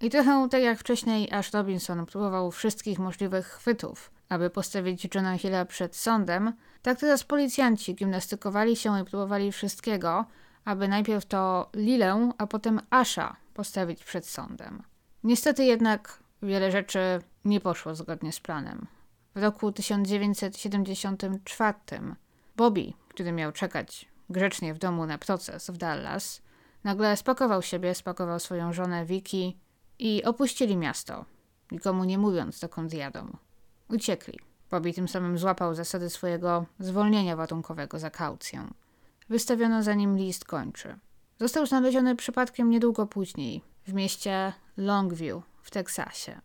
I 0.01 0.09
trochę 0.09 0.47
tak 0.51 0.61
jak 0.61 0.79
wcześniej 0.79 1.31
Ash 1.31 1.53
Robinson 1.53 2.05
próbował 2.05 2.51
wszystkich 2.51 2.99
możliwych 2.99 3.47
chwytów, 3.47 4.11
aby 4.29 4.49
postawić 4.49 5.07
Johna 5.15 5.37
Hilla 5.37 5.65
przed 5.65 5.95
sądem, 5.95 6.53
tak 6.81 6.99
teraz 6.99 7.23
policjanci 7.23 7.95
gimnastykowali 7.95 8.75
się 8.75 9.01
i 9.01 9.05
próbowali 9.05 9.51
wszystkiego, 9.51 10.25
aby 10.65 10.87
najpierw 10.87 11.25
to 11.25 11.69
Lilę, 11.75 12.31
a 12.37 12.47
potem 12.47 12.79
Asha 12.89 13.35
postawić 13.53 14.03
przed 14.03 14.27
sądem. 14.27 14.83
Niestety 15.23 15.63
jednak 15.63 16.19
wiele 16.41 16.71
rzeczy 16.71 16.99
nie 17.45 17.59
poszło 17.59 17.95
zgodnie 17.95 18.31
z 18.31 18.39
planem. 18.39 18.87
W 19.35 19.41
roku 19.41 19.71
1974 19.71 21.75
Bobby, 22.55 22.93
który 23.09 23.31
miał 23.31 23.51
czekać 23.51 24.13
grzecznie 24.29 24.73
w 24.73 24.77
domu 24.77 25.05
na 25.05 25.17
proces 25.17 25.69
w 25.69 25.77
Dallas, 25.77 26.41
nagle 26.83 27.17
spakował 27.17 27.61
siebie, 27.61 27.95
spakował 27.95 28.39
swoją 28.39 28.73
żonę 28.73 29.05
Vicky 29.05 29.53
i 29.99 30.23
opuścili 30.23 30.77
miasto, 30.77 31.25
nikomu 31.71 32.03
nie 32.03 32.17
mówiąc 32.17 32.59
dokąd 32.59 32.93
jadą. 32.93 33.37
Uciekli. 33.89 34.39
Bobby 34.71 34.93
tym 34.93 35.07
samym 35.07 35.37
złapał 35.37 35.75
zasady 35.75 36.09
swojego 36.09 36.65
zwolnienia 36.79 37.35
warunkowego 37.35 37.99
za 37.99 38.09
kaucję. 38.09 38.67
Wystawiono 39.29 39.83
za 39.83 39.93
nim 39.93 40.17
list 40.17 40.45
kończy. 40.45 40.99
Został 41.39 41.65
znaleziony 41.65 42.15
przypadkiem 42.15 42.69
niedługo 42.69 43.07
później 43.07 43.61
w 43.87 43.93
mieście 43.93 44.53
Longview 44.77 45.43
w 45.61 45.71
Teksasie, 45.71 46.41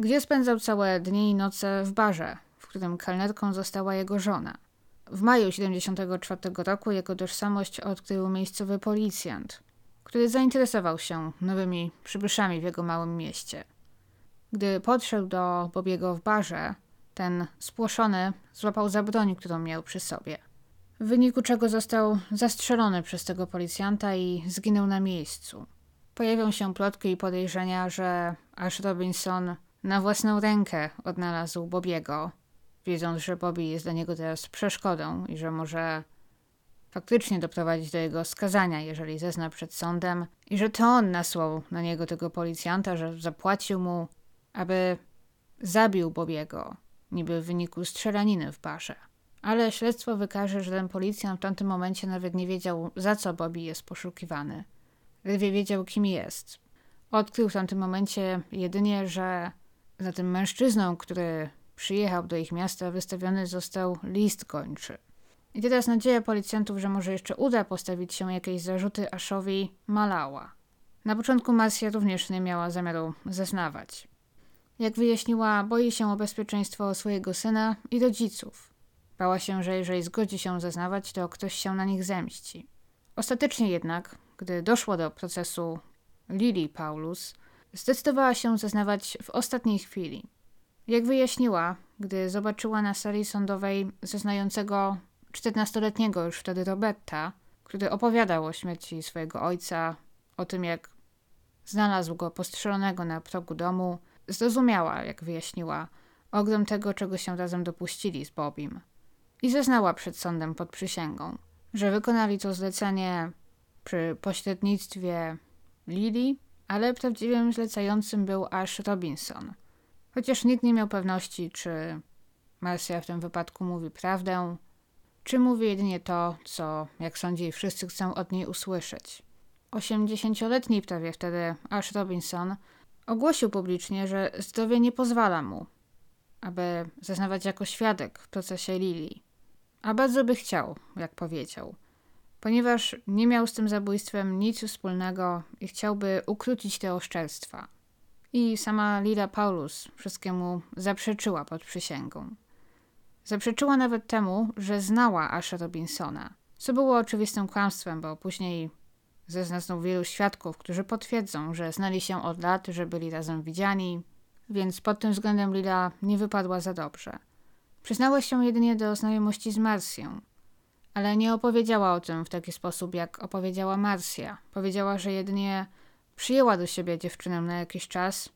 gdzie 0.00 0.20
spędzał 0.20 0.60
całe 0.60 1.00
dni 1.00 1.30
i 1.30 1.34
noce 1.34 1.84
w 1.84 1.92
barze, 1.92 2.36
w 2.58 2.66
którym 2.66 2.98
kelnerką 2.98 3.52
została 3.52 3.94
jego 3.94 4.18
żona. 4.18 4.54
W 5.06 5.22
maju 5.22 5.50
1974 5.50 6.64
roku 6.64 6.90
jego 6.90 7.16
tożsamość 7.16 7.80
odkrył 7.80 8.28
miejscowy 8.28 8.78
policjant, 8.78 9.62
który 10.04 10.28
zainteresował 10.28 10.98
się 10.98 11.32
nowymi 11.40 11.90
przybyszami 12.04 12.60
w 12.60 12.62
jego 12.62 12.82
małym 12.82 13.16
mieście. 13.16 13.64
Gdy 14.52 14.80
podszedł 14.80 15.26
do 15.26 15.70
Bobiego 15.74 16.14
w 16.14 16.20
barze, 16.20 16.74
ten 17.14 17.46
spłoszony 17.58 18.32
złapał 18.54 18.88
za 18.88 19.02
broń, 19.02 19.36
którą 19.36 19.58
miał 19.58 19.82
przy 19.82 20.00
sobie. 20.00 20.38
W 21.00 21.04
wyniku 21.04 21.42
czego 21.42 21.68
został 21.68 22.18
zastrzelony 22.32 23.02
przez 23.02 23.24
tego 23.24 23.46
policjanta 23.46 24.14
i 24.14 24.44
zginął 24.46 24.86
na 24.86 25.00
miejscu. 25.00 25.66
Pojawią 26.14 26.50
się 26.50 26.74
plotki 26.74 27.10
i 27.10 27.16
podejrzenia, 27.16 27.88
że 27.88 28.36
Ash 28.56 28.80
Robinson 28.80 29.56
na 29.82 30.00
własną 30.00 30.40
rękę 30.40 30.90
odnalazł 31.04 31.66
Bobiego 31.66 32.30
wiedząc, 32.86 33.22
że 33.22 33.36
Bobby 33.36 33.62
jest 33.62 33.84
dla 33.84 33.92
niego 33.92 34.16
teraz 34.16 34.46
przeszkodą 34.48 35.26
i 35.26 35.36
że 35.36 35.50
może 35.50 36.04
faktycznie 36.90 37.38
doprowadzić 37.38 37.90
do 37.90 37.98
jego 37.98 38.24
skazania, 38.24 38.80
jeżeli 38.80 39.18
zezna 39.18 39.50
przed 39.50 39.74
sądem, 39.74 40.26
i 40.50 40.58
że 40.58 40.70
to 40.70 40.84
on 40.84 41.10
nasłał 41.10 41.62
na 41.70 41.82
niego 41.82 42.06
tego 42.06 42.30
policjanta, 42.30 42.96
że 42.96 43.20
zapłacił 43.20 43.80
mu, 43.80 44.08
aby 44.52 44.96
zabił 45.60 46.10
Bobiego, 46.10 46.76
niby 47.12 47.40
w 47.40 47.46
wyniku 47.46 47.84
strzelaniny 47.84 48.52
w 48.52 48.60
barze. 48.60 48.94
Ale 49.42 49.72
śledztwo 49.72 50.16
wykaże, 50.16 50.62
że 50.62 50.70
ten 50.70 50.88
policjant 50.88 51.40
w 51.40 51.42
tamtym 51.42 51.66
momencie 51.66 52.06
nawet 52.06 52.34
nie 52.34 52.46
wiedział, 52.46 52.90
za 52.96 53.16
co 53.16 53.34
Bobby 53.34 53.60
jest 53.60 53.82
poszukiwany. 53.82 54.64
Ledwie 55.24 55.52
wiedział, 55.52 55.84
kim 55.84 56.06
jest. 56.06 56.58
Odkrył 57.10 57.48
w 57.48 57.52
tamtym 57.52 57.78
momencie 57.78 58.40
jedynie, 58.52 59.08
że 59.08 59.50
za 60.00 60.12
tym 60.12 60.30
mężczyzną, 60.30 60.96
który 60.96 61.50
przyjechał 61.76 62.26
do 62.26 62.36
ich 62.36 62.52
miasta, 62.52 62.90
wystawiony 62.90 63.46
został 63.46 63.98
list 64.02 64.44
gończy. 64.44 64.98
I 65.54 65.62
teraz 65.62 65.86
nadzieja 65.86 66.22
policjantów, 66.22 66.78
że 66.78 66.88
może 66.88 67.12
jeszcze 67.12 67.36
uda 67.36 67.64
postawić 67.64 68.14
się 68.14 68.32
jakieś 68.32 68.62
zarzuty 68.62 69.12
Ashowi, 69.12 69.72
malała. 69.86 70.52
Na 71.04 71.16
początku 71.16 71.52
Marcia 71.52 71.90
również 71.90 72.30
nie 72.30 72.40
miała 72.40 72.70
zamiaru 72.70 73.14
zeznawać. 73.26 74.08
Jak 74.78 74.94
wyjaśniła, 74.94 75.64
boi 75.64 75.92
się 75.92 76.12
o 76.12 76.16
bezpieczeństwo 76.16 76.94
swojego 76.94 77.34
syna 77.34 77.76
i 77.90 78.00
rodziców. 78.00 78.74
Bała 79.18 79.38
się, 79.38 79.62
że 79.62 79.76
jeżeli 79.76 80.02
zgodzi 80.02 80.38
się 80.38 80.60
zeznawać, 80.60 81.12
to 81.12 81.28
ktoś 81.28 81.54
się 81.54 81.74
na 81.74 81.84
nich 81.84 82.04
zemści. 82.04 82.66
Ostatecznie 83.16 83.70
jednak, 83.70 84.18
gdy 84.36 84.62
doszło 84.62 84.96
do 84.96 85.10
procesu 85.10 85.78
Lili 86.28 86.68
Paulus, 86.68 87.34
zdecydowała 87.72 88.34
się 88.34 88.58
zeznawać 88.58 89.18
w 89.22 89.30
ostatniej 89.30 89.78
chwili. 89.78 90.24
Jak 90.88 91.04
wyjaśniła, 91.04 91.76
gdy 92.00 92.30
zobaczyła 92.30 92.82
na 92.82 92.94
sali 92.94 93.24
sądowej 93.24 93.90
zeznającego 94.02 94.96
14-letniego 95.32 96.24
już 96.24 96.38
wtedy 96.38 96.64
Roberta, 96.64 97.32
który 97.64 97.90
opowiadał 97.90 98.44
o 98.44 98.52
śmierci 98.52 99.02
swojego 99.02 99.42
ojca, 99.42 99.96
o 100.36 100.44
tym 100.44 100.64
jak 100.64 100.90
znalazł 101.64 102.14
go 102.14 102.30
postrzelonego 102.30 103.04
na 103.04 103.20
progu 103.20 103.54
domu, 103.54 103.98
zrozumiała, 104.28 105.04
jak 105.04 105.24
wyjaśniła, 105.24 105.88
ogrom 106.30 106.66
tego, 106.66 106.94
czego 106.94 107.16
się 107.16 107.36
razem 107.36 107.64
dopuścili 107.64 108.24
z 108.24 108.30
Bobim. 108.30 108.80
I 109.42 109.50
zeznała 109.50 109.94
przed 109.94 110.16
sądem 110.16 110.54
pod 110.54 110.70
przysięgą, 110.70 111.38
że 111.74 111.90
wykonali 111.90 112.38
to 112.38 112.54
zlecenie 112.54 113.30
przy 113.84 114.16
pośrednictwie 114.20 115.36
Lili, 115.88 116.38
ale 116.70 116.94
prawdziwym 116.94 117.52
zlecającym 117.52 118.24
był 118.24 118.46
aż 118.50 118.78
Robinson. 118.78 119.52
Chociaż 120.14 120.44
nikt 120.44 120.62
nie 120.62 120.74
miał 120.74 120.88
pewności, 120.88 121.50
czy 121.50 122.00
Marcia 122.60 123.00
w 123.00 123.06
tym 123.06 123.20
wypadku 123.20 123.64
mówi 123.64 123.90
prawdę, 123.90 124.56
czy 125.24 125.38
mówi 125.38 125.66
jedynie 125.66 126.00
to, 126.00 126.36
co, 126.44 126.86
jak 127.00 127.18
sądzi, 127.18 127.52
wszyscy 127.52 127.86
chcą 127.86 128.14
od 128.14 128.32
niej 128.32 128.46
usłyszeć. 128.46 129.22
Osiemdziesięcioletni 129.70 130.82
prawie 130.82 131.12
wtedy 131.12 131.54
Ash 131.70 131.92
Robinson 131.92 132.56
ogłosił 133.06 133.50
publicznie, 133.50 134.06
że 134.06 134.30
zdrowie 134.38 134.80
nie 134.80 134.92
pozwala 134.92 135.42
mu, 135.42 135.66
aby 136.40 136.90
zeznawać 137.00 137.44
jako 137.44 137.64
świadek 137.64 138.18
w 138.18 138.28
procesie 138.28 138.78
Lili. 138.78 139.22
A 139.82 139.94
bardzo 139.94 140.24
by 140.24 140.34
chciał, 140.34 140.76
jak 140.96 141.14
powiedział, 141.14 141.74
ponieważ 142.40 142.96
nie 143.06 143.26
miał 143.26 143.46
z 143.46 143.52
tym 143.52 143.68
zabójstwem 143.68 144.38
nic 144.38 144.64
wspólnego 144.64 145.42
i 145.60 145.68
chciałby 145.68 146.22
ukrócić 146.26 146.78
te 146.78 146.94
oszczerstwa. 146.94 147.68
I 148.32 148.56
sama 148.56 149.00
Lila 149.00 149.28
Paulus 149.28 149.88
wszystkiemu 149.96 150.60
zaprzeczyła 150.76 151.44
pod 151.44 151.64
przysięgą. 151.64 152.34
Zaprzeczyła 153.24 153.76
nawet 153.76 154.06
temu, 154.06 154.48
że 154.56 154.80
znała 154.80 155.30
Asha 155.30 155.56
Robinsona, 155.56 156.34
co 156.58 156.72
było 156.72 156.98
oczywistym 156.98 157.48
kłamstwem, 157.48 158.00
bo 158.00 158.16
później 158.16 158.70
zeznał 159.26 159.80
wielu 159.80 160.04
świadków, 160.04 160.58
którzy 160.58 160.84
potwierdzą, 160.84 161.54
że 161.54 161.72
znali 161.72 162.00
się 162.00 162.22
od 162.22 162.42
lat, 162.42 162.66
że 162.66 162.86
byli 162.86 163.10
razem 163.10 163.42
widziani, 163.42 164.02
więc 164.50 164.80
pod 164.80 165.00
tym 165.00 165.12
względem 165.12 165.54
Lila 165.54 165.90
nie 166.02 166.18
wypadła 166.18 166.60
za 166.60 166.74
dobrze. 166.74 167.18
Przyznała 167.82 168.20
się 168.20 168.44
jedynie 168.44 168.76
do 168.76 168.96
znajomości 168.96 169.52
z 169.52 169.58
Marsją, 169.58 170.20
ale 170.94 171.16
nie 171.16 171.34
opowiedziała 171.34 171.94
o 171.94 172.00
tym 172.00 172.24
w 172.24 172.28
taki 172.28 172.52
sposób, 172.52 172.94
jak 172.94 173.22
opowiedziała 173.22 173.76
Marsja. 173.76 174.38
Powiedziała, 174.52 174.98
że 174.98 175.12
jedynie 175.12 175.66
przyjęła 176.16 176.56
do 176.56 176.66
siebie 176.66 176.98
dziewczynę 176.98 177.40
na 177.40 177.58
jakiś 177.58 177.88
czas, 177.88 178.28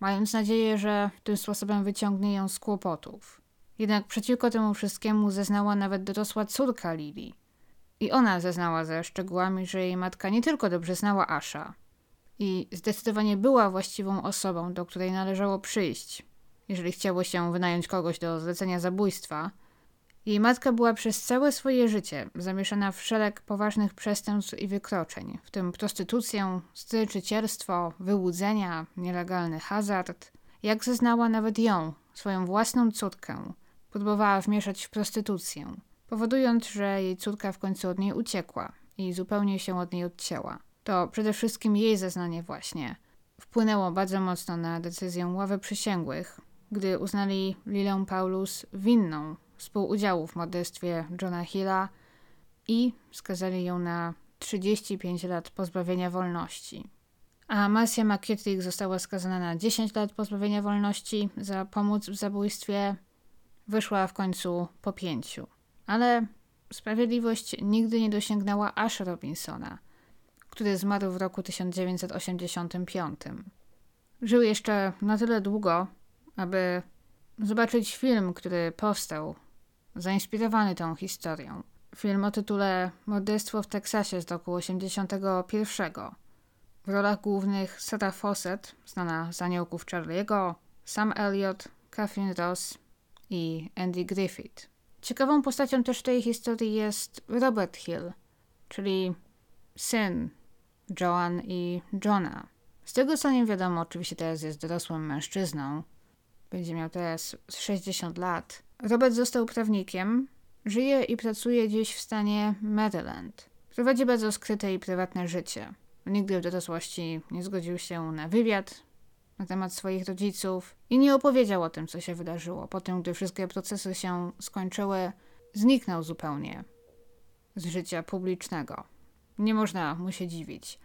mając 0.00 0.32
nadzieję, 0.32 0.78
że 0.78 1.10
tym 1.24 1.36
sposobem 1.36 1.84
wyciągnie 1.84 2.34
ją 2.34 2.48
z 2.48 2.58
kłopotów. 2.58 3.40
Jednak 3.78 4.06
przeciwko 4.06 4.50
temu 4.50 4.74
wszystkiemu 4.74 5.30
zeznała 5.30 5.76
nawet 5.76 6.04
dorosła 6.04 6.44
córka 6.44 6.92
Lili. 6.92 7.34
I 8.00 8.10
ona 8.10 8.40
zeznała 8.40 8.84
ze 8.84 9.04
szczegółami, 9.04 9.66
że 9.66 9.80
jej 9.80 9.96
matka 9.96 10.28
nie 10.28 10.42
tylko 10.42 10.70
dobrze 10.70 10.94
znała 10.94 11.28
Asha 11.28 11.74
i 12.38 12.68
zdecydowanie 12.72 13.36
była 13.36 13.70
właściwą 13.70 14.22
osobą, 14.22 14.72
do 14.72 14.86
której 14.86 15.12
należało 15.12 15.58
przyjść, 15.58 16.26
jeżeli 16.68 16.92
chciało 16.92 17.24
się 17.24 17.52
wynająć 17.52 17.88
kogoś 17.88 18.18
do 18.18 18.40
zlecenia 18.40 18.80
zabójstwa. 18.80 19.50
Jej 20.26 20.40
matka 20.40 20.72
była 20.72 20.94
przez 20.94 21.22
całe 21.22 21.52
swoje 21.52 21.88
życie 21.88 22.30
zamieszana 22.34 22.92
w 22.92 23.02
szereg 23.02 23.40
poważnych 23.40 23.94
przestępstw 23.94 24.58
i 24.58 24.68
wykroczeń, 24.68 25.38
w 25.42 25.50
tym 25.50 25.72
prostytucję, 25.72 26.60
stryczycielstwo, 26.74 27.92
wyłudzenia, 28.00 28.86
nielegalny 28.96 29.60
hazard. 29.60 30.32
Jak 30.62 30.84
zeznała 30.84 31.28
nawet 31.28 31.58
ją, 31.58 31.92
swoją 32.14 32.46
własną 32.46 32.90
córkę, 32.90 33.52
próbowała 33.90 34.40
wmieszać 34.40 34.84
w 34.84 34.90
prostytucję, 34.90 35.74
powodując, 36.08 36.68
że 36.68 37.02
jej 37.02 37.16
córka 37.16 37.52
w 37.52 37.58
końcu 37.58 37.88
od 37.88 37.98
niej 37.98 38.12
uciekła 38.12 38.72
i 38.98 39.12
zupełnie 39.12 39.58
się 39.58 39.78
od 39.78 39.92
niej 39.92 40.04
odcięła. 40.04 40.58
To 40.84 41.08
przede 41.08 41.32
wszystkim 41.32 41.76
jej 41.76 41.96
zeznanie 41.96 42.42
właśnie 42.42 42.96
wpłynęło 43.40 43.92
bardzo 43.92 44.20
mocno 44.20 44.56
na 44.56 44.80
decyzję 44.80 45.26
ławy 45.26 45.58
przysięgłych, 45.58 46.40
gdy 46.72 46.98
uznali 46.98 47.56
Lilę 47.66 48.04
Paulus 48.08 48.66
winną 48.72 49.36
współudziału 49.58 50.26
w 50.26 50.36
morderstwie 50.36 51.04
Johna 51.22 51.44
Hilla 51.44 51.88
i 52.68 52.92
skazali 53.12 53.64
ją 53.64 53.78
na 53.78 54.14
35 54.38 55.22
lat 55.22 55.50
pozbawienia 55.50 56.10
wolności. 56.10 56.90
A 57.48 57.68
Marcia 57.68 58.04
McKittrick 58.04 58.62
została 58.62 58.98
skazana 58.98 59.38
na 59.38 59.56
10 59.56 59.94
lat 59.94 60.12
pozbawienia 60.12 60.62
wolności 60.62 61.28
za 61.36 61.64
pomoc 61.64 62.08
w 62.08 62.14
zabójstwie 62.14 62.96
wyszła 63.68 64.06
w 64.06 64.12
końcu 64.12 64.68
po 64.82 64.92
pięciu. 64.92 65.46
Ale 65.86 66.26
sprawiedliwość 66.72 67.56
nigdy 67.62 68.00
nie 68.00 68.10
dosięgnęła 68.10 68.74
aż 68.74 69.00
Robinsona, 69.00 69.78
który 70.50 70.76
zmarł 70.76 71.10
w 71.10 71.16
roku 71.16 71.42
1985. 71.42 73.20
Żył 74.22 74.42
jeszcze 74.42 74.92
na 75.02 75.18
tyle 75.18 75.40
długo, 75.40 75.86
aby 76.36 76.82
zobaczyć 77.38 77.96
film, 77.96 78.34
który 78.34 78.72
powstał, 78.72 79.34
zainspirowany 79.98 80.74
tą 80.74 80.94
historią. 80.94 81.62
Film 81.96 82.24
o 82.24 82.30
tytule 82.30 82.90
Morderstwo 83.06 83.62
w 83.62 83.66
Teksasie 83.66 84.22
z 84.22 84.30
roku 84.30 84.54
81. 84.54 85.92
W 86.86 86.88
rolach 86.88 87.20
głównych 87.20 87.82
Sarah 87.82 88.14
Fawcett, 88.14 88.74
znana 88.86 89.32
z 89.32 89.42
Aniołków 89.42 89.86
Charlie'ego, 89.86 90.54
Sam 90.84 91.12
Elliott, 91.16 91.68
Catherine 91.90 92.34
Ross 92.34 92.78
i 93.30 93.70
Andy 93.76 94.04
Griffith. 94.04 94.68
Ciekawą 95.02 95.42
postacią 95.42 95.82
też 95.82 96.02
tej 96.02 96.22
historii 96.22 96.74
jest 96.74 97.24
Robert 97.28 97.76
Hill, 97.76 98.12
czyli 98.68 99.14
syn 99.76 100.30
Joan 101.00 101.40
i 101.44 101.82
Johna. 102.04 102.46
Z 102.84 102.92
tego 102.92 103.16
co 103.16 103.30
nie 103.30 103.46
wiadomo, 103.46 103.80
oczywiście 103.80 104.16
teraz 104.16 104.42
jest 104.42 104.60
dorosłym 104.60 105.06
mężczyzną. 105.06 105.82
Będzie 106.50 106.74
miał 106.74 106.90
teraz 106.90 107.36
60 107.50 108.18
lat. 108.18 108.62
Robert 108.82 109.14
został 109.14 109.46
prawnikiem, 109.46 110.28
żyje 110.64 111.02
i 111.02 111.16
pracuje 111.16 111.68
gdzieś 111.68 111.94
w 111.94 112.00
stanie 112.00 112.54
Maryland. 112.62 113.50
Prowadzi 113.74 114.06
bardzo 114.06 114.32
skryte 114.32 114.74
i 114.74 114.78
prywatne 114.78 115.28
życie. 115.28 115.72
Nigdy 116.06 116.38
w 116.38 116.42
dorosłości 116.42 117.20
nie 117.30 117.42
zgodził 117.42 117.78
się 117.78 118.12
na 118.12 118.28
wywiad, 118.28 118.82
na 119.38 119.46
temat 119.46 119.72
swoich 119.72 120.04
rodziców 120.04 120.74
i 120.90 120.98
nie 120.98 121.14
opowiedział 121.14 121.62
o 121.62 121.70
tym, 121.70 121.86
co 121.86 122.00
się 122.00 122.14
wydarzyło. 122.14 122.68
Po 122.68 122.80
tym, 122.80 123.02
gdy 123.02 123.14
wszystkie 123.14 123.48
procesy 123.48 123.94
się 123.94 124.32
skończyły, 124.40 125.12
zniknął 125.52 126.02
zupełnie 126.02 126.64
z 127.56 127.66
życia 127.66 128.02
publicznego. 128.02 128.84
Nie 129.38 129.54
można 129.54 129.94
mu 129.94 130.12
się 130.12 130.26
dziwić. 130.26 130.78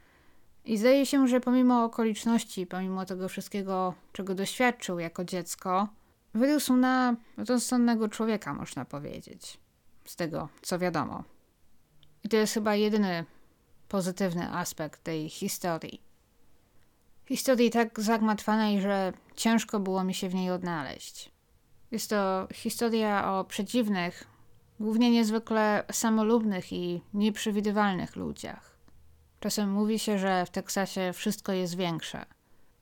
I 0.65 0.77
zdaje 0.77 1.05
się, 1.05 1.27
że 1.27 1.39
pomimo 1.39 1.83
okoliczności, 1.83 2.67
pomimo 2.67 3.05
tego 3.05 3.29
wszystkiego, 3.29 3.93
czego 4.13 4.35
doświadczył 4.35 4.99
jako 4.99 5.25
dziecko, 5.25 5.87
wyrósł 6.33 6.75
na 6.75 7.15
rozsądnego 7.37 8.09
człowieka, 8.09 8.53
można 8.53 8.85
powiedzieć. 8.85 9.57
Z 10.05 10.15
tego, 10.15 10.49
co 10.61 10.79
wiadomo. 10.79 11.23
I 12.23 12.29
to 12.29 12.37
jest 12.37 12.53
chyba 12.53 12.75
jedyny 12.75 13.25
pozytywny 13.87 14.49
aspekt 14.51 15.03
tej 15.03 15.29
historii 15.29 16.13
historii 17.27 17.69
tak 17.69 17.99
zagmatwanej, 17.99 18.81
że 18.81 19.13
ciężko 19.35 19.79
było 19.79 20.03
mi 20.03 20.13
się 20.13 20.29
w 20.29 20.35
niej 20.35 20.51
odnaleźć. 20.51 21.31
Jest 21.91 22.09
to 22.09 22.47
historia 22.53 23.33
o 23.33 23.43
przedziwnych, 23.43 24.27
głównie 24.79 25.11
niezwykle 25.11 25.83
samolubnych 25.91 26.73
i 26.73 27.01
nieprzewidywalnych 27.13 28.15
ludziach. 28.15 28.72
Czasem 29.43 29.71
mówi 29.71 29.99
się, 29.99 30.19
że 30.19 30.45
w 30.45 30.49
Teksasie 30.49 31.11
wszystko 31.13 31.51
jest 31.51 31.75
większe. 31.75 32.25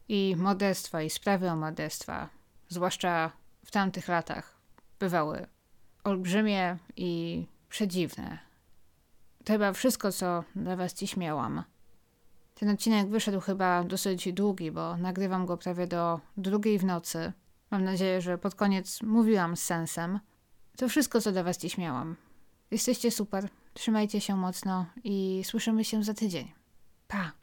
I 0.10 0.36
modestwa, 0.38 1.02
i 1.02 1.10
sprawy 1.10 1.50
o 1.50 1.56
modestwa, 1.56 2.30
zwłaszcza 2.70 3.32
w 3.66 3.72
tamtych 3.72 4.08
latach, 4.08 4.58
bywały 5.00 5.48
olbrzymie 6.04 6.78
i 6.98 7.46
przedziwne. 7.70 8.40
To 9.44 9.54
chyba 9.54 9.74
wszystko, 9.74 10.12
co 10.12 10.44
dla 10.56 10.76
Was 10.76 10.94
dziś 10.94 11.18
miałam. 11.18 11.64
Ten 12.56 12.70
odcinek 12.70 13.10
wyszedł 13.10 13.40
chyba 13.40 13.84
dosyć 13.84 14.34
długi, 14.34 14.72
bo 14.72 14.98
nagrywam 14.98 15.46
go 15.46 15.58
prawie 15.58 15.88
do 15.88 16.20
drugiej 16.38 16.80
w 16.80 16.86
nocy. 16.86 17.34
Mam 17.72 17.84
nadzieję, 17.84 18.22
że 18.22 18.38
pod 18.38 18.56
koniec 18.56 19.02
mówiłam 19.02 19.58
z 19.58 19.64
sensem. 19.64 20.20
To 20.78 20.90
wszystko, 20.90 21.22
co 21.22 21.32
dla 21.32 21.44
Was 21.44 21.58
dziś 21.58 21.78
miałam. 21.78 22.16
Jesteście 22.72 23.12
super, 23.12 23.50
trzymajcie 23.74 24.22
się 24.22 24.36
mocno 24.36 24.86
i 25.04 25.42
słyszymy 25.46 25.84
się 25.84 26.04
za 26.04 26.14
tydzień. 26.14 26.52
Pa! 27.08 27.41